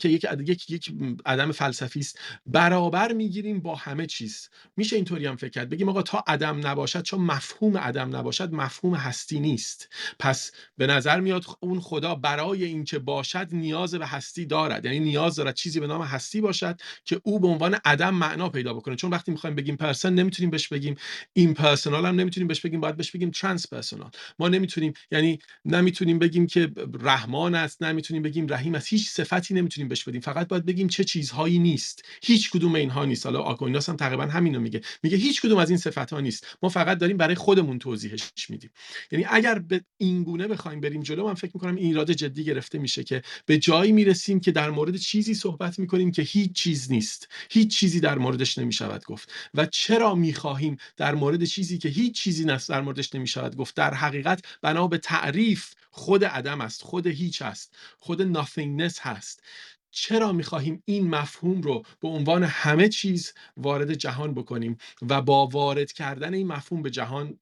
که 0.00 0.08
یک 0.08 0.26
یک 0.46 0.70
یک 0.70 0.92
عدم 1.26 1.52
فلسفی 1.52 2.00
است. 2.00 2.18
برابر 2.46 3.12
می‌گیریم 3.12 3.60
با 3.60 3.74
همه 3.74 4.06
چیز. 4.06 4.48
میشه 4.76 4.96
اینطوری 4.96 5.26
هم 5.26 5.36
فکر 5.36 5.50
کرد. 5.50 5.68
بگیم 5.68 5.88
آقا 5.88 6.02
تا 6.02 6.24
عدم 6.26 6.66
نباشد 6.66 7.02
چون 7.02 7.20
مفهوم 7.20 7.78
عدم 7.78 8.16
نباشد 8.16 8.52
مفهوم 8.52 8.94
هستی 8.94 9.40
نیست. 9.40 9.88
پس 10.18 10.52
به 10.76 10.86
نظر 10.86 11.20
میاد 11.20 11.44
اون 11.60 11.80
خدا 11.80 12.14
برای 12.14 12.64
اینکه 12.64 12.98
باشد 12.98 13.48
نیاز 13.52 13.94
به 13.94 14.06
هستی 14.06 14.46
دارد. 14.46 14.84
یعنی 14.84 15.00
نیاز 15.00 15.36
دارد 15.36 15.54
چیزی 15.54 15.80
به 15.80 15.86
نام 15.86 16.02
هستی 16.02 16.40
باشد 16.40 16.80
که 17.04 17.20
او 17.24 17.40
به 17.40 17.48
عنوان 17.48 17.76
عدم 17.84 18.14
معنا 18.14 18.48
پیدا 18.48 18.74
بکنه. 18.74 18.96
چون 18.96 19.10
وقتی 19.10 19.32
می‌خوایم 19.32 19.56
بگیم 19.56 19.76
پرسن 19.76 20.12
نمی‌تونیم 20.14 20.50
بهش 20.50 20.68
بگیم 20.68 20.94
impersonal 21.32 22.06
هم 22.06 22.14
نمی‌تونیم 22.14 22.48
بهش 22.48 22.60
بگیم 22.60 22.80
باید 22.80 22.96
بهش 22.96 23.10
بگیم 23.10 23.30
transpersonal 23.30 24.10
ما 24.38 24.48
نمی‌تونیم 24.48 24.92
یعنی 25.10 25.38
نمی‌تونیم 25.64 26.18
بگیم 26.18 26.46
که 26.46 26.72
رحمان 27.00 27.54
است 27.54 27.82
نمی‌تونیم 27.82 28.15
بگیم 28.22 28.46
رحیم 28.48 28.74
است 28.74 28.88
هیچ 28.88 29.08
صفتی 29.08 29.54
نمی‌تونیم 29.54 29.88
بهش 29.88 30.04
بدیم. 30.04 30.20
فقط 30.20 30.48
باید 30.48 30.66
بگیم 30.66 30.88
چه 30.88 31.04
چیزهایی 31.04 31.58
نیست. 31.58 32.04
هیچ 32.22 32.50
کدوم 32.50 32.74
اینها 32.74 33.04
نیست. 33.04 33.26
حالا 33.26 33.40
آکویناس 33.40 33.88
هم 33.88 33.96
تقریبا 33.96 34.26
همینو 34.26 34.60
میگه. 34.60 34.80
میگه 35.02 35.16
هیچ 35.16 35.42
کدوم 35.42 35.58
از 35.58 35.70
این 35.70 35.78
صفت 35.78 36.12
ها 36.12 36.20
نیست. 36.20 36.46
ما 36.62 36.68
فقط 36.68 36.98
داریم 36.98 37.16
برای 37.16 37.34
خودمون 37.34 37.78
توضیحش 37.78 38.50
میدیم. 38.50 38.70
یعنی 39.12 39.24
اگر 39.28 39.58
به 39.58 39.80
این 39.98 40.22
گونه 40.22 40.48
بخوایم 40.48 40.80
بریم 40.80 41.02
جلو 41.02 41.26
من 41.26 41.34
فکر 41.34 41.50
می‌کنم 41.54 41.76
این 41.76 41.86
ایراد 41.86 42.12
جدی 42.12 42.44
گرفته 42.44 42.78
میشه 42.78 43.04
که 43.04 43.22
به 43.46 43.58
جایی 43.58 43.92
می‌رسیم 43.92 44.40
که 44.40 44.52
در 44.52 44.70
مورد 44.70 44.96
چیزی 44.96 45.34
صحبت 45.34 45.78
می‌کنیم 45.78 46.10
که 46.10 46.22
هیچ 46.22 46.52
چیز 46.52 46.92
نیست. 46.92 47.28
هیچ 47.50 47.78
چیزی 47.78 48.00
در 48.00 48.18
موردش 48.18 48.58
نمی‌شود 48.58 49.04
گفت. 49.04 49.32
و 49.54 49.66
چرا 49.66 50.14
می‌خواهیم 50.14 50.76
در 50.96 51.14
مورد 51.14 51.44
چیزی 51.44 51.78
که 51.78 51.88
هیچ 51.88 52.14
چیزی 52.14 52.44
نیست 52.44 52.68
در 52.68 52.80
موردش 52.80 53.14
نمی‌شود 53.14 53.56
گفت؟ 53.56 53.76
در 53.76 53.94
حقیقت 53.94 54.44
بنا 54.62 54.88
به 54.88 54.98
تعریف 54.98 55.74
خود 55.90 56.24
عدم 56.24 56.60
است 56.60 56.82
خود 56.82 57.06
هیچ 57.06 57.42
است. 57.42 57.76
خود 58.06 58.34
nothingness 58.34 58.98
هست. 59.00 59.42
چرا 59.90 60.32
می‌خواهیم 60.32 60.82
این 60.84 61.10
مفهوم 61.10 61.60
رو 61.60 61.82
به 62.00 62.08
عنوان 62.08 62.42
همه 62.42 62.88
چیز 62.88 63.34
وارد 63.56 63.94
جهان 63.94 64.34
بکنیم 64.34 64.78
و 65.08 65.22
با 65.22 65.46
وارد 65.46 65.92
کردن 65.92 66.34
این 66.34 66.46
مفهوم 66.46 66.82
به 66.82 66.90
جهان 66.90 67.38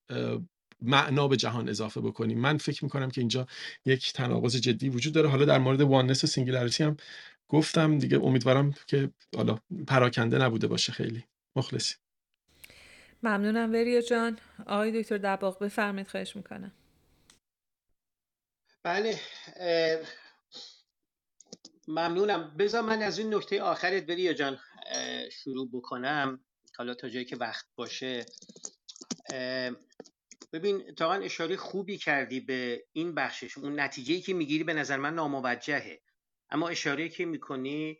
معنا 0.82 1.28
به 1.28 1.36
جهان 1.36 1.68
اضافه 1.68 2.00
بکنیم؟ 2.00 2.38
من 2.38 2.58
فکر 2.58 2.84
می‌کنم 2.84 3.10
که 3.10 3.20
اینجا 3.20 3.46
یک 3.84 4.12
تناقض 4.12 4.56
جدی 4.56 4.88
وجود 4.88 5.14
داره. 5.14 5.28
حالا 5.28 5.44
در 5.44 5.58
مورد 5.58 5.80
oneness 5.80 6.24
و 6.24 6.26
singularity 6.26 6.84
هم 6.84 6.96
گفتم 7.48 7.98
دیگه 7.98 8.18
امیدوارم 8.22 8.74
که 8.86 9.10
حالا 9.36 9.58
پراکنده 9.86 10.38
نبوده 10.38 10.66
باشه 10.66 10.92
خیلی. 10.92 11.24
مخلصی. 11.56 11.94
ممنونم 13.22 13.72
وریا 13.72 14.00
جان. 14.00 14.38
آقای 14.66 15.02
دکتر 15.02 15.18
دباغ 15.18 15.58
بفرمایید 15.58 16.08
خواهش 16.08 16.36
می‌کنم. 16.36 16.72
بله 18.82 19.20
ممنونم. 21.88 22.56
بذار 22.56 22.82
من 22.82 23.02
از 23.02 23.18
این 23.18 23.34
نکته 23.34 23.62
آخرت 23.62 24.10
وریا 24.10 24.32
جان 24.32 24.58
شروع 25.32 25.70
بکنم. 25.72 26.44
حالا 26.76 26.94
تا 26.94 27.08
جایی 27.08 27.24
که 27.24 27.36
وقت 27.36 27.66
باشه. 27.76 28.26
ببین 30.52 30.94
تا 30.94 31.12
اشاره 31.12 31.56
خوبی 31.56 31.98
کردی 31.98 32.40
به 32.40 32.84
این 32.92 33.14
بخشش 33.14 33.58
اون 33.58 33.80
نتیجه 33.80 34.20
که 34.20 34.34
می‌گیری 34.34 34.64
به 34.64 34.74
نظر 34.74 34.96
من 34.96 35.14
ناموجهه. 35.14 36.02
اما 36.50 36.68
اشاره 36.68 37.08
که 37.08 37.24
می‌کنی 37.24 37.98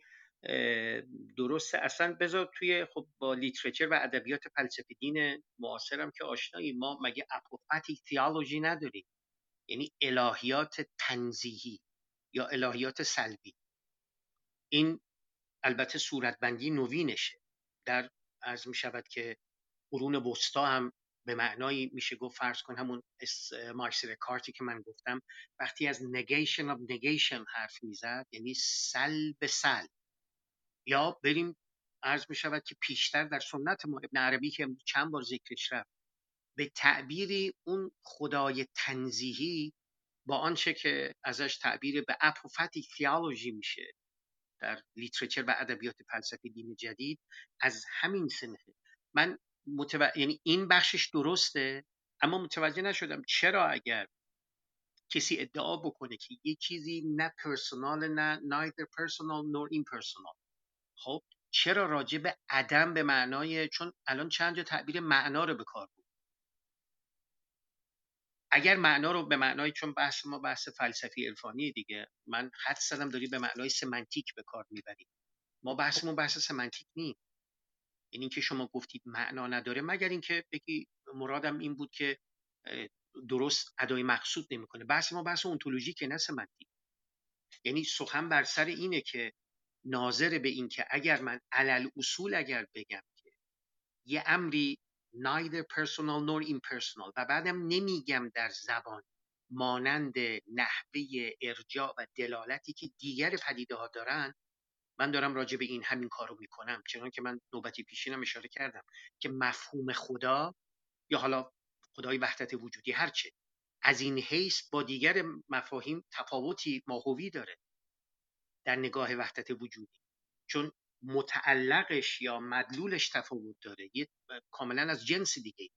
درسته. 1.37 1.77
اصلا 1.77 2.13
بذار 2.19 2.51
توی 2.59 2.85
خب 2.85 3.07
با 3.17 3.33
لیترچر 3.33 3.87
و 3.87 3.99
ادبیات 4.03 4.41
فلسفه 4.55 4.93
دین 4.99 5.43
معاصرم 5.59 6.11
که 6.17 6.23
آشنایی 6.23 6.71
ما 6.71 6.99
مگه 7.03 7.27
اپوفاتیک 7.31 8.03
تیالوجی 8.03 8.59
نداریم؟ 8.59 9.05
یعنی 9.69 9.93
الهیات 10.01 10.75
تنزیهی 10.99 11.79
یا 12.33 12.47
الهیات 12.47 13.03
سلبی. 13.03 13.55
این 14.69 14.99
البته 15.63 15.99
صورتبندی 15.99 16.69
نوینشه. 16.69 17.39
در 17.85 18.09
از 18.41 18.67
می 18.67 18.75
شود 18.75 19.07
که 19.07 19.37
قرون 19.91 20.15
وسطا 20.15 20.65
هم 20.65 20.91
به 21.25 21.35
معنایی 21.35 21.91
میشه 21.93 22.15
گفت 22.15 22.37
فرض 22.37 22.61
کن 22.61 22.77
همون 22.77 23.03
مارکس 23.75 24.01
کارتی 24.19 24.51
که 24.51 24.63
من 24.63 24.81
گفتم 24.81 25.21
وقتی 25.59 25.87
از 25.87 25.99
negation 25.99 26.75
of 26.75 26.79
negation 26.91 27.45
حرف 27.55 27.83
می‌زد 27.83 28.25
یعنی 28.31 28.53
سلب 28.53 29.45
سلب 29.45 29.89
یا 30.87 31.19
بریم 31.23 31.55
عرض 32.03 32.25
می 32.29 32.35
شود 32.35 32.63
که 32.63 32.75
پیشتر 32.81 33.23
در 33.23 33.39
سنت 33.39 33.85
ما 33.85 33.99
ابن 34.03 34.17
عربی 34.19 34.51
که 34.51 34.67
چند 34.85 35.11
بار 35.11 35.21
ذکرش 35.21 35.71
رفت 35.71 35.89
به 36.57 36.71
تعبیری 36.75 37.53
اون 37.67 37.91
خدای 38.03 38.67
تنزیهی 38.75 39.73
با 40.27 40.37
آنچه 40.37 40.73
که 40.73 41.15
ازش 41.23 41.57
تعبیر 41.57 42.03
به 42.07 42.17
اپوفاتیک 42.21 42.87
تیالوژی 42.97 43.51
میشه. 43.51 43.91
در 44.65 44.81
لیترچر 44.95 45.43
و 45.47 45.55
ادبیات 45.57 45.95
فلسفی 46.11 46.49
دین 46.49 46.75
جدید 46.75 47.19
از 47.61 47.85
همین 47.99 48.27
سنخه 48.27 48.73
من 49.13 49.37
متو... 49.67 49.99
یعنی 50.15 50.39
این 50.43 50.67
بخشش 50.67 51.09
درسته 51.13 51.85
اما 52.21 52.37
متوجه 52.37 52.81
نشدم 52.81 53.21
چرا 53.27 53.67
اگر 53.67 54.07
کسی 55.09 55.37
ادعا 55.39 55.77
بکنه 55.77 56.17
که 56.17 56.35
یه 56.43 56.55
چیزی 56.55 57.03
نه 57.15 57.33
پرسونال 57.43 58.07
نه 58.07 58.39
neither 58.39 58.85
personal 58.85 59.41
nor 59.53 59.69
impersonal. 59.73 60.35
خب 60.97 61.23
چرا 61.51 61.85
راجع 61.85 62.17
به 62.17 62.37
عدم 62.49 62.93
به 62.93 63.03
معنای 63.03 63.67
چون 63.67 63.93
الان 64.07 64.29
چند 64.29 64.55
جا 64.55 64.63
تعبیر 64.63 64.99
معنا 64.99 65.45
رو 65.45 65.55
به 65.55 65.63
کار 65.63 65.89
بود 65.95 66.04
اگر 68.55 68.75
معنا 68.77 69.11
رو 69.11 69.25
به 69.25 69.35
معنای 69.35 69.71
چون 69.71 69.93
بحث 69.93 70.25
ما 70.25 70.39
بحث 70.39 70.67
فلسفی 70.69 71.27
عرفانی 71.27 71.71
دیگه 71.71 72.07
من 72.27 72.51
حد 72.65 72.77
زدم 72.89 73.09
داری 73.09 73.27
به 73.27 73.39
معنای 73.39 73.69
سمنتیک 73.69 74.33
به 74.35 74.43
کار 74.43 74.65
می‌بری. 74.69 75.07
ما 75.63 75.75
بحثمون 75.75 76.15
بحث 76.15 76.37
سمنتیک 76.37 76.87
نیست. 76.95 77.19
این 78.09 78.21
اینکه 78.21 78.41
شما 78.41 78.67
گفتید 78.67 79.01
معنا 79.05 79.47
نداره 79.47 79.81
مگر 79.81 80.09
اینکه 80.09 80.45
بگی 80.51 80.87
مرادم 81.13 81.59
این 81.59 81.75
بود 81.75 81.91
که 81.91 82.17
درست 83.29 83.73
ادای 83.79 84.03
مقصود 84.03 84.47
نمی‌کنه. 84.51 84.85
بحث 84.85 85.13
ما 85.13 85.23
بحث 85.23 85.45
که 85.97 86.07
نه 86.07 86.17
سمنتیک. 86.17 86.67
یعنی 87.63 87.83
سخن 87.83 88.29
بر 88.29 88.43
سر 88.43 88.65
اینه 88.65 89.01
که 89.01 89.33
ناظر 89.85 90.39
به 90.39 90.49
این 90.49 90.69
که 90.69 90.85
اگر 90.89 91.21
من 91.21 91.39
علل 91.51 91.89
اصول 91.97 92.35
اگر 92.35 92.67
بگم 92.75 93.01
که 93.15 93.31
یه 94.05 94.23
امری 94.25 94.79
neither 95.15 95.63
personal 95.63 96.19
nor 96.21 96.41
impersonal. 96.43 97.11
و 97.17 97.25
بعدم 97.25 97.67
نمیگم 97.67 98.31
در 98.35 98.49
زبان 98.49 99.03
مانند 99.49 100.13
نحوه 100.53 101.29
ارجاع 101.41 101.93
و 101.97 102.07
دلالتی 102.15 102.73
که 102.73 102.87
دیگر 102.99 103.37
پدیده 103.37 103.75
ها 103.75 103.87
دارن 103.87 104.33
من 104.99 105.11
دارم 105.11 105.35
راجع 105.35 105.57
به 105.57 105.65
این 105.65 105.83
همین 105.83 106.09
کارو 106.09 106.37
می‌کنم. 106.39 106.83
چون 106.87 107.09
که 107.09 107.21
من 107.21 107.39
نوبتی 107.53 107.83
پیشینم 107.83 108.21
اشاره 108.21 108.49
کردم 108.49 108.83
که 109.19 109.29
مفهوم 109.29 109.93
خدا 109.93 110.55
یا 111.09 111.19
حالا 111.19 111.51
خدای 111.95 112.17
وحدت 112.17 112.53
وجودی 112.53 112.91
هرچه 112.91 113.31
از 113.81 114.01
این 114.01 114.19
حیث 114.19 114.69
با 114.69 114.83
دیگر 114.83 115.23
مفاهیم 115.49 116.05
تفاوتی 116.11 116.83
ماهوی 116.87 117.29
داره 117.29 117.57
در 118.65 118.75
نگاه 118.75 119.13
وحدت 119.15 119.51
وجودی. 119.51 120.01
چون 120.47 120.71
متعلقش 121.05 122.21
یا 122.21 122.39
مدلولش 122.39 123.09
تفاوت 123.09 123.55
داره. 123.61 123.89
یه 123.93 124.07
کاملا 124.51 124.81
از 124.81 125.05
جنس 125.05 125.39
دیگه 125.39 125.69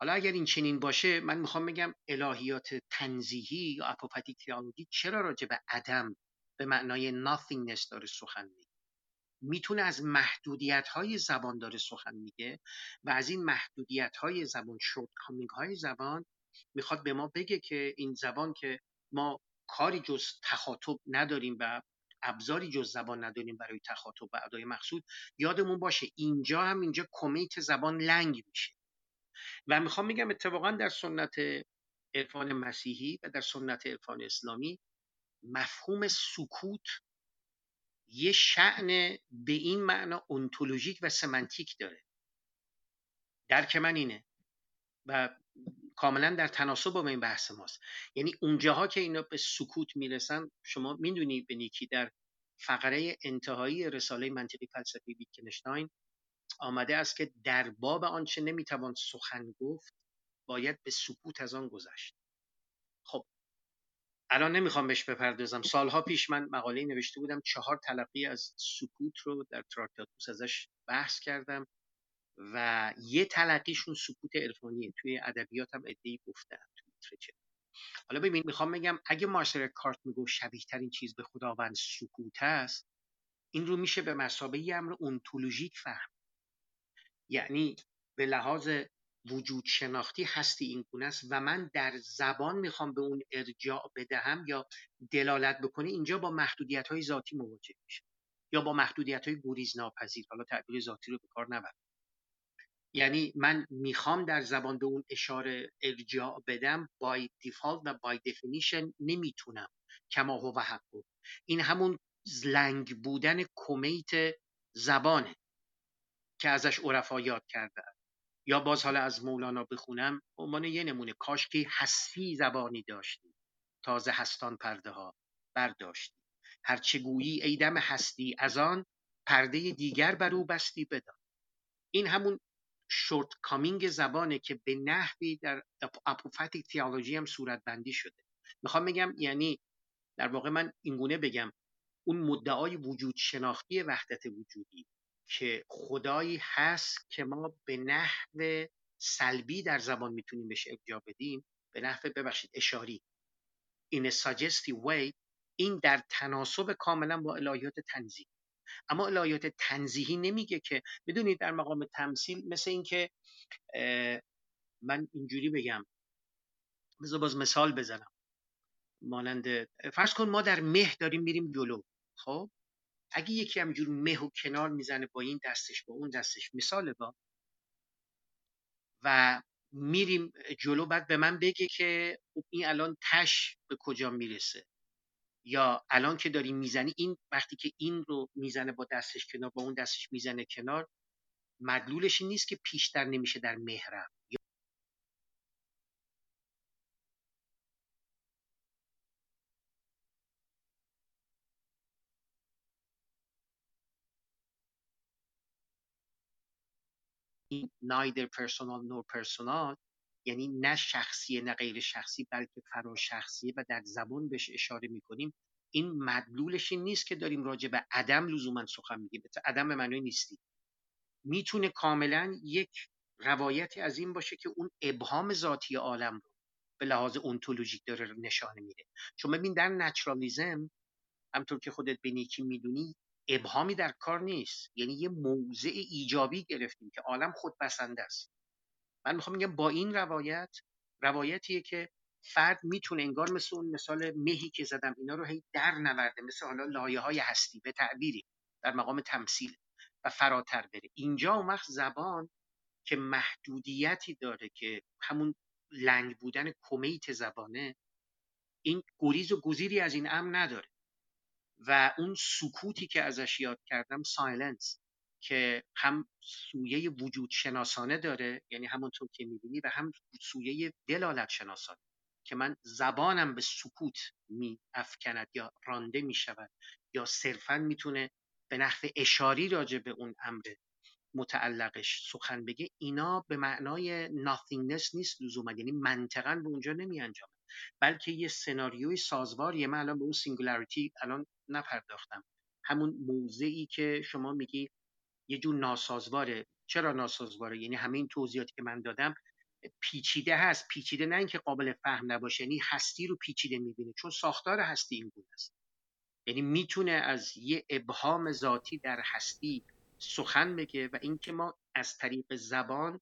حالا 0.00 0.12
اگر 0.12 0.32
این 0.32 0.44
چنین 0.44 0.78
باشه 0.78 1.20
من 1.20 1.38
می‌خوام 1.38 1.66
بگم 1.66 1.94
الهیات 2.08 2.68
تنزیهی 2.90 3.74
یا 3.78 3.86
apophatic 3.86 4.36
theology 4.44 4.86
چرا 4.90 5.20
راجع 5.20 5.46
به 5.46 5.60
عدم 5.68 6.16
به 6.58 6.66
معنای 6.66 7.24
nothingness 7.24 7.88
داره 7.90 8.06
سخن 8.06 8.48
میگه؟ 8.48 8.68
می‌تونه 9.42 9.82
از 9.82 10.04
محدودیت 10.04 10.88
های 10.88 11.18
زبان 11.18 11.58
داره 11.58 11.78
سخن 11.78 12.14
میگه 12.14 12.60
و 13.04 13.10
از 13.10 13.30
این 13.30 13.44
محدودیت 13.44 14.16
های 14.16 14.44
زبان 14.46 14.78
shortcoming 14.80 15.50
های 15.50 15.74
زبان 15.74 16.24
می‌خواد 16.74 17.02
به 17.02 17.12
ما 17.12 17.32
بگه 17.34 17.58
که 17.58 17.94
این 17.96 18.14
زبان 18.14 18.52
که 18.52 18.80
ما 19.12 19.40
کاری 19.66 20.00
جز 20.00 20.24
تخاطب 20.42 20.96
نداریم 21.06 21.56
و 21.60 21.82
ابزاری 22.22 22.70
جز 22.70 22.92
زبان 22.92 23.24
نداریم 23.24 23.56
برای 23.56 23.80
تخاطب 23.86 24.28
و 24.32 24.40
ادای 24.44 24.64
مقصود 24.64 25.04
یادمون 25.38 25.78
باشه 25.78 26.06
اینجا 26.14 26.62
هم 26.62 26.80
اینجا 26.80 27.06
کمیت 27.12 27.60
زبان 27.60 28.00
لنگ 28.00 28.42
میشه. 28.48 28.72
و 29.66 29.80
می‌خوام 29.80 30.06
میگم 30.06 30.30
اتفاقا 30.30 30.70
در 30.70 30.88
سنت 30.88 31.34
عرفان 32.14 32.52
مسیحی 32.52 33.18
و 33.22 33.30
در 33.30 33.40
سنت 33.40 33.86
عرفان 33.86 34.22
اسلامی 34.22 34.78
مفهوم 35.42 36.08
سکوت 36.08 36.86
یه 38.08 38.32
شعن 38.32 38.86
به 39.30 39.52
این 39.52 39.82
معنا 39.82 40.26
ontoloژیک 40.28 40.98
و 41.02 41.08
سمنتیک 41.08 41.76
داره. 41.78 42.02
درک 43.48 43.76
من 43.76 43.96
اینه. 43.96 44.24
و 45.06 45.36
کاملا 46.02 46.34
در 46.34 46.48
تناسب 46.48 46.90
با 46.90 47.08
این 47.08 47.20
بحث 47.20 47.50
ماست. 47.50 47.80
یعنی 48.14 48.32
اونجاها 48.40 48.86
که 48.86 49.00
اینا 49.00 49.22
به 49.22 49.36
سکوت 49.36 49.96
می‌رسن 49.96 50.50
شما 50.64 50.96
می‌دونی 51.00 51.40
به 51.40 51.54
نیکی 51.54 51.86
در 51.86 52.10
فقره 52.60 53.18
انتهایی 53.24 53.90
رساله 53.90 54.30
منطقی 54.30 54.66
فلسفی 54.66 55.14
ویتکنشتاین 55.14 55.90
آمده 56.60 56.96
است 56.96 57.16
که 57.16 57.32
در 57.44 57.70
باب 57.70 58.04
آنچه 58.04 58.42
نمی‌توان 58.42 58.94
سخن 58.94 59.54
گفت 59.60 59.94
باید 60.48 60.78
به 60.82 60.90
سکوت 60.90 61.40
از 61.40 61.54
آن 61.54 61.68
گذشت. 61.68 62.16
خب 63.06 63.26
الان 64.30 64.56
نمی‌خوام 64.56 64.86
بهش 64.86 65.04
بپردازم. 65.04 65.62
سالها 65.62 66.02
پیش 66.02 66.30
من 66.30 66.48
مقاله 66.50 66.84
نوشته 66.84 67.20
بودم 67.20 67.40
چهار 67.44 67.80
تلقی 67.84 68.26
از 68.26 68.54
سکوت 68.56 69.18
رو 69.24 69.44
در 69.50 69.62
تراکتاتوس 69.74 70.28
ازش 70.28 70.68
بحث 70.88 71.20
کردم. 71.20 71.66
و 72.54 72.94
یه 72.98 73.24
تلقیشون 73.24 73.94
سکوت 73.94 74.36
عرفانیه 74.36 74.92
توی 74.96 75.18
ادبیات 75.18 75.74
هم 75.74 75.82
ادعی 75.86 76.20
گفتن 76.26 76.56
توی 77.02 77.18
حالا 78.10 78.20
ببین 78.20 78.42
می‌خوام 78.46 78.72
بگم 78.72 78.98
اگه 79.06 79.26
مارسل 79.26 79.68
کارت 79.74 79.98
میگو 80.04 80.26
شبیه 80.26 80.60
ترین 80.70 80.90
چیز 80.90 81.14
به 81.14 81.22
خداوند 81.22 81.74
سکوت 81.74 82.42
است 82.42 82.88
این 83.54 83.66
رو 83.66 83.76
میشه 83.76 84.02
به 84.02 84.14
مسابقه 84.14 84.74
امر 84.74 84.92
اونتولوژیک 84.98 85.78
فهم. 85.78 86.10
یعنی 87.28 87.76
به 88.18 88.26
لحاظ 88.26 88.70
وجود 89.30 89.64
شناختی 89.66 90.24
هستی 90.24 90.64
این 90.64 90.84
گونه 90.90 91.06
است 91.06 91.24
و 91.30 91.40
من 91.40 91.70
در 91.74 91.98
زبان 91.98 92.58
می‌خوام 92.58 92.94
به 92.94 93.00
اون 93.00 93.22
ارجاع 93.32 93.92
بدهم 93.96 94.44
یا 94.48 94.66
دلالت 95.10 95.58
بکنه 95.62 95.88
اینجا 95.88 96.18
با 96.18 96.30
محدودیت 96.30 96.88
های 96.88 97.02
ذاتی 97.02 97.36
مواجه 97.36 97.74
میشه 97.86 98.02
یا 98.52 98.60
با 98.60 98.72
محدودیت 98.72 99.28
های 99.28 99.40
گریز 99.44 99.76
ناپذیر 99.76 100.24
حالا 100.30 100.44
تعبیر 100.44 100.80
ذاتی 100.80 101.12
رو 101.12 101.18
به 101.18 101.28
کار 101.30 101.46
نبر. 101.50 101.70
یعنی 102.94 103.32
من 103.36 103.66
می‌خوام 103.70 104.24
در 104.24 104.40
زبان 104.40 104.78
به 104.78 104.86
اون 104.86 105.04
اشاره 105.10 105.70
ارجاع 105.82 106.42
بدم 106.46 106.88
بای 106.98 107.30
دیفالت 107.40 107.82
و 107.84 107.94
بای 108.02 108.20
دفینیشن 108.26 108.92
نمی‌تونم. 109.00 109.68
کما 110.12 110.36
هو 110.36 110.52
و 110.56 110.60
حقو 110.60 111.02
این 111.46 111.60
همون 111.60 111.98
لنگ 112.44 113.02
بودن 113.02 113.44
کمیت 113.56 114.10
زبانه 114.76 115.36
که 116.40 116.48
ازش 116.48 116.78
عرفا 116.78 117.20
یاد 117.20 117.42
کرده 117.48 117.82
یا 118.46 118.60
باز 118.60 118.82
حالا 118.84 119.00
از 119.00 119.24
مولانا 119.24 119.64
بخونم 119.64 120.22
عنوان 120.38 120.64
یه 120.64 120.84
نمونه 120.84 121.12
کاش 121.18 121.48
که 121.48 121.66
هستی 121.70 122.36
زبانی 122.36 122.84
داشتی. 122.88 123.34
تازه 123.84 124.12
هستان 124.12 124.56
پرده 124.56 124.90
ها 124.90 125.14
برداشتی 125.56 126.14
هرچه 126.64 126.98
گویی 126.98 127.42
ایدم 127.42 127.76
هستی 127.76 128.36
از 128.38 128.58
آن 128.58 128.86
پرده 129.26 129.70
دیگر 129.70 130.14
بر 130.14 130.34
او 130.34 130.44
بستی 130.46 130.84
بدان. 130.84 131.16
این 131.94 132.06
همون 132.06 132.40
شورت 132.94 133.28
کامینگ 133.42 133.88
زبانه 133.88 134.38
که 134.38 134.60
به 134.64 134.74
نحوی 134.74 135.36
در 135.36 135.62
اپوفتیک 136.06 136.66
تیالوجی 136.66 137.16
هم 137.16 137.26
صورت 137.26 137.62
بندی 137.66 137.92
شده. 137.92 138.22
می‌خوام 138.62 138.84
بگم 138.84 139.14
یعنی 139.16 139.60
در 140.18 140.28
واقع 140.28 140.50
من 140.50 140.72
اینگونه 140.82 141.18
بگم 141.18 141.52
اون 142.06 142.18
مدعای 142.18 142.76
وجود 142.76 143.14
شناختی 143.16 143.82
وحدت 143.82 144.26
وجودی 144.26 144.86
که 145.28 145.64
خدایی 145.68 146.38
هست 146.42 147.10
که 147.10 147.24
ما 147.24 147.54
به 147.64 147.76
نحو 147.76 148.66
سلبی 148.98 149.62
در 149.62 149.78
زبان 149.78 150.12
می‌تونیم 150.12 150.48
بهش 150.48 150.68
ارجاع 150.68 151.02
بدیم 151.06 151.44
به 151.74 151.80
نحو 151.80 152.10
ببخشید 152.16 152.50
اشاری. 152.54 153.02
A 153.94 154.10
suggestive 154.10 154.78
way 154.86 155.12
این 155.58 155.80
در 155.82 156.02
تناسب 156.10 156.72
کاملا 156.72 157.20
با 157.20 157.36
الهیات 157.36 157.74
تنزیه 157.88 158.26
اما 158.88 159.06
الهیات 159.06 159.46
تنزیهی 159.46 160.16
نمیگه 160.16 160.60
که 160.60 160.82
بدونید 161.06 161.40
در 161.40 161.50
مقام 161.50 161.84
تمثیل 161.84 162.48
مثل 162.48 162.70
اینکه 162.70 163.10
من 164.82 165.08
اینجوری 165.14 165.50
بگم. 165.50 165.86
بذار 167.02 167.20
باز 167.20 167.36
مثال 167.36 167.72
بزنم. 167.72 168.12
مانند 169.02 169.68
فرض 169.94 170.14
کن 170.14 170.28
ما 170.28 170.42
در 170.42 170.60
مه 170.60 170.94
داریم 171.00 171.22
میریم 171.22 171.52
جلو. 171.52 171.82
خب؟ 172.18 172.50
اگه 173.12 173.30
یکی 173.30 173.60
همینجور 173.60 173.88
مه 173.88 174.20
و 174.20 174.30
کنار 174.42 174.68
می‌زنه 174.68 175.06
با 175.06 175.20
این 175.20 175.40
دستش 175.44 175.84
با 175.84 175.94
اون 175.94 176.10
دستش 176.10 176.50
مثال 176.54 176.92
با. 176.92 177.14
و 179.02 179.42
میریم 179.72 180.32
جلو 180.58 180.86
بعد 180.86 181.06
به 181.06 181.16
من 181.16 181.38
بگه 181.38 181.66
که 181.66 182.18
خب 182.34 182.44
این 182.50 182.66
الان 182.66 182.96
تش 183.12 183.56
به 183.68 183.76
کجا 183.80 184.10
می‌رسه. 184.10 184.66
یا 185.44 185.84
الان 185.90 186.16
که 186.16 186.28
داری 186.28 186.52
می‌زنی 186.52 186.94
این 186.96 187.16
وقتی 187.32 187.56
که 187.56 187.72
این 187.78 188.04
رو 188.08 188.28
می‌زنه 188.34 188.72
با 188.72 188.86
دستش 188.92 189.26
کنار 189.32 189.50
با 189.54 189.62
اون 189.62 189.74
دستش 189.74 190.12
می‌زنه 190.12 190.46
کنار 190.50 190.88
مدلولش 191.60 192.20
این 192.22 192.30
نیست 192.30 192.48
که 192.48 192.58
پیشتر 192.64 193.04
نمیشه 193.04 193.40
در 193.40 193.56
مهرم 193.56 194.08
نایدر 207.82 208.26
پرسونال 208.26 208.86
نور 208.86 209.04
پرسونال 209.14 209.76
یعنی 210.24 210.48
نه 210.48 210.76
شخصی 210.76 211.40
نه 211.40 211.54
غیر 211.54 211.80
شخصی 211.80 212.26
بلکه 212.30 212.62
فرا 212.72 212.94
شخصیه 212.94 213.52
و 213.56 213.64
در 213.68 213.82
زبان 213.84 214.28
بهش 214.28 214.50
اشاره 214.54 214.88
می‌کنیم. 214.88 215.34
این 215.74 215.90
مدلولش 215.90 216.72
این 216.72 216.82
نیست 216.82 217.06
که 217.06 217.14
داریم 217.14 217.44
راجع 217.44 217.68
به 217.68 217.86
عدم 217.90 218.28
لزوما 218.28 218.66
سخن 218.66 219.00
میگیم. 219.00 219.22
عدم 219.44 219.68
به 219.68 219.74
معنای 219.74 220.00
نیستی. 220.00 220.38
می‌تونه 221.24 221.68
کاملا 221.68 222.34
یک 222.44 222.70
روایتی 223.18 223.80
از 223.80 223.98
این 223.98 224.12
باشه 224.12 224.36
که 224.36 224.48
اون 224.56 224.70
ابهام 224.82 225.32
ذاتی 225.32 225.76
عالم 225.76 226.14
رو 226.14 226.30
به 226.80 226.86
لحاظ 226.86 227.16
اونتولوژیک 227.16 227.82
داره 227.86 228.14
نشانه 228.18 228.60
میده. 228.60 228.84
چون 229.16 229.30
ببین 229.30 229.54
در 229.54 229.68
نچرالیزم 229.68 230.70
همطور 231.34 231.58
که 231.58 231.70
خودت 231.70 231.98
به 232.02 232.10
نیکی 232.10 232.42
می‌دونی 232.42 232.94
ابهامی 233.28 233.74
در 233.74 233.92
کار 233.98 234.20
نیست. 234.20 234.70
یعنی 234.76 234.94
یه 234.94 235.08
موضع 235.08 235.70
ایجابی 235.72 236.44
گرفتیم 236.44 236.90
که 236.94 237.00
عالم 237.00 237.32
خود 237.32 237.54
بسنده 237.60 238.02
است. 238.02 238.30
من 239.06 239.16
می‌خوام 239.16 239.36
میگم 239.36 239.56
با 239.56 239.68
این 239.68 239.94
روایت 239.94 240.56
روایتیه 241.02 241.60
که 241.60 241.88
فرد 242.24 242.60
می‌تونه 242.62 243.02
انگار 243.02 243.30
مثل 243.30 243.56
اون 243.56 243.70
مثال 243.70 244.12
مهی 244.16 244.50
که 244.50 244.64
زدم 244.64 244.94
اینا 244.98 245.14
رو 245.14 245.24
هی 245.24 245.44
در 245.52 245.74
نورده 245.74 246.22
مثل 246.22 246.46
حالا 246.46 246.64
لایه 246.64 247.00
های 247.00 247.18
هستی 247.18 247.60
به 247.64 247.72
تعبیری 247.72 248.24
در 248.62 248.74
مقام 248.74 249.00
تمثیل 249.00 249.56
و 250.04 250.10
فراتر 250.10 250.68
بره. 250.72 250.90
اینجا 250.94 251.34
اون 251.34 251.46
وقت 251.46 251.66
زبان 251.68 252.30
که 252.86 252.96
محدودیتی 252.96 254.14
داره 254.20 254.50
که 254.54 254.82
همون 255.02 255.34
لنگ 255.70 256.16
بودن 256.16 256.52
کمیت 256.62 257.12
زبانه 257.12 257.74
این 258.64 258.82
گریز 258.98 259.32
و 259.32 259.40
گزیری 259.40 259.80
از 259.80 259.94
این 259.94 260.10
امر 260.10 260.38
نداره. 260.38 260.68
و 261.66 261.94
اون 261.98 262.14
سکوتی 262.18 262.86
که 262.86 263.02
ازش 263.02 263.40
یاد 263.40 263.60
کردم 263.66 264.02
silence 264.02 264.81
که 265.22 265.64
هم 265.76 266.08
سویه 266.20 266.90
وجود 266.90 267.30
شناسانه 267.30 267.98
داره 267.98 268.42
یعنی 268.50 268.66
همونطور 268.66 269.08
که 269.12 269.24
می‌بینی 269.24 269.60
و 269.64 269.70
هم 269.72 269.92
سویه 270.20 270.72
دلالت 270.88 271.28
شناسانه 271.28 271.78
که 272.26 272.34
من 272.34 272.56
زبانم 272.62 273.34
به 273.34 273.40
سکوت 273.40 273.98
می 274.28 274.58
افکند 274.74 275.26
یا 275.34 275.52
رانده 275.66 276.00
می 276.00 276.14
شود 276.14 276.50
یا 276.94 277.04
صرفا 277.04 277.58
می‌تونه 277.58 278.10
به 278.50 278.58
نحو 278.58 278.88
اشاری 278.96 279.48
راجع 279.48 279.78
به 279.78 279.90
اون 279.90 280.14
امر 280.24 280.42
متعلقش 281.14 282.10
سخن 282.10 282.44
بگه 282.44 282.68
اینا 282.78 283.24
به 283.28 283.36
معنای 283.36 284.08
nothingness 284.08 284.94
نیست 284.94 285.22
لزوما 285.22 285.52
یعنی 285.52 285.72
منطقا 285.72 286.34
به 286.34 286.48
اونجا 286.48 286.72
نمی 286.72 287.00
انجامه 287.00 287.32
بلکه 287.80 288.12
یه 288.12 288.28
سناریوی 288.28 288.96
سازواریه 288.96 289.66
من 289.66 289.78
الان 289.78 289.98
به 289.98 290.04
اون 290.04 290.12
singularity 290.12 290.92
الان 291.02 291.26
نپرداختم. 291.48 292.24
همون 292.64 292.96
موضعی 293.06 293.66
که 293.66 294.02
شما 294.04 294.32
میگی 294.32 294.70
یه 295.32 295.38
جور 295.38 295.54
ناسازواره. 295.54 296.46
چرا 296.66 296.92
ناسازواره؟ 296.92 297.58
یعنی 297.58 297.76
همه 297.76 297.98
این 297.98 298.08
توضیحاتی 298.08 298.52
که 298.56 298.62
من 298.62 298.80
دادم 298.80 299.14
پیچیده 299.80 300.36
هست. 300.36 300.68
پیچیده 300.68 301.06
نه 301.06 301.16
اینکه 301.16 301.38
قابل 301.38 301.72
فهم 301.72 302.12
نباشه 302.12 302.44
یعنی 302.44 302.60
هستی 302.70 303.06
رو 303.06 303.16
پیچیده 303.16 303.58
می‌بینه 303.58 303.92
چون 303.96 304.10
ساختار 304.10 304.60
هستی 304.60 304.96
این 304.96 305.12
گونه 305.14 305.26
است. 305.32 305.54
یعنی 306.26 306.42
می‌تونه 306.42 306.90
از 306.90 307.36
یه 307.36 307.64
ابهام 307.70 308.32
ذاتی 308.32 308.78
در 308.78 309.02
هستی 309.04 309.64
سخن 309.98 310.56
بگه 310.56 310.88
و 310.88 310.98
اینکه 311.02 311.32
ما 311.32 311.58
از 311.74 311.98
طریق 311.98 312.34
زبان 312.34 313.00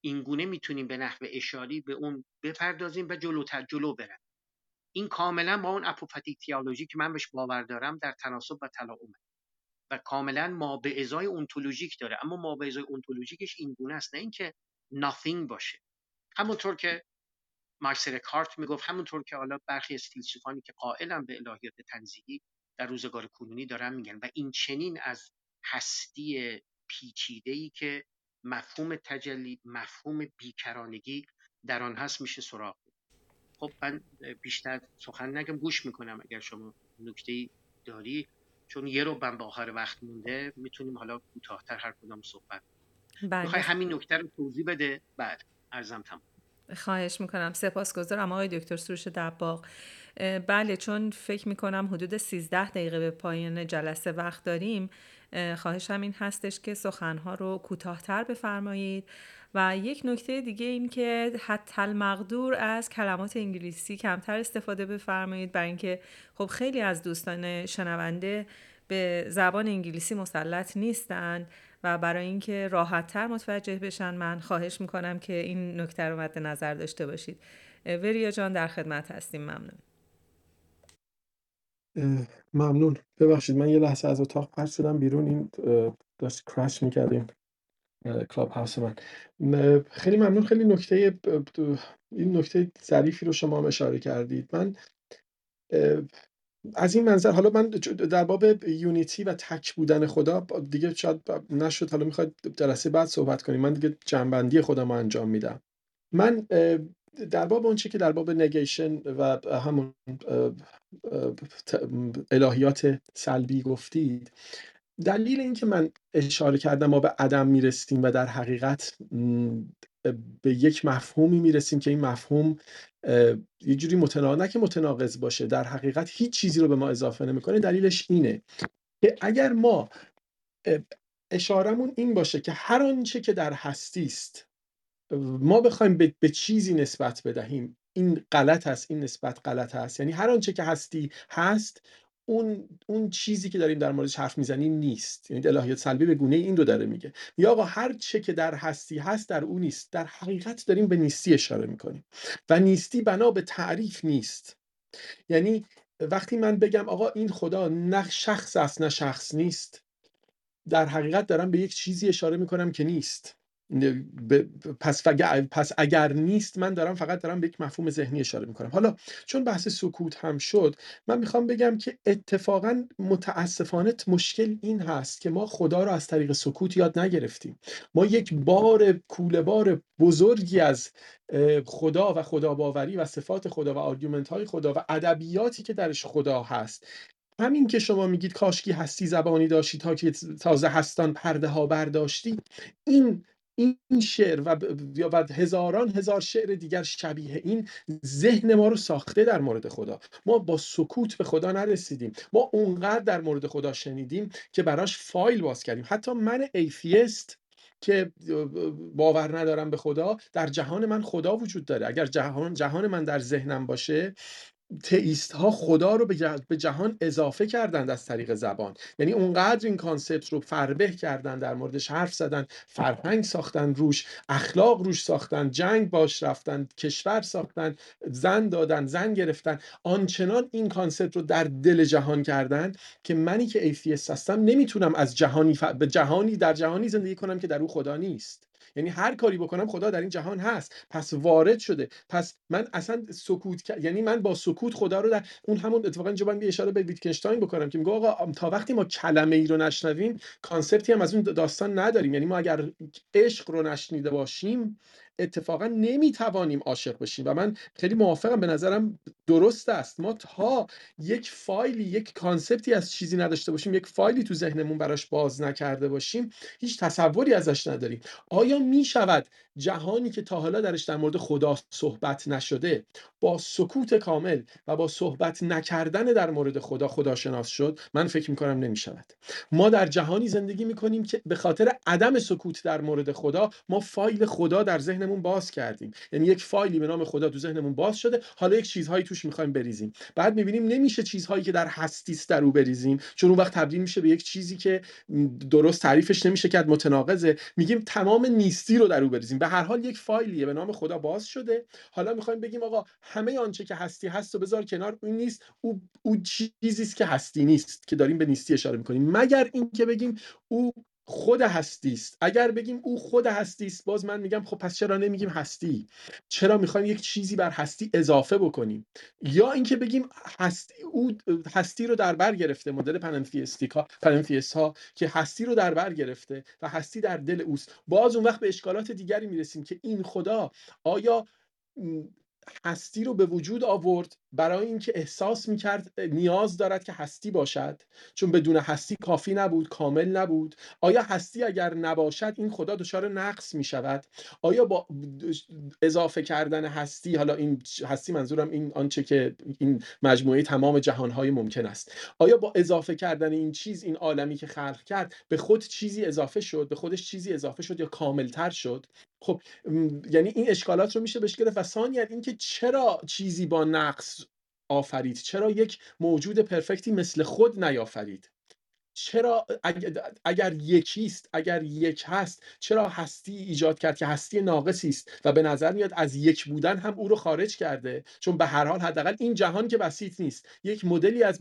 اینگونه 0.00 0.46
می‌تونیم 0.46 0.86
به 0.86 0.96
نحو 0.96 1.26
اشاری 1.30 1.80
به 1.80 1.92
اون 1.92 2.24
بپردازیم 2.42 3.08
و 3.10 3.16
جلوتر 3.16 3.62
جلو 3.62 3.94
برن 3.94 4.18
این 4.92 5.08
کاملا 5.08 5.62
با 5.62 5.70
اون 5.70 5.84
اپوفتیک 5.84 6.38
تیالوژی 6.38 6.86
که 6.86 6.98
من 6.98 7.12
بهش 7.12 7.28
باور 7.28 7.62
دارم 7.62 7.98
در 7.98 8.12
تناسب 8.12 8.58
و 8.62 8.68
تلاعمه 8.68 9.14
و 9.90 9.98
کاملا 9.98 10.48
ما 10.48 10.76
به 10.76 11.00
ازای 11.00 11.26
اونتولوژیک 11.26 11.98
داره. 12.00 12.18
اما 12.22 12.36
ما 12.36 12.56
به 12.56 12.66
ازای 12.66 12.82
اونتولوژیکش 12.82 13.56
این 13.58 13.74
گونه 13.74 13.94
است 13.94 14.14
نه 14.14 14.20
اینکه 14.20 14.54
nothing 14.94 15.46
باشه. 15.48 15.78
همونطور 16.36 16.76
که 16.76 17.04
مارکس 17.80 18.08
رکارت 18.08 18.58
می‌گفت 18.58 18.84
همونطور 18.84 19.22
که 19.22 19.36
حالا 19.36 19.58
برخی 19.66 19.94
از 19.94 20.02
فیلسوفانی 20.02 20.60
که 20.60 20.72
قائلن 20.72 21.24
به 21.24 21.36
الهیات 21.36 21.74
تنزیلی 21.88 22.42
در 22.78 22.86
روزگار 22.86 23.26
کنونی 23.26 23.66
دارن 23.66 23.94
میگن. 23.94 24.18
و 24.22 24.28
این 24.34 24.50
چنین 24.50 25.00
از 25.02 25.30
هستی 25.64 26.60
پیچیده 26.88 27.50
ای 27.50 27.70
که 27.74 28.04
مفهوم 28.44 28.96
تجلی 28.96 29.60
مفهوم 29.64 30.26
بیکرانگی 30.36 31.26
در 31.66 31.82
آن 31.82 31.96
هست 31.96 32.20
میشه 32.20 32.42
سراغ 32.42 32.76
خب 33.58 33.72
من 33.82 34.04
بیشتر 34.42 34.80
سخن 34.98 35.36
نگم 35.36 35.56
گوش 35.56 35.86
می‌کنم 35.86 36.20
اگر 36.24 36.40
شما 36.40 36.74
نکته 36.98 37.50
داری. 37.84 38.28
چون 38.70 38.86
یه 38.86 39.04
رو 39.04 39.14
به 39.14 39.44
آخر 39.44 39.72
وقت 39.74 39.98
مونده 40.02 40.52
می‌تونیم 40.56 40.98
حالا 40.98 41.20
کوتاهتر 41.34 41.76
هر 41.76 41.94
کدام 42.02 42.22
صحبت 42.22 42.62
بله. 43.22 43.42
می‌خوای 43.42 43.62
همین 43.62 43.94
نکته 43.94 44.16
رو 44.16 44.28
توضیح 44.36 44.64
بده؟ 44.66 45.00
بعد 45.16 45.44
ارزم 45.72 46.02
تمام. 46.02 46.22
خواهش 46.76 47.20
می‌کنم. 47.20 47.52
سپاسگزارم 47.52 48.32
آقای 48.32 48.48
دکتر 48.48 48.76
سروش 48.76 49.06
دباغ. 49.06 49.66
بله 50.46 50.76
چون 50.76 51.10
فکر 51.10 51.48
می‌کنم 51.48 51.88
حدود 51.92 52.16
13 52.16 52.70
دقیقه 52.70 52.98
به 52.98 53.10
پایان 53.10 53.66
جلسه 53.66 54.12
وقت 54.12 54.44
داریم 54.44 54.90
خواهش 55.56 55.90
این 55.90 56.14
هستش 56.18 56.60
که 56.60 56.74
سخنها 56.74 57.34
رو 57.34 57.58
کوتاهتر 57.58 58.24
بفرمایید. 58.24 59.08
و 59.54 59.76
یک 59.76 60.02
نکته 60.04 60.40
دیگه 60.40 60.66
این 60.66 60.88
که 60.88 61.32
حتی 61.46 61.82
المقدور 61.82 62.54
از 62.54 62.88
کلمات 62.88 63.36
انگلیسی 63.36 63.96
کمتر 63.96 64.38
استفاده 64.38 64.86
بفرمایید 64.86 65.52
برای 65.52 65.66
اینکه 65.66 66.00
خب 66.34 66.46
خیلی 66.46 66.80
از 66.80 67.02
دوستان 67.02 67.66
شنونده 67.66 68.46
به 68.88 69.26
زبان 69.28 69.66
انگلیسی 69.66 70.14
مسلط 70.14 70.76
نیستند 70.76 71.50
و 71.84 71.98
برای 71.98 72.26
اینکه 72.26 72.68
راحتتر 72.68 73.26
متوجه 73.26 73.76
بشن 73.76 74.14
من 74.14 74.40
خواهش 74.40 74.80
می‌کنم 74.80 75.18
که 75.18 75.32
این 75.32 75.80
نکته 75.80 76.02
رو 76.02 76.20
مد 76.20 76.38
نظر 76.38 76.74
داشته 76.74 77.06
باشید. 77.06 77.40
وریا 77.86 78.30
جان 78.30 78.52
در 78.52 78.66
خدمت 78.66 79.10
هستیم. 79.10 79.42
ممنون. 79.42 79.89
ممنون. 82.54 82.96
ببخشید 83.20 83.56
من 83.56 83.68
یه 83.68 83.78
لحظه 83.78 84.08
از 84.08 84.20
اتاق 84.20 84.50
پرد 84.50 84.68
شدم 84.68 84.98
بیرون 84.98 85.26
این 85.28 85.50
داشت 86.18 86.44
کرش 86.56 86.82
می‌کردیم. 86.82 87.26
کلاب 88.30 88.50
هاوس 88.50 88.78
من. 88.78 88.94
خیلی 89.90 90.16
ممنون. 90.16 90.42
خیلی 90.46 90.64
نکته 90.64 91.18
این 92.12 92.36
نکته 92.36 92.72
ظریفی 92.84 93.26
رو 93.26 93.32
شما 93.32 93.66
اشاره 93.66 93.98
کردید. 93.98 94.50
من 94.56 94.76
از 96.74 96.94
این 96.94 97.04
منظر 97.04 97.30
حالا 97.30 97.50
من 97.50 97.70
در 97.70 98.24
باب 98.24 98.44
یونیتی 98.68 99.24
و 99.24 99.34
تک 99.34 99.74
بودن 99.74 100.06
خدا 100.06 100.46
دیگه 100.70 100.94
شاید 100.94 101.20
نشد. 101.50 101.90
حالا 101.90 102.04
می‌خواد 102.04 102.34
جلسه 102.56 102.90
بعد 102.90 103.08
صحبت 103.08 103.42
کنیم. 103.42 103.60
من 103.60 103.72
دیگه 103.72 103.98
جنبندی 104.06 104.60
خودم 104.60 104.92
رو 104.92 104.98
انجام 104.98 105.28
میدم. 105.28 105.62
من 106.12 106.48
در 107.30 107.46
باب 107.46 107.66
اون 107.66 107.76
که 107.76 107.98
در 107.98 108.12
باب 108.12 108.30
نگیشن 108.30 108.96
و 108.96 109.38
همون 109.64 109.94
الهیات 112.30 113.00
سلبی 113.14 113.62
گفتید 113.62 114.32
دلیل 115.04 115.40
اینکه 115.40 115.66
من 115.66 115.90
اشاره 116.14 116.58
کردم 116.58 116.86
ما 116.86 117.00
به 117.00 117.08
عدم 117.18 117.46
می‌رسیم 117.46 118.02
و 118.02 118.10
در 118.10 118.26
حقیقت 118.26 118.96
به 120.42 120.54
یک 120.54 120.84
مفهومی 120.84 121.40
می‌رسیم 121.40 121.78
که 121.78 121.90
این 121.90 122.00
مفهوم 122.00 122.56
یه 123.60 123.74
جوری 123.76 123.96
متناقض 123.96 124.38
نه 124.38 124.48
که 124.48 124.58
متناقض 124.58 125.20
باشه 125.20 125.46
در 125.46 125.64
حقیقت 125.64 126.10
هیچ 126.12 126.32
چیزی 126.32 126.60
رو 126.60 126.68
به 126.68 126.76
ما 126.76 126.88
اضافه 126.90 127.24
نمی‌کنه 127.24 127.60
دلیلش 127.60 128.06
اینه 128.10 128.42
که 129.02 129.16
اگر 129.20 129.52
ما 129.52 129.90
اشارمون 131.30 131.92
این 131.96 132.14
باشه 132.14 132.40
که 132.40 132.52
هر 132.52 132.82
آنچه 132.82 133.20
که 133.20 133.32
در 133.32 133.52
هستی 133.52 134.04
است 134.04 134.49
ما 135.18 135.60
بخوایم 135.60 135.96
به،, 135.96 136.14
به 136.20 136.28
چیزی 136.28 136.74
نسبت 136.74 137.22
بدهیم. 137.24 137.76
این 137.92 138.24
غلط 138.32 138.66
است 138.66 138.86
این 138.90 139.00
نسبت 139.00 139.40
غلط 139.44 139.74
است. 139.74 140.00
یعنی 140.00 140.12
هر 140.12 140.30
آنچه 140.30 140.52
که 140.52 140.62
هستی 140.62 141.10
هست 141.30 141.82
اون 142.24 142.68
اون 142.86 143.10
چیزی 143.10 143.50
که 143.50 143.58
داریم 143.58 143.78
در 143.78 143.92
موردش 143.92 144.16
حرف 144.16 144.38
می‌زنیم 144.38 144.72
نیست. 144.72 145.30
یعنی 145.30 145.46
الهیات 145.48 145.78
سلبی 145.78 146.06
به 146.06 146.14
گونه 146.14 146.36
این 146.36 146.56
رو 146.56 146.64
داره 146.64 146.86
میگه. 146.86 147.12
یا 147.38 147.52
آقا 147.52 147.64
هر 147.64 147.92
چه 147.92 148.20
که 148.20 148.32
در 148.32 148.54
هستی 148.54 148.98
هست 148.98 149.28
در 149.28 149.44
اون 149.44 149.60
نیست. 149.60 149.92
در 149.92 150.04
حقیقت 150.04 150.66
داریم 150.66 150.86
به 150.86 150.96
نیستی 150.96 151.34
اشاره 151.34 151.66
می‌کنیم. 151.66 152.04
و 152.50 152.60
نیستی 152.60 153.02
بنا 153.02 153.30
به 153.30 153.42
تعریف 153.42 154.04
نیست. 154.04 154.56
یعنی 155.28 155.64
وقتی 156.00 156.36
من 156.36 156.56
بگم 156.58 156.88
آقا 156.88 157.08
این 157.08 157.28
خدا 157.28 157.68
نه 157.68 158.10
شخص 158.10 158.56
است 158.56 158.80
نه 158.82 158.88
شخص 158.88 159.34
نیست 159.34 159.82
در 160.68 160.86
حقیقت 160.86 161.26
دارم 161.26 161.50
به 161.50 161.58
یک 161.60 161.74
چیزی 161.74 162.08
اشاره 162.08 162.36
می‌کنم 162.36 162.72
که 162.72 162.84
نیست. 162.84 163.36
پس, 164.80 165.02
پس 165.50 165.72
اگر 165.78 166.12
نیست 166.12 166.58
من 166.58 166.74
دارم 166.74 166.94
فقط 166.94 167.20
دارم 167.20 167.40
به 167.40 167.46
یک 167.46 167.60
مفهوم 167.60 167.90
ذهنی 167.90 168.20
اشاره 168.20 168.46
می‌کنم. 168.46 168.70
حالا 168.72 168.96
چون 169.26 169.44
بحث 169.44 169.68
سکوت 169.68 170.24
هم 170.24 170.38
شد 170.38 170.76
من 171.08 171.18
می‌خوام 171.18 171.46
بگم 171.46 171.78
که 171.78 171.98
اتفاقا 172.06 172.84
متاسفانه 172.98 173.94
مشکل 174.06 174.56
این 174.62 174.82
هست 174.82 175.20
که 175.20 175.30
ما 175.30 175.46
خدا 175.46 175.84
رو 175.84 175.90
از 175.90 176.06
طریق 176.06 176.32
سکوت 176.32 176.76
یاد 176.76 176.98
نگرفتیم. 176.98 177.58
ما 177.94 178.06
یک 178.06 178.34
بار 178.34 178.92
کوله 178.92 179.42
بار 179.42 179.82
بزرگی 179.98 180.60
از 180.60 180.90
خدا 181.66 182.14
و 182.14 182.22
خدا 182.22 182.54
باوری 182.54 182.96
و 182.96 183.04
صفات 183.04 183.48
خدا 183.48 183.74
و 183.74 183.78
argument 183.78 184.28
های 184.28 184.44
خدا 184.44 184.72
و 184.72 184.84
ادبیاتی 184.88 185.62
که 185.62 185.72
درش 185.72 186.06
خدا 186.06 186.42
هست 186.42 186.86
همین 187.40 187.66
که 187.66 187.78
شما 187.78 188.06
میگید 188.06 188.32
کاشکی 188.32 188.72
هستی 188.72 189.06
زبانی 189.06 189.46
داشتی 189.46 189.78
تا 189.78 189.94
که 189.94 190.10
تازه 190.40 190.68
هستان 190.68 191.12
پرده 191.12 191.48
ها 191.48 191.66
برداشتی 191.66 192.36
این 192.86 193.24
این 193.60 194.00
شعر 194.00 194.40
و 194.40 194.56
یا 194.96 195.10
هزاران 195.30 195.88
هزار 195.88 196.20
شعر 196.20 196.54
دیگر 196.54 196.82
شبیه 196.82 197.40
این 197.44 197.68
ذهن 198.06 198.54
ما 198.54 198.68
رو 198.68 198.76
ساخته 198.76 199.24
در 199.24 199.40
مورد 199.40 199.68
خدا. 199.68 200.00
ما 200.26 200.38
با 200.38 200.56
سکوت 200.56 201.16
به 201.16 201.24
خدا 201.24 201.52
نرسیدیم. 201.52 202.12
ما 202.32 202.50
اونقدر 202.52 203.00
در 203.00 203.20
مورد 203.20 203.46
خدا 203.46 203.72
شنیدیم 203.72 204.30
که 204.52 204.62
براش 204.62 204.98
فایل 204.98 205.42
باز 205.42 205.62
کردیم. 205.62 205.84
حتی 205.86 206.12
من 206.12 206.48
ایفیست 206.54 207.38
که 207.80 208.12
باور 208.94 209.38
ندارم 209.38 209.70
به 209.70 209.76
خدا 209.76 210.16
در 210.32 210.46
جهان 210.46 210.86
من 210.86 211.02
خدا 211.02 211.36
وجود 211.36 211.64
داره. 211.64 211.86
اگر 211.86 212.06
جهان 212.06 212.54
جهان 212.54 212.86
من 212.86 213.04
در 213.04 213.18
ذهنم 213.18 213.66
باشه 213.66 214.14
theist 214.82 215.32
ها 215.32 215.50
خدا 215.50 215.96
رو 215.96 216.06
به 216.48 216.56
جهان 216.56 216.96
اضافه 217.00 217.46
کردند 217.46 217.90
از 217.90 218.04
طریق 218.06 218.34
زبان. 218.34 218.74
یعنی 218.98 219.12
اونقدر 219.12 219.66
این 219.66 219.76
concept 219.76 220.28
رو 220.28 220.40
فربه 220.40 220.88
کردن 220.90 221.38
در 221.38 221.54
موردش 221.54 221.90
حرف 221.90 222.14
زدن 222.14 222.46
فرهنگ 222.66 223.24
ساختن 223.24 223.74
روش 223.74 224.06
اخلاق 224.28 224.82
روش 224.82 225.04
ساختن 225.04 225.50
جنگ 225.50 225.90
باش 225.90 226.22
رفتن 226.22 226.68
کشور 226.78 227.22
ساختن 227.22 227.76
زن 228.06 228.48
دادن 228.48 228.86
زن 228.86 229.14
گرفتن 229.14 229.58
آنچنان 229.82 230.48
این 230.52 230.68
concept 230.68 231.16
رو 231.16 231.22
در 231.22 231.44
دل 231.44 231.84
جهان 231.84 232.22
کردن 232.22 232.72
که 233.04 233.14
منی 233.14 233.46
که 233.46 233.64
atheist 233.64 234.10
هستم 234.10 234.40
نمی‌تونم 234.44 234.94
از 234.94 235.16
جهانی 235.16 235.58
به 235.78 235.86
جهانی 235.86 236.36
در 236.36 236.52
جهانی 236.52 236.88
زندگی 236.88 237.14
کنم 237.14 237.38
که 237.38 237.46
در 237.46 237.60
او 237.62 237.68
خدا 237.68 237.96
نیست. 237.96 238.49
یعنی 238.76 238.88
هر 238.88 239.14
کاری 239.14 239.38
بکنم 239.38 239.66
خدا 239.66 239.90
در 239.90 240.00
این 240.00 240.08
جهان 240.08 240.38
هست. 240.38 240.74
پس 240.90 241.12
وارد 241.12 241.58
شده. 241.58 241.88
پس 242.08 242.34
من 242.50 242.66
اصلا 242.72 243.02
سکوت 243.10 243.70
یعنی 243.70 244.02
من 244.02 244.22
با 244.22 244.34
سکوت 244.34 244.74
خدا 244.74 245.00
رو 245.00 245.10
در 245.10 245.26
اون 245.42 245.56
همون 245.56 245.86
اتفاقا 245.86 246.08
اینجا 246.08 246.26
باید 246.26 246.44
اشاره 246.44 246.72
به 246.72 246.82
ویتکنشتاین 246.82 247.40
بکنم 247.40 247.68
که 247.68 247.78
میگه 247.78 247.90
آقا 247.90 248.32
تا 248.32 248.50
وقتی 248.50 248.72
ما 248.72 248.84
کلمه 248.84 249.36
ای 249.36 249.46
رو 249.46 249.56
نشنویم 249.56 250.20
concept 250.42 250.86
ی 250.86 250.92
هم 250.92 251.02
از 251.02 251.14
اون 251.14 251.22
داستان 251.22 251.78
نداریم. 251.78 252.14
یعنی 252.14 252.26
ما 252.26 252.38
اگر 252.38 252.70
عشق 253.14 253.50
رو 253.50 253.62
نشنیده 253.62 254.10
باشیم 254.10 254.78
اتفاقا 255.22 255.66
نمی‌توانیم 255.66 256.60
عاشق 256.66 256.98
بشیم. 256.98 257.26
و 257.28 257.34
من 257.34 257.56
خیلی 257.74 257.94
موافقم 257.94 258.40
به 258.40 258.46
نظرم 258.46 258.98
درست 259.26 259.68
است. 259.68 260.00
ما 260.00 260.12
تا 260.12 260.66
یک 260.98 261.30
فایلی 261.30 261.84
یک 261.84 262.12
کانسپتی 262.14 262.74
از 262.74 262.92
چیزی 262.92 263.16
نداشته 263.16 263.52
باشیم 263.52 263.74
یک 263.74 263.86
فایلی 263.86 264.24
تو 264.24 264.34
ذهنمون 264.34 264.78
براش 264.78 265.06
باز 265.06 265.40
نکرده 265.42 265.88
باشیم 265.88 266.30
هیچ 266.60 266.80
تصوری 266.80 267.34
ازش 267.34 267.66
نداریم. 267.66 268.00
آیا 268.30 268.58
می 268.58 268.84
شود 268.84 269.26
جهانی 269.56 270.10
که 270.10 270.22
تا 270.22 270.40
حالا 270.40 270.60
درش 270.60 270.84
در 270.84 270.96
مورد 270.96 271.16
خدا 271.16 271.54
صحبت 271.70 272.28
نشده 272.28 272.84
با 273.20 273.38
سکوت 273.38 273.94
کامل 273.94 274.42
و 274.66 274.76
با 274.76 274.88
صحبت 274.88 275.42
نکردن 275.42 276.04
در 276.04 276.30
مورد 276.30 276.58
خدا 276.58 276.88
خداشناس 276.88 277.48
شد؟ 277.48 277.78
من 277.94 278.06
فکر 278.06 278.30
می‌کنم 278.30 278.58
نمی 278.58 278.76
شود 278.76 279.12
ما 279.52 279.70
در 279.70 279.86
جهانی 279.86 280.28
زندگی 280.28 280.64
می‌کنیم 280.64 281.02
که 281.02 281.22
به 281.26 281.34
خاطر 281.34 281.72
عدم 281.86 282.18
سکوت 282.18 282.64
در 282.64 282.80
مورد 282.80 283.12
خدا 283.12 283.50
ما 283.68 283.80
فایل 283.80 284.26
خدا 284.26 284.62
در 284.62 284.78
ذهنمون 284.78 285.09
باز 285.16 285.50
کردیم. 285.50 285.90
یعنی 286.12 286.26
یک 286.26 286.42
فایلی 286.42 286.78
به 286.78 286.86
نام 286.86 287.04
خدا 287.04 287.28
تو 287.28 287.38
ذهنمون 287.38 287.74
باز 287.74 287.96
شده. 287.96 288.20
حالا 288.36 288.56
یک 288.56 288.64
چیزهایی 288.64 289.04
توش 289.04 289.24
می‌خوایم 289.24 289.52
بریزیم. 289.52 289.92
بعد 290.14 290.34
می‌بینیم 290.34 290.66
نمیشه 290.66 291.02
چیزهایی 291.02 291.42
که 291.42 291.52
در 291.52 291.66
هستی 291.66 292.20
در 292.28 292.44
او 292.44 292.52
بریزیم. 292.52 292.98
چون 293.14 293.30
اون 293.30 293.38
وقت 293.38 293.54
تبدیل 293.54 293.80
میشه 293.80 294.00
به 294.00 294.08
یک 294.08 294.22
چیزی 294.22 294.56
که 294.56 294.82
درست 295.50 295.82
تعریفش 295.82 296.26
نمیشه 296.26 296.48
کرد 296.48 296.68
متناقضه. 296.68 297.36
میگیم 297.56 297.82
تمام 297.86 298.26
نیستی 298.26 298.78
رو 298.78 298.88
در 298.88 299.02
او 299.02 299.08
بریزیم. 299.08 299.38
به 299.38 299.46
هر 299.46 299.62
حال 299.62 299.84
یک 299.84 299.98
فایلیه. 299.98 300.46
به 300.46 300.52
نام 300.52 300.72
خدا 300.72 300.98
باز 300.98 301.26
شده. 301.26 301.64
حالا 301.90 302.14
می‌خوایم 302.14 302.40
بگیم 302.40 302.62
آقا 302.62 302.84
همه 303.02 303.38
آنچه 303.38 303.64
که 303.64 303.74
هستی 303.74 304.08
هست 304.08 304.34
و 304.34 304.38
بذار 304.38 304.64
کنار. 304.64 304.98
اون 305.02 305.16
نیست. 305.16 305.44
او 305.60 305.80
او 306.02 306.16
چیزی 306.16 306.82
است 306.82 306.96
که 306.96 307.04
هستی 307.04 307.44
نیست 307.44 307.88
که 307.88 307.96
داریم 307.96 308.18
به 308.18 308.26
نیستی 308.26 308.54
اشاره 308.54 308.76
می‌کنیم. 308.78 309.10
مگر 309.10 309.50
اینکه 309.52 309.86
بگیم 309.86 310.14
او 310.48 310.72
خود 311.04 311.42
هستی 311.42 311.92
است 311.92 312.18
اگر 312.20 312.50
بگیم 312.50 312.80
او 312.82 312.98
خود 312.98 313.26
هستی 313.26 313.66
است 313.66 313.84
باز 313.84 314.04
من 314.04 314.20
میگم 314.20 314.44
خب 314.44 314.58
پس 314.58 314.76
چرا 314.76 314.96
نمیگیم 314.96 315.28
هستی؟ 315.28 315.86
چرا 316.28 316.58
می‌خوایم 316.58 316.86
یک 316.86 317.00
چیزی 317.00 317.36
بر 317.36 317.50
هستی 317.50 317.90
اضافه 317.94 318.38
بکنیم؟ 318.38 318.86
یا 319.22 319.52
اینکه 319.52 319.76
بگیم 319.76 320.08
هستی 320.38 320.82
او 320.82 321.12
هستی 321.54 321.86
رو 321.86 321.96
در 321.96 322.14
بر 322.14 322.34
گرفته 322.34 322.72
مدل 322.72 322.98
panentheistic 322.98 323.86
ا 324.02 324.06
panentheist 324.06 324.52
ها 324.52 324.74
که 324.94 325.08
هستی 325.08 325.44
رو 325.44 325.54
در 325.54 325.74
بر 325.74 325.92
گرفته 325.92 326.44
و 326.62 326.68
هستی 326.68 327.00
در 327.00 327.16
دل 327.16 327.40
اوست. 327.40 327.74
باز 327.88 328.16
اون 328.16 328.24
وقت 328.24 328.40
به 328.40 328.48
اشکالات 328.48 328.92
دیگری 328.92 329.26
می‌رسیم 329.26 329.64
که 329.64 329.80
این 329.82 330.02
خدا 330.02 330.50
آیا 330.84 331.24
هستی 332.64 333.04
رو 333.04 333.14
به 333.14 333.26
وجود 333.26 333.64
آورد 333.64 334.16
برای 334.32 334.66
اینکه 334.66 334.92
احساس 334.94 335.48
می‌کرد 335.48 336.00
نیاز 336.00 336.56
دارد 336.56 336.84
که 336.84 336.92
هستی 336.92 337.30
باشد. 337.30 337.82
چون 338.14 338.30
بدون 338.30 338.56
هستی 338.56 338.96
کافی 339.02 339.34
نبود 339.34 339.68
کامل 339.68 340.08
نبود. 340.08 340.54
آیا 340.80 341.02
هستی 341.02 341.42
اگر 341.42 341.74
نباشد 341.74 342.34
این 342.36 342.50
خدا 342.50 342.76
دچار 342.76 343.08
نقص 343.08 343.54
می‌شود؟ 343.54 344.06
آیا 344.42 344.64
با 344.64 344.86
اضافه 345.82 346.22
کردن 346.22 346.64
هستی 346.64 347.16
حالا 347.16 347.34
این 347.34 347.62
هستی 347.86 348.12
منظورم 348.12 348.50
این 348.50 348.72
آنچه 348.74 349.02
که 349.02 349.36
این 349.58 349.82
مجموعه 350.02 350.42
تمام 350.42 350.78
جهانهای 350.78 351.30
ممکن 351.30 351.66
است. 351.66 351.92
آیا 352.18 352.36
با 352.36 352.52
اضافه 352.54 352.94
کردن 352.94 353.32
این 353.32 353.52
چیز 353.52 353.84
این 353.84 353.96
عالمی 353.96 354.36
که 354.36 354.46
خلق 354.46 354.84
کرد 354.84 355.14
به 355.28 355.36
خود 355.36 355.64
چیزی 355.64 356.04
اضافه 356.04 356.40
شد؟ 356.40 356.68
به 356.68 356.76
خودش 356.76 357.06
چیزی 357.06 357.32
اضافه 357.32 357.62
شد 357.62 357.80
یا 357.80 357.86
کاملتر 357.86 358.50
شد؟ 358.50 358.86
خب 359.22 359.42
یعنی 360.10 360.28
این 360.34 360.50
اشکالات 360.50 360.96
رو 360.96 361.02
میشه 361.02 361.20
بهش 361.20 361.36
گرفت 361.36 361.58
و 361.58 361.62
ثانیا 361.62 362.02
اینکه 362.02 362.36
چرا 362.38 363.00
چیزی 363.06 363.46
با 363.46 363.64
نقص 363.64 364.19
آفرید. 364.70 365.16
چرا 365.16 365.50
یک 365.50 365.78
موجود 366.00 366.38
پرفکتی 366.38 366.92
مثل 366.92 367.22
خود 367.22 367.64
نیافرید؟ 367.64 368.30
چرا 369.04 369.46
اگر 370.24 370.52
یکیست 370.52 371.28
اگر 371.32 371.62
یک 371.62 372.04
هست 372.06 372.42
چرا 372.60 372.88
هستی 372.88 373.36
ایجاد 373.36 373.78
کرد 373.78 373.96
که 373.96 374.06
هستی 374.06 374.40
ناقصی 374.40 374.88
است؟ 374.88 375.10
و 375.24 375.32
به 375.32 375.42
نظر 375.42 375.72
میاد 375.72 375.92
از 375.96 376.14
یک 376.14 376.44
بودن 376.44 376.78
هم 376.78 376.94
او 376.98 377.08
رو 377.08 377.16
خارج 377.16 377.56
کرده. 377.56 378.04
چون 378.20 378.36
به 378.36 378.46
هر 378.46 378.64
حال 378.64 378.80
حداقل 378.80 379.16
این 379.18 379.34
جهان 379.34 379.68
که 379.68 379.78
بسیط 379.78 380.20
نیست. 380.20 380.48
یک 380.64 380.84
مدلی 380.84 381.22
از 381.22 381.38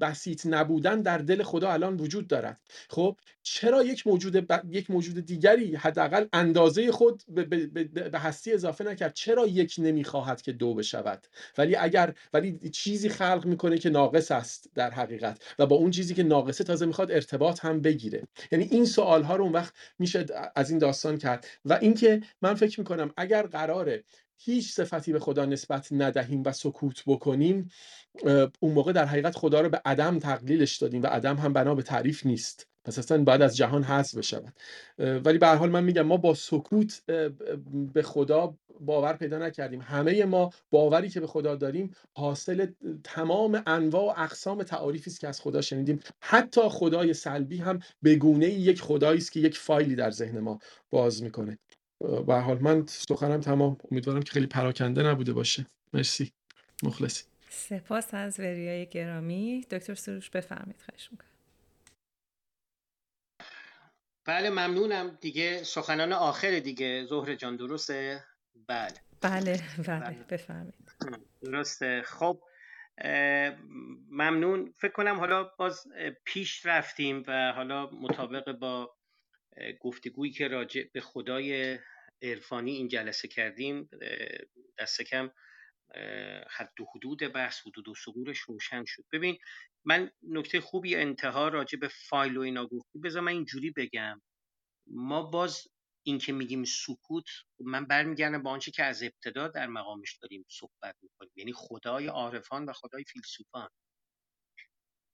بسیط 0.00 0.46
نبودن 0.46 1.02
در 1.02 1.18
دل 1.18 1.42
خدا 1.42 1.72
الان 1.72 1.96
وجود 1.96 2.26
دارد. 2.26 2.60
خب 2.88 3.16
چرا 3.42 3.82
یک 3.82 4.06
موجود 4.06 4.36
ب... 4.36 4.60
یک 4.70 4.90
موجود 4.90 5.26
دیگری 5.26 5.76
حداقل 5.76 6.26
اندازه 6.32 6.92
خود 6.92 7.22
به, 7.28 7.44
به, 7.44 7.84
به 7.84 8.18
هستی 8.18 8.52
اضافه 8.52 8.84
نکرد؟ 8.84 9.14
چرا 9.14 9.46
یک 9.46 9.74
نمی‌خواهد 9.78 10.42
که 10.42 10.52
دو 10.52 10.74
بشود؟ 10.74 11.26
ولی 11.58 11.76
اگر 11.76 12.14
ولی 12.32 12.70
چیزی 12.70 13.08
خلق 13.08 13.46
می‌کنه 13.46 13.78
که 13.78 13.90
ناقص 13.90 14.30
است 14.30 14.70
در 14.74 14.90
حقیقت. 14.90 15.42
و 15.58 15.66
با 15.66 15.76
اون 15.76 15.90
چیزی 15.90 16.14
که 16.14 16.22
ناقصه 16.22 16.64
تازه 16.64 16.89
می‌خواد 16.90 17.12
ارتباط 17.12 17.60
هم 17.64 17.80
بگیره. 17.80 18.28
یعنی 18.52 18.64
این 18.64 18.84
سوال 18.84 19.22
ها 19.22 19.36
رو 19.36 19.44
اون 19.44 19.52
وقت 19.52 19.74
میشه 19.98 20.26
از 20.56 20.70
این 20.70 20.78
داستان 20.78 21.18
کرد. 21.18 21.46
و 21.64 21.72
اینکه 21.72 22.22
من 22.42 22.54
فکر 22.54 22.80
می‌کنم 22.80 23.10
اگر 23.16 23.46
قراره 23.46 24.04
هیچ 24.42 24.72
صفتی 24.72 25.12
به 25.12 25.20
خدا 25.20 25.44
نسبت 25.44 25.88
ندهیم 25.92 26.42
و 26.46 26.52
سکوت 26.52 27.02
بکنیم 27.06 27.70
اون 28.60 28.72
موقع 28.72 28.92
در 28.92 29.04
حقیقت 29.04 29.36
خدا 29.36 29.60
رو 29.60 29.68
به 29.68 29.80
عدم 29.84 30.18
تقلیلش 30.18 30.76
دادیم 30.76 31.02
و 31.02 31.06
عدم 31.06 31.36
هم 31.36 31.52
بنا 31.52 31.74
به 31.74 31.82
تعریف 31.82 32.26
نیست. 32.26 32.66
پس 32.84 32.98
اصلا 32.98 33.24
بعد 33.24 33.42
از 33.42 33.56
جهان 33.56 33.82
حذف 33.82 34.14
بشود. 34.14 34.52
ولی 34.98 35.38
به 35.38 35.46
حال 35.46 35.70
من 35.70 35.84
میگم 35.84 36.02
ما 36.02 36.16
با 36.16 36.34
سکوت 36.34 37.02
به 37.92 38.02
خدا 38.02 38.54
باور 38.80 39.12
پیدا 39.12 39.38
نکردیم. 39.38 39.80
همه 39.80 40.24
ما 40.24 40.50
باوری 40.70 41.08
که 41.08 41.20
به 41.20 41.26
خدا 41.26 41.56
داریم 41.56 41.94
حاصل 42.12 42.66
تمام 43.04 43.62
انواع 43.66 44.04
و 44.04 44.22
اقسام 44.22 44.62
تعاریفی 44.62 45.10
است 45.10 45.20
که 45.20 45.28
از 45.28 45.40
خدا 45.40 45.60
شنیدیم. 45.60 46.00
حتی 46.20 46.60
خدای 46.68 47.14
سلبی 47.14 47.56
هم 47.56 47.80
به 48.02 48.14
گونه 48.14 48.46
یک 48.46 48.82
خدایی 48.82 49.18
است 49.18 49.32
که 49.32 49.40
یک 49.40 49.58
فایلی 49.58 49.94
در 49.94 50.10
ذهن 50.10 50.40
ما 50.40 50.58
باز 50.90 51.22
می‌کنه. 51.22 51.58
به 52.26 52.34
حال 52.34 52.58
من 52.58 52.86
سخنم 52.86 53.40
تمام. 53.40 53.76
امیدوارم 53.90 54.22
که 54.22 54.32
خیلی 54.32 54.46
پراکنده 54.46 55.02
نبوده 55.02 55.32
باشه. 55.32 55.66
مرسی. 55.92 56.32
مخلصی. 56.82 57.24
سپاس 57.48 58.14
از 58.14 58.40
وریای 58.40 58.86
گرامی. 58.86 59.66
دکتر 59.70 59.94
سروش 59.94 60.30
بفرمید 60.30 60.82
خواهش 60.82 61.08
می‌کنم. 61.12 61.30
بله 64.24 64.50
ممنونم. 64.50 65.18
دیگه 65.20 65.62
سخنان 65.62 66.12
آخر 66.12 66.58
دیگه. 66.58 67.06
زهر 67.08 67.34
جان 67.34 67.56
درسته؟ 67.56 68.24
بله. 68.66 68.94
بله 69.20 69.60
بله. 69.88 70.24
بفرمایید. 70.30 70.92
درسته. 71.42 72.02
خب 72.02 72.42
ممنون. 74.10 74.72
فکر 74.76 74.92
کنم 74.92 75.18
حالا 75.18 75.44
باز 75.58 75.86
پیش 76.24 76.66
رفتیم 76.66 77.22
و 77.26 77.52
حالا 77.52 77.90
مطابق 77.90 78.52
با 78.52 78.96
گفتگویی 79.80 80.32
که 80.32 80.48
راجع 80.48 80.82
به 80.92 81.00
خدای 81.00 81.78
عرفانی 82.22 82.72
این 82.72 82.88
جلسه 82.88 83.28
کردیم 83.28 83.90
دست 84.78 85.02
کم 85.02 85.30
حد 86.50 86.80
و 86.80 86.84
حدود 86.94 87.18
بحث 87.18 87.60
حدود 87.66 87.88
و 87.88 87.94
سقورش 87.94 88.38
روشن 88.38 88.84
شد. 88.86 89.04
ببین 89.12 89.38
من 89.84 90.10
نکته 90.22 90.60
خوبی 90.60 90.96
انتها 90.96 91.48
راجع 91.48 91.78
به 91.78 91.88
فایل 91.88 92.36
و 92.36 92.40
اینا 92.40 92.66
گفتی. 92.66 92.98
بذار 92.98 93.22
من 93.22 93.32
اینجوری 93.32 93.70
بگم. 93.70 94.22
ما 94.86 95.22
باز 95.22 95.68
این 96.06 96.18
که 96.18 96.32
میگیم 96.32 96.64
سکوت 96.64 97.24
من 97.60 97.84
برمیگردم 97.84 98.42
با 98.42 98.50
آنچه 98.50 98.70
که 98.70 98.84
از 98.84 99.02
ابتدا 99.02 99.48
در 99.48 99.66
مقامش 99.66 100.16
داریم 100.22 100.46
صحبت 100.48 100.96
می‌کنیم. 101.02 101.32
یعنی 101.36 101.52
خدای 101.52 102.06
عارفان 102.06 102.64
و 102.64 102.72
خدای 102.72 103.04
فیلسوفان. 103.04 103.68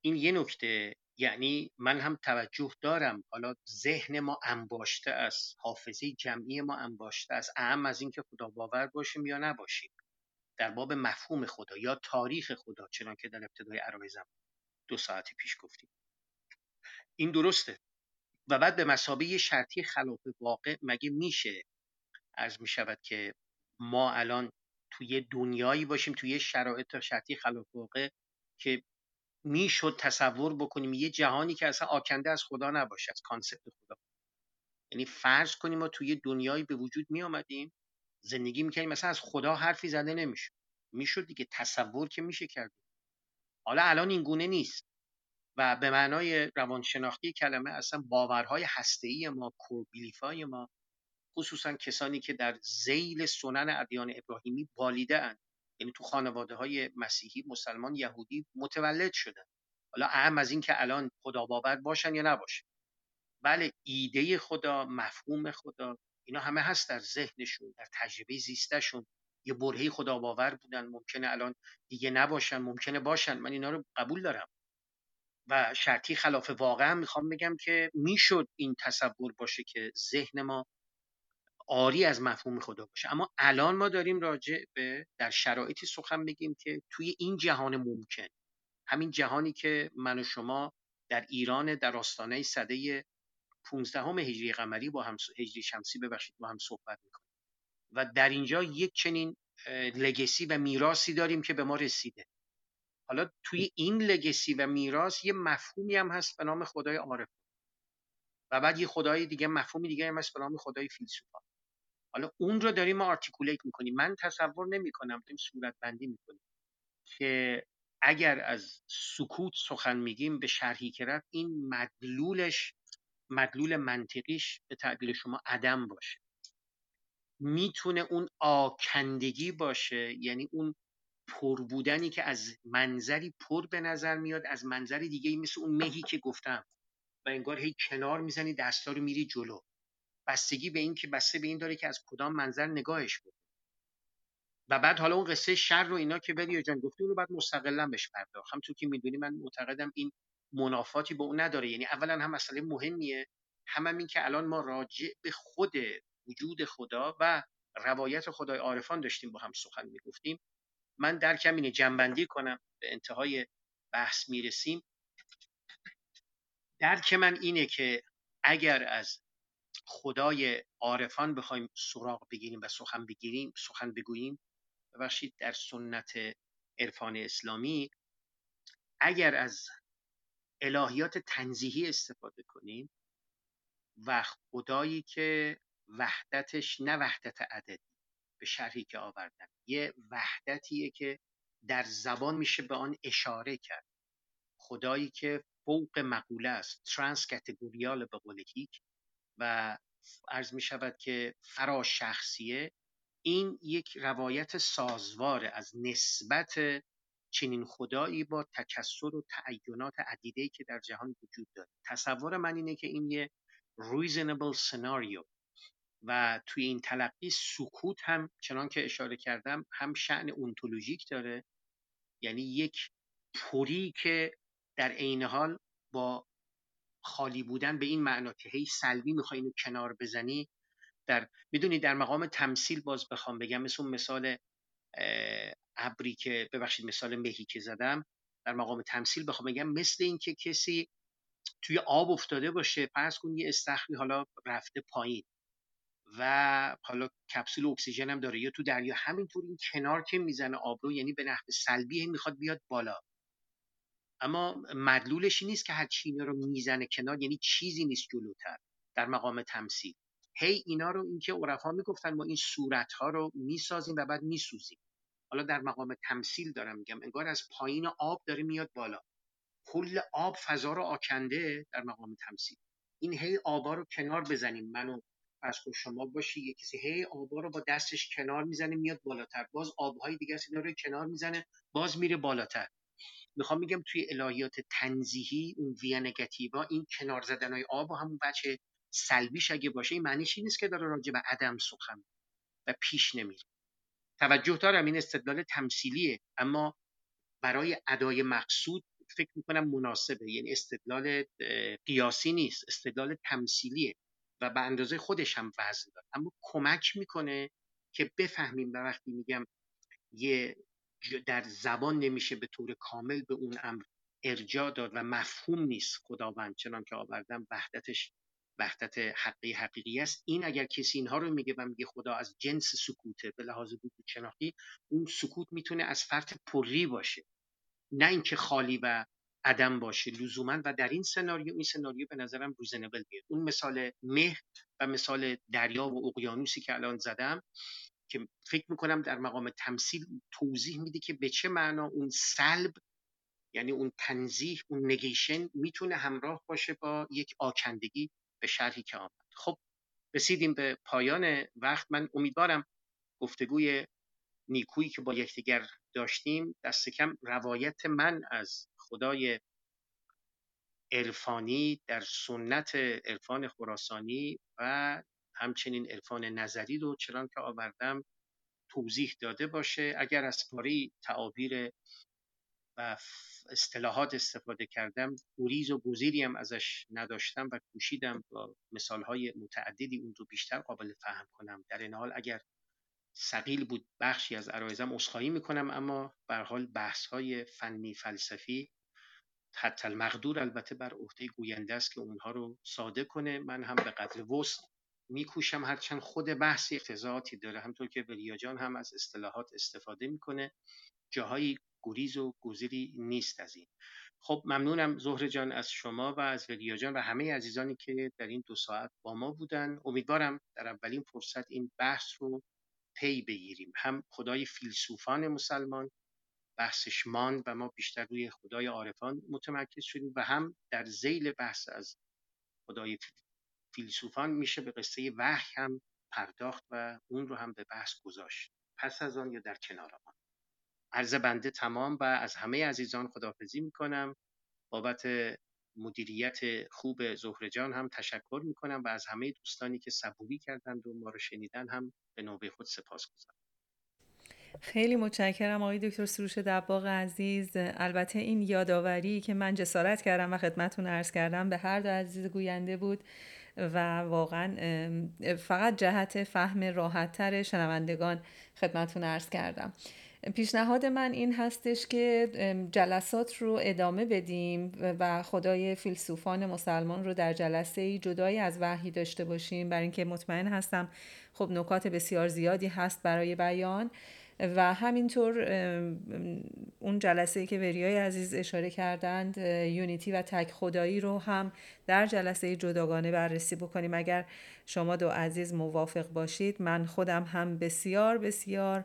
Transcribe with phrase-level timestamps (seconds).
[0.04, 0.94] این یه نکته.
[1.18, 3.24] یعنی من هم توجه دارم.
[3.30, 7.52] حالا ذهن ما انباشته است حافظه جمعی ما انباشته است.
[7.56, 9.90] اهم از اینکه خدا باور باشیم یا نباشیم.
[10.59, 14.26] در باب مفهوم خدا یا تاریخ خدا چنان که در ابتدای عرایزم
[14.88, 15.88] دو ساعت پیش گفتیم.
[17.16, 17.78] این درسته.
[18.48, 21.62] و بعد به مسابه شرطی خلاف واقع مگه میشه؟
[22.34, 23.34] از می شود که
[23.80, 24.52] ما الان
[24.90, 28.09] توی دنیایی باشیم توی شرایط شرطی خلاف واقع
[28.60, 28.82] که
[29.47, 33.97] می‌شد تصور بکنیم یه جهانی که اصلا آکنده از خدا نباشه از کانسپت خدا.
[34.93, 37.73] یعنی فرض کنیم ما توی دنیایی به وجود می آمدیم
[38.24, 40.51] زندگی می‌کنیم مثلا از خدا حرفی زده نمیشه
[40.93, 42.73] می‌شد دیگه تصور که میشه کرد.
[43.66, 44.86] حالا الان این گونه نیست.
[45.59, 50.70] و به معنای روانشناختی کلمه اصلا باورهای هسته‌ای ما کوربیلیفای ما
[51.39, 55.39] خصوصا کسانی که در زیل سنن ادیان ابراهیمی بالیده اند
[55.80, 59.44] یعنی تو خانواده های مسیحی مسلمان یهودی متولد شدن.
[59.94, 62.64] حالا اهم از این که الان خدا باور باشن یا نباشن.
[63.42, 69.06] بله ایده خدا مفهوم خدا اینا همه هست در ذهنشون در تجربه زیستشون.
[69.46, 71.54] یه برهه خدا باور بودن ممکنه الان
[71.88, 73.38] دیگه نباشن ممکنه باشن.
[73.38, 74.46] من اینا رو قبول دارم.
[75.48, 80.66] و شرطی خلاف واقع هم می‌خوام بگم که می‌شد این تصور باشه که ذهن ما
[81.66, 83.12] آری از مفهوم خدا باشه.
[83.12, 88.26] اما الان ما داریم راجع به در شرایطی سخن بگیم که توی این جهان ممکن.
[88.86, 90.72] همین جهانی که من و شما
[91.10, 93.05] در ایران در آستانه صده
[93.70, 97.30] 15 هجری قمری با هم هجری شمسی ببخشید با هم صحبت می‌کنیم.
[97.93, 99.36] و در اینجا یک چنین
[99.94, 102.26] لگسی و میراسی داریم که به ما رسیده.
[103.09, 107.28] حالا توی این لگسی و میراث یه مفهومی هم هست به نام خدای عارف.
[108.51, 111.40] و بعد یه خدای دیگه مفهومی دیگه هم هست به نام خدای فیلسوفان.
[112.16, 113.94] حالا اون رو داریم ما آرتیکولیت می‌کنیم.
[113.94, 116.40] من تصور نمی‌کنم داریم صورت بندی می‌کنیم
[117.06, 117.62] که
[118.02, 122.74] اگر از سکوت سخن میگیم به شرحی که رفت این مدلولش
[123.30, 126.18] مدلول منطقیش به تعبیر شما عدم باشه.
[127.40, 130.74] می‌تونه اون آکندگی باشه یعنی اون
[131.28, 136.02] پر بودنی که از منظری پر به نظر میاد از منظری دیگه مثل اون مهی
[136.02, 136.64] که گفتم.
[137.26, 139.60] و انگار هی کنار می‌زنی دستا رو میری جلو.
[140.26, 143.34] بستگی به این که بسته به این داره که از کدام منظر نگاهش بود
[144.68, 147.86] و بعد حالا اون قصه شر رو اینا که بری جان گفتی رو بعد مستقلا
[147.86, 148.52] بهش پرداخت.
[148.52, 150.12] همونطور که می‌دونی من معتقدم این
[150.52, 151.70] منافاتی به اون نداره.
[151.70, 153.26] یعنی اولا هم مسئله مهمیه
[153.66, 155.72] هم, هم این که الان ما راجع به خود
[156.26, 157.42] وجود خدا و
[157.84, 160.40] روایت خدای عارفان داشتیم با هم سخن می‌گفتیم.
[160.98, 163.46] من درکم اینه جنبندی کنم به انتهای
[163.92, 164.82] بحث می‌رسیم.
[166.80, 168.02] درک من اینه که
[168.44, 169.18] اگر از
[169.84, 174.38] خدای عارفان بخوایم سراغ بگیریم و سخن بگیریم سخن بگوییم.
[174.94, 176.12] ببخشید در سنت
[176.78, 177.90] عرفان اسلامی
[179.00, 179.66] اگر از
[180.60, 182.90] الهیات تنزیهی استفاده کنیم
[184.06, 187.84] و خدایی که وحدتش نه وحدت عددی
[188.40, 191.18] به شرحی که آوردن یه وحدتیه که
[191.68, 193.84] در زبان میشه به آن اشاره کرد.
[194.58, 198.42] خدایی که فوق مقوله است ترانس کتگوریال به قول
[199.38, 199.76] و
[200.28, 202.72] عرض می شود که فرا شخصیه
[203.22, 206.82] این یک روایت سازوار از نسبت
[207.30, 211.68] چنین خدایی با تکسر و تعینات عدیده که در جهان وجود داره.
[211.86, 213.30] تصور من اینه که این یه
[213.80, 215.22] reasonable سناریو
[216.02, 221.44] و توی این تلقی سکوت هم چنان که اشاره کردم هم شعن اونتولوژیک داره
[222.22, 222.76] یعنی یک
[223.34, 224.36] پوری که
[224.76, 225.58] در عین حال
[225.92, 226.26] با
[227.06, 230.48] خالی بودن به این معنا که هی سلبی می‌خوای اینو کنار بزنی
[231.08, 234.36] در می‌دونی در مقام تمثیل باز بخوام بگم مثل اون مثال
[235.76, 238.04] ابری که ببخشید مثال مهی که زدم
[238.46, 240.88] در مقام تمثیل بخوام بگم مثل اینکه کسی
[241.62, 245.22] توی آب افتاده باشه فرض کن یه استخری حالا رفته پایین
[246.18, 248.40] و حالا کپسول اکسیژن هم داره.
[248.40, 252.38] یا تو دریا همینطور این کنار که می‌زنه آب رو یعنی به نحو سلبی می‌خواد
[252.38, 253.00] بیاد بالا.
[254.20, 258.56] اما مدلولش نیست که هر چی رو می‌زنه کنار یعنی چیزی نیست جلوتر
[258.97, 259.94] در مقام تمثیل.
[260.36, 264.78] هی اینا رو اینکه عرفا می‌گفتن ما این صورت ها رو می‌سازیم و بعد میسوزیم.
[265.30, 269.01] حالا در مقام تمثیل دارم میگم انگار از پایین آب داره میاد بالا.
[269.66, 272.59] کل آب فضا رو آکنده در مقام تمثیل.
[273.02, 274.70] این هی آبا رو کنار بزنیم.
[274.70, 275.01] منو
[275.43, 279.47] پس شما باشی یه کسی هی آبا رو با دستش کنار می‌زنه میاد بالاتر.
[279.52, 282.66] باز آبهای دیگه اینا رو کنار می‌زنه باز میره بالاتر.
[283.36, 288.18] می‌خوام میگم توی الهیات تنزیهی اون ویا نگتیوا این کنار زدن های آب و همون
[288.22, 288.58] بچه
[288.94, 292.04] سلبیش اگه باشه این معنیش نیست که داره راجع به عدم سخن
[292.66, 293.42] و پیش نمیره.
[294.18, 296.74] توجه دارم این استدلال تمثیلیه اما
[297.42, 298.84] برای ادای مقصود
[299.16, 300.32] فکر می‌کنم مناسبه.
[300.32, 301.24] یعنی استدلال
[301.86, 303.94] قیاسی نیست استدلال تمثیلیه
[304.40, 306.06] و به اندازه خودش هم وزن داره.
[306.12, 307.50] اما کمک می‌کنه
[307.94, 309.46] که بفهمیم و وقتی میگم
[310.12, 310.56] یه
[311.27, 313.82] در زبان نمیشه به طور کامل به اون امر
[314.24, 318.12] ارجاع داد و مفهوم نیست خداوند چنان که آوردم وحدتش
[318.59, 320.23] وحدت حقی حقیقی است.
[320.27, 323.93] این اگر کسی اینها رو میگه و میگه خدا از جنس سکوته به لحاظ بود
[324.06, 324.55] شناختی
[324.89, 327.24] اون سکوت می‌تونه از فرط پری باشه.
[327.93, 329.05] نه اینکه خالی و
[329.44, 330.10] عدم باشه.
[330.10, 333.24] لزوما و در این سناریو این سناریو به نظرم روزنبل میاد.
[333.28, 334.36] اون مثال مه
[334.81, 337.43] و مثال دریا و اقیانوسی که الان زدم
[338.08, 342.72] که فکر می‌کنم در مقام تمثیل توضیح میده که به چه معنا اون سلب
[343.54, 348.10] یعنی اون تنزیح اون نگیشن می‌تونه همراه باشه با یک آکندگی
[348.42, 349.10] به شرحی که آمد.
[349.36, 349.58] خب
[350.14, 351.86] رسیدیم به پایان وقت.
[351.90, 352.66] من امیدوارم
[353.20, 353.86] گفتگوی
[354.48, 359.40] نیکویی که با یکدیگر داشتیم دست کم روایت من از خدای
[360.92, 362.74] عرفانی در سنت
[363.04, 365.02] عرفان خراسانی و
[365.36, 368.04] همچنین عرفان نظری رو چنان که آوردم
[368.68, 369.94] توضیح داده باشه.
[369.98, 371.70] اگر از پاری تعابیر
[372.78, 372.96] و
[373.50, 380.14] اصطلاحات استفاده کردم گریز و گزیری هم ازش نداشتم و کوشیدم با مثالهای متعددی اون
[380.18, 381.64] رو بیشتر قابل فهم کنم.
[381.70, 382.40] در این حال اگر
[383.16, 388.70] سقیل بود بخشی از عرایزم اصخایی می‌کنم اما به حال بحث های فنی فلسفی
[389.54, 393.38] حتی المقدور البته بر عهده گوینده است که اونها رو ساده کنه.
[393.38, 394.75] من هم به قدر وسط
[395.08, 397.60] میکوشم هرچند خود بحث اقتضاعاتی داره.
[397.60, 400.52] همطور که ولیا جان هم از اصطلاحات استفاده می‌کنه
[401.12, 403.66] جاهایی گریز و گزیری نیست از این.
[404.22, 408.26] خب ممنونم زهر جان از شما و از ولیا جان و همه عزیزانی که در
[408.26, 409.80] این دو ساعت با ما بودن.
[409.84, 412.42] امیدوارم در اولین فرصت این بحث رو
[412.96, 413.72] پی بگیریم.
[413.76, 415.90] هم خدای فیلسوفان مسلمان
[416.58, 421.68] بحثش ماند و ما بیشتر روی خدای عارفان متمرکز شدیم و هم در زیل بحث
[421.68, 421.96] از
[422.66, 422.98] خدای
[423.76, 425.80] فیلسوفان میشه به قصه وحی هم
[426.12, 428.52] پرداخت و اون رو هم به بحث گذاشت.
[428.78, 430.14] پس از آن یا در کنار آن.
[430.92, 434.16] عرض بنده تمام و از همه عزیزان خداحافظی می‌کنم.
[434.72, 435.02] بابت
[435.76, 436.38] مدیریت
[436.70, 441.10] خوب زهره جان هم تشکر می‌کنم و از همه دوستانی که صبوری کردند و ما
[441.10, 443.36] رو شنیدن هم به نوبه خود سپاس گذارم.
[444.60, 447.50] خیلی متشکرم آقای دکتر سروش دباغ عزیز.
[447.56, 452.26] البته این یادآوری که من جسارت کردم و خدمتون عرض کردم به هر دو عزیز
[452.26, 453.04] گوینده بود.
[453.56, 454.56] و واقعا
[455.38, 458.20] فقط جهت فهم راحتتر شنوندگان
[458.60, 459.72] خدمتون عرض کردم.
[460.34, 462.28] پیشنهاد من این هستش که
[462.72, 468.90] جلسات رو ادامه بدیم و خدای فیلسوفان مسلمان رو در جلسه ای جدایی از وحی
[468.90, 469.68] داشته باشیم.
[469.68, 470.88] برای اینکه مطمئن هستم
[471.34, 473.90] خب نکات بسیار زیادی هست برای بیان.
[474.40, 475.38] و همینطور
[476.80, 481.52] اون جلسه که وریای عزیز اشاره کردند یونیتی و تک خدایی رو هم
[481.86, 483.94] در جلسه جداگانه بررسی بکنیم.
[483.94, 484.24] اگر
[484.66, 488.84] شما دو عزیز موافق باشید من خودم هم بسیار بسیار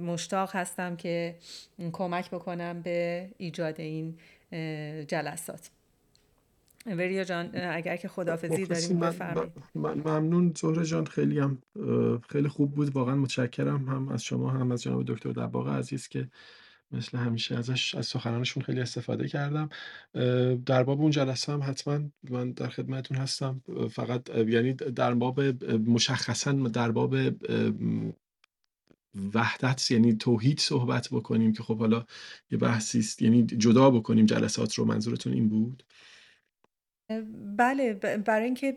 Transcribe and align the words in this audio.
مشتاق 0.00 0.56
هستم 0.56 0.96
که 0.96 1.34
کمک 1.92 2.30
بکنم 2.30 2.82
به 2.82 3.28
ایجاد 3.38 3.80
این 3.80 4.18
جلسات. 5.08 5.70
وریا 6.94 7.24
جان 7.24 7.50
اگر 7.54 7.96
که 7.96 8.08
خدافزی 8.08 8.66
داریم 8.66 9.00
بفرمایید. 9.00 9.52
ممنون. 9.74 10.52
زهره 10.56 10.84
جان 10.84 11.04
خیلی 11.04 11.38
هم 11.38 11.58
خیلی 12.28 12.48
خوب 12.48 12.74
بود. 12.74 12.96
واقعا 12.96 13.14
متشکرم. 13.14 13.88
هم 13.88 14.08
از 14.08 14.24
شما 14.24 14.50
هم 14.50 14.72
از 14.72 14.82
جناب 14.82 15.04
دکتر 15.06 15.32
دباغ 15.32 15.68
عزیز 15.68 16.08
که 16.08 16.28
مثل 16.92 17.18
همیشه 17.18 17.56
ازش 17.56 17.94
از 17.94 18.06
سخنانشون 18.06 18.62
خیلی 18.62 18.80
استفاده 18.80 19.28
کردم. 19.28 19.68
در 20.66 20.82
باب 20.82 21.00
اون 21.00 21.10
جلسه 21.10 21.52
هم 21.52 21.62
حتما 21.62 22.00
من 22.30 22.52
در 22.52 22.68
خدمتون 22.68 23.16
هستم. 23.16 23.62
فقط 23.90 24.28
یعنی 24.28 24.72
در 24.72 25.14
باب 25.14 25.40
مشخصا 25.70 26.52
در 26.52 26.90
باب 26.90 27.16
وحدت 29.34 29.90
یعنی 29.90 30.12
توحید 30.12 30.60
صحبت 30.60 31.08
بکنیم 31.12 31.52
که 31.52 31.62
خب 31.62 31.78
حالا 31.78 32.04
یه 32.50 32.58
بحثی 32.58 32.98
است. 32.98 33.22
یعنی 33.22 33.42
جدا 33.42 33.90
بکنیم 33.90 34.26
جلسات 34.26 34.74
رو 34.74 34.84
منظورتون 34.84 35.32
این 35.32 35.48
بود؟ 35.48 35.84
بله 37.56 37.94
برای 38.26 38.44
اینکه 38.44 38.76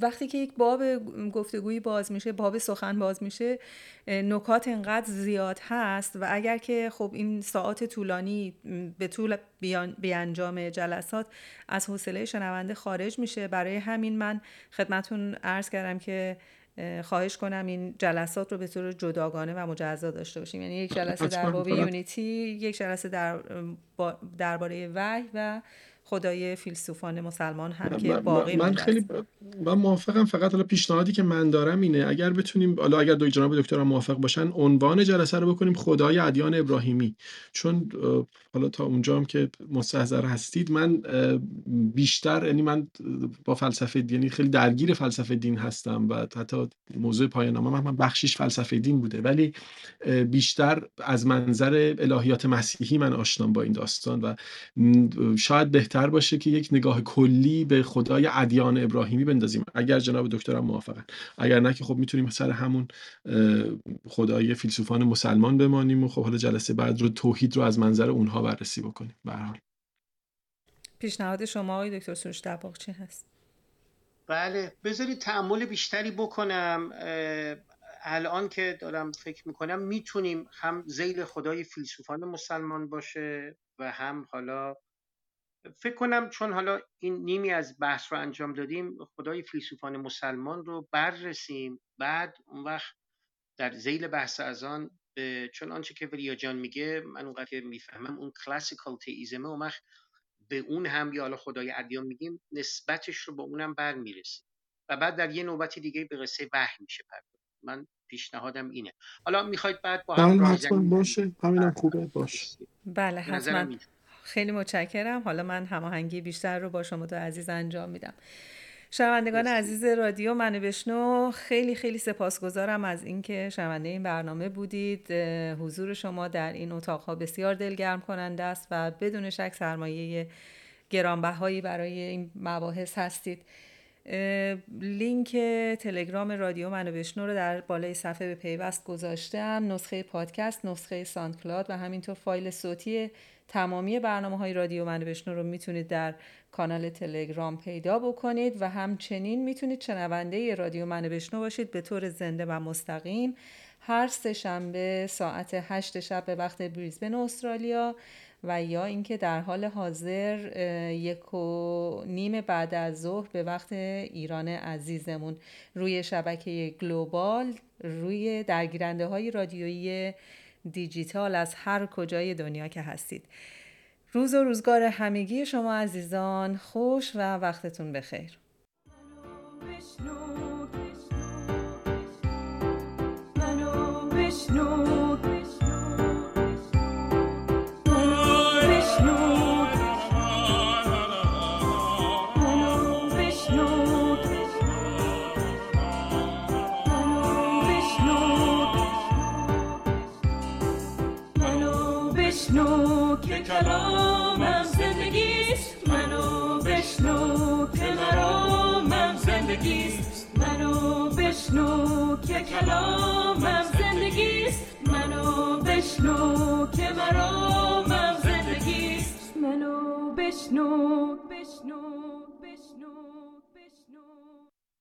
وقتی 0.00 0.26
که 0.26 0.38
یک 0.38 0.54
باب 0.54 0.82
گفتگویی 1.30 1.80
باز 1.80 2.12
میشه 2.12 2.32
باب 2.32 2.58
سخن 2.58 2.98
باز 2.98 3.22
میشه 3.22 3.58
نکات 4.08 4.68
انقدر 4.68 5.06
زیاد 5.06 5.60
هست 5.62 6.16
و 6.16 6.26
اگر 6.28 6.58
که 6.58 6.90
خب 6.92 7.10
این 7.14 7.40
ساعت 7.40 7.84
طولانی 7.84 8.54
به 8.98 9.08
طول 9.08 9.36
بیانجام 9.98 10.68
جلسات 10.68 11.26
از 11.68 11.86
حوصله 11.86 12.24
شنونده 12.24 12.74
خارج 12.74 13.18
میشه. 13.18 13.48
برای 13.48 13.76
همین 13.76 14.18
من 14.18 14.40
خدمتون 14.72 15.34
عرض 15.34 15.70
کردم 15.70 15.98
که 15.98 16.36
خواهش 17.02 17.36
کنم 17.36 17.66
این 17.66 17.94
جلسات 17.98 18.52
رو 18.52 18.58
به 18.58 18.66
طور 18.66 18.92
جداگانه 18.92 19.54
و 19.54 19.66
مجزا 19.66 20.10
داشته 20.10 20.40
باشیم. 20.40 20.62
یعنی 20.62 20.74
یک 20.74 20.94
جلسه 20.94 21.26
در 21.26 21.50
باب 21.50 21.68
یونیتی 21.68 22.22
یک 22.60 22.76
جلسه 22.76 23.08
در 23.08 23.40
درباره 24.38 24.88
وحی 24.94 25.24
و 25.34 25.62
خدای 26.04 26.56
فیلسوفان 26.56 27.20
مسلمان 27.20 27.72
هم 27.72 27.96
که 27.96 28.16
باقی 28.16 28.56
من 28.56 28.74
خیلی 28.74 29.04
من 29.64 29.74
موافقم 29.74 30.24
فقط 30.24 30.52
حالا 30.52 30.64
پیشنهادی 30.64 31.12
که 31.12 31.22
من 31.22 31.50
دارم 31.50 31.80
اینه 31.80 32.06
اگر 32.08 32.30
بتونیم 32.30 32.80
حالا 32.80 33.00
اگر 33.00 33.14
دو 33.14 33.28
جناب 33.28 33.60
دکتر 33.60 33.82
موافق 33.82 34.14
باشن 34.14 34.48
عنوان 34.52 35.04
جلسه 35.04 35.38
رو 35.38 35.54
بکنیم 35.54 35.74
خدای 35.74 36.18
ادیان 36.18 36.54
ابراهیمی. 36.54 37.16
چون 37.52 37.88
حالا 38.54 38.68
تا 38.68 38.84
اونجا 38.84 39.16
هم 39.16 39.24
که 39.24 39.50
مستحضر 39.70 40.24
هستید 40.24 40.70
من 40.70 41.02
بیشتر 41.66 42.46
یعنی 42.46 42.62
من 42.62 42.86
با 43.44 43.54
فلسفه 43.54 44.04
یعنی 44.10 44.28
خیلی 44.28 44.48
درگیر 44.48 44.94
فلسفه 44.94 45.34
دین 45.34 45.58
هستم 45.58 46.08
و 46.08 46.14
حتی 46.14 46.68
موضوع 46.96 47.26
پایان 47.26 47.54
نامه 47.54 47.80
من 47.80 47.96
بخشیش 47.96 48.36
فلسفه 48.36 48.78
دین 48.78 49.00
بوده. 49.00 49.20
ولی 49.20 49.52
بیشتر 50.30 50.82
از 51.04 51.26
منظر 51.26 51.94
الهیات 51.98 52.46
مسیحی 52.46 52.98
من 52.98 53.12
آشنام 53.12 53.52
با 53.52 53.62
این 53.62 53.72
داستان 53.72 54.20
و 54.20 54.34
شاید 55.36 55.70
بهتر 55.70 55.91
باشه 55.96 56.38
که 56.38 56.50
یک 56.50 56.68
نگاه 56.72 57.00
کلی 57.00 57.64
به 57.64 57.82
خدای 57.82 58.28
ادیان 58.32 58.78
ابراهیمی 58.78 59.24
بندازیم. 59.24 59.64
اگر 59.74 59.98
جناب 59.98 60.28
دکترم 60.28 60.64
موافقن. 60.64 61.04
اگر 61.38 61.60
نه 61.60 61.74
که 61.74 61.84
خب 61.84 61.96
می‌تونیم 61.96 62.30
سر 62.30 62.50
همون 62.50 62.88
خدای 64.08 64.54
فیلسوفان 64.54 65.04
مسلمان 65.04 65.58
بمانیم 65.58 66.04
و 66.04 66.08
خب 66.08 66.22
حالا 66.22 66.36
جلسه 66.36 66.74
بعد 66.74 67.00
رو 67.00 67.08
توحید 67.08 67.56
رو 67.56 67.62
از 67.62 67.78
منظر 67.78 68.10
اونها 68.10 68.42
بررسی 68.42 68.82
بکنیم. 68.82 69.14
به 69.24 69.32
حال. 69.32 69.58
پیشنهاد 70.98 71.44
شما 71.44 71.74
آقای 71.74 71.98
دکتر 71.98 72.14
سروش 72.14 72.40
دباغ 72.40 72.78
چی 72.78 72.92
هست؟ 72.92 73.26
بله 74.26 74.72
بذارید 74.84 75.18
تعمل 75.18 75.64
بیشتری 75.64 76.10
بکنم. 76.10 76.90
الان 78.04 78.48
که 78.48 78.78
دارم 78.80 79.12
فکر 79.12 79.48
می‌کنم 79.48 79.78
می‌تونیم 79.82 80.46
هم 80.52 80.84
زیل 80.86 81.24
خدای 81.24 81.64
فیلسوفان 81.64 82.24
مسلمان 82.24 82.88
باشه 82.88 83.56
و 83.78 83.90
هم 83.90 84.26
حالا 84.30 84.74
فکر 85.76 85.94
کنم 85.94 86.28
چون 86.28 86.52
حالا 86.52 86.80
این 86.98 87.24
نیمی 87.24 87.50
از 87.50 87.76
بحث 87.80 88.12
رو 88.12 88.18
انجام 88.18 88.52
دادیم 88.52 88.98
خدای 89.04 89.42
فیلسوفان 89.42 89.96
مسلمان 89.96 90.64
رو 90.64 90.88
بررسیم. 90.92 91.80
بعد 91.98 92.34
اون 92.46 92.64
وقت 92.64 92.94
در 93.56 93.72
زیل 93.72 94.08
بحث 94.08 94.40
از 94.40 94.64
آن 94.64 94.90
چون 95.54 95.72
آنچه 95.72 95.94
که 95.94 96.06
وریا 96.06 96.34
جان 96.34 96.56
میگه 96.56 97.00
من 97.00 97.24
اونقدر 97.24 97.44
که 97.44 97.60
می‌فهمم 97.60 98.18
اون 98.18 98.32
کلاسیکال 98.44 98.96
تئیزمه 98.96 99.48
اون 99.48 99.58
وقت 99.58 99.82
به 100.48 100.58
اون 100.58 100.86
هم 100.86 101.12
یا 101.12 101.22
حالا 101.22 101.36
خدای 101.36 101.72
ادیان 101.76 102.06
میگیم 102.06 102.40
نسبتش 102.52 103.16
رو 103.16 103.34
با 103.34 103.42
اونم 103.42 103.74
بر 103.74 103.94
می‌رسیم 103.94 104.44
و 104.88 104.96
بعد 104.96 105.16
در 105.16 105.30
یه 105.30 105.42
نوبتی 105.42 105.80
دیگه 105.80 106.04
به 106.04 106.16
قصه 106.16 106.48
وحی 106.52 106.76
میشه 106.80 107.04
پرداخت. 107.10 107.46
من 107.62 107.86
پیشنهادم 108.08 108.70
اینه. 108.70 108.92
حالا 109.24 109.42
می‌خواید 109.42 109.82
بعد 109.82 110.06
با 110.06 110.14
هم 110.14 110.44
حتما 110.44 110.78
باشه. 110.96 111.32
همینم 111.42 111.70
خوبه. 111.70 112.06
باشه. 112.06 112.66
بله 112.86 113.20
حتما. 113.20 113.76
خیلی 114.32 114.52
متشکرم. 114.52 115.22
حالا 115.22 115.42
من 115.42 115.64
هماهنگی 115.64 116.20
بیشتر 116.20 116.58
رو 116.58 116.70
با 116.70 116.82
شما 116.82 117.06
دو 117.06 117.16
عزیز 117.16 117.48
انجام 117.48 117.90
میدم. 117.90 118.14
شنوندگان 118.90 119.46
عزیز 119.46 119.84
رادیو 119.84 120.34
منو 120.34 120.60
بشنو. 120.60 121.30
خیلی 121.34 121.74
خیلی 121.74 121.98
سپاسگزارم 121.98 122.84
از 122.84 123.04
اینکه 123.04 123.48
شنونده 123.52 123.88
این 123.88 124.02
برنامه 124.02 124.48
بودید. 124.48 125.12
حضور 125.60 125.94
شما 125.94 126.28
در 126.28 126.52
این 126.52 126.72
اتاقها 126.72 127.14
بسیار 127.14 127.54
دلگرم 127.54 128.00
کننده 128.00 128.42
است 128.42 128.68
و 128.70 128.90
بدون 128.90 129.30
شک 129.30 129.54
سرمایه 129.54 130.26
گرانبهایی 130.90 131.60
برای 131.60 131.98
این 131.98 132.30
مباحث 132.40 132.98
هستید. 132.98 133.42
لینک 134.80 135.36
تلگرام 135.80 136.32
رادیو 136.32 136.70
منو 136.70 136.92
بشنو 136.92 137.26
رو 137.26 137.34
در 137.34 137.60
بالای 137.60 137.94
صفحه 137.94 138.28
به 138.28 138.34
پیوست 138.34 138.84
گذاشتم. 138.84 139.72
نسخه 139.72 140.02
پادکست 140.02 140.64
نسخه 140.64 141.04
SoundCloud 141.04 141.66
و 141.68 141.76
همینطور 141.76 142.14
فایل 142.14 142.50
صوتی 142.50 143.10
تمامی 143.48 143.98
برنامه 143.98 144.38
های 144.38 144.52
رادیو 144.52 144.84
منو 144.84 145.04
بشنو 145.04 145.34
رو 145.34 145.42
می‌تونید 145.42 145.88
در 145.88 146.14
کانال 146.52 146.88
تلگرام 146.88 147.58
پیدا 147.58 147.98
بکنید 147.98 148.62
و 148.62 148.68
همچنین 148.68 149.44
می‌تونید 149.44 149.80
شنونده 149.80 150.54
رادیو 150.54 150.86
منو 150.86 151.08
بشنو 151.08 151.40
باشید. 151.40 151.70
به 151.70 151.80
طور 151.80 152.08
زنده 152.08 152.46
و 152.46 152.52
مستقیم 152.60 153.34
هر 153.80 154.06
سه 154.06 154.32
شنبه 154.32 155.06
ساعت 155.10 155.50
هشت 155.54 156.00
شب 156.00 156.24
به 156.26 156.34
وقت 156.34 156.62
بریزبن 156.62 157.14
استرالیا 157.14 157.94
و 158.44 158.62
یا 158.62 158.84
اینکه 158.84 159.16
در 159.16 159.40
حال 159.40 159.64
حاضر 159.64 160.56
یک 160.92 161.34
و 161.34 162.04
نیم 162.06 162.40
بعد 162.40 162.74
از 162.74 163.00
ظهر 163.02 163.28
به 163.32 163.42
وقت 163.42 163.72
ایران 163.72 164.48
عزیزمون 164.48 165.36
روی 165.74 166.02
شبکه 166.02 166.74
گلوبال 166.80 167.54
روی 167.84 168.42
درگیرنده 168.42 169.06
های 169.06 169.30
رادیویی 169.30 170.14
دیجیتال 170.70 171.34
از 171.34 171.54
هر 171.54 171.86
کجای 171.86 172.34
دنیا 172.34 172.68
که 172.68 172.82
هستید. 172.82 173.24
روز 174.12 174.34
و 174.34 174.44
روزگار 174.44 174.82
همگی 174.82 175.46
شما 175.46 175.74
عزیزان 175.74 176.56
خوش 176.56 177.16
و 177.16 177.36
وقتتون 177.36 177.92
بخیر. 177.92 178.38
بشنو. 184.12 185.01
کلامم 203.62 204.64
زندگیست. 204.64 205.88
منو 205.88 206.58
بشنو 206.58 207.66
که 207.66 207.94
مرامم 207.94 209.16
زندگیست. 209.16 210.30
منو 210.36 211.08
بشنو 211.10 212.16
که 212.16 212.40
کلامم 212.40 213.64
زندگیست. 213.78 214.76
منو 214.86 215.56
بشنو 215.56 216.66
که 216.66 216.88
مرامم 216.92 218.16
زندگیست. 218.24 219.36
منو 219.36 220.10
بشنو 220.14 220.68
بشنو 221.30 221.80
بشنو 222.42 222.94
بشنو. 223.54 224.51